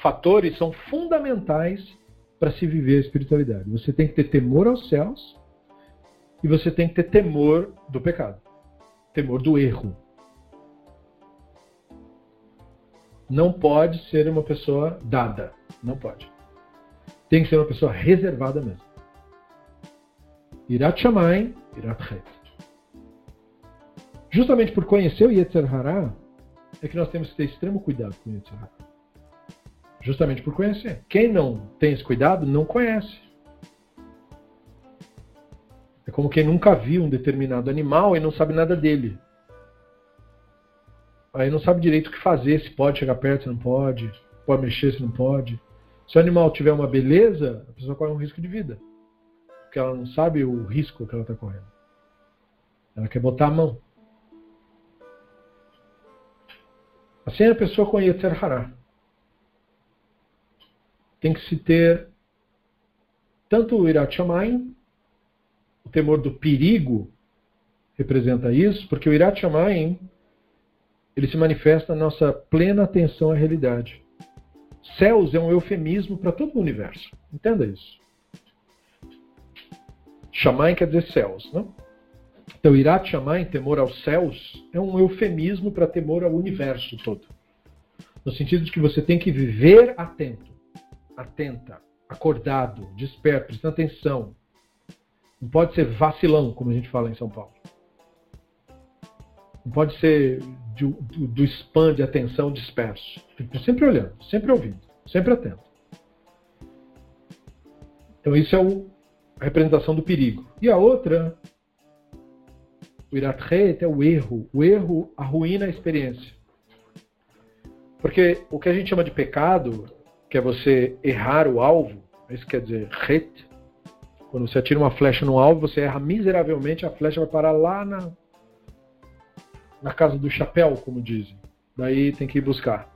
fatores 0.00 0.56
são 0.56 0.72
fundamentais 0.72 1.80
para 2.38 2.52
se 2.52 2.66
viver 2.66 2.96
a 2.96 3.00
espiritualidade. 3.00 3.68
Você 3.70 3.92
tem 3.92 4.08
que 4.08 4.14
ter 4.14 4.24
temor 4.24 4.66
aos 4.66 4.88
céus 4.88 5.38
e 6.42 6.48
você 6.48 6.70
tem 6.70 6.88
que 6.88 6.94
ter 6.94 7.10
temor 7.10 7.72
do 7.88 8.00
pecado, 8.00 8.40
temor 9.12 9.42
do 9.42 9.58
erro. 9.58 9.94
Não 13.30 13.52
pode 13.52 14.04
ser 14.10 14.28
uma 14.28 14.42
pessoa 14.42 14.98
dada, 15.04 15.52
não 15.84 15.96
pode. 15.96 16.28
Tem 17.28 17.44
que 17.44 17.48
ser 17.48 17.58
uma 17.58 17.64
pessoa 17.64 17.92
reservada 17.92 18.60
mesmo. 18.60 18.82
Irat 20.68 21.00
Shamayim, 21.00 21.54
Irat 21.76 22.00
Het. 22.12 22.24
Justamente 24.30 24.72
por 24.72 24.84
conhecer 24.84 25.26
o 25.26 25.32
Yetzer 25.32 25.72
Hará, 25.72 26.12
é 26.82 26.88
que 26.88 26.96
nós 26.96 27.08
temos 27.10 27.30
que 27.30 27.36
ter 27.36 27.44
extremo 27.44 27.80
cuidado 27.80 28.16
com 28.22 28.30
o 28.30 28.34
Yetzer 28.34 28.58
Hará. 28.58 28.70
Justamente 30.00 30.42
por 30.42 30.54
conhecer. 30.54 31.04
Quem 31.08 31.32
não 31.32 31.68
tem 31.78 31.92
esse 31.92 32.02
cuidado 32.02 32.44
não 32.44 32.64
conhece. 32.64 33.16
É 36.04 36.10
como 36.10 36.28
quem 36.28 36.44
nunca 36.44 36.74
viu 36.74 37.04
um 37.04 37.08
determinado 37.08 37.70
animal 37.70 38.16
e 38.16 38.20
não 38.20 38.32
sabe 38.32 38.52
nada 38.52 38.74
dele. 38.74 39.16
Aí 41.32 41.50
não 41.50 41.60
sabe 41.60 41.80
direito 41.80 42.08
o 42.08 42.10
que 42.12 42.20
fazer, 42.20 42.60
se 42.60 42.70
pode 42.70 42.98
chegar 42.98 43.14
perto, 43.14 43.44
se 43.44 43.48
não 43.48 43.56
pode, 43.56 44.10
pode 44.44 44.62
mexer, 44.62 44.92
se 44.92 45.02
não 45.02 45.10
pode. 45.10 45.60
Se 46.08 46.16
o 46.16 46.20
animal 46.20 46.52
tiver 46.52 46.72
uma 46.72 46.88
beleza, 46.88 47.64
a 47.68 47.72
pessoa 47.72 47.94
corre 47.94 48.12
um 48.12 48.16
risco 48.16 48.40
de 48.40 48.48
vida. 48.48 48.78
Porque 49.62 49.78
ela 49.78 49.94
não 49.94 50.06
sabe 50.06 50.44
o 50.44 50.66
risco 50.66 51.06
que 51.06 51.14
ela 51.14 51.22
está 51.22 51.34
correndo. 51.34 51.70
Ela 52.96 53.06
quer 53.06 53.20
botar 53.20 53.46
a 53.46 53.50
mão. 53.50 53.78
Assim 57.24 57.44
a 57.44 57.54
pessoa 57.54 57.88
com 57.88 58.00
Yetzer 58.00 58.44
Hará 58.44 58.72
tem 61.20 61.34
que 61.34 61.40
se 61.42 61.56
ter 61.56 62.08
tanto 63.48 63.76
o 63.76 63.88
Irat 63.88 64.16
Shamayim, 64.16 64.74
o 65.84 65.88
temor 65.90 66.20
do 66.20 66.32
perigo 66.32 67.12
representa 67.96 68.52
isso, 68.52 68.88
porque 68.88 69.08
o 69.08 69.12
Irat 69.12 69.38
Shamayim 69.40 69.98
ele 71.20 71.30
se 71.30 71.36
manifesta 71.36 71.94
na 71.94 72.04
nossa 72.04 72.32
plena 72.32 72.84
atenção 72.84 73.30
à 73.30 73.34
realidade. 73.34 74.02
Céus 74.98 75.34
é 75.34 75.38
um 75.38 75.50
eufemismo 75.50 76.16
para 76.16 76.32
todo 76.32 76.56
o 76.56 76.60
universo. 76.60 77.10
Entenda 77.32 77.66
isso. 77.66 78.00
Shamayim 80.32 80.74
quer 80.74 80.86
dizer 80.86 81.02
céus, 81.12 81.50
não? 81.52 81.74
Então, 82.58 82.74
Irat 82.74 83.08
Shamayim, 83.08 83.44
temor 83.44 83.78
aos 83.78 84.02
céus, 84.02 84.66
é 84.72 84.80
um 84.80 84.98
eufemismo 84.98 85.70
para 85.70 85.86
temor 85.86 86.24
ao 86.24 86.32
universo 86.32 86.96
todo. 86.98 87.22
No 88.24 88.32
sentido 88.32 88.64
de 88.64 88.72
que 88.72 88.80
você 88.80 89.00
tem 89.00 89.18
que 89.18 89.30
viver 89.30 89.94
atento 89.96 90.50
atenta, 91.20 91.80
acordado, 92.08 92.86
desperto, 92.96 93.48
prestando 93.48 93.74
atenção. 93.74 94.34
Não 95.40 95.48
pode 95.48 95.74
ser 95.74 95.84
vacilão, 95.84 96.52
como 96.52 96.70
a 96.70 96.74
gente 96.74 96.88
fala 96.88 97.10
em 97.10 97.14
São 97.14 97.28
Paulo. 97.28 97.52
Pode 99.72 99.98
ser 99.98 100.40
do, 100.78 100.90
do, 100.90 101.26
do 101.26 101.44
spam 101.44 101.94
de 101.94 102.02
atenção 102.02 102.52
disperso. 102.52 103.20
Sempre 103.64 103.84
olhando, 103.84 104.12
sempre 104.24 104.50
ouvindo, 104.50 104.78
sempre 105.06 105.32
atento. 105.32 105.60
Então 108.20 108.36
isso 108.36 108.54
é 108.54 108.58
o, 108.58 108.90
a 109.38 109.44
representação 109.44 109.94
do 109.94 110.02
perigo. 110.02 110.46
E 110.60 110.70
a 110.70 110.76
outra, 110.76 111.36
o 113.10 113.16
iratret 113.16 113.82
é 113.82 113.88
o 113.88 114.02
erro. 114.02 114.48
O 114.52 114.64
erro 114.64 115.12
arruína 115.16 115.66
a 115.66 115.70
experiência. 115.70 116.32
Porque 117.98 118.38
o 118.50 118.58
que 118.58 118.68
a 118.68 118.72
gente 118.72 118.88
chama 118.88 119.04
de 119.04 119.10
pecado 119.10 119.86
que 120.30 120.38
é 120.38 120.40
você 120.40 120.96
errar 121.02 121.48
o 121.48 121.60
alvo, 121.60 122.02
isso 122.30 122.46
quer 122.46 122.60
dizer 122.60 122.88
ret. 122.90 123.28
Quando 124.30 124.48
você 124.48 124.60
atira 124.60 124.78
uma 124.78 124.92
flecha 124.92 125.26
no 125.26 125.40
alvo, 125.40 125.62
você 125.62 125.80
erra 125.80 125.98
miseravelmente, 125.98 126.86
a 126.86 126.90
flecha 126.90 127.20
vai 127.20 127.28
parar 127.28 127.50
lá 127.50 127.84
na, 127.84 128.12
na 129.82 129.92
casa 129.92 130.16
do 130.18 130.30
chapéu, 130.30 130.74
como 130.74 131.00
dizem. 131.00 131.36
Daí 131.76 132.12
tem 132.12 132.26
que 132.26 132.38
ir 132.38 132.42
buscar. 132.42 132.88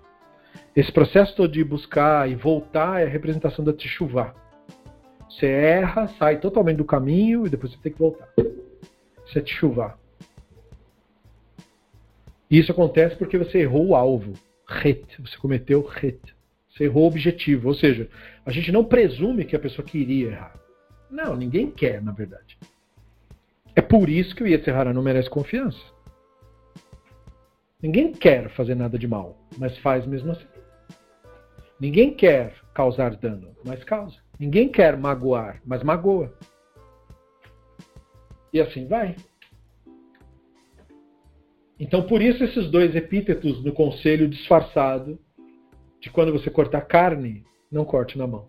Esse 0.75 0.93
processo 0.93 1.35
todo 1.37 1.53
de 1.53 1.65
buscar 1.65 2.29
e 2.29 2.35
voltar 2.35 3.01
é 3.01 3.05
a 3.05 3.09
representação 3.09 3.65
da 3.65 3.73
tchuvá. 3.73 4.35
Você 5.29 5.47
erra, 5.47 6.09
sai 6.19 6.39
totalmente 6.39 6.77
do 6.77 6.85
caminho 6.85 7.47
e 7.47 7.51
depois 7.51 7.73
você 7.73 7.79
tem 7.83 7.93
que 7.93 7.99
voltar. 7.99 8.29
Isso 9.27 9.39
é 9.39 9.43
tchuvá. 9.43 9.97
Isso 12.51 12.71
acontece 12.71 13.17
porque 13.17 13.39
você 13.39 13.59
errou 13.59 13.89
o 13.89 13.97
alvo. 13.97 14.35
Ret. 14.67 15.05
Você 15.21 15.37
cometeu 15.39 15.83
ret. 15.83 16.21
Você 16.71 16.85
errou 16.85 17.05
o 17.05 17.07
objetivo. 17.07 17.69
Ou 17.69 17.75
seja, 17.75 18.09
a 18.45 18.51
gente 18.51 18.71
não 18.71 18.85
presume 18.85 19.45
que 19.45 19.57
a 19.57 19.61
pessoa 19.61 19.87
queria 19.87 20.29
errar. 20.29 20.55
Não, 21.11 21.37
ninguém 21.37 21.71
quer, 21.71 22.03
na 22.03 22.13
verdade. 22.13 22.59
É 23.75 23.81
por 23.81 24.09
isso 24.09 24.35
que 24.35 24.43
o 24.43 24.47
Yetzirah 24.47 24.93
não 24.93 25.03
merece 25.03 25.31
confiança. 25.31 25.94
Ninguém 27.85 28.13
quer 28.13 28.49
fazer 28.55 28.75
nada 28.75 28.99
de 28.99 29.07
mal, 29.07 29.37
mas 29.59 29.77
faz 29.81 30.07
mesmo 30.07 30.33
assim. 30.33 30.47
Ninguém 31.79 32.15
quer 32.15 32.55
causar 32.73 33.15
dano, 33.15 33.55
mas 33.63 33.85
causa. 33.85 34.17
Ninguém 34.41 34.71
quer 34.71 34.97
magoar, 34.97 35.61
mas 35.67 35.83
magoa. 35.83 36.35
E 38.55 38.59
assim 38.59 38.87
vai. 38.87 39.15
Então, 41.79 42.07
por 42.07 42.23
isso, 42.23 42.43
esses 42.43 42.71
dois 42.71 42.97
epítetos 42.97 43.63
no 43.63 43.75
conselho 43.75 44.31
disfarçado 44.31 45.19
de 46.01 46.09
quando 46.09 46.33
você 46.33 46.49
cortar 46.49 46.81
carne, 46.87 47.45
não 47.71 47.85
corte 47.85 48.17
na 48.17 48.27
mão. 48.27 48.49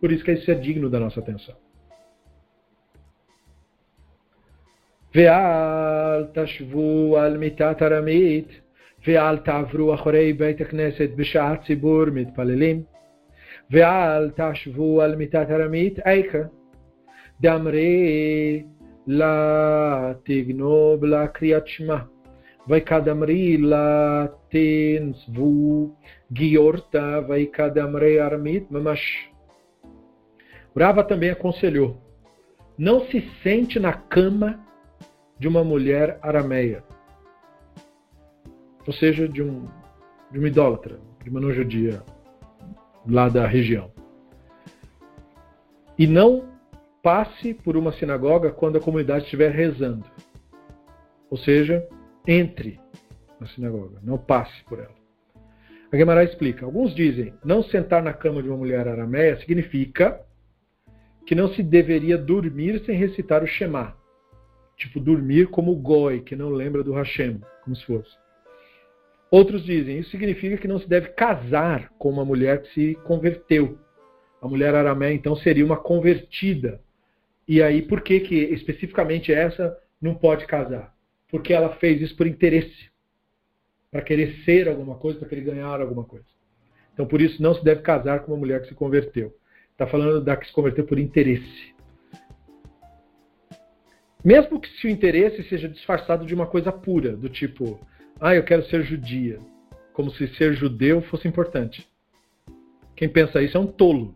Por 0.00 0.12
isso 0.12 0.22
que 0.22 0.30
isso 0.30 0.48
é 0.48 0.54
digno 0.54 0.88
da 0.88 1.00
nossa 1.00 1.18
atenção. 1.18 1.56
ואל 5.15 6.25
תשבו 6.33 7.17
על 7.17 7.37
מיטת 7.37 7.81
ארמית, 7.81 8.47
ואל 9.07 9.37
תעברו 9.37 9.93
אחורי 9.93 10.33
בית 10.33 10.61
הכנסת 10.61 11.09
בשעה 11.15 11.55
ציבור 11.65 12.05
מתפללים, 12.05 12.83
ואל 13.71 14.31
תשבו 14.35 15.01
על 15.01 15.15
מיטת 15.15 15.47
ארמית 15.51 15.99
איכה, 15.99 16.37
דאמרי 17.41 18.63
לה 19.07 20.13
תגנוב 20.23 21.05
לה 21.05 21.27
קריאת 21.27 21.67
שמע. 21.67 21.97
Vaikadamri 22.67 23.57
latensvu 23.57 25.11
giorta 26.31 27.21
vaikadamre 27.27 28.19
armit 28.19 28.71
mamash. 28.71 29.29
Brava 30.73 31.03
também 31.03 31.29
aconselhou: 31.29 31.97
não 32.77 33.05
se 33.07 33.21
sente 33.43 33.79
na 33.79 33.91
cama 33.93 34.65
de 35.38 35.46
uma 35.46 35.62
mulher 35.62 36.18
arameia, 36.22 36.82
ou 38.86 38.92
seja, 38.92 39.28
de, 39.28 39.42
um, 39.42 39.66
de 40.30 40.38
uma 40.38 40.48
idólatra, 40.48 40.98
de 41.22 41.30
uma 41.30 41.40
não 41.40 41.52
judia 41.52 42.02
lá 43.06 43.28
da 43.28 43.46
região. 43.46 43.90
E 45.98 46.06
não 46.06 46.48
passe 47.02 47.54
por 47.54 47.76
uma 47.76 47.92
sinagoga 47.92 48.50
quando 48.50 48.78
a 48.78 48.80
comunidade 48.80 49.24
estiver 49.24 49.50
rezando. 49.50 50.04
Ou 51.30 51.36
seja, 51.36 51.86
entre 52.26 52.80
na 53.40 53.46
sinagoga, 53.48 53.98
não 54.02 54.18
passe 54.18 54.64
por 54.64 54.78
ela. 54.78 54.94
A 55.90 55.96
Gemara 55.96 56.24
explica. 56.24 56.66
Alguns 56.66 56.94
dizem, 56.94 57.32
não 57.44 57.62
sentar 57.62 58.02
na 58.02 58.12
cama 58.12 58.42
de 58.42 58.48
uma 58.48 58.58
mulher 58.58 58.86
arameia 58.86 59.38
significa 59.40 60.20
que 61.26 61.34
não 61.34 61.48
se 61.52 61.62
deveria 61.62 62.16
dormir 62.16 62.82
sem 62.84 62.96
recitar 62.96 63.42
o 63.42 63.46
Shema. 63.46 63.97
Tipo, 64.78 65.00
dormir 65.00 65.48
como 65.48 65.72
o 65.72 65.76
goi, 65.76 66.20
que 66.20 66.36
não 66.36 66.50
lembra 66.50 66.84
do 66.84 66.92
Hashem, 66.92 67.40
como 67.64 67.74
se 67.74 67.84
fosse. 67.84 68.16
Outros 69.30 69.64
dizem, 69.64 69.98
isso 69.98 70.10
significa 70.10 70.56
que 70.56 70.68
não 70.68 70.78
se 70.78 70.88
deve 70.88 71.08
casar 71.08 71.90
com 71.98 72.08
uma 72.08 72.24
mulher 72.24 72.62
que 72.62 72.72
se 72.72 72.94
converteu. 73.04 73.76
A 74.40 74.48
mulher 74.48 74.74
arameia, 74.74 75.12
então, 75.12 75.36
seria 75.36 75.64
uma 75.64 75.76
convertida. 75.76 76.80
E 77.46 77.60
aí, 77.60 77.82
por 77.82 78.00
que, 78.00 78.20
que 78.20 78.36
especificamente 78.36 79.32
essa 79.32 79.76
não 80.00 80.14
pode 80.14 80.46
casar? 80.46 80.94
Porque 81.28 81.52
ela 81.52 81.74
fez 81.76 82.00
isso 82.00 82.16
por 82.16 82.26
interesse 82.26 82.88
para 83.90 84.00
querer 84.00 84.44
ser 84.44 84.68
alguma 84.68 84.94
coisa, 84.94 85.18
para 85.18 85.28
querer 85.28 85.42
ganhar 85.42 85.80
alguma 85.80 86.04
coisa. 86.04 86.26
Então, 86.94 87.06
por 87.06 87.20
isso, 87.20 87.42
não 87.42 87.54
se 87.54 87.64
deve 87.64 87.82
casar 87.82 88.20
com 88.20 88.32
uma 88.32 88.38
mulher 88.38 88.62
que 88.62 88.68
se 88.68 88.74
converteu. 88.74 89.34
Está 89.72 89.86
falando 89.86 90.22
da 90.22 90.36
que 90.36 90.46
se 90.46 90.52
converteu 90.52 90.84
por 90.84 90.98
interesse. 90.98 91.74
Mesmo 94.28 94.60
que 94.60 94.68
se 94.68 94.86
o 94.86 94.90
interesse 94.90 95.42
seja 95.44 95.66
disfarçado 95.66 96.26
de 96.26 96.34
uma 96.34 96.46
coisa 96.46 96.70
pura, 96.70 97.16
do 97.16 97.30
tipo, 97.30 97.80
ah, 98.20 98.34
eu 98.34 98.42
quero 98.42 98.62
ser 98.66 98.82
judia, 98.82 99.40
como 99.94 100.10
se 100.10 100.28
ser 100.34 100.52
judeu 100.52 101.00
fosse 101.00 101.26
importante. 101.26 101.88
Quem 102.94 103.08
pensa 103.08 103.40
isso 103.40 103.56
é 103.56 103.60
um 103.60 103.66
tolo. 103.66 104.14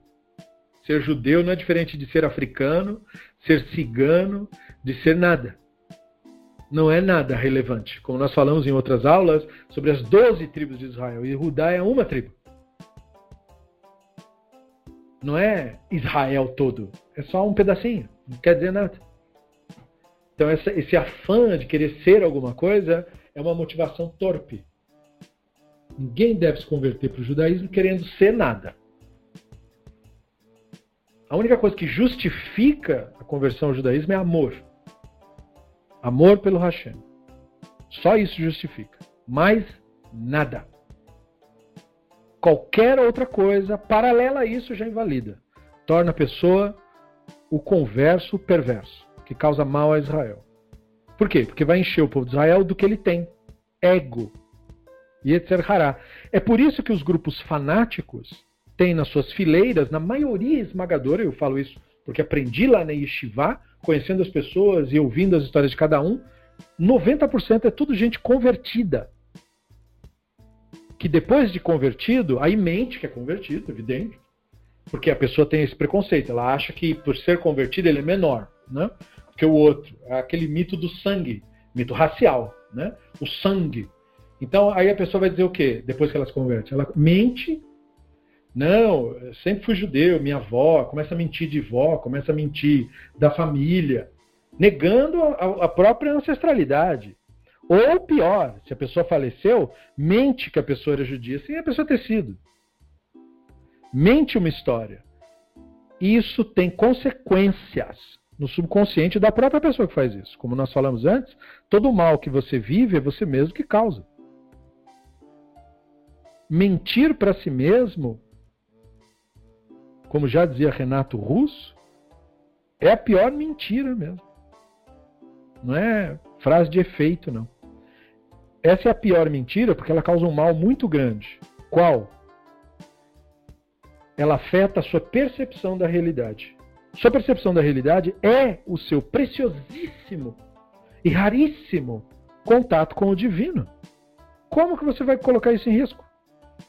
Ser 0.85 1.01
judeu 1.01 1.43
não 1.43 1.51
é 1.51 1.57
diferente 1.57 1.97
de 1.97 2.05
ser 2.13 2.27
africano, 2.27 3.01
ser 3.47 3.65
cigano, 3.69 4.47
de 4.85 4.93
ser 5.03 5.17
nada 5.17 5.57
não 6.71 6.91
é 6.91 7.03
nada 7.03 7.37
relevante. 7.37 8.01
Como 8.01 8.19
nós 8.19 8.33
falamos 8.33 8.67
em 8.67 8.73
outras 8.73 9.05
aulas 9.05 9.47
sobre 9.69 9.91
as 9.91 10.03
12 10.03 10.47
tribos 10.49 10.79
de 10.79 10.87
Israel. 10.87 11.25
E 11.25 11.33
Judá 11.33 11.71
é 11.71 11.83
uma 11.83 12.03
tribo. 12.03 12.33
Não 15.23 15.37
é 15.37 15.79
Israel 15.91 16.49
todo. 16.57 16.91
É 17.15 17.23
só 17.25 17.47
um 17.47 17.53
pedacinho. 17.53 18.09
Não 18.27 18.39
quer 18.39 18.55
dizer 18.55 18.73
nada. 18.73 19.12
Então 20.43 20.51
essa, 20.51 20.73
esse 20.73 20.97
afã 20.97 21.57
de 21.57 21.67
querer 21.67 22.03
ser 22.03 22.25
alguma 22.25 22.53
coisa 22.53 23.07
é 23.33 23.41
uma 23.41 23.55
motivação 23.55 24.09
torpe. 24.19 24.65
Ninguém 25.97 26.35
deve 26.35 26.59
se 26.59 26.67
converter 26.67 27.11
para 27.11 27.21
o 27.21 27.25
judaísmo 27.25 27.69
querendo 27.69 28.05
ser 28.19 28.33
nada. 28.33 28.75
A 31.31 31.37
única 31.37 31.57
coisa 31.57 31.77
que 31.77 31.87
justifica 31.87 33.15
a 33.21 33.23
conversão 33.23 33.69
ao 33.69 33.75
judaísmo 33.77 34.13
é 34.13 34.17
amor. 34.17 34.53
Amor 36.03 36.39
pelo 36.39 36.59
Hashem. 36.59 36.97
Só 37.89 38.17
isso 38.17 38.35
justifica. 38.43 38.99
Mais 39.29 39.65
nada. 40.13 40.67
Qualquer 42.41 42.99
outra 42.99 43.27
coisa 43.27 43.79
paralela 43.79 44.41
a 44.41 44.45
isso 44.45 44.75
já 44.75 44.89
invalida. 44.89 45.41
Torna 45.87 46.11
a 46.11 46.15
pessoa 46.15 46.77
o 47.49 47.61
converso 47.61 48.41
perverso, 48.41 49.07
que 49.33 49.39
causa 49.39 49.65
mal 49.65 49.93
a 49.93 49.99
Israel. 49.99 50.45
Por 51.19 51.29
quê? 51.29 51.45
Porque 51.45 51.65
vai 51.65 51.79
encher 51.79 52.03
o 52.03 52.09
povo 52.09 52.27
de 52.27 52.33
Israel 52.33 52.65
do 52.65 52.75
que 52.75 52.85
ele 52.85 52.97
tem: 52.97 53.29
ego. 53.81 54.33
e 55.25 55.35
etc. 55.35 55.51
É 56.31 56.41
por 56.41 56.61
isso 56.61 56.83
que 56.83 56.93
os 56.93 57.03
grupos 57.03 57.41
fanáticos 57.43 58.45
têm 58.77 58.95
nas 58.95 59.09
suas 59.09 59.33
fileiras, 59.33 59.91
na 59.91 60.01
maioria 60.01 60.61
esmagadora, 60.61 61.23
eu 61.23 61.33
falo 61.33 61.59
isso 61.59 61.79
porque 62.05 62.21
aprendi 62.21 62.67
lá 62.67 62.85
na 62.85 62.93
Yeshiva, 62.93 63.61
conhecendo 63.85 64.23
as 64.23 64.29
pessoas 64.29 64.93
e 64.93 64.99
ouvindo 64.99 65.37
as 65.37 65.45
histórias 65.45 65.71
de 65.71 65.77
cada 65.77 66.01
um, 66.01 66.21
90% 66.81 67.65
é 67.65 67.71
tudo 67.71 67.95
gente 67.95 68.19
convertida. 68.19 69.09
Que 70.99 71.09
depois 71.09 71.53
de 71.53 71.61
convertido, 71.61 72.39
aí 72.41 72.57
mente 72.57 72.99
que 72.99 73.07
é 73.07 73.09
convertido, 73.09 73.71
evidente, 73.71 74.19
porque 74.91 75.11
a 75.11 75.17
pessoa 75.17 75.47
tem 75.47 75.63
esse 75.63 75.75
preconceito, 75.75 76.31
ela 76.31 76.53
acha 76.53 76.73
que 76.73 76.95
por 76.95 77.17
ser 77.17 77.39
convertido 77.39 77.89
ele 77.89 78.01
é 78.01 78.03
menor, 78.03 78.49
né? 78.71 78.91
Que 79.37 79.47
o 79.47 79.53
outro, 79.53 79.95
é 80.07 80.19
aquele 80.19 80.47
mito 80.47 80.77
do 80.77 80.89
sangue, 80.89 81.43
mito 81.75 81.95
racial, 81.95 82.55
né? 82.73 82.95
O 83.21 83.27
sangue. 83.27 83.89
Então 84.41 84.73
aí 84.73 84.91
a 84.91 84.97
pessoa 84.97 85.21
vai 85.21 85.31
dizer 85.31 85.45
o 85.45 85.51
quê? 85.51 85.83
Depois 85.87 86.11
que 86.11 86.17
ela 86.17 86.27
se 86.27 86.33
converte, 86.33 86.75
ela 86.75 86.91
mente 86.95 87.63
não, 88.55 89.13
eu 89.17 89.35
sempre 89.37 89.65
fui 89.65 89.75
judeu, 89.75 90.21
minha 90.21 90.37
avó, 90.37 90.85
começa 90.85 91.15
a 91.15 91.17
mentir 91.17 91.49
de 91.49 91.61
vó, 91.61 91.97
começa 91.97 92.33
a 92.33 92.35
mentir 92.35 92.89
da 93.19 93.31
família, 93.31 94.11
negando 94.59 95.23
a, 95.23 95.65
a 95.65 95.69
própria 95.69 96.13
ancestralidade. 96.13 97.17
Ou 97.69 98.01
pior, 98.01 98.61
se 98.67 98.73
a 98.73 98.77
pessoa 98.77 99.05
faleceu, 99.05 99.73
mente 99.97 100.51
que 100.51 100.59
a 100.59 100.63
pessoa 100.63 100.95
era 100.95 101.05
judia 101.05 101.39
sem 101.47 101.57
a 101.57 101.63
pessoa 101.63 101.87
ter 101.87 101.99
sido. 102.01 102.37
Mente 103.93 104.37
uma 104.37 104.49
história. 104.49 105.03
Isso 105.99 106.45
tem 106.45 106.69
consequências 106.69 107.99
no 108.43 108.49
subconsciente 108.49 109.21
da 109.21 109.31
própria 109.31 109.61
pessoa 109.61 109.87
que 109.87 109.95
faz 109.95 110.13
isso. 110.13 110.37
Como 110.37 110.57
nós 110.57 110.73
falamos 110.73 111.05
antes, 111.05 111.37
todo 111.71 111.93
mal 111.93 112.19
que 112.19 112.29
você 112.29 112.59
vive 112.59 112.97
é 112.97 113.01
você 113.01 113.25
mesmo 113.25 113.55
que 113.55 113.63
causa. 113.63 114.05
Mentir 116.51 117.15
para 117.15 117.33
si 117.35 117.49
mesmo 117.49 118.21
como 120.09 120.29
já 120.29 120.45
dizia 120.45 120.71
Renato 120.71 121.17
Russo, 121.17 121.75
é 122.79 122.91
a 122.91 122.97
pior 122.99 123.33
mentira 123.33 123.95
mesmo. 123.95 124.21
Não 125.63 125.75
é 125.75 126.19
frase 126.41 126.69
de 126.69 126.81
efeito, 126.81 127.33
não. 127.33 127.49
Essa 128.63 128.89
é 128.89 128.93
a 128.93 128.95
pior 128.95 129.31
mentira 129.31 129.75
porque 129.75 129.91
ela 129.91 130.03
causa 130.03 130.27
um 130.27 130.33
mal 130.33 130.53
muito 130.53 130.87
grande. 130.87 131.41
Qual? 131.71 132.11
Ela 134.19 134.35
afeta 134.35 134.81
a 134.81 134.83
sua 134.83 135.01
percepção 135.01 135.79
da 135.79 135.87
realidade. 135.87 136.55
Sua 136.95 137.11
percepção 137.11 137.55
da 137.55 137.61
realidade 137.61 138.15
é 138.23 138.59
o 138.67 138.77
seu 138.77 139.01
preciosíssimo 139.01 140.37
e 141.05 141.11
raríssimo 141.11 142.05
contato 142.45 142.95
com 142.95 143.09
o 143.09 143.17
divino. 143.17 143.67
Como 144.51 144.77
que 144.77 144.85
você 144.85 145.03
vai 145.03 145.17
colocar 145.17 145.53
isso 145.53 145.69
em 145.69 145.73
risco? 145.73 146.05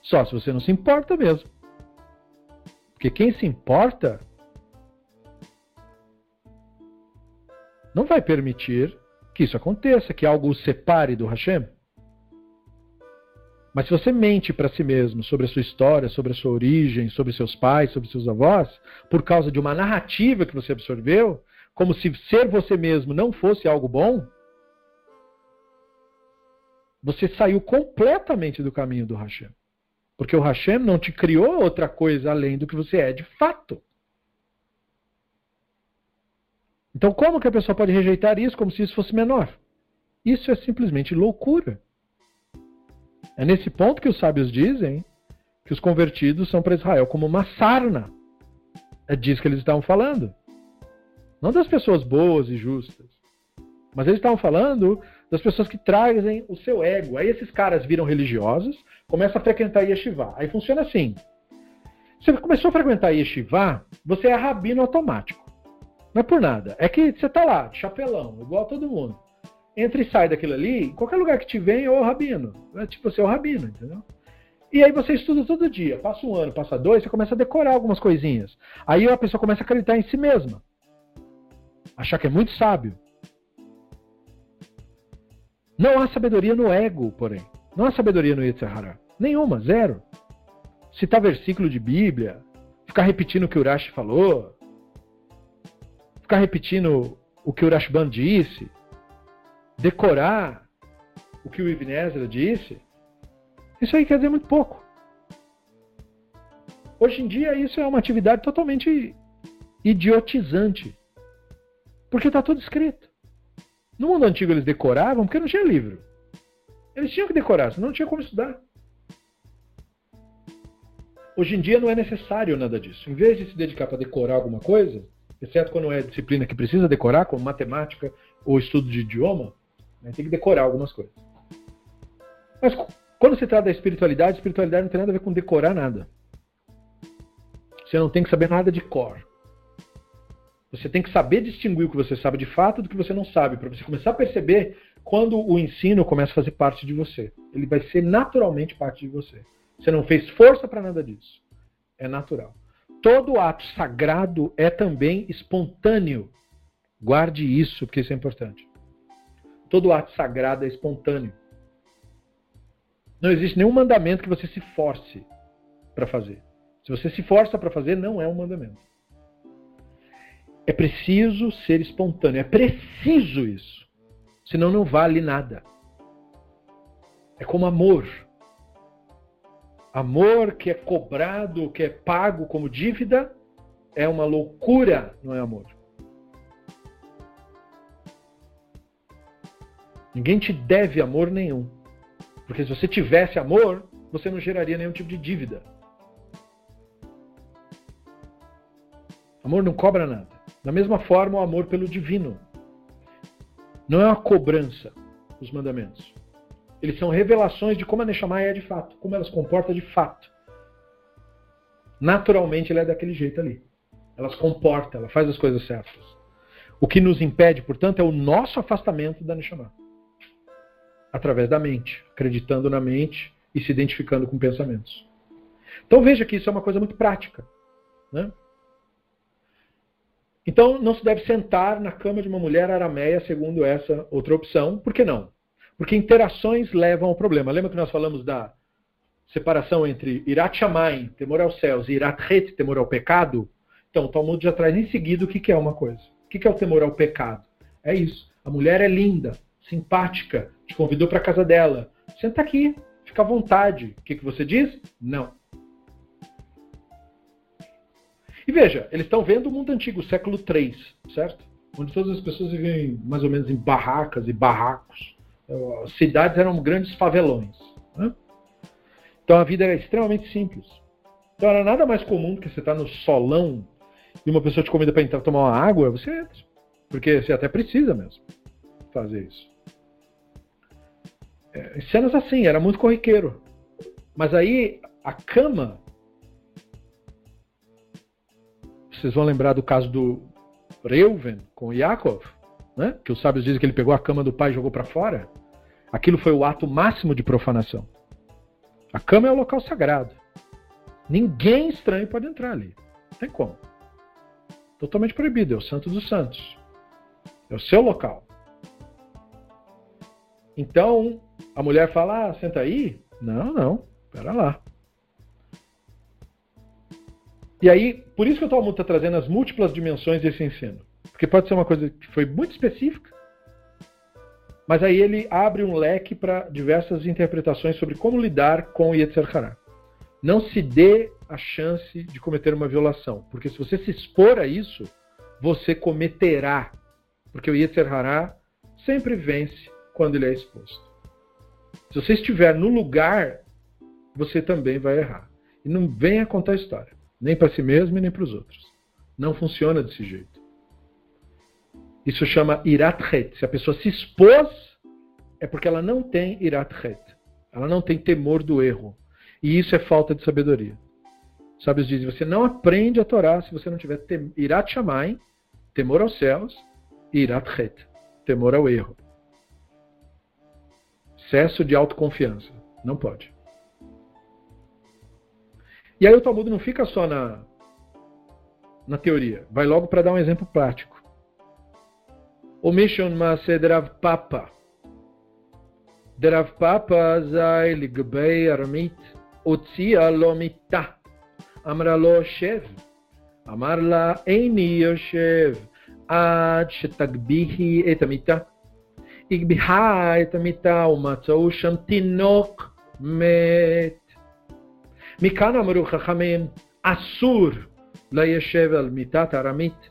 Só 0.02 0.24
se 0.26 0.34
você 0.34 0.54
não 0.54 0.60
se 0.60 0.72
importa 0.72 1.18
mesmo. 1.18 1.50
Porque 2.94 3.10
quem 3.10 3.34
se 3.34 3.46
importa 3.46 4.20
não 7.94 8.06
vai 8.06 8.22
permitir 8.22 8.98
que 9.36 9.44
isso 9.44 9.58
aconteça, 9.58 10.14
que 10.14 10.26
algo 10.26 10.48
o 10.48 10.56
separe 10.56 11.16
do 11.16 11.26
Hashem. 11.26 11.68
Mas 13.74 13.88
se 13.88 13.92
você 13.92 14.12
mente 14.12 14.54
para 14.54 14.70
si 14.70 14.84
mesmo 14.84 15.24
sobre 15.24 15.48
a 15.48 15.50
sua 15.50 15.62
história, 15.62 16.08
sobre 16.08 16.32
a 16.32 16.36
sua 16.36 16.52
origem, 16.52 17.10
sobre 17.10 17.34
seus 17.34 17.56
pais, 17.56 17.92
sobre 17.92 18.08
seus 18.10 18.28
avós, 18.28 18.70
por 19.10 19.24
causa 19.24 19.52
de 19.52 19.60
uma 19.60 19.74
narrativa 19.74 20.46
que 20.46 20.54
você 20.54 20.74
absorveu, 20.74 21.44
como 21.74 21.94
se 21.96 22.14
ser 22.30 22.48
você 22.48 22.78
mesmo 22.78 23.14
não 23.14 23.32
fosse 23.32 23.68
algo 23.68 23.88
bom, 23.88 24.28
você 27.02 27.28
saiu 27.30 27.60
completamente 27.60 28.62
do 28.62 28.72
caminho 28.72 29.08
do 29.08 29.16
Hashem. 29.16 29.50
Porque 30.16 30.36
o 30.36 30.42
Hashem 30.42 30.78
não 30.78 31.00
te 31.00 31.12
criou 31.12 31.62
outra 31.62 31.90
coisa 31.90 32.30
além 32.30 32.58
do 32.58 32.68
que 32.68 32.76
você 32.76 32.98
é 32.98 33.12
de 33.12 33.24
fato. 33.24 33.82
Então, 36.96 37.12
como 37.12 37.40
que 37.40 37.48
a 37.48 37.52
pessoa 37.52 37.76
pode 37.76 37.92
rejeitar 37.92 38.38
isso 38.38 38.56
como 38.56 38.72
se 38.72 38.84
isso 38.84 38.94
fosse 38.94 39.16
menor? 39.16 39.52
Isso 40.24 40.52
é 40.52 40.56
simplesmente 40.56 41.16
loucura. 41.16 41.82
É 43.38 43.46
nesse 43.46 43.70
ponto 43.70 44.02
que 44.02 44.10
os 44.10 44.20
sábios 44.20 44.52
dizem 44.52 45.04
que 45.66 45.74
os 45.74 45.80
convertidos 45.80 46.50
são 46.50 46.62
para 46.62 46.76
Israel 46.76 47.08
como 47.08 47.26
uma 47.26 47.46
sarna. 47.58 48.10
É 49.08 49.16
disso 49.16 49.42
que 49.42 49.48
eles 49.48 49.60
estavam 49.60 49.82
falando. 49.82 50.34
Não 51.42 51.52
das 51.52 51.68
pessoas 51.68 52.04
boas 52.04 52.48
e 52.50 52.58
justas. 52.58 53.08
Mas 53.96 54.08
eles 54.08 54.20
estavam 54.20 54.38
falando 54.38 55.02
das 55.30 55.42
pessoas 55.42 55.68
que 55.68 55.78
trazem 55.78 56.46
o 56.48 56.56
seu 56.58 56.84
ego. 56.84 57.18
Aí 57.18 57.28
esses 57.28 57.50
caras 57.52 57.86
viram 57.86 58.06
religiosos, 58.06 58.76
começam 59.08 59.40
a 59.40 59.44
frequentar 59.44 59.82
Yeshiva. 59.82 60.34
Aí 60.38 60.48
funciona 60.48 60.82
assim. 60.82 61.16
Você 62.20 62.34
começou 62.34 62.70
a 62.70 62.72
frequentar 62.72 63.10
Yeshiva, 63.10 63.86
você 64.06 64.28
é 64.28 64.36
rabino 64.36 64.82
automático. 64.82 65.44
Não 66.14 66.20
é 66.22 66.24
por 66.24 66.40
nada. 66.40 66.76
É 66.80 66.88
que 66.88 67.12
você 67.12 67.28
tá 67.28 67.44
lá, 67.44 67.72
chapelão, 67.74 68.38
igual 68.40 68.64
a 68.64 68.68
todo 68.68 68.88
mundo. 68.88 69.18
Entra 69.76 70.02
e 70.02 70.10
sai 70.10 70.30
daquilo 70.30 70.54
ali, 70.54 70.94
qualquer 70.94 71.16
lugar 71.18 71.40
que 71.40 71.48
te 71.48 71.58
vem, 71.58 71.86
é 71.86 71.90
o 71.90 72.04
rabino. 72.04 72.54
É 72.76 72.86
tipo, 72.86 73.10
você 73.10 73.22
é 73.22 73.24
o 73.24 73.28
rabino, 73.28 73.68
entendeu? 73.68 74.04
E 74.72 74.84
aí 74.84 74.92
você 74.92 75.14
estuda 75.14 75.46
todo 75.46 75.70
dia. 75.70 75.98
Passa 76.00 76.26
um 76.26 76.36
ano, 76.36 76.52
passa 76.52 76.78
dois, 76.78 77.04
você 77.04 77.10
começa 77.10 77.36
a 77.36 77.38
decorar 77.38 77.74
algumas 77.74 78.00
coisinhas. 78.00 78.58
Aí 78.86 79.08
a 79.08 79.18
pessoa 79.18 79.40
começa 79.40 79.62
a 79.62 79.64
acreditar 79.64 79.98
em 79.98 80.04
si 80.04 80.18
mesma. 80.18 80.62
Achar 81.96 82.18
que 82.18 82.28
é 82.28 82.30
muito 82.30 82.52
sábio. 82.54 82.98
Não 85.78 86.00
há 86.00 86.08
sabedoria 86.08 86.56
no 86.56 86.72
ego, 86.72 87.12
porém. 87.12 87.42
Não 87.76 87.86
há 87.86 87.92
sabedoria 87.92 88.36
no 88.36 88.44
Yetzirah. 88.44 88.98
Nenhuma, 89.20 89.60
zero. 89.60 90.02
Citar 90.94 91.22
versículo 91.22 91.70
de 91.70 91.80
Bíblia, 91.80 92.40
ficar 92.86 93.04
repetindo 93.04 93.44
o 93.44 93.48
que 93.48 93.58
Urashi 93.58 93.92
falou. 93.92 94.56
ficar 96.22 96.38
repetindo 96.38 97.18
o 97.44 97.52
que 97.52 97.66
o 97.66 97.70
Rashban 97.70 98.10
disse, 98.10 98.70
decorar 99.78 100.68
o 101.44 101.50
que 101.50 101.62
o 101.62 101.70
Ibn 101.70 101.92
Ezra 101.92 102.28
disse, 102.28 102.82
isso 103.82 103.96
aí 103.96 104.06
quer 104.06 104.18
dizer 104.18 104.30
muito 104.30 104.48
pouco. 104.48 104.84
Hoje 107.00 107.22
em 107.22 107.28
dia, 107.28 107.54
isso 107.54 107.82
é 107.82 107.86
uma 107.86 108.00
atividade 108.00 108.42
totalmente 108.42 109.14
idiotizante. 109.84 110.98
Porque 112.10 112.28
está 112.28 112.42
tudo 112.42 112.62
escrito. 112.62 113.10
No 114.00 114.08
mundo 114.08 114.26
antigo 114.26 114.52
eles 114.52 114.64
decoravam 114.64 115.26
porque 115.26 115.40
não 115.40 115.48
tinha 115.48 115.64
livro. 115.64 116.02
Eles 116.96 117.12
tinham 117.12 117.28
que 117.28 117.34
decorar, 117.34 117.72
senão 117.72 117.88
não 117.88 117.94
tinha 117.94 118.08
como 118.08 118.22
estudar. 118.22 118.60
Hoje 121.36 121.56
em 121.56 121.62
dia 121.62 121.80
não 121.80 121.90
é 121.90 121.96
necessário 121.96 122.56
nada 122.56 122.80
disso. 122.80 123.10
Em 123.10 123.16
vez 123.16 123.38
de 123.38 123.48
se 123.48 123.58
dedicar 123.58 123.88
para 123.88 123.98
decorar 123.98 124.36
alguma 124.36 124.60
coisa, 124.60 125.04
exceto 125.42 125.72
quando 125.72 125.92
é 125.92 126.02
disciplina 126.02 126.46
que 126.46 126.56
precisa 126.56 126.88
decorar, 126.88 127.26
como 127.26 127.44
matemática 127.44 128.14
ou 128.46 128.60
estudo 128.60 128.90
de 128.90 129.00
idioma, 129.00 129.54
né, 130.04 130.12
tem 130.14 130.26
que 130.26 130.32
decorar 130.32 130.64
algumas 130.64 130.92
coisas. 130.92 131.14
Mas 132.62 132.76
quando 133.18 133.38
se 133.38 133.48
trata 133.48 133.66
da 133.66 133.72
espiritualidade, 133.72 134.38
espiritualidade 134.38 134.84
não 134.84 134.90
tem 134.90 135.00
nada 135.00 135.12
a 135.12 135.14
ver 135.14 135.20
com 135.20 135.32
decorar 135.32 135.74
nada. 135.74 136.08
Você 137.86 137.98
não 137.98 138.10
tem 138.10 138.24
que 138.24 138.30
saber 138.30 138.50
nada 138.50 138.72
de 138.72 138.82
cor. 138.82 139.26
Você 140.72 140.90
tem 140.90 141.04
que 141.04 141.12
saber 141.12 141.42
distinguir 141.42 141.86
o 141.86 141.90
que 141.90 141.96
você 141.96 142.16
sabe 142.16 142.38
de 142.38 142.48
fato 142.48 142.82
do 142.82 142.90
que 142.90 142.98
você 142.98 143.14
não 143.14 143.24
sabe, 143.24 143.58
para 143.58 143.70
você 143.70 143.84
começar 143.84 144.10
a 144.10 144.14
perceber 144.14 144.76
quando 145.04 145.40
o 145.40 145.60
ensino 145.60 146.04
começa 146.04 146.32
a 146.32 146.36
fazer 146.36 146.52
parte 146.52 146.86
de 146.86 146.94
você. 146.94 147.32
Ele 147.54 147.68
vai 147.68 147.82
ser 147.90 148.02
naturalmente 148.02 148.74
parte 148.76 149.02
de 149.02 149.08
você. 149.08 149.44
Você 149.78 149.92
não 149.92 150.04
fez 150.04 150.28
força 150.32 150.68
para 150.68 150.82
nada 150.82 151.04
disso. 151.04 151.42
É 151.98 152.08
natural. 152.08 152.56
Todo 153.04 153.40
ato 153.40 153.64
sagrado 153.76 154.52
é 154.58 154.70
também 154.70 155.26
espontâneo. 155.30 156.32
Guarde 157.00 157.46
isso, 157.46 157.86
porque 157.86 158.00
isso 158.00 158.12
é 158.12 158.16
importante. 158.16 158.68
Todo 159.74 159.92
ato 159.92 160.12
sagrado 160.12 160.66
é 160.66 160.68
espontâneo. 160.68 161.34
Não 163.20 163.32
existe 163.32 163.58
nenhum 163.58 163.72
mandamento 163.72 164.22
que 164.22 164.30
você 164.30 164.46
se 164.46 164.62
force 164.76 165.26
para 165.96 166.06
fazer. 166.06 166.44
Se 166.86 166.92
você 166.92 167.10
se 167.10 167.24
força 167.24 167.58
para 167.58 167.72
fazer, 167.72 167.98
não 167.98 168.22
é 168.22 168.28
um 168.28 168.36
mandamento. 168.36 168.78
É 170.68 170.72
preciso 170.72 171.52
ser 171.66 171.82
espontâneo. 171.82 172.40
É 172.40 172.44
preciso 172.44 173.48
isso. 173.48 173.90
Senão 174.46 174.72
não 174.72 174.86
vale 174.86 175.20
nada. 175.20 175.64
É 177.40 177.44
como 177.44 177.66
amor. 177.66 178.06
Amor 179.92 180.52
que 180.54 180.70
é 180.70 180.76
cobrado, 180.76 181.72
que 181.72 181.82
é 181.82 181.90
pago 181.90 182.46
como 182.46 182.70
dívida, 182.70 183.36
é 183.96 184.08
uma 184.08 184.24
loucura, 184.24 185.18
não 185.24 185.34
é 185.34 185.40
amor. 185.40 185.66
Ninguém 190.14 190.40
te 190.40 190.54
deve 190.54 191.02
amor 191.02 191.32
nenhum. 191.32 191.68
Porque 192.46 192.64
se 192.64 192.70
você 192.70 192.88
tivesse 192.88 193.40
amor, 193.40 193.84
você 194.12 194.30
não 194.30 194.40
geraria 194.40 194.78
nenhum 194.78 194.92
tipo 194.92 195.10
de 195.10 195.18
dívida. 195.18 195.62
Amor 199.44 199.64
não 199.64 199.74
cobra 199.74 200.06
nada. 200.06 200.28
Da 200.64 200.72
mesma 200.72 201.00
forma, 201.00 201.40
o 201.40 201.42
amor 201.42 201.66
pelo 201.66 201.88
divino. 201.88 202.40
Não 203.90 204.00
é 204.00 204.06
uma 204.06 204.16
cobrança, 204.16 204.94
os 205.42 205.52
mandamentos. 205.52 206.14
Eles 206.82 206.98
são 207.00 207.10
revelações 207.10 207.78
de 207.78 207.86
como 207.86 208.02
a 208.02 208.06
Neshama 208.06 208.42
é 208.42 208.54
de 208.54 208.62
fato, 208.62 208.96
como 208.98 209.16
ela 209.16 209.24
se 209.24 209.32
comporta 209.32 209.74
de 209.74 209.82
fato. 209.82 210.32
Naturalmente, 212.00 212.72
ela 212.72 212.82
é 212.82 212.86
daquele 212.86 213.14
jeito 213.14 213.42
ali. 213.42 213.62
Ela 214.16 214.30
se 214.30 214.38
comporta, 214.38 214.98
ela 214.98 215.10
faz 215.10 215.28
as 215.28 215.38
coisas 215.38 215.66
certas. 215.66 216.04
O 216.80 216.88
que 216.88 217.02
nos 217.02 217.22
impede, 217.22 217.62
portanto, 217.62 218.00
é 218.00 218.04
o 218.04 218.12
nosso 218.12 218.60
afastamento 218.60 219.24
da 219.24 219.36
Neshama. 219.36 219.72
Através 221.14 221.48
da 221.48 221.60
mente, 221.60 222.04
acreditando 222.12 222.70
na 222.70 222.82
mente 222.82 223.32
e 223.56 223.62
se 223.62 223.72
identificando 223.72 224.28
com 224.28 224.38
pensamentos. 224.38 225.08
Então 225.86 226.02
veja 226.02 226.26
que 226.26 226.36
isso 226.36 226.50
é 226.50 226.52
uma 226.52 226.62
coisa 226.62 226.80
muito 226.80 226.96
prática. 226.96 227.46
Né? 228.12 228.32
Então, 230.46 230.82
não 230.82 230.94
se 230.94 231.04
deve 231.04 231.26
sentar 231.26 231.80
na 231.80 231.92
cama 231.92 232.22
de 232.22 232.28
uma 232.28 232.40
mulher 232.40 232.70
arameia, 232.70 233.22
segundo 233.26 233.64
essa 233.64 234.06
outra 234.12 234.36
opção. 234.36 234.78
Por 234.78 234.94
que 234.94 235.06
não? 235.06 235.30
Porque 235.78 235.96
interações 235.96 236.74
levam 236.74 237.10
ao 237.10 237.16
problema. 237.16 237.52
Lembra 237.52 237.70
que 237.70 237.78
nós 237.78 237.90
falamos 237.90 238.26
da 238.26 238.54
separação 239.32 239.88
entre 239.88 240.22
Irat 240.28 240.58
Shamayim, 240.58 241.08
temor 241.18 241.40
aos 241.40 241.60
céus, 241.60 241.88
e 241.88 241.94
Irat 241.94 242.22
Het, 242.30 242.52
temor 242.56 242.78
ao 242.78 242.88
pecado? 242.88 243.50
Então, 243.90 244.06
o 244.06 244.10
Talmud 244.10 244.44
já 244.44 244.52
traz 244.52 244.76
em 244.76 244.90
seguida 244.90 245.24
o 245.24 245.28
que 245.28 245.52
é 245.52 245.56
uma 245.56 245.74
coisa. 245.74 246.02
O 246.26 246.28
que 246.28 246.46
é 246.46 246.52
o 246.52 246.56
temor 246.56 246.84
ao 246.84 246.92
pecado? 246.92 247.44
É 247.84 247.96
isso. 247.96 248.30
A 248.44 248.50
mulher 248.50 248.82
é 248.82 248.88
linda, 248.88 249.38
simpática, 249.70 250.52
te 250.68 250.76
convidou 250.76 251.08
para 251.08 251.20
casa 251.20 251.44
dela. 251.44 251.92
Senta 252.20 252.42
aqui, 252.42 252.76
fica 253.06 253.22
à 253.22 253.26
vontade. 253.26 253.96
O 253.98 254.02
que 254.02 254.16
você 254.16 254.46
diz? 254.46 254.80
Não. 255.02 255.32
E 258.48 258.52
veja, 258.52 258.88
eles 258.92 259.06
estão 259.06 259.24
vendo 259.24 259.48
o 259.48 259.52
mundo 259.52 259.72
antigo, 259.72 260.04
século 260.04 260.38
III, 260.38 260.76
certo? 261.14 261.44
Onde 261.78 261.94
todas 261.94 262.18
as 262.18 262.24
pessoas 262.24 262.52
viviam 262.52 263.00
mais 263.04 263.24
ou 263.24 263.30
menos 263.30 263.50
em 263.50 263.56
barracas 263.56 264.28
e 264.28 264.34
barracos. 264.34 265.16
As 265.84 265.94
cidades 265.98 266.38
eram 266.38 266.62
grandes 266.62 266.94
favelões. 266.96 267.56
Né? 267.96 268.14
Então 269.24 269.38
a 269.38 269.44
vida 269.44 269.64
era 269.64 269.76
extremamente 269.76 270.32
simples. 270.32 270.66
Então 271.36 271.50
era 271.50 271.64
nada 271.64 271.86
mais 271.86 272.04
comum 272.04 272.36
que 272.36 272.50
você 272.50 272.60
estar 272.60 272.76
tá 272.76 272.82
no 272.82 272.88
solão 272.88 273.66
e 274.26 274.30
uma 274.30 274.42
pessoa 274.42 274.64
te 274.64 274.70
convida 274.70 274.94
para 274.94 275.02
entrar 275.02 275.22
tomar 275.22 275.40
uma 275.40 275.58
água, 275.58 275.90
você 275.90 276.12
entra. 276.12 276.38
Porque 276.90 277.22
você 277.22 277.34
até 277.34 277.48
precisa 277.48 277.94
mesmo 277.94 278.22
fazer 278.94 279.24
isso. 279.24 279.53
É, 281.54 281.82
cenas 281.92 282.14
assim, 282.16 282.48
era 282.48 282.60
muito 282.60 282.80
corriqueiro. 282.80 283.42
Mas 284.16 284.34
aí 284.34 284.82
a 285.04 285.14
cama 285.14 285.80
vocês 289.04 289.14
vão 289.14 289.26
lembrar 289.26 289.52
do 289.52 289.62
caso 289.62 289.90
do 289.90 290.22
Reuven 290.86 291.42
com 291.54 291.74
Yaakov, 291.74 292.24
né? 292.78 292.98
que 293.04 293.12
os 293.12 293.20
sábios 293.20 293.44
dizem 293.44 293.60
que 293.60 293.66
ele 293.66 293.74
pegou 293.74 293.94
a 293.94 294.00
cama 294.00 294.24
do 294.24 294.32
pai 294.32 294.52
e 294.52 294.54
jogou 294.54 294.72
para 294.72 294.86
fora. 294.86 295.28
Aquilo 295.92 296.18
foi 296.18 296.32
o 296.32 296.46
ato 296.46 296.66
máximo 296.66 297.14
de 297.14 297.22
profanação. 297.22 297.86
A 298.94 299.02
cama 299.02 299.28
é 299.28 299.32
o 299.32 299.36
local 299.36 299.60
sagrado. 299.60 300.12
Ninguém 301.10 301.68
estranho 301.68 302.08
pode 302.08 302.26
entrar 302.26 302.52
ali. 302.52 302.74
Não 303.12 303.20
tem 303.20 303.30
como. 303.30 303.58
Totalmente 304.80 305.14
proibido. 305.14 305.54
É 305.54 305.58
o 305.58 305.62
santo 305.62 305.90
dos 305.90 306.08
santos. 306.08 306.58
É 307.50 307.56
o 307.56 307.60
seu 307.60 307.82
local. 307.82 308.24
Então, 310.56 311.20
a 311.56 311.64
mulher 311.64 311.92
fala: 311.92 312.30
ah, 312.30 312.34
senta 312.36 312.60
aí. 312.60 313.00
Não, 313.22 313.54
não. 313.54 313.86
Pera 314.12 314.32
lá. 314.32 314.60
E 317.62 317.70
aí, 317.70 317.94
por 318.16 318.28
isso 318.28 318.40
que 318.40 318.46
o 318.46 318.50
Talmud 318.50 318.72
está 318.72 318.84
trazendo 318.84 319.16
as 319.16 319.28
múltiplas 319.28 319.74
dimensões 319.74 320.22
desse 320.22 320.44
ensino. 320.44 320.80
Porque 321.12 321.26
pode 321.26 321.48
ser 321.48 321.54
uma 321.54 321.66
coisa 321.66 321.90
que 321.90 322.08
foi 322.08 322.26
muito 322.26 322.52
específica, 322.52 323.10
mas 324.68 324.82
aí 324.84 325.02
ele 325.02 325.28
abre 325.30 325.64
um 325.64 325.76
leque 325.76 326.16
para 326.16 326.50
diversas 326.50 327.06
interpretações 327.06 327.78
sobre 327.78 327.96
como 327.96 328.20
lidar 328.20 328.74
com 328.74 328.92
o 328.92 328.96
Yetzer 328.96 329.30
Hará. 329.36 329.58
Não 330.22 330.42
se 330.42 330.62
dê 330.62 331.12
a 331.28 331.38
chance 331.38 332.04
de 332.04 332.20
cometer 332.20 332.54
uma 332.54 332.68
violação, 332.68 333.26
porque 333.30 333.50
se 333.50 333.58
você 333.58 333.78
se 333.78 333.92
expor 333.92 334.40
a 334.40 334.48
isso, 334.48 334.84
você 335.42 335.76
cometerá. 335.76 336.72
Porque 337.32 337.52
o 337.52 337.56
Yetzer 337.56 337.92
Hará 337.92 338.36
sempre 338.86 339.16
vence 339.16 339.70
quando 339.94 340.16
ele 340.16 340.26
é 340.26 340.34
exposto. 340.34 340.93
Se 341.92 342.02
você 342.02 342.14
estiver 342.14 342.56
no 342.56 342.70
lugar, 342.70 343.40
você 344.16 344.42
também 344.42 344.80
vai 344.80 345.00
errar. 345.00 345.30
E 345.66 345.70
não 345.70 345.88
venha 345.88 346.26
contar 346.26 346.56
história 346.56 346.94
nem 347.24 347.38
para 347.38 347.50
si 347.52 347.64
mesmo 347.64 347.98
e 347.98 348.02
nem 348.02 348.12
para 348.12 348.22
os 348.22 348.34
outros. 348.34 348.62
Não 349.18 349.34
funciona 349.34 349.82
desse 349.82 350.04
jeito. 350.04 350.42
Isso 352.06 352.26
chama 352.26 352.62
irat 352.66 353.02
Se 353.40 353.46
a 353.46 353.48
pessoa 353.48 353.78
se 353.78 353.88
expôs, 353.88 354.50
é 355.40 355.48
porque 355.48 355.70
ela 355.70 355.82
não 355.82 356.04
tem 356.04 356.38
irat 356.44 356.70
Ela 357.54 357.66
não 357.66 357.82
tem 357.82 357.98
temor 357.98 358.44
do 358.44 358.62
erro. 358.62 358.98
E 359.42 359.58
isso 359.58 359.74
é 359.74 359.80
falta 359.80 360.14
de 360.14 360.22
sabedoria. 360.26 360.78
Sábios 361.64 361.88
dizem, 361.88 362.12
você 362.12 362.26
não 362.26 362.44
aprende 362.44 363.00
a 363.00 363.06
Torá 363.06 363.42
se 363.42 363.54
você 363.54 363.70
não 363.70 363.78
tiver 363.78 364.06
irat 364.36 364.74
shamayim, 364.74 365.18
temor 365.74 366.02
aos 366.02 366.20
céus, 366.20 366.54
e 367.14 367.20
irat 367.20 367.74
temor 368.26 368.54
ao 368.54 368.68
erro 368.68 368.98
excesso 371.34 371.66
de 371.66 371.76
autoconfiança. 371.76 372.52
Não 372.86 372.96
pode. 372.96 373.34
E 376.00 376.08
aí 376.08 376.14
o 376.14 376.22
Talmud 376.22 376.50
não 376.50 376.60
fica 376.60 376.86
só 376.86 377.08
na, 377.08 377.44
na 378.88 378.98
teoria. 378.98 379.48
Vai 379.50 379.66
logo 379.66 379.88
para 379.88 380.04
dar 380.04 380.14
um 380.14 380.18
exemplo 380.18 380.46
prático. 380.46 381.02
o 382.62 382.70
Omission 382.70 383.10
Masedrav 383.16 383.90
Papa. 384.00 384.52
Drav 386.18 386.52
Papa 386.60 387.22
zay 387.22 387.74
Ligbei 387.74 388.50
Armit 388.50 388.96
otsia 389.44 390.10
Lomita 390.10 390.96
amralo 391.66 392.24
Shev 392.24 392.64
Amar 393.46 393.82
La 393.82 394.22
Eini 394.28 394.84
Yoshev 394.84 395.58
Ad 396.08 396.72
Shetagbihi 396.72 397.88
Etamita 397.88 398.53
את 399.33 399.33
המיטה. 399.33 399.35
הגביהה 399.35 400.23
את 400.23 400.35
המיטה 400.35 400.87
ומצאו 400.89 401.51
שם 401.51 401.77
תינוק 401.87 402.79
מת. 403.01 404.13
מכאן 405.23 405.57
אמרו 405.57 405.85
חכמים, 405.85 406.47
אסור 406.83 407.51
לישב 408.13 408.73
על 408.73 408.91
מיטת 408.91 409.35
ארמית. 409.35 409.91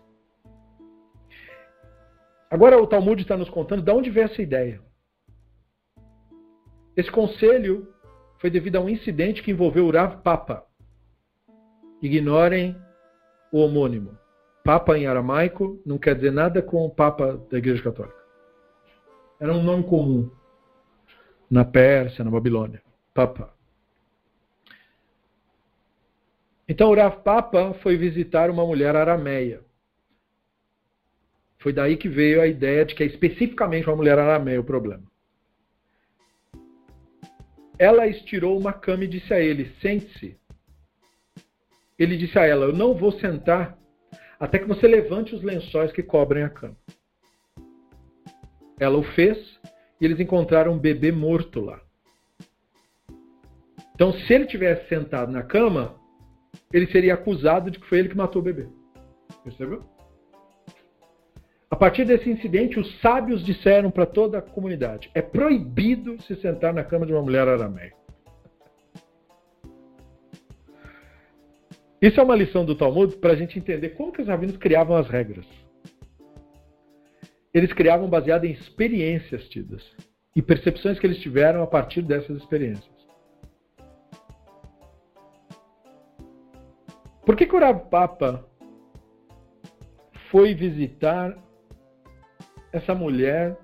Agora 2.49 2.77
o 2.77 2.88
Talmud 2.88 3.19
está 3.19 3.35
nos 3.35 3.49
contando 3.49 3.81
de 3.81 3.91
onde 3.91 4.09
veio 4.09 4.23
essa 4.23 4.41
ideia. 4.41 4.79
Esse 6.95 7.11
conselho 7.11 7.88
foi 8.39 8.49
devido 8.49 8.77
a 8.77 8.79
um 8.79 8.88
incidente 8.88 9.43
que 9.43 9.51
envolveu 9.51 9.85
o 9.85 9.91
Rav 9.91 10.21
Papa. 10.23 10.63
Ignorem 12.01 12.73
o 13.51 13.59
homônimo. 13.59 14.17
Papa 14.63 14.97
em 14.97 15.07
aramaico 15.07 15.81
não 15.85 15.97
quer 15.97 16.15
dizer 16.15 16.31
nada 16.31 16.61
com 16.61 16.85
o 16.85 16.89
Papa 16.89 17.38
da 17.51 17.57
Igreja 17.57 17.84
Católica. 17.84 18.20
Era 19.43 19.52
um 19.52 19.60
nome 19.60 19.82
comum 19.82 20.31
na 21.51 21.64
Pérsia, 21.64 22.24
na 22.24 22.31
Babilônia. 22.31 22.81
Papa. 23.12 23.52
Então 26.69 26.90
o 26.90 26.94
Rav 26.94 27.24
Papa 27.24 27.74
foi 27.82 27.97
visitar 27.97 28.48
uma 28.51 28.64
mulher 28.64 28.94
arameia. 28.94 29.64
Foi 31.59 31.73
daí 31.73 31.97
que 31.97 32.09
veio 32.09 32.40
a 32.40 32.47
ideia 32.47 32.85
de 32.85 32.94
que 32.94 33.02
é 33.02 33.06
especificamente 33.06 33.89
uma 33.89 33.97
mulher 33.97 34.16
arameia 34.16 34.60
o 34.60 34.64
problema. 34.64 35.02
Ela 37.77 38.06
estirou 38.06 38.56
uma 38.56 38.73
cama 38.73 39.02
e 39.02 39.09
disse 39.09 39.35
a 39.35 39.40
ele: 39.40 39.74
Sente-se. 39.82 40.39
Ele 41.98 42.16
disse 42.16 42.39
a 42.39 42.47
ela: 42.47 42.66
Eu 42.66 42.73
não 42.73 42.94
vou 42.94 43.10
sentar 43.10 43.77
até 44.39 44.60
que 44.60 44.69
você 44.69 44.86
levante 44.86 45.35
os 45.35 45.43
lençóis 45.43 45.90
que 45.90 46.05
cobrem 46.05 46.44
a 46.44 46.48
cama. 46.48 46.77
Ela 48.82 48.98
o 48.98 49.04
fez 49.14 49.38
e 50.00 50.04
eles 50.04 50.18
encontraram 50.18 50.72
um 50.72 50.78
bebê 50.78 51.12
morto 51.12 51.60
lá. 51.60 51.80
Então, 53.94 54.12
se 54.12 54.34
ele 54.34 54.44
tivesse 54.46 54.88
sentado 54.88 55.30
na 55.30 55.44
cama, 55.44 55.94
ele 56.72 56.88
seria 56.88 57.14
acusado 57.14 57.70
de 57.70 57.78
que 57.78 57.86
foi 57.86 58.00
ele 58.00 58.09
que 58.09 58.16
matou 58.16 58.42
o 58.42 58.44
bebê. 58.44 58.66
Percebeu? 59.44 59.84
A 61.70 61.76
partir 61.76 62.04
desse 62.04 62.28
incidente, 62.28 62.80
os 62.80 63.00
sábios 63.00 63.44
disseram 63.44 63.88
para 63.88 64.04
toda 64.04 64.38
a 64.38 64.42
comunidade: 64.42 65.09
é 65.14 65.22
proibido 65.22 66.20
se 66.22 66.34
sentar 66.40 66.74
na 66.74 66.82
cama 66.82 67.06
de 67.06 67.12
uma 67.12 67.22
mulher 67.22 67.46
arameia. 67.46 67.92
Isso 72.00 72.18
é 72.18 72.22
uma 72.24 72.34
lição 72.34 72.64
do 72.64 72.74
Talmud 72.74 73.14
para 73.18 73.32
a 73.32 73.36
gente 73.36 73.60
entender 73.60 73.90
como 73.90 74.10
que 74.10 74.22
os 74.22 74.26
rabinos 74.26 74.56
criavam 74.56 74.96
as 74.96 75.09
regras. 75.09 75.46
Eles 77.54 77.72
criavam 77.72 78.08
baseado 78.08 78.44
em 78.44 78.52
experiências 78.52 79.48
tidas 79.48 79.82
e 80.34 80.40
percepções 80.40 80.98
que 80.98 81.06
eles 81.06 81.18
tiveram 81.18 81.62
a 81.62 81.66
partir 81.66 82.02
dessas 82.02 82.38
experiências. 82.38 82.90
Por 87.24 87.36
que, 87.36 87.46
que 87.46 87.54
Papa 87.90 88.44
foi 90.30 90.54
visitar 90.54 91.36
essa 92.72 92.94
mulher 92.94 93.56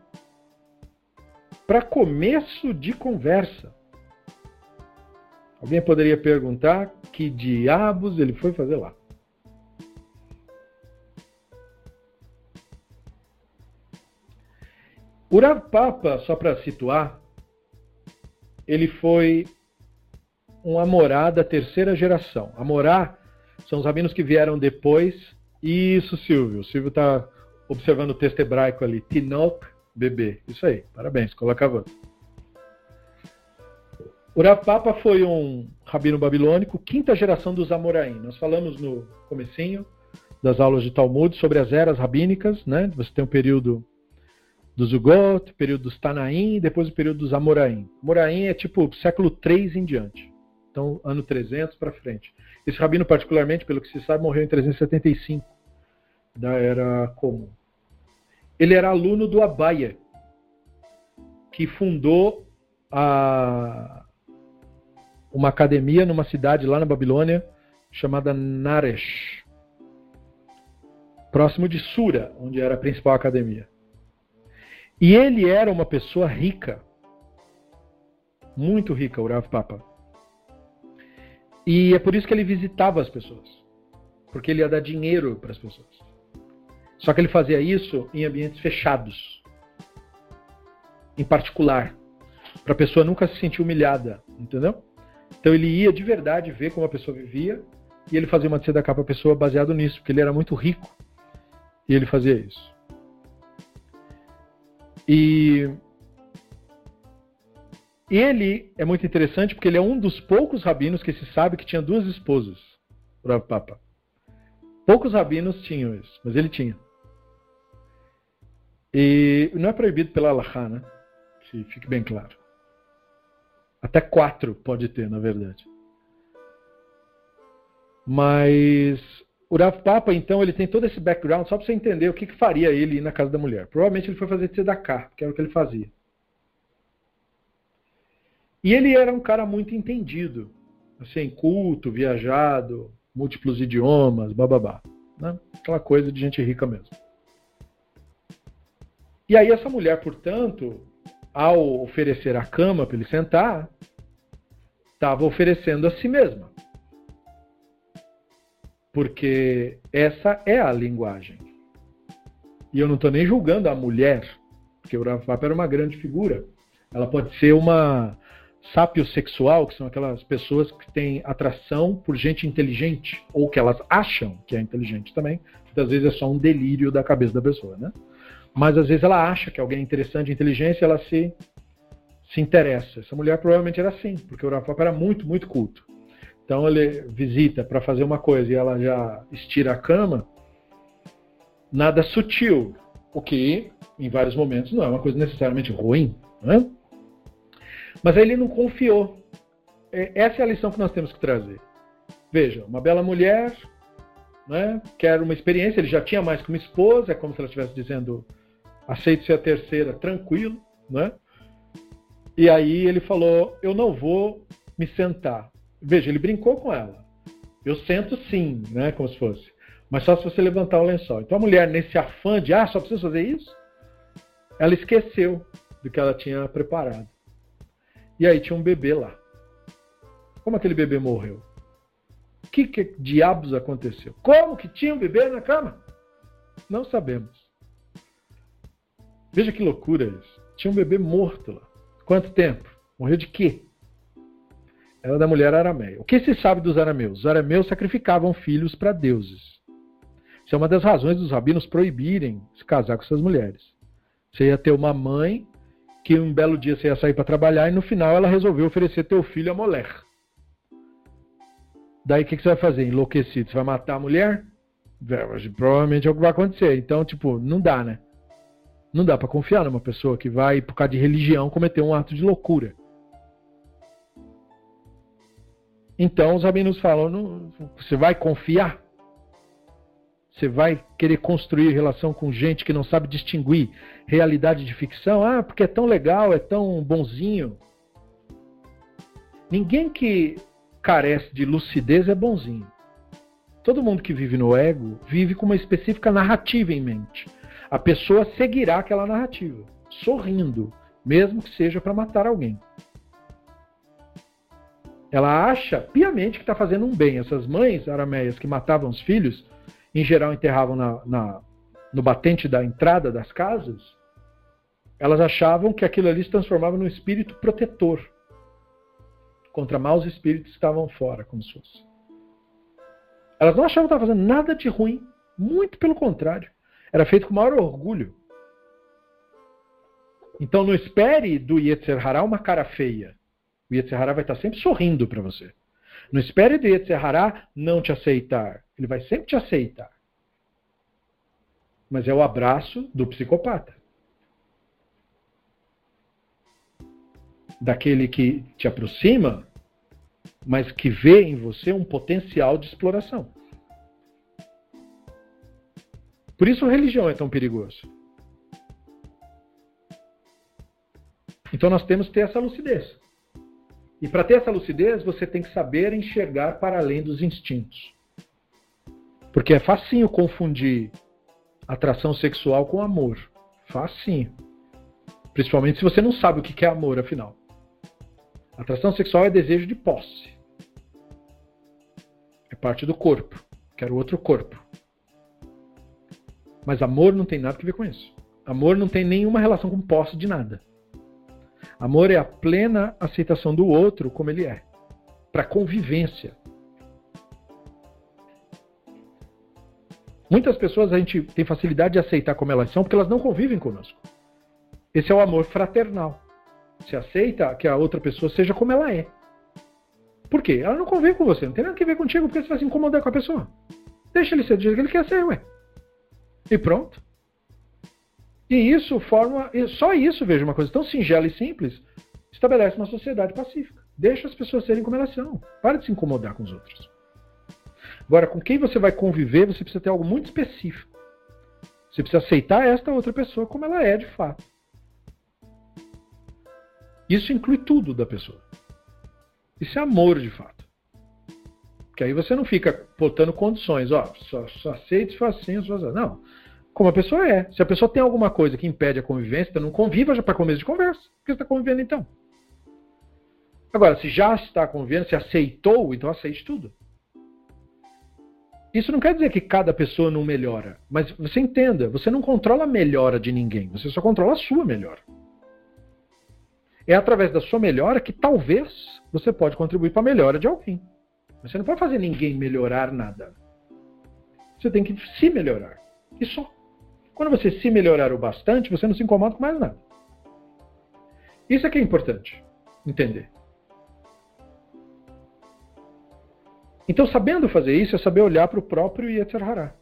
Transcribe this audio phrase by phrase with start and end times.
[1.66, 3.74] para começo de conversa?
[5.60, 8.94] Alguém poderia perguntar que diabos ele foi fazer lá?
[15.31, 17.21] O Rav Papa, só para situar,
[18.67, 19.47] ele foi
[20.65, 22.53] um Amorá da terceira geração.
[22.57, 23.19] Amorá
[23.69, 25.15] são os rabinos que vieram depois.
[25.63, 26.61] Isso, Silvio.
[26.61, 27.29] O Silvio está
[27.69, 29.03] observando o texto hebraico ali.
[29.03, 30.41] Tinok, bebê.
[30.49, 30.85] Isso aí.
[30.95, 31.35] Parabéns.
[31.35, 31.85] Coloca
[34.35, 38.15] O Rav Papa foi um rabino babilônico, quinta geração dos Amoraim.
[38.15, 39.85] Nós falamos no comecinho
[40.43, 42.91] das aulas de Talmud sobre as eras rabínicas, né?
[42.97, 43.85] Você tem o período
[44.79, 47.91] dos Zugot, o período dos Tanaim depois o período dos Amoraim.
[48.01, 50.33] Amoraim é tipo século 3 em diante.
[50.71, 52.33] Então, ano 300 para frente.
[52.65, 55.45] Esse rabino, particularmente, pelo que se sabe, morreu em 375
[56.37, 57.49] da era comum.
[58.57, 59.97] Ele era aluno do Abaia,
[61.51, 62.47] que fundou
[62.89, 64.05] a,
[65.33, 67.45] uma academia numa cidade lá na Babilônia
[67.91, 69.43] chamada Naresh,
[71.33, 73.69] próximo de Sura, onde era a principal academia.
[75.01, 76.81] E ele era uma pessoa rica,
[78.57, 79.81] muito rica, o Rav Papa.
[81.65, 83.47] E é por isso que ele visitava as pessoas.
[84.33, 85.87] Porque ele ia dar dinheiro para as pessoas.
[86.99, 89.43] Só que ele fazia isso em ambientes fechados.
[91.16, 91.95] Em particular.
[92.65, 94.20] Para a pessoa nunca se sentir humilhada.
[94.39, 94.83] Entendeu?
[95.39, 97.62] Então ele ia de verdade ver como a pessoa vivia.
[98.11, 99.99] E ele fazia uma tzedakah para a pessoa baseado nisso.
[99.99, 100.89] Porque ele era muito rico.
[101.89, 102.78] E ele fazia isso.
[105.09, 105.74] E
[108.10, 111.64] ele é muito interessante porque ele é um dos poucos rabinos que se sabe que
[111.64, 112.59] tinha duas esposas,
[113.22, 113.80] o Papa.
[114.86, 116.76] Poucos rabinos tinham isso, mas ele tinha.
[118.93, 120.82] E não é proibido pela Allahá, né?
[121.43, 122.36] Que fique bem claro.
[123.80, 125.64] Até quatro pode ter, na verdade.
[128.06, 129.01] Mas
[129.51, 132.27] o Rav Papa, então, ele tem todo esse background só para você entender o que,
[132.27, 133.66] que faria ele ir na casa da mulher.
[133.66, 135.89] Provavelmente ele foi fazer tzedakah, que era o que ele fazia.
[138.62, 140.51] E ele era um cara muito entendido,
[141.01, 144.83] assim, culto, viajado, múltiplos idiomas, bababá.
[145.19, 145.39] Né?
[145.55, 146.89] Aquela coisa de gente rica mesmo.
[149.29, 150.81] E aí essa mulher, portanto,
[151.33, 153.69] ao oferecer a cama para ele sentar,
[154.93, 156.51] estava oferecendo a si mesma.
[158.99, 161.39] Porque essa é a linguagem.
[162.73, 164.29] E eu não estou nem julgando a mulher,
[164.83, 166.45] porque o Papa era uma grande figura.
[166.93, 168.19] Ela pode ser uma
[168.75, 174.37] sapiosexual, que são aquelas pessoas que têm atração por gente inteligente, ou que elas acham
[174.49, 175.39] que é inteligente também.
[175.66, 177.93] Muitas vezes é só um delírio da cabeça da pessoa, né?
[178.53, 181.33] Mas às vezes ela acha que alguém é interessante, inteligente, e ela se,
[182.35, 182.99] se interessa.
[182.99, 185.88] Essa mulher provavelmente era assim, porque o Rafa era muito, muito culto.
[186.49, 190.27] Então ele visita para fazer uma coisa e ela já estira a cama.
[191.70, 192.75] nada sutil,
[193.12, 196.15] o que em vários momentos não é uma coisa necessariamente ruim.
[196.41, 196.66] Né?
[198.03, 199.23] Mas aí ele não confiou.
[199.93, 201.61] É, essa é a lição que nós temos que trazer.
[202.33, 203.55] Veja, uma bela mulher,
[204.49, 207.49] né, quer uma experiência, ele já tinha mais que uma esposa, é como se ela
[207.49, 208.25] estivesse dizendo,
[208.87, 210.59] aceito ser a terceira, tranquilo,
[210.89, 211.12] né?
[212.39, 214.47] E aí ele falou, eu não vou
[214.79, 215.51] me sentar.
[215.81, 217.05] Veja, ele brincou com ela.
[217.65, 219.53] Eu sento sim, né, como se fosse.
[219.91, 221.21] Mas só se você levantar o lençol.
[221.21, 223.57] Então a mulher, nesse afã de, ah, só preciso fazer isso,
[224.59, 225.45] ela esqueceu
[225.83, 227.09] do que ela tinha preparado.
[228.19, 229.17] E aí tinha um bebê lá.
[230.43, 231.43] Como aquele bebê morreu?
[232.45, 234.15] O que, que diabos aconteceu?
[234.23, 235.79] Como que tinha um bebê na cama?
[236.69, 237.47] Não sabemos.
[239.33, 240.43] Veja que loucura isso.
[240.57, 241.63] Tinha um bebê morto lá.
[242.05, 242.69] Quanto tempo?
[242.99, 243.63] Morreu de quê?
[245.03, 246.01] Era da mulher arameia.
[246.01, 247.20] O que se sabe dos arameus?
[247.20, 249.59] Os arameus sacrificavam filhos para deuses.
[250.45, 253.62] Isso é uma das razões dos rabinos proibirem se casar com essas mulheres.
[254.33, 255.47] Você ia ter uma mãe
[256.05, 259.05] que um belo dia você ia sair para trabalhar e no final ela resolveu oferecer
[259.05, 259.89] teu filho a mulher.
[262.05, 262.87] Daí o que, que, você vai fazer?
[262.87, 263.51] Enlouquecido?
[263.51, 264.43] Você vai matar a mulher?
[265.55, 266.79] Provavelmente é o que vai acontecer.
[266.79, 267.99] Então, tipo, não dá, né?
[268.93, 272.15] Não dá para confiar numa pessoa que vai, por causa de religião, cometer um ato
[272.15, 272.75] de loucura.
[275.99, 278.81] Então os rabinos falam: não, você vai confiar?
[280.33, 283.70] Você vai querer construir relação com gente que não sabe distinguir
[284.07, 285.25] realidade de ficção?
[285.25, 287.59] Ah, porque é tão legal, é tão bonzinho.
[289.51, 290.37] Ninguém que
[290.81, 292.66] carece de lucidez é bonzinho.
[293.65, 297.27] Todo mundo que vive no ego vive com uma específica narrativa em mente.
[297.70, 299.65] A pessoa seguirá aquela narrativa,
[300.05, 300.73] sorrindo,
[301.05, 302.59] mesmo que seja para matar alguém.
[305.10, 307.18] Ela acha piamente que está fazendo um bem.
[307.18, 309.44] Essas mães arameias que matavam os filhos
[309.94, 311.40] em geral enterravam na, na,
[311.93, 313.97] no batente da entrada das casas,
[314.98, 318.01] elas achavam que aquilo ali se transformava num espírito protetor
[319.52, 321.89] contra maus espíritos que estavam fora, como se fosse.
[323.40, 325.06] Elas não achavam que estavam fazendo nada de ruim,
[325.36, 326.51] muito pelo contrário.
[326.93, 328.14] Era feito com maior orgulho.
[330.40, 333.18] Então não espere do Yetzer Hará uma cara feia.
[333.70, 335.53] O Yetzer Hará vai estar sempre sorrindo para você.
[336.11, 338.65] Não espere do Yetzer Hará não te aceitar.
[338.78, 339.90] Ele vai sempre te aceitar.
[341.90, 343.77] Mas é o abraço do psicopata.
[347.61, 349.47] Daquele que te aproxima,
[350.47, 353.32] mas que vê em você um potencial de exploração.
[356.36, 357.93] Por isso a religião é tão perigoso.
[361.53, 362.97] Então nós temos que ter essa lucidez.
[364.01, 367.93] E para ter essa lucidez, você tem que saber enxergar para além dos instintos.
[369.33, 370.91] Porque é facinho confundir
[371.66, 373.19] atração sexual com amor.
[373.66, 374.33] Facinho.
[375.35, 377.37] Principalmente se você não sabe o que é amor, afinal.
[378.57, 380.31] Atração sexual é desejo de posse.
[382.51, 383.45] É parte do corpo.
[383.77, 384.61] Quero outro corpo.
[386.66, 388.12] Mas amor não tem nada a ver com isso.
[388.45, 390.61] Amor não tem nenhuma relação com posse de nada.
[391.78, 394.62] Amor é a plena aceitação do outro como ele é.
[395.32, 396.36] Para convivência.
[400.30, 403.59] Muitas pessoas a gente tem facilidade de aceitar como elas são porque elas não convivem
[403.59, 403.98] conosco.
[404.93, 406.20] Esse é o amor fraternal.
[406.80, 409.06] Você aceita que a outra pessoa seja como ela é.
[410.30, 410.60] Por quê?
[410.62, 412.64] Ela não convive com você, não tem nada a ver contigo, porque você vai se
[412.64, 413.48] incomodar com a pessoa.
[414.12, 415.40] Deixa ele ser do jeito que ele quer ser, ué.
[416.51, 417.01] E pronto.
[418.51, 419.51] E isso forma.
[419.79, 421.83] Só isso, veja, uma coisa tão singela e simples,
[422.33, 423.83] estabelece uma sociedade pacífica.
[423.97, 425.41] Deixa as pessoas serem como elas são.
[425.61, 426.91] Para de se incomodar com os outros.
[428.07, 430.99] Agora, com quem você vai conviver, você precisa ter algo muito específico.
[431.91, 434.43] Você precisa aceitar esta outra pessoa como ela é de fato.
[437.09, 438.41] Isso inclui tudo da pessoa.
[439.61, 440.65] Isso é amor de fato.
[441.89, 445.75] Porque aí você não fica botando condições, ó, só, só aceite se for assim, só
[445.75, 445.93] assim.
[445.93, 446.23] Não.
[446.79, 447.51] Como a pessoa é.
[447.51, 450.33] Se a pessoa tem alguma coisa que impede a convivência, então não conviva já para
[450.33, 451.01] começo de conversa.
[451.01, 452.07] Por que você está convivendo então?
[453.73, 456.73] Agora, se já está convivendo, se aceitou, então aceite tudo.
[458.73, 462.63] Isso não quer dizer que cada pessoa não melhora, mas você entenda, você não controla
[462.63, 465.01] a melhora de ninguém, você só controla a sua melhora.
[466.87, 468.73] É através da sua melhora que talvez
[469.13, 470.81] você pode contribuir para a melhora de alguém.
[471.43, 473.35] Você não pode fazer ninguém melhorar nada.
[474.61, 475.77] Você tem que se melhorar.
[476.21, 476.57] E só.
[477.19, 479.77] Quando você se melhorar o bastante, você não se incomoda com mais nada.
[481.51, 482.40] Isso é que é importante
[482.86, 483.28] entender.
[486.89, 489.74] Então, sabendo fazer isso, é saber olhar para o próprio Yetzer Hará.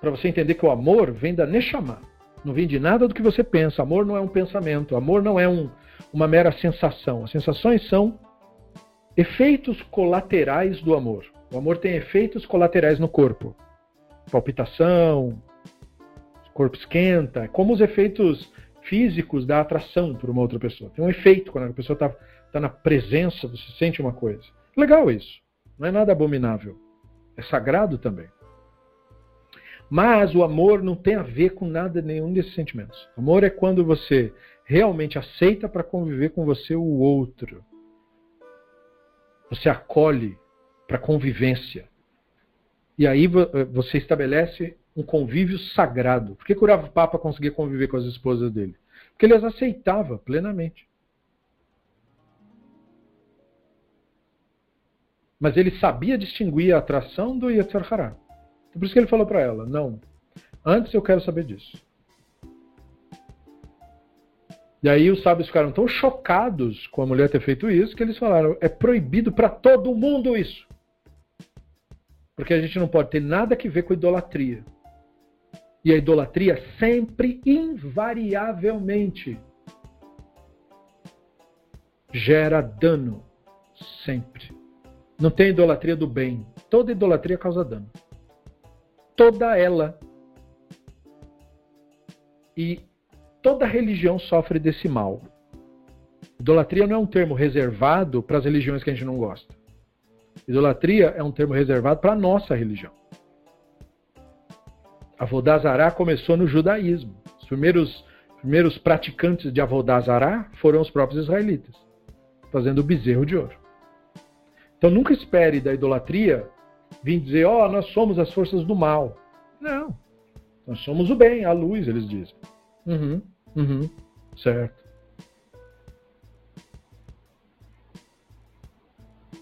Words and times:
para 0.00 0.10
você 0.10 0.28
entender 0.28 0.54
que 0.54 0.64
o 0.64 0.70
amor 0.70 1.10
vem 1.10 1.34
da 1.34 1.44
Neshama. 1.44 1.98
Não 2.44 2.54
vem 2.54 2.68
de 2.68 2.78
nada 2.78 3.08
do 3.08 3.14
que 3.14 3.20
você 3.20 3.42
pensa. 3.42 3.82
Amor 3.82 4.06
não 4.06 4.16
é 4.16 4.20
um 4.20 4.28
pensamento. 4.28 4.94
Amor 4.94 5.20
não 5.20 5.40
é 5.40 5.48
um, 5.48 5.68
uma 6.12 6.28
mera 6.28 6.52
sensação. 6.52 7.24
As 7.24 7.32
sensações 7.32 7.88
são 7.88 8.20
efeitos 9.16 9.82
colaterais 9.90 10.80
do 10.80 10.94
amor. 10.94 11.24
O 11.52 11.58
amor 11.58 11.78
tem 11.78 11.96
efeitos 11.96 12.46
colaterais 12.46 13.00
no 13.00 13.08
corpo. 13.08 13.56
Palpitação, 14.30 15.42
corpo 16.52 16.76
esquenta, 16.76 17.44
é 17.44 17.48
como 17.48 17.72
os 17.72 17.80
efeitos 17.80 18.52
físicos 18.82 19.46
da 19.46 19.60
atração 19.60 20.14
por 20.14 20.30
uma 20.30 20.40
outra 20.40 20.58
pessoa. 20.58 20.90
Tem 20.90 21.04
um 21.04 21.10
efeito 21.10 21.50
quando 21.50 21.70
a 21.70 21.72
pessoa 21.72 21.94
está 21.94 22.08
tá 22.52 22.60
na 22.60 22.68
presença, 22.68 23.48
você 23.48 23.72
sente 23.78 24.00
uma 24.00 24.12
coisa. 24.12 24.44
Legal 24.76 25.10
isso. 25.10 25.40
Não 25.78 25.88
é 25.88 25.90
nada 25.90 26.12
abominável. 26.12 26.78
É 27.36 27.42
sagrado 27.42 27.98
também. 27.98 28.28
Mas 29.90 30.34
o 30.34 30.42
amor 30.42 30.82
não 30.82 30.94
tem 30.94 31.14
a 31.14 31.22
ver 31.22 31.50
com 31.50 31.66
nada, 31.66 32.00
nenhum 32.00 32.32
desses 32.32 32.54
sentimentos. 32.54 33.08
Amor 33.16 33.44
é 33.44 33.50
quando 33.50 33.84
você 33.84 34.32
realmente 34.64 35.18
aceita 35.18 35.68
para 35.68 35.82
conviver 35.82 36.30
com 36.30 36.44
você 36.44 36.74
o 36.74 36.82
outro. 36.82 37.62
Você 39.50 39.68
acolhe 39.68 40.38
para 40.86 40.98
convivência. 40.98 41.88
E 42.96 43.06
aí 43.06 43.26
eh, 43.26 43.64
você 43.64 43.98
estabelece 43.98 44.76
um 44.96 45.02
convívio 45.02 45.58
sagrado. 45.58 46.36
Por 46.36 46.46
que, 46.46 46.54
que 46.54 46.64
o 46.64 46.88
Papa 46.88 47.18
conseguia 47.18 47.50
conviver 47.50 47.88
com 47.88 47.96
as 47.96 48.04
esposas 48.04 48.52
dele? 48.52 48.76
Porque 49.10 49.26
ele 49.26 49.34
as 49.34 49.44
aceitava 49.44 50.18
plenamente. 50.18 50.88
Mas 55.38 55.56
ele 55.56 55.78
sabia 55.78 56.16
distinguir 56.16 56.74
a 56.74 56.78
atração 56.78 57.36
do 57.36 57.50
Yetzer 57.50 57.86
Hará. 57.92 58.16
Por 58.72 58.84
isso 58.84 58.92
que 58.92 58.98
ele 58.98 59.06
falou 59.06 59.26
para 59.26 59.40
ela: 59.40 59.66
não, 59.66 60.00
antes 60.64 60.94
eu 60.94 61.02
quero 61.02 61.20
saber 61.20 61.44
disso. 61.44 61.76
E 64.82 64.88
aí 64.88 65.10
os 65.10 65.22
sábios 65.22 65.48
ficaram 65.48 65.72
tão 65.72 65.88
chocados 65.88 66.86
com 66.88 67.02
a 67.02 67.06
mulher 67.06 67.30
ter 67.30 67.40
feito 67.40 67.70
isso 67.70 67.96
que 67.96 68.02
eles 68.02 68.18
falaram: 68.18 68.56
é 68.60 68.68
proibido 68.68 69.32
para 69.32 69.48
todo 69.48 69.94
mundo 69.94 70.36
isso. 70.36 70.66
Porque 72.36 72.52
a 72.52 72.60
gente 72.60 72.78
não 72.78 72.88
pode 72.88 73.10
ter 73.10 73.20
nada 73.20 73.54
que 73.54 73.68
ver 73.68 73.82
com 73.82 73.94
idolatria. 73.94 74.64
E 75.84 75.92
a 75.92 75.96
idolatria 75.96 76.62
sempre, 76.78 77.40
invariavelmente, 77.44 79.38
gera 82.12 82.60
dano. 82.60 83.22
Sempre. 84.04 84.52
Não 85.20 85.30
tem 85.30 85.50
idolatria 85.50 85.94
do 85.94 86.06
bem. 86.06 86.46
Toda 86.70 86.92
idolatria 86.92 87.36
causa 87.36 87.64
dano. 87.64 87.90
Toda 89.14 89.56
ela. 89.56 89.98
E 92.56 92.80
toda 93.42 93.66
religião 93.66 94.18
sofre 94.18 94.58
desse 94.58 94.88
mal. 94.88 95.20
Idolatria 96.40 96.86
não 96.86 96.96
é 96.96 96.98
um 96.98 97.06
termo 97.06 97.34
reservado 97.34 98.22
para 98.22 98.38
as 98.38 98.44
religiões 98.44 98.82
que 98.82 98.90
a 98.90 98.94
gente 98.94 99.04
não 99.04 99.18
gosta. 99.18 99.53
Idolatria 100.46 101.14
é 101.16 101.22
um 101.22 101.32
termo 101.32 101.54
reservado 101.54 102.00
para 102.00 102.12
a 102.12 102.16
nossa 102.16 102.54
religião. 102.54 102.92
Avodazará 105.18 105.90
começou 105.90 106.36
no 106.36 106.46
judaísmo. 106.46 107.14
Os 107.40 107.46
primeiros, 107.46 108.04
primeiros 108.40 108.76
praticantes 108.78 109.52
de 109.52 109.60
Avodazará 109.60 110.50
foram 110.60 110.80
os 110.80 110.90
próprios 110.90 111.24
israelitas, 111.24 111.74
fazendo 112.50 112.80
o 112.80 112.84
bezerro 112.84 113.24
de 113.24 113.36
ouro. 113.36 113.56
Então 114.76 114.90
nunca 114.90 115.14
espere 115.14 115.60
da 115.60 115.72
idolatria 115.72 116.46
vir 117.02 117.20
dizer, 117.20 117.44
ó, 117.44 117.66
oh, 117.66 117.72
nós 117.72 117.86
somos 117.92 118.18
as 118.18 118.32
forças 118.32 118.64
do 118.64 118.74
mal. 118.74 119.16
Não. 119.60 119.96
Nós 120.66 120.78
somos 120.80 121.10
o 121.10 121.14
bem, 121.14 121.44
a 121.44 121.52
luz, 121.52 121.86
eles 121.88 122.08
dizem. 122.08 122.34
Uhum, 122.86 123.22
uhum, 123.56 123.90
certo. 124.36 124.83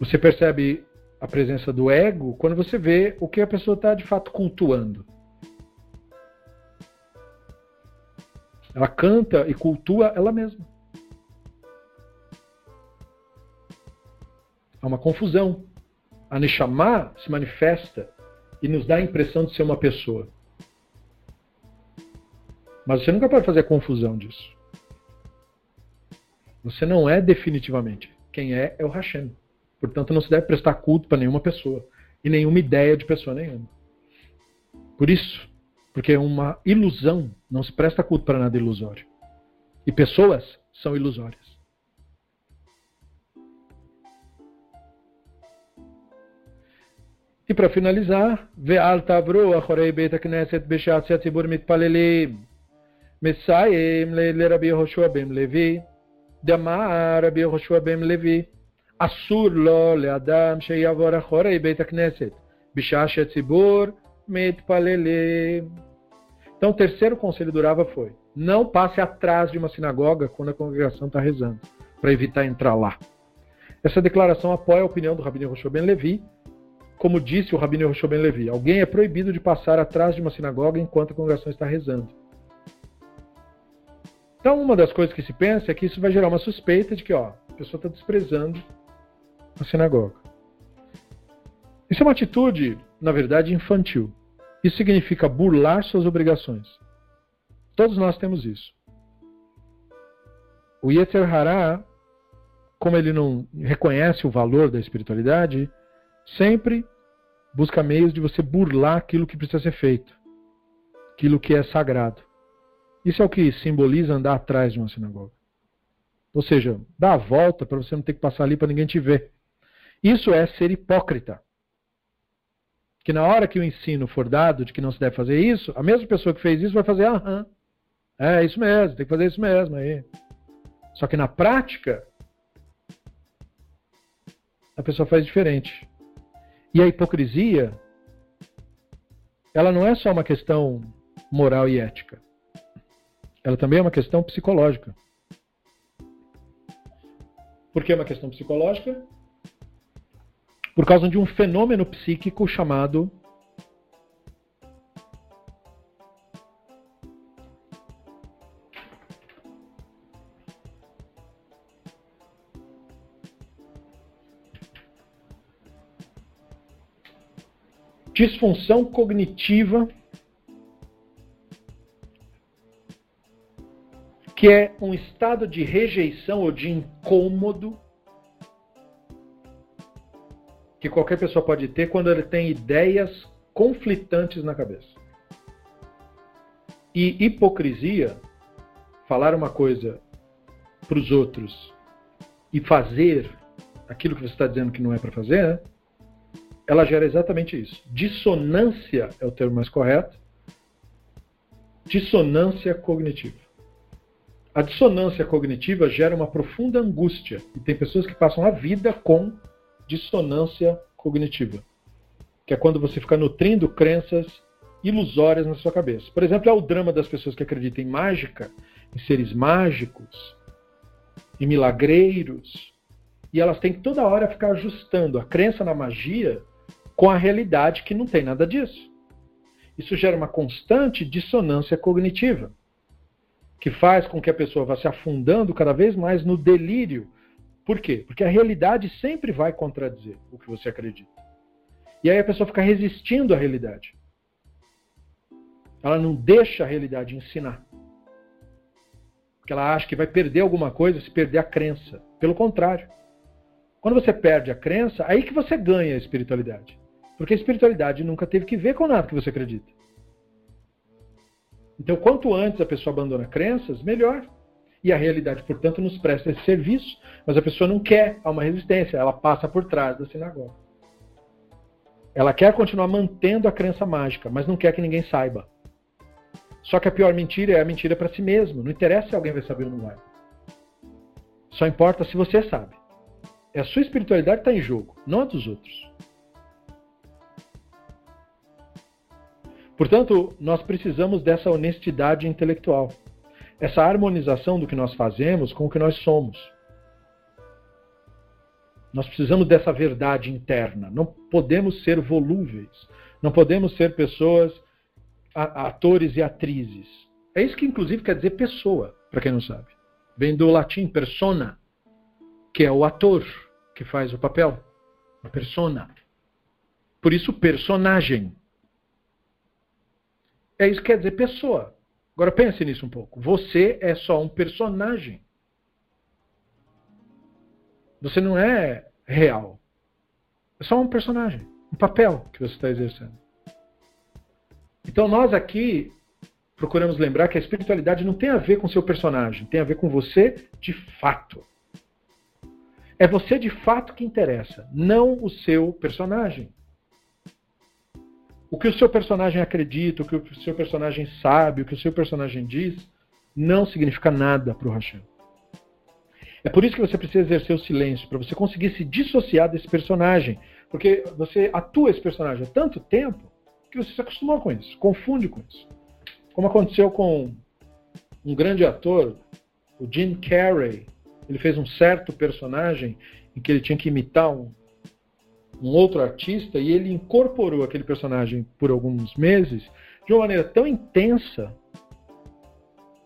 Você 0.03 0.19
percebe 0.19 0.85
a 1.21 1.29
presença 1.29 1.73
do 1.73 1.89
ego 1.89 2.35
quando 2.37 2.57
você 2.57 2.77
vê 2.77 3.17
o 3.21 3.29
que 3.29 3.41
a 3.41 3.47
pessoa 3.47 3.77
está 3.77 3.95
de 3.95 4.03
fato 4.03 4.33
cultuando. 4.33 5.07
Ela 8.75 8.89
canta 8.89 9.47
e 9.49 9.55
cultua 9.55 10.09
ela 10.17 10.33
mesma. 10.33 10.67
Há 14.81 14.89
uma 14.89 14.99
confusão. 14.99 15.65
A 16.29 16.41
Neshama 16.41 17.15
se 17.19 17.31
manifesta 17.31 18.13
e 18.61 18.67
nos 18.67 18.85
dá 18.85 18.97
a 18.97 19.01
impressão 19.01 19.45
de 19.45 19.55
ser 19.55 19.63
uma 19.63 19.77
pessoa. 19.77 20.27
Mas 22.85 23.05
você 23.05 23.13
nunca 23.13 23.29
pode 23.29 23.47
fazer 23.47 23.61
a 23.61 23.65
confusão 23.65 24.19
disso. 24.19 24.53
Você 26.65 26.85
não 26.85 27.09
é 27.09 27.21
definitivamente. 27.21 28.13
Quem 28.33 28.53
é, 28.53 28.75
é 28.81 28.85
o 28.85 28.89
Hashem. 28.89 29.33
Portanto, 29.83 30.15
não 30.15 30.21
se 30.21 30.31
deve 30.31 30.47
prestar 30.47 30.75
culto 30.75 31.09
para 31.09 31.19
nenhuma 31.19 31.41
pessoa. 31.41 31.85
E 32.23 32.31
nenhuma 32.31 32.61
ideia 32.61 32.97
de 32.97 33.05
pessoa 33.05 33.35
nenhuma. 33.35 33.69
Por 34.97 35.11
isso, 35.11 35.51
porque 35.93 36.13
é 36.13 36.19
uma 36.19 36.57
ilusão, 36.65 37.35
não 37.51 37.65
se 37.65 37.73
presta 37.73 38.03
culto 38.05 38.25
para 38.25 38.39
nada 38.39 38.57
ilusório. 38.57 39.05
E 39.85 39.91
pessoas 39.91 40.45
são 40.73 40.95
ilusórias. 40.95 41.59
E 47.49 47.53
para 47.53 47.69
finalizar, 47.69 48.49
Ve'al 48.57 49.03
tavru 49.03 49.53
achorei 49.59 49.91
beit 49.91 50.17
knesset 50.21 50.65
b'shat 50.65 51.09
she'atzibur 51.09 51.49
mitpalelim. 51.49 52.47
Messayim 53.21 54.15
le'Rabi 54.15 54.69
Yehoshua 54.69 55.09
ben 55.09 55.31
Levi. 55.31 55.83
Damar 56.41 57.25
Rabbi 57.25 57.41
Yehoshua 57.41 57.81
ben 57.81 58.01
Levi. 58.01 58.49
אסור 59.00 59.50
לו 59.50 59.96
לאדם 59.98 60.62
שיעבור 60.62 61.18
אחורי 61.18 61.60
בית 61.60 61.80
הכנסת, 61.80 62.32
בשעה 62.76 63.08
שהציבור 63.08 63.86
מתפללים. 64.28 65.70
Então, 66.58 66.72
o 66.72 66.74
terceiro 66.74 67.16
conselho 67.16 67.52
do 67.52 67.62
Rava 67.62 67.86
foi: 67.86 68.12
não 68.36 68.66
passe 68.66 69.00
atrás 69.00 69.52
de 69.52 69.58
uma 69.58 69.70
sinagoga 69.70 70.28
quando 70.28 70.50
a 70.50 70.54
congregação 70.54 71.08
está 71.08 71.20
rezando, 71.20 71.60
para 72.02 72.12
evitar 72.12 72.46
entrar 72.46 72.74
lá. 72.74 72.98
Essa 73.84 74.02
declaração 74.02 74.52
apoia 74.52 74.82
a 74.82 74.86
opinião 74.86 75.16
do 75.16 75.22
Rabino 75.22 75.50
Roshua 75.50 75.70
Ben 75.70 75.84
Levi, 75.84 76.22
como 76.98 77.22
disse 77.22 77.54
o 77.54 77.58
Rabino 77.58 77.88
Roshua 77.88 78.10
Ben 78.10 78.22
Levi: 78.22 78.50
alguém 78.50 78.82
é 78.82 78.86
proibido 78.86 79.32
de 79.32 79.40
passar 79.40 79.78
atrás 79.78 80.16
de 80.16 80.22
uma 80.22 80.32
sinagoga 80.32 80.80
enquanto 80.80 81.12
a 81.12 81.16
congregação 81.16 81.52
está 81.52 81.66
rezando. 81.66 82.10
Então, 84.40 84.60
uma 84.62 84.76
das 84.76 84.92
coisas 84.94 85.14
que 85.14 85.22
se 85.22 85.34
pensa 85.34 85.72
é 85.72 85.76
que 85.76 85.86
isso 85.86 86.02
vai 86.02 86.12
gerar 86.12 86.28
uma 86.28 86.40
suspeita 86.40 86.96
de 86.96 87.04
que 87.04 87.14
ó, 87.14 87.34
a 87.50 87.54
pessoa 87.54 87.78
está 87.78 87.90
desprezando 87.90 88.62
a 89.61 89.65
sinagoga. 89.65 90.15
Isso 91.91 92.03
é 92.03 92.07
uma 92.07 92.13
atitude, 92.13 92.79
na 93.01 93.13
verdade, 93.13 93.53
infantil. 93.53 94.13
Isso 94.65 94.77
significa 94.77 95.29
burlar 95.29 95.83
suas 95.85 96.07
obrigações. 96.07 96.67
Todos 97.77 97.97
nós 97.97 98.17
temos 98.17 98.45
isso. 98.45 98.73
O 100.83 100.91
Yeter 100.91 101.33
Hará, 101.33 101.83
como 102.79 102.97
ele 102.97 103.13
não 103.13 103.47
reconhece 103.55 104.27
o 104.27 104.31
valor 104.31 104.71
da 104.71 104.81
espiritualidade, 104.81 105.71
sempre 106.37 106.85
busca 107.55 107.83
meios 107.83 108.13
de 108.13 108.21
você 108.21 108.43
burlar 108.43 108.97
aquilo 108.97 109.27
que 109.27 109.37
precisa 109.37 109.63
ser 109.63 109.73
feito, 109.73 110.13
aquilo 111.13 111.39
que 111.39 111.55
é 111.55 111.63
sagrado. 111.65 112.23
Isso 113.05 113.23
é 113.23 113.25
o 113.25 113.29
que 113.29 113.53
simboliza 113.53 114.15
andar 114.15 114.35
atrás 114.35 114.73
de 114.73 114.79
uma 114.79 114.89
sinagoga. 114.89 115.33
Ou 116.33 116.43
seja, 116.43 116.81
dá 116.99 117.15
a 117.15 117.19
volta 117.19 117.67
para 117.67 117.79
você 117.79 117.95
não 117.95 118.03
ter 118.03 118.15
que 118.15 118.21
passar 118.21 118.45
ali 118.45 118.57
para 118.57 118.69
ninguém 118.69 118.87
te 118.87 118.99
ver. 118.99 119.31
Isso 120.03 120.33
é 120.33 120.47
ser 120.47 120.71
hipócrita. 120.71 121.41
Que 123.05 123.13
na 123.13 123.27
hora 123.27 123.49
que 123.49 123.59
o 123.59 123.65
ensino 123.65 124.07
for 124.07 124.29
dado 124.29 124.65
de 124.65 124.73
que 124.73 124.81
não 124.81 124.93
se 124.93 124.99
deve 124.99 125.15
fazer 125.15 125.39
isso, 125.41 125.73
a 125.77 125.83
mesma 125.83 126.07
pessoa 126.07 126.35
que 126.35 126.41
fez 126.41 126.61
isso 126.61 126.75
vai 126.75 126.85
fazer, 126.85 127.07
aham, 127.07 127.47
é 128.19 128.45
isso 128.45 128.59
mesmo, 128.59 128.97
tem 128.97 129.05
que 129.07 129.11
fazer 129.11 129.27
isso 129.27 129.41
mesmo 129.41 129.77
aí. 129.77 130.05
Só 130.95 131.07
que 131.07 131.17
na 131.17 131.27
prática, 131.27 132.07
a 134.77 134.83
pessoa 134.83 135.07
faz 135.07 135.25
diferente. 135.25 135.89
E 136.75 136.81
a 136.81 136.87
hipocrisia, 136.87 137.73
ela 139.55 139.73
não 139.73 139.87
é 139.87 139.95
só 139.95 140.13
uma 140.13 140.25
questão 140.25 140.81
moral 141.31 141.69
e 141.69 141.79
ética. 141.79 142.21
Ela 143.45 143.57
também 143.57 143.79
é 143.79 143.83
uma 143.83 143.91
questão 143.91 144.23
psicológica. 144.23 144.95
Por 147.73 147.83
que 147.83 147.93
é 147.93 147.95
uma 147.97 148.05
questão 148.05 148.31
psicológica? 148.31 149.03
por 150.75 150.87
causa 150.87 151.09
de 151.09 151.19
um 151.19 151.27
fenômeno 151.27 151.85
psíquico 151.85 152.47
chamado 152.49 153.11
disfunção 168.13 168.85
cognitiva, 168.85 169.89
que 174.37 174.49
é 174.49 174.75
um 174.81 174.93
estado 174.93 175.47
de 175.47 175.63
rejeição 175.63 176.41
ou 176.41 176.53
de 176.53 176.71
incômodo 176.71 177.79
que 180.83 180.91
qualquer 180.91 181.17
pessoa 181.17 181.45
pode 181.45 181.69
ter 181.69 181.89
quando 181.89 182.11
ele 182.11 182.25
tem 182.25 182.51
ideias 182.51 183.25
conflitantes 183.55 184.43
na 184.43 184.53
cabeça. 184.53 184.89
E 186.93 187.25
hipocrisia, 187.25 188.17
falar 189.07 189.33
uma 189.33 189.49
coisa 189.49 190.01
para 190.89 190.99
os 190.99 191.13
outros 191.13 191.73
e 192.53 192.59
fazer 192.59 193.31
aquilo 193.89 194.17
que 194.17 194.23
você 194.23 194.33
está 194.33 194.49
dizendo 194.49 194.73
que 194.73 194.83
não 194.83 194.93
é 194.93 194.99
para 194.99 195.13
fazer, 195.13 195.47
né? 195.47 195.61
ela 196.67 196.85
gera 196.85 197.05
exatamente 197.05 197.59
isso. 197.61 197.81
Dissonância 197.93 199.09
é 199.21 199.25
o 199.25 199.31
termo 199.31 199.55
mais 199.55 199.69
correto. 199.69 200.19
Dissonância 201.85 202.75
cognitiva. 202.75 203.37
A 204.53 204.63
dissonância 204.63 205.25
cognitiva 205.25 205.89
gera 205.89 206.17
uma 206.17 206.27
profunda 206.27 206.81
angústia 206.81 207.41
e 207.55 207.61
tem 207.61 207.77
pessoas 207.77 208.05
que 208.05 208.17
passam 208.17 208.45
a 208.45 208.51
vida 208.51 208.93
com 208.93 209.33
dissonância 209.93 210.81
cognitiva, 210.97 211.63
que 212.47 212.55
é 212.55 212.57
quando 212.57 212.81
você 212.81 212.99
fica 212.99 213.15
nutrindo 213.15 213.69
crenças 213.69 214.27
ilusórias 214.83 215.47
na 215.47 215.55
sua 215.55 215.71
cabeça. 215.71 216.11
Por 216.15 216.23
exemplo, 216.23 216.49
é 216.49 216.53
o 216.53 216.63
drama 216.63 216.93
das 216.93 217.07
pessoas 217.07 217.35
que 217.35 217.43
acreditam 217.43 217.85
em 217.85 217.89
mágica, 217.89 218.51
em 218.97 218.99
seres 219.01 219.35
mágicos, 219.35 220.35
em 221.39 221.47
milagreiros, 221.47 222.73
e 223.33 223.41
elas 223.41 223.59
têm 223.59 223.75
que 223.75 223.81
toda 223.81 224.07
hora 224.07 224.29
ficar 224.29 224.53
ajustando 224.53 225.19
a 225.19 225.25
crença 225.25 225.63
na 225.63 225.75
magia 225.75 226.43
com 226.97 227.11
a 227.11 227.17
realidade 227.17 227.83
que 227.83 227.95
não 227.95 228.07
tem 228.07 228.23
nada 228.23 228.47
disso. 228.47 228.91
Isso 229.77 229.95
gera 229.95 230.17
uma 230.17 230.29
constante 230.29 231.05
dissonância 231.05 231.77
cognitiva, 231.77 232.51
que 233.61 233.71
faz 233.71 234.07
com 234.07 234.23
que 234.23 234.31
a 234.31 234.35
pessoa 234.35 234.65
vá 234.65 234.77
se 234.77 234.89
afundando 234.89 235.53
cada 235.53 235.73
vez 235.73 235.95
mais 235.95 236.25
no 236.25 236.37
delírio 236.37 237.09
por 237.65 237.81
quê? 237.81 238.05
Porque 238.07 238.25
a 238.25 238.29
realidade 238.29 238.89
sempre 239.01 239.31
vai 239.33 239.53
contradizer 239.53 240.17
o 240.31 240.39
que 240.39 240.49
você 240.49 240.69
acredita. 240.69 241.11
E 242.03 242.11
aí 242.11 242.19
a 242.19 242.25
pessoa 242.25 242.47
fica 242.47 242.61
resistindo 242.61 243.33
à 243.33 243.37
realidade. 243.37 243.95
Ela 245.83 245.99
não 245.99 246.15
deixa 246.15 246.65
a 246.65 246.67
realidade 246.67 247.17
ensinar. 247.17 247.65
Porque 249.39 249.53
ela 249.53 249.75
acha 249.75 249.87
que 249.87 249.97
vai 249.97 250.07
perder 250.07 250.41
alguma 250.41 250.71
coisa 250.71 251.01
se 251.01 251.11
perder 251.11 251.39
a 251.39 251.45
crença. 251.45 252.03
Pelo 252.19 252.35
contrário. 252.35 252.89
Quando 253.81 253.95
você 253.95 254.13
perde 254.13 254.51
a 254.51 254.55
crença, 254.55 255.05
aí 255.09 255.23
que 255.23 255.35
você 255.35 255.57
ganha 255.57 255.95
a 255.95 255.99
espiritualidade. 255.99 256.79
Porque 257.19 257.35
a 257.35 257.37
espiritualidade 257.37 258.05
nunca 258.05 258.27
teve 258.27 258.45
que 258.45 258.57
ver 258.57 258.75
com 258.75 258.87
nada 258.87 259.07
que 259.07 259.15
você 259.15 259.31
acredita. 259.31 259.71
Então, 261.79 261.97
quanto 261.97 262.33
antes 262.33 262.61
a 262.61 262.67
pessoa 262.67 262.93
abandona 262.93 263.27
crenças, 263.27 263.83
melhor. 263.83 264.25
E 264.83 264.93
a 264.93 264.97
realidade, 264.97 265.45
portanto, 265.45 265.81
nos 265.81 265.97
presta 265.99 266.31
esse 266.31 266.45
serviço, 266.45 266.99
mas 267.25 267.37
a 267.37 267.43
pessoa 267.43 267.69
não 267.69 267.79
quer, 267.79 268.19
há 268.25 268.31
uma 268.31 268.43
resistência, 268.43 268.97
ela 268.97 269.13
passa 269.13 269.47
por 269.47 269.65
trás 269.67 269.97
da 269.97 270.07
sinagoga. 270.07 270.55
Ela 272.15 272.33
quer 272.35 272.53
continuar 272.53 272.89
mantendo 272.89 273.47
a 273.47 273.53
crença 273.53 273.87
mágica, 273.87 274.29
mas 274.29 274.47
não 274.47 274.57
quer 274.57 274.73
que 274.73 274.83
ninguém 274.83 275.05
saiba. 275.05 275.49
Só 276.63 276.79
que 276.79 276.89
a 276.89 276.93
pior 276.93 277.15
mentira 277.15 277.55
é 277.55 277.61
a 277.61 277.65
mentira 277.65 277.97
para 277.97 278.09
si 278.09 278.21
mesmo. 278.21 278.63
Não 278.63 278.71
interessa 278.71 279.09
se 279.09 279.15
alguém 279.15 279.33
vai 279.33 279.43
saber 279.43 279.65
ou 279.65 279.71
não 279.71 279.81
vai. 279.81 279.97
Só 281.51 281.67
importa 281.67 282.05
se 282.05 282.17
você 282.17 282.43
sabe. 282.43 282.77
É 283.55 283.61
a 283.61 283.65
sua 283.65 283.83
espiritualidade 283.83 284.43
que 284.43 284.49
está 284.49 284.53
em 284.53 284.63
jogo, 284.63 284.97
não 285.07 285.21
a 285.21 285.25
dos 285.25 285.47
outros. 285.47 285.93
Portanto, 289.77 290.35
nós 290.39 290.63
precisamos 290.63 291.23
dessa 291.23 291.51
honestidade 291.51 292.27
intelectual 292.27 292.91
essa 293.63 293.81
harmonização 293.81 294.59
do 294.59 294.67
que 294.67 294.75
nós 294.75 294.93
fazemos 294.95 295.53
com 295.53 295.67
o 295.67 295.71
que 295.71 295.79
nós 295.79 295.97
somos. 295.99 296.37
Nós 298.93 299.07
precisamos 299.07 299.47
dessa 299.47 299.73
verdade 299.73 300.33
interna. 300.33 300.91
Não 300.91 301.07
podemos 301.07 301.85
ser 301.85 302.01
volúveis. 302.01 302.69
Não 303.23 303.31
podemos 303.31 303.77
ser 303.77 303.95
pessoas, 303.95 304.53
atores 305.33 306.17
e 306.17 306.23
atrizes. 306.23 306.89
É 307.37 307.43
isso 307.45 307.57
que, 307.57 307.65
inclusive, 307.65 308.03
quer 308.03 308.17
dizer 308.17 308.31
pessoa, 308.31 308.97
para 309.13 309.21
quem 309.21 309.31
não 309.31 309.41
sabe. 309.41 309.69
Vem 310.19 310.37
do 310.37 310.51
latim 310.51 310.89
persona, 310.89 311.57
que 312.53 312.65
é 312.65 312.73
o 312.73 312.85
ator 312.85 313.25
que 313.77 313.85
faz 313.85 314.13
o 314.13 314.19
papel. 314.19 314.59
A 315.23 315.29
persona. 315.29 315.89
Por 317.01 317.13
isso, 317.13 317.33
personagem. 317.33 318.35
É 320.59 320.67
isso 320.67 320.81
que 320.81 320.89
quer 320.89 320.97
dizer 320.97 321.13
pessoa. 321.13 321.73
Agora 322.15 322.31
pense 322.31 322.65
nisso 322.65 322.85
um 322.85 322.91
pouco. 322.91 323.21
Você 323.21 323.79
é 323.81 323.95
só 323.95 324.23
um 324.23 324.29
personagem. 324.29 325.23
Você 328.01 328.21
não 328.21 328.37
é 328.37 328.87
real. 329.07 329.59
É 330.61 330.65
só 330.65 330.81
um 330.81 330.89
personagem, 330.89 331.47
um 331.73 331.77
papel 331.77 332.27
que 332.33 332.41
você 332.41 332.55
está 332.55 332.69
exercendo. 332.69 333.13
Então 334.87 335.09
nós 335.09 335.33
aqui 335.33 335.93
procuramos 336.57 336.99
lembrar 336.99 337.29
que 337.29 337.39
a 337.39 337.41
espiritualidade 337.41 338.05
não 338.05 338.15
tem 338.15 338.29
a 338.29 338.37
ver 338.37 338.59
com 338.59 338.69
seu 338.69 338.83
personagem, 338.83 339.47
tem 339.47 339.61
a 339.61 339.65
ver 339.65 339.77
com 339.77 339.89
você 339.89 340.49
de 340.61 340.73
fato. 341.01 341.45
É 342.99 343.09
você 343.09 343.39
de 343.39 343.51
fato 343.51 343.95
que 343.95 344.05
interessa, 344.05 344.69
não 344.73 345.25
o 345.25 345.29
seu 345.29 345.73
personagem. 345.73 346.53
O 348.53 348.59
que 348.59 348.69
o 348.69 348.73
seu 348.75 348.87
personagem 348.87 349.41
acredita, 349.41 350.03
o 350.03 350.07
que 350.07 350.15
o 350.15 350.35
seu 350.43 350.55
personagem 350.55 351.07
sabe, 351.23 351.63
o 351.63 351.65
que 351.65 351.73
o 351.73 351.79
seu 351.79 351.91
personagem 351.91 352.45
diz, 352.45 352.77
não 353.35 353.65
significa 353.65 354.11
nada 354.11 354.55
para 354.55 354.69
o 354.69 354.71
Hashem. 354.71 355.01
É 356.45 356.51
por 356.51 356.63
isso 356.63 356.75
que 356.75 356.83
você 356.83 356.99
precisa 356.99 357.21
exercer 357.21 357.57
o 357.57 357.59
silêncio, 357.59 358.07
para 358.09 358.19
você 358.19 358.35
conseguir 358.35 358.77
se 358.77 358.85
dissociar 358.85 359.51
desse 359.51 359.67
personagem. 359.67 360.39
Porque 360.71 361.03
você 361.17 361.49
atua 361.51 361.89
esse 361.89 362.03
personagem 362.03 362.45
há 362.45 362.47
tanto 362.47 362.79
tempo 362.79 363.21
que 363.71 363.79
você 363.79 363.91
se 363.95 364.01
acostumou 364.03 364.39
com 364.39 364.53
isso, 364.53 364.77
confunde 364.77 365.31
com 365.31 365.41
isso. 365.49 365.67
Como 366.35 366.47
aconteceu 366.47 366.91
com 366.91 367.35
um 368.23 368.35
grande 368.35 368.67
ator, 368.67 369.17
o 369.81 369.89
Jim 369.91 370.15
Carrey. 370.17 370.85
Ele 371.27 371.39
fez 371.39 371.57
um 371.57 371.65
certo 371.65 372.13
personagem 372.13 372.99
em 373.35 373.41
que 373.41 373.51
ele 373.51 373.63
tinha 373.63 373.79
que 373.79 373.89
imitar 373.89 374.31
um, 374.31 374.53
um 375.63 375.69
outro 375.69 376.03
artista 376.03 376.59
e 376.59 376.73
ele 376.73 376.93
incorporou 376.93 377.63
aquele 377.63 377.85
personagem 377.85 378.45
por 378.59 378.71
alguns 378.71 379.15
meses 379.17 379.63
de 380.07 380.13
uma 380.13 380.23
maneira 380.23 380.43
tão 380.43 380.67
intensa, 380.67 381.55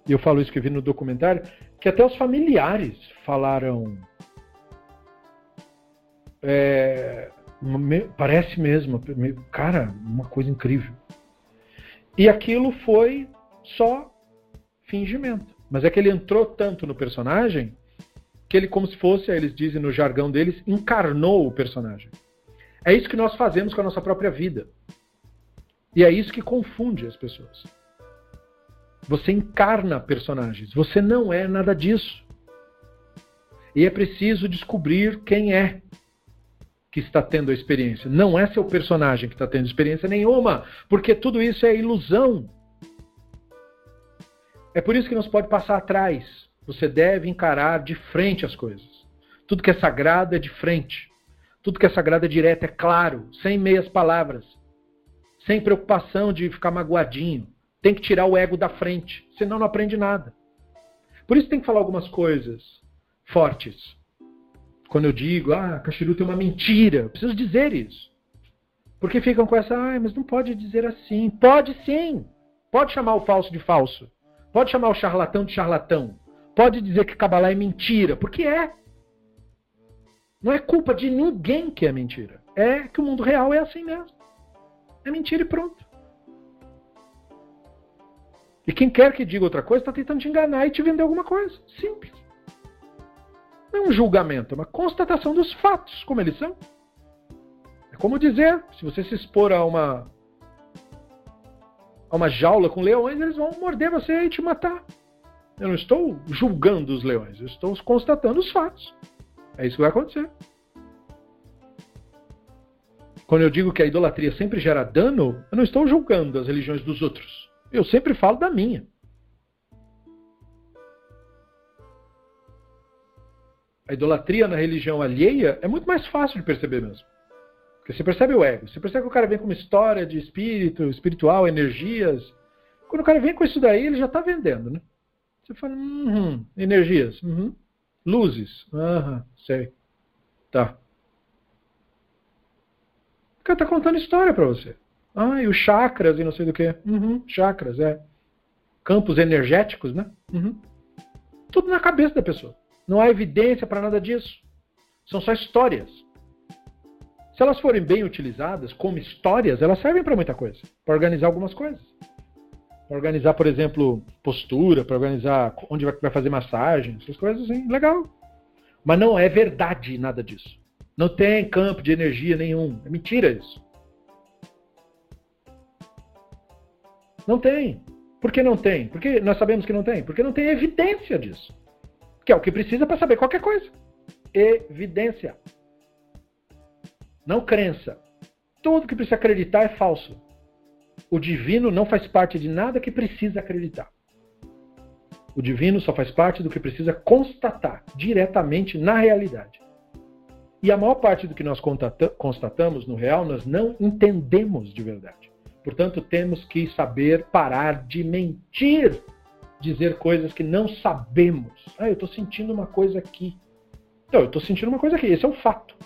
e 0.09 0.13
eu 0.13 0.19
falo 0.19 0.41
isso 0.41 0.51
que 0.51 0.59
eu 0.59 0.63
vi 0.63 0.71
no 0.71 0.81
documentário, 0.81 1.43
que 1.81 1.89
até 1.89 2.05
os 2.05 2.17
familiares 2.17 2.97
falaram. 3.25 3.99
É, 6.43 7.31
parece 8.17 8.59
mesmo, 8.61 9.03
cara, 9.51 9.93
uma 10.05 10.27
coisa 10.27 10.49
incrível. 10.49 10.95
E 12.17 12.29
aquilo 12.29 12.73
foi 12.85 13.29
só 13.77 14.11
fingimento. 14.85 15.55
Mas 15.69 15.85
é 15.85 15.91
que 15.91 15.99
ele 15.99 16.11
entrou 16.11 16.47
tanto 16.47 16.87
no 16.87 16.95
personagem 16.95 17.77
que 18.49 18.57
ele, 18.57 18.69
como 18.69 18.87
se 18.87 18.97
fosse, 18.97 19.31
eles 19.31 19.55
dizem 19.55 19.83
no 19.83 19.91
jargão 19.91 20.31
deles, 20.31 20.63
encarnou 20.67 21.47
o 21.47 21.53
personagem. 21.53 22.09
É 22.87 22.95
isso 22.95 23.09
que 23.09 23.17
nós 23.17 23.35
fazemos 23.35 23.75
com 23.75 23.81
a 23.81 23.85
nossa 23.85 24.01
própria 24.01 24.31
vida. 24.31 24.69
E 25.95 26.05
é 26.05 26.11
isso 26.11 26.33
que 26.33 26.41
confunde 26.41 27.05
as 27.05 27.17
pessoas. 27.17 27.65
Você 29.09 29.33
encarna 29.33 29.99
personagens. 29.99 30.73
Você 30.73 31.03
não 31.03 31.33
é 31.33 31.49
nada 31.49 31.75
disso. 31.75 32.25
E 33.75 33.85
é 33.85 33.91
preciso 33.91 34.49
descobrir 34.49 35.19
quem 35.25 35.53
é 35.53 35.83
que 36.93 37.01
está 37.01 37.21
tendo 37.21 37.51
a 37.51 37.55
experiência. 37.55 38.09
Não 38.09 38.39
é 38.39 38.47
seu 38.47 38.65
personagem 38.65 39.29
que 39.29 39.35
está 39.35 39.49
tendo 39.49 39.67
experiência 39.67 40.09
nenhuma, 40.09 40.65
porque 40.89 41.13
tudo 41.13 41.43
isso 41.43 41.67
é 41.67 41.75
ilusão. 41.75 42.49
É 44.73 44.81
por 44.81 44.95
isso 44.95 45.09
que 45.09 45.15
não 45.15 45.23
se 45.23 45.31
pode 45.31 45.49
passar 45.49 45.77
atrás. 45.77 46.49
Você 46.65 46.87
deve 46.87 47.29
encarar 47.29 47.83
de 47.83 47.97
frente 47.97 48.47
as 48.47 48.55
coisas. 48.55 48.87
Tudo 49.49 49.63
que 49.63 49.71
é 49.71 49.75
sagrado 49.75 50.37
é 50.37 50.39
de 50.39 50.51
frente. 50.51 51.11
Tudo 51.67 51.81
que 51.81 51.87
é 51.87 51.91
sagrado 51.91 52.25
é 52.25 52.29
direto, 52.29 52.63
é 52.63 52.69
claro, 52.69 53.29
sem 53.43 53.59
meias 53.59 53.89
palavras, 53.89 54.45
sem 55.45 55.61
preocupação 55.61 56.33
de 56.33 56.49
ficar 56.49 56.71
magoadinho. 56.71 57.49
Tem 57.83 57.93
que 57.93 58.01
tirar 58.01 58.25
o 58.25 58.37
ego 58.37 58.57
da 58.57 58.69
frente, 58.69 59.29
senão 59.37 59.59
não 59.59 59.67
aprende 59.67 59.97
nada. 59.97 60.33
Por 61.27 61.37
isso 61.37 61.49
tem 61.49 61.59
que 61.59 61.67
falar 61.67 61.81
algumas 61.81 62.07
coisas 62.07 62.63
fortes. 63.25 63.97
Quando 64.89 65.07
eu 65.07 65.13
digo, 65.13 65.55
ah, 65.55 65.81
Caxiru 65.81 66.15
tem 66.15 66.25
uma 66.25 66.37
mentira, 66.37 66.99
eu 66.99 67.11
preciso 67.11 67.35
dizer 67.35 67.73
isso. 67.73 68.13
Porque 69.01 69.21
ficam 69.21 69.45
com 69.45 69.57
essa, 69.57 69.75
ah, 69.75 69.99
mas 69.99 70.15
não 70.15 70.23
pode 70.23 70.55
dizer 70.55 70.87
assim. 70.87 71.29
Pode 71.31 71.77
sim. 71.85 72.25
Pode 72.71 72.93
chamar 72.93 73.17
o 73.17 73.27
falso 73.27 73.51
de 73.51 73.59
falso. 73.59 74.09
Pode 74.53 74.71
chamar 74.71 74.91
o 74.91 74.95
charlatão 74.95 75.45
de 75.45 75.53
charlatão. 75.53 76.17
Pode 76.55 76.81
dizer 76.81 77.05
que 77.07 77.17
Kabbalah 77.17 77.51
é 77.51 77.57
mentira, 77.57 78.15
porque 78.15 78.45
é. 78.45 78.73
Não 80.47 80.53
é 80.53 80.61
culpa 80.61 80.95
de 80.95 81.11
ninguém 81.11 81.73
que 81.73 81.85
é 81.89 81.91
mentira. 81.91 82.41
É 82.55 82.87
que 82.87 83.01
o 83.01 83.03
mundo 83.03 83.25
real 83.25 83.53
é 83.53 83.59
assim 83.59 83.83
mesmo. 83.83 84.07
É 85.05 85.11
mentira 85.11 85.43
e 85.43 85.45
pronto. 85.45 85.85
E 88.65 88.73
quem 88.73 88.89
quer 88.89 89.13
que 89.13 89.25
diga 89.25 89.45
outra 89.45 89.61
coisa 89.61 89.83
está 89.83 89.93
tentando 89.93 90.21
te 90.21 90.29
enganar 90.29 90.65
e 90.65 90.71
te 90.71 90.83
vender 90.83 91.03
alguma 91.03 91.25
coisa. 91.25 91.61
Simples. 91.81 92.13
Não 93.73 93.87
é 93.87 93.89
um 93.89 93.93
julgamento, 93.93 94.55
é 94.55 94.57
uma 94.57 94.65
constatação 94.65 95.35
dos 95.35 95.53
fatos, 95.55 96.05
como 96.05 96.21
eles 96.21 96.39
são. 96.39 96.57
É 97.93 97.97
como 97.97 98.17
dizer, 98.17 98.63
se 98.79 98.85
você 98.85 99.03
se 99.03 99.17
expor 99.17 99.53
a 99.53 99.65
uma 99.65 100.09
a 102.09 102.15
uma 102.15 102.29
jaula 102.29 102.71
com 102.71 102.83
leões, 102.83 103.21
eles 103.21 103.35
vão 103.35 103.51
morder 103.59 103.91
você 103.91 104.23
e 104.23 104.31
te 104.31 104.41
matar. 104.41 104.85
Eu 105.59 105.67
não 105.67 105.75
estou 105.75 106.21
julgando 106.29 106.95
os 106.95 107.03
leões, 107.03 107.41
eu 107.41 107.47
estou 107.47 107.77
constatando 107.83 108.39
os 108.39 108.53
fatos. 108.53 108.95
É 109.59 109.67
isso 109.67 109.77
que 109.77 109.83
vai 109.83 109.91
acontecer. 109.91 110.29
Quando 113.27 113.43
eu 113.43 113.51
digo 113.51 113.73
que 113.73 113.83
a 113.83 113.87
idolatria 113.87 114.33
sempre 114.33 114.61
gera 114.61 114.85
dano, 114.85 115.45
eu 115.51 115.57
não 115.57 115.65
estou 115.65 115.87
julgando 115.87 116.39
as 116.39 116.47
religiões 116.47 116.83
dos 116.83 117.03
outros. 117.03 117.51
Eu 117.73 117.85
sempre 117.85 118.15
falo 118.15 118.39
da 118.39 118.49
minha. 118.49 118.87
A 123.89 123.93
idolatria 123.93 124.47
na 124.47 124.57
religião 124.57 125.01
alheia 125.01 125.59
é 125.63 125.69
muito 125.69 125.87
mais 125.87 126.07
fácil 126.09 126.39
de 126.39 126.47
perceber 126.47 126.83
mesmo. 126.83 127.05
Porque 127.79 127.93
você 127.93 128.03
percebe 128.03 128.35
o 128.35 128.43
ego, 128.43 128.69
você 128.69 128.81
percebe 128.81 129.03
que 129.03 129.09
o 129.09 129.13
cara 129.13 129.29
vem 129.29 129.39
com 129.39 129.45
uma 129.45 129.53
história 129.53 130.05
de 130.05 130.19
espírito, 130.19 130.85
espiritual, 130.85 131.47
energias. 131.47 132.23
Quando 132.89 133.03
o 133.03 133.05
cara 133.05 133.21
vem 133.21 133.35
com 133.35 133.45
isso 133.45 133.61
daí, 133.61 133.87
ele 133.87 133.97
já 133.97 134.07
está 134.07 134.21
vendendo, 134.21 134.71
né? 134.71 134.81
Você 135.45 135.55
fala, 135.55 135.75
uhum, 135.75 136.45
energias, 136.57 137.23
uhum. 137.23 137.55
Luzes, 138.07 138.65
aham, 138.73 139.25
sei. 139.45 139.73
Tá. 140.51 140.77
O 143.41 143.45
cara 143.45 143.55
está 143.55 143.67
contando 143.67 143.99
história 143.99 144.33
para 144.33 144.47
você. 144.47 144.77
Ah, 145.15 145.43
e 145.43 145.49
os 145.49 145.57
chakras 145.57 146.19
e 146.19 146.25
não 146.25 146.33
sei 146.33 146.47
do 146.47 146.53
que. 146.53 146.75
Uhum, 146.87 147.23
chakras, 147.27 147.79
é. 147.81 148.01
Campos 148.85 149.19
energéticos, 149.19 149.93
né? 149.93 150.11
Uhum. 150.33 150.57
Tudo 151.51 151.69
na 151.69 151.81
cabeça 151.81 152.15
da 152.15 152.23
pessoa. 152.23 152.55
Não 152.87 153.01
há 153.01 153.09
evidência 153.09 153.67
para 153.67 153.81
nada 153.81 154.01
disso. 154.01 154.41
São 155.07 155.21
só 155.21 155.33
histórias. 155.33 155.89
Se 157.37 157.43
elas 157.43 157.61
forem 157.61 157.83
bem 157.83 158.05
utilizadas 158.05 158.73
como 158.73 158.99
histórias, 158.99 159.61
elas 159.61 159.81
servem 159.81 160.03
para 160.03 160.17
muita 160.17 160.35
coisa. 160.35 160.61
Para 160.85 160.95
organizar 160.95 161.27
algumas 161.27 161.53
coisas. 161.53 161.81
Para 162.89 162.97
organizar, 162.97 163.35
por 163.35 163.47
exemplo, 163.47 164.03
postura, 164.23 164.85
para 164.85 164.97
organizar 164.97 165.55
onde 165.69 165.85
vai 165.85 166.11
fazer 166.11 166.31
massagem, 166.31 166.99
essas 167.03 167.17
coisas 167.17 167.43
assim, 167.43 167.67
legal. 167.69 168.09
Mas 168.85 168.99
não 168.99 169.19
é 169.19 169.29
verdade 169.29 169.99
nada 169.99 170.23
disso. 170.23 170.59
Não 170.97 171.09
tem 171.09 171.49
campo 171.49 171.83
de 171.83 171.93
energia 171.93 172.37
nenhum. 172.37 172.81
É 172.85 172.89
mentira 172.89 173.31
isso. 173.31 173.61
Não 177.27 177.39
tem. 177.39 177.83
Por 178.21 178.31
que 178.31 178.43
não 178.43 178.57
tem? 178.57 178.89
Porque 178.89 179.21
nós 179.21 179.39
sabemos 179.39 179.67
que 179.67 179.73
não 179.73 179.83
tem? 179.83 180.03
Porque 180.05 180.23
não 180.23 180.33
tem 180.33 180.47
evidência 180.47 181.19
disso. 181.19 181.53
Que 182.25 182.33
é 182.33 182.37
o 182.37 182.41
que 182.41 182.53
precisa 182.53 182.87
para 182.87 182.99
saber 182.99 183.17
qualquer 183.17 183.41
coisa. 183.41 183.69
Evidência. 184.33 185.37
Não 187.27 187.45
crença. 187.45 187.99
Tudo 188.63 188.87
que 188.87 188.95
precisa 188.95 189.17
acreditar 189.17 189.65
é 189.65 189.69
falso. 189.71 190.17
O 191.11 191.19
divino 191.19 191.71
não 191.71 191.87
faz 191.87 192.07
parte 192.07 192.39
de 192.39 192.49
nada 192.49 192.81
que 192.81 192.91
precisa 192.91 193.41
acreditar. 193.41 193.89
O 195.35 195.43
divino 195.43 195.81
só 195.81 195.93
faz 195.95 196.11
parte 196.11 196.43
do 196.43 196.49
que 196.49 196.59
precisa 196.59 196.93
constatar 196.95 197.85
diretamente 197.95 198.79
na 198.79 198.99
realidade. 198.99 199.61
E 200.63 200.73
a 200.73 200.77
maior 200.77 200.95
parte 200.97 201.27
do 201.27 201.35
que 201.35 201.45
nós 201.45 201.61
constatamos 202.19 202.87
no 202.87 202.95
real, 202.95 203.25
nós 203.25 203.45
não 203.45 203.77
entendemos 203.79 204.73
de 204.73 204.83
verdade. 204.83 205.31
Portanto, 205.63 206.01
temos 206.01 206.45
que 206.47 206.69
saber 206.71 207.27
parar 207.27 207.87
de 207.87 208.03
mentir, 208.03 209.03
dizer 209.61 209.99
coisas 209.99 210.33
que 210.33 210.43
não 210.43 210.67
sabemos. 210.69 211.53
Ah, 211.79 211.89
eu 211.89 211.93
estou 211.93 212.09
sentindo 212.09 212.53
uma 212.53 212.67
coisa 212.67 212.99
aqui. 212.99 213.37
Então, 214.09 214.21
eu 214.21 214.27
estou 214.27 214.41
sentindo 214.41 214.69
uma 214.69 214.79
coisa 214.79 214.97
aqui. 214.97 215.07
Esse 215.07 215.25
é 215.25 215.29
um 215.29 215.35
fato. 215.35 215.77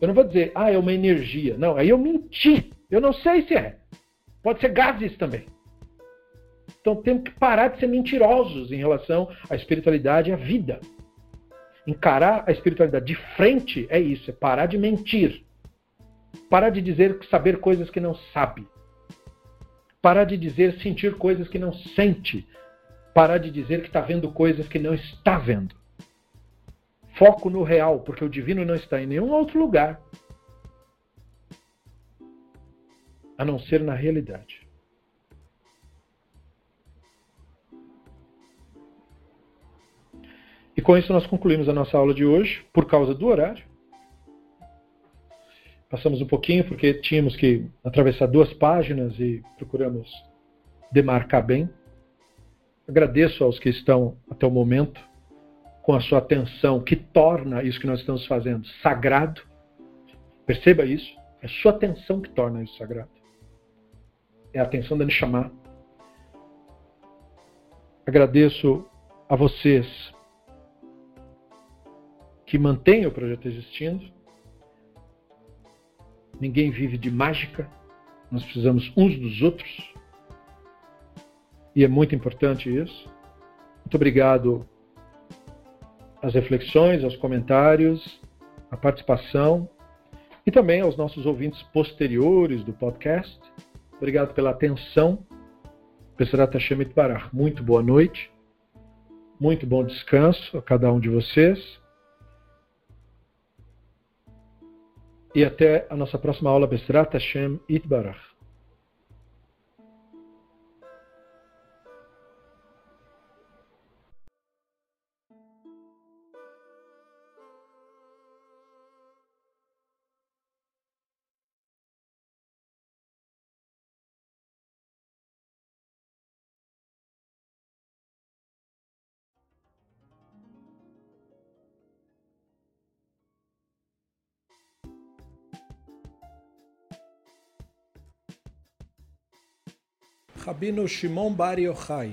Eu 0.00 0.08
não 0.08 0.14
vou 0.14 0.24
dizer, 0.24 0.52
ah, 0.54 0.70
é 0.70 0.76
uma 0.76 0.92
energia. 0.92 1.56
Não, 1.56 1.76
aí 1.76 1.88
eu 1.88 1.96
menti. 1.96 2.70
Eu 2.90 3.00
não 3.00 3.12
sei 3.12 3.46
se 3.46 3.54
é. 3.54 3.78
Pode 4.42 4.60
ser 4.60 4.68
gases 4.68 5.16
também. 5.16 5.46
Então 6.80 7.02
temos 7.02 7.24
que 7.24 7.32
parar 7.32 7.68
de 7.68 7.80
ser 7.80 7.88
mentirosos 7.88 8.70
em 8.70 8.76
relação 8.76 9.28
à 9.50 9.56
espiritualidade 9.56 10.30
e 10.30 10.32
à 10.32 10.36
vida. 10.36 10.80
Encarar 11.86 12.44
a 12.46 12.52
espiritualidade 12.52 13.06
de 13.06 13.16
frente 13.36 13.86
é 13.90 13.98
isso, 13.98 14.30
é 14.30 14.32
parar 14.32 14.66
de 14.66 14.78
mentir. 14.78 15.44
Parar 16.48 16.70
de 16.70 16.80
dizer 16.80 17.18
saber 17.30 17.58
coisas 17.58 17.90
que 17.90 17.98
não 17.98 18.14
sabe. 18.32 18.68
Parar 20.00 20.24
de 20.24 20.36
dizer 20.36 20.78
sentir 20.80 21.16
coisas 21.16 21.48
que 21.48 21.58
não 21.58 21.72
sente. 21.72 22.46
Parar 23.12 23.38
de 23.38 23.50
dizer 23.50 23.80
que 23.80 23.88
está 23.88 24.00
vendo 24.00 24.30
coisas 24.30 24.68
que 24.68 24.78
não 24.78 24.94
está 24.94 25.38
vendo. 25.38 25.74
Foco 27.16 27.48
no 27.50 27.62
real, 27.62 28.00
porque 28.00 28.24
o 28.24 28.28
divino 28.28 28.64
não 28.64 28.74
está 28.74 29.00
em 29.00 29.06
nenhum 29.06 29.30
outro 29.30 29.58
lugar 29.58 30.00
a 33.38 33.44
não 33.44 33.58
ser 33.58 33.80
na 33.80 33.94
realidade. 33.94 34.66
E 40.76 40.82
com 40.82 40.96
isso 40.96 41.12
nós 41.12 41.26
concluímos 41.26 41.68
a 41.68 41.72
nossa 41.72 41.96
aula 41.96 42.12
de 42.12 42.24
hoje, 42.24 42.64
por 42.72 42.86
causa 42.86 43.14
do 43.14 43.26
horário. 43.26 43.64
Passamos 45.88 46.20
um 46.20 46.26
pouquinho 46.26 46.64
porque 46.64 46.94
tínhamos 46.94 47.34
que 47.36 47.66
atravessar 47.82 48.26
duas 48.26 48.52
páginas 48.52 49.18
e 49.18 49.42
procuramos 49.56 50.10
demarcar 50.92 51.46
bem. 51.46 51.70
Agradeço 52.86 53.42
aos 53.42 53.58
que 53.58 53.70
estão 53.70 54.18
até 54.30 54.46
o 54.46 54.50
momento 54.50 55.00
com 55.82 55.94
a 55.94 56.00
sua 56.00 56.18
atenção, 56.18 56.82
que 56.82 56.96
torna 56.96 57.62
isso 57.62 57.80
que 57.80 57.86
nós 57.86 58.00
estamos 58.00 58.26
fazendo 58.26 58.66
sagrado. 58.82 59.40
Perceba 60.44 60.84
isso. 60.84 61.10
É 61.40 61.48
sua 61.48 61.72
atenção 61.72 62.20
que 62.20 62.30
torna 62.30 62.62
isso 62.62 62.76
sagrado. 62.76 63.15
É 64.56 64.58
a 64.58 64.62
atenção 64.62 64.96
da 64.96 65.04
Neshama. 65.04 65.52
Agradeço 68.06 68.86
a 69.28 69.36
vocês 69.36 69.86
que 72.46 72.56
mantêm 72.56 73.04
o 73.04 73.12
projeto 73.12 73.46
existindo. 73.48 74.10
Ninguém 76.40 76.70
vive 76.70 76.96
de 76.96 77.10
mágica. 77.10 77.70
Nós 78.30 78.42
precisamos 78.44 78.90
uns 78.96 79.18
dos 79.18 79.42
outros. 79.42 79.94
E 81.74 81.84
é 81.84 81.88
muito 81.88 82.14
importante 82.14 82.74
isso. 82.74 83.10
Muito 83.84 83.96
obrigado 83.96 84.66
as 86.22 86.32
reflexões, 86.32 87.04
aos 87.04 87.16
comentários, 87.16 88.22
a 88.70 88.76
participação 88.78 89.68
e 90.46 90.50
também 90.50 90.80
aos 90.80 90.96
nossos 90.96 91.26
ouvintes 91.26 91.62
posteriores 91.64 92.64
do 92.64 92.72
podcast. 92.72 93.38
Obrigado 93.96 94.34
pela 94.34 94.50
atenção. 94.50 95.26
Pessorat 96.16 96.52
Hashem 96.52 96.84
Barach. 96.94 97.34
Muito 97.34 97.62
boa 97.62 97.82
noite. 97.82 98.30
Muito 99.40 99.66
bom 99.66 99.84
descanso 99.84 100.56
a 100.56 100.62
cada 100.62 100.90
um 100.92 101.00
de 101.00 101.08
vocês. 101.08 101.80
E 105.34 105.44
até 105.44 105.86
a 105.90 105.96
nossa 105.96 106.18
próxima 106.18 106.48
aula, 106.48 106.66
Besrat 106.66 107.12
Hashem 107.12 107.60
Itbarach. 107.68 108.35
Rabino 140.56 140.88
Shimon 140.88 141.34
Bar 141.34 141.56
Yochai, 141.56 142.04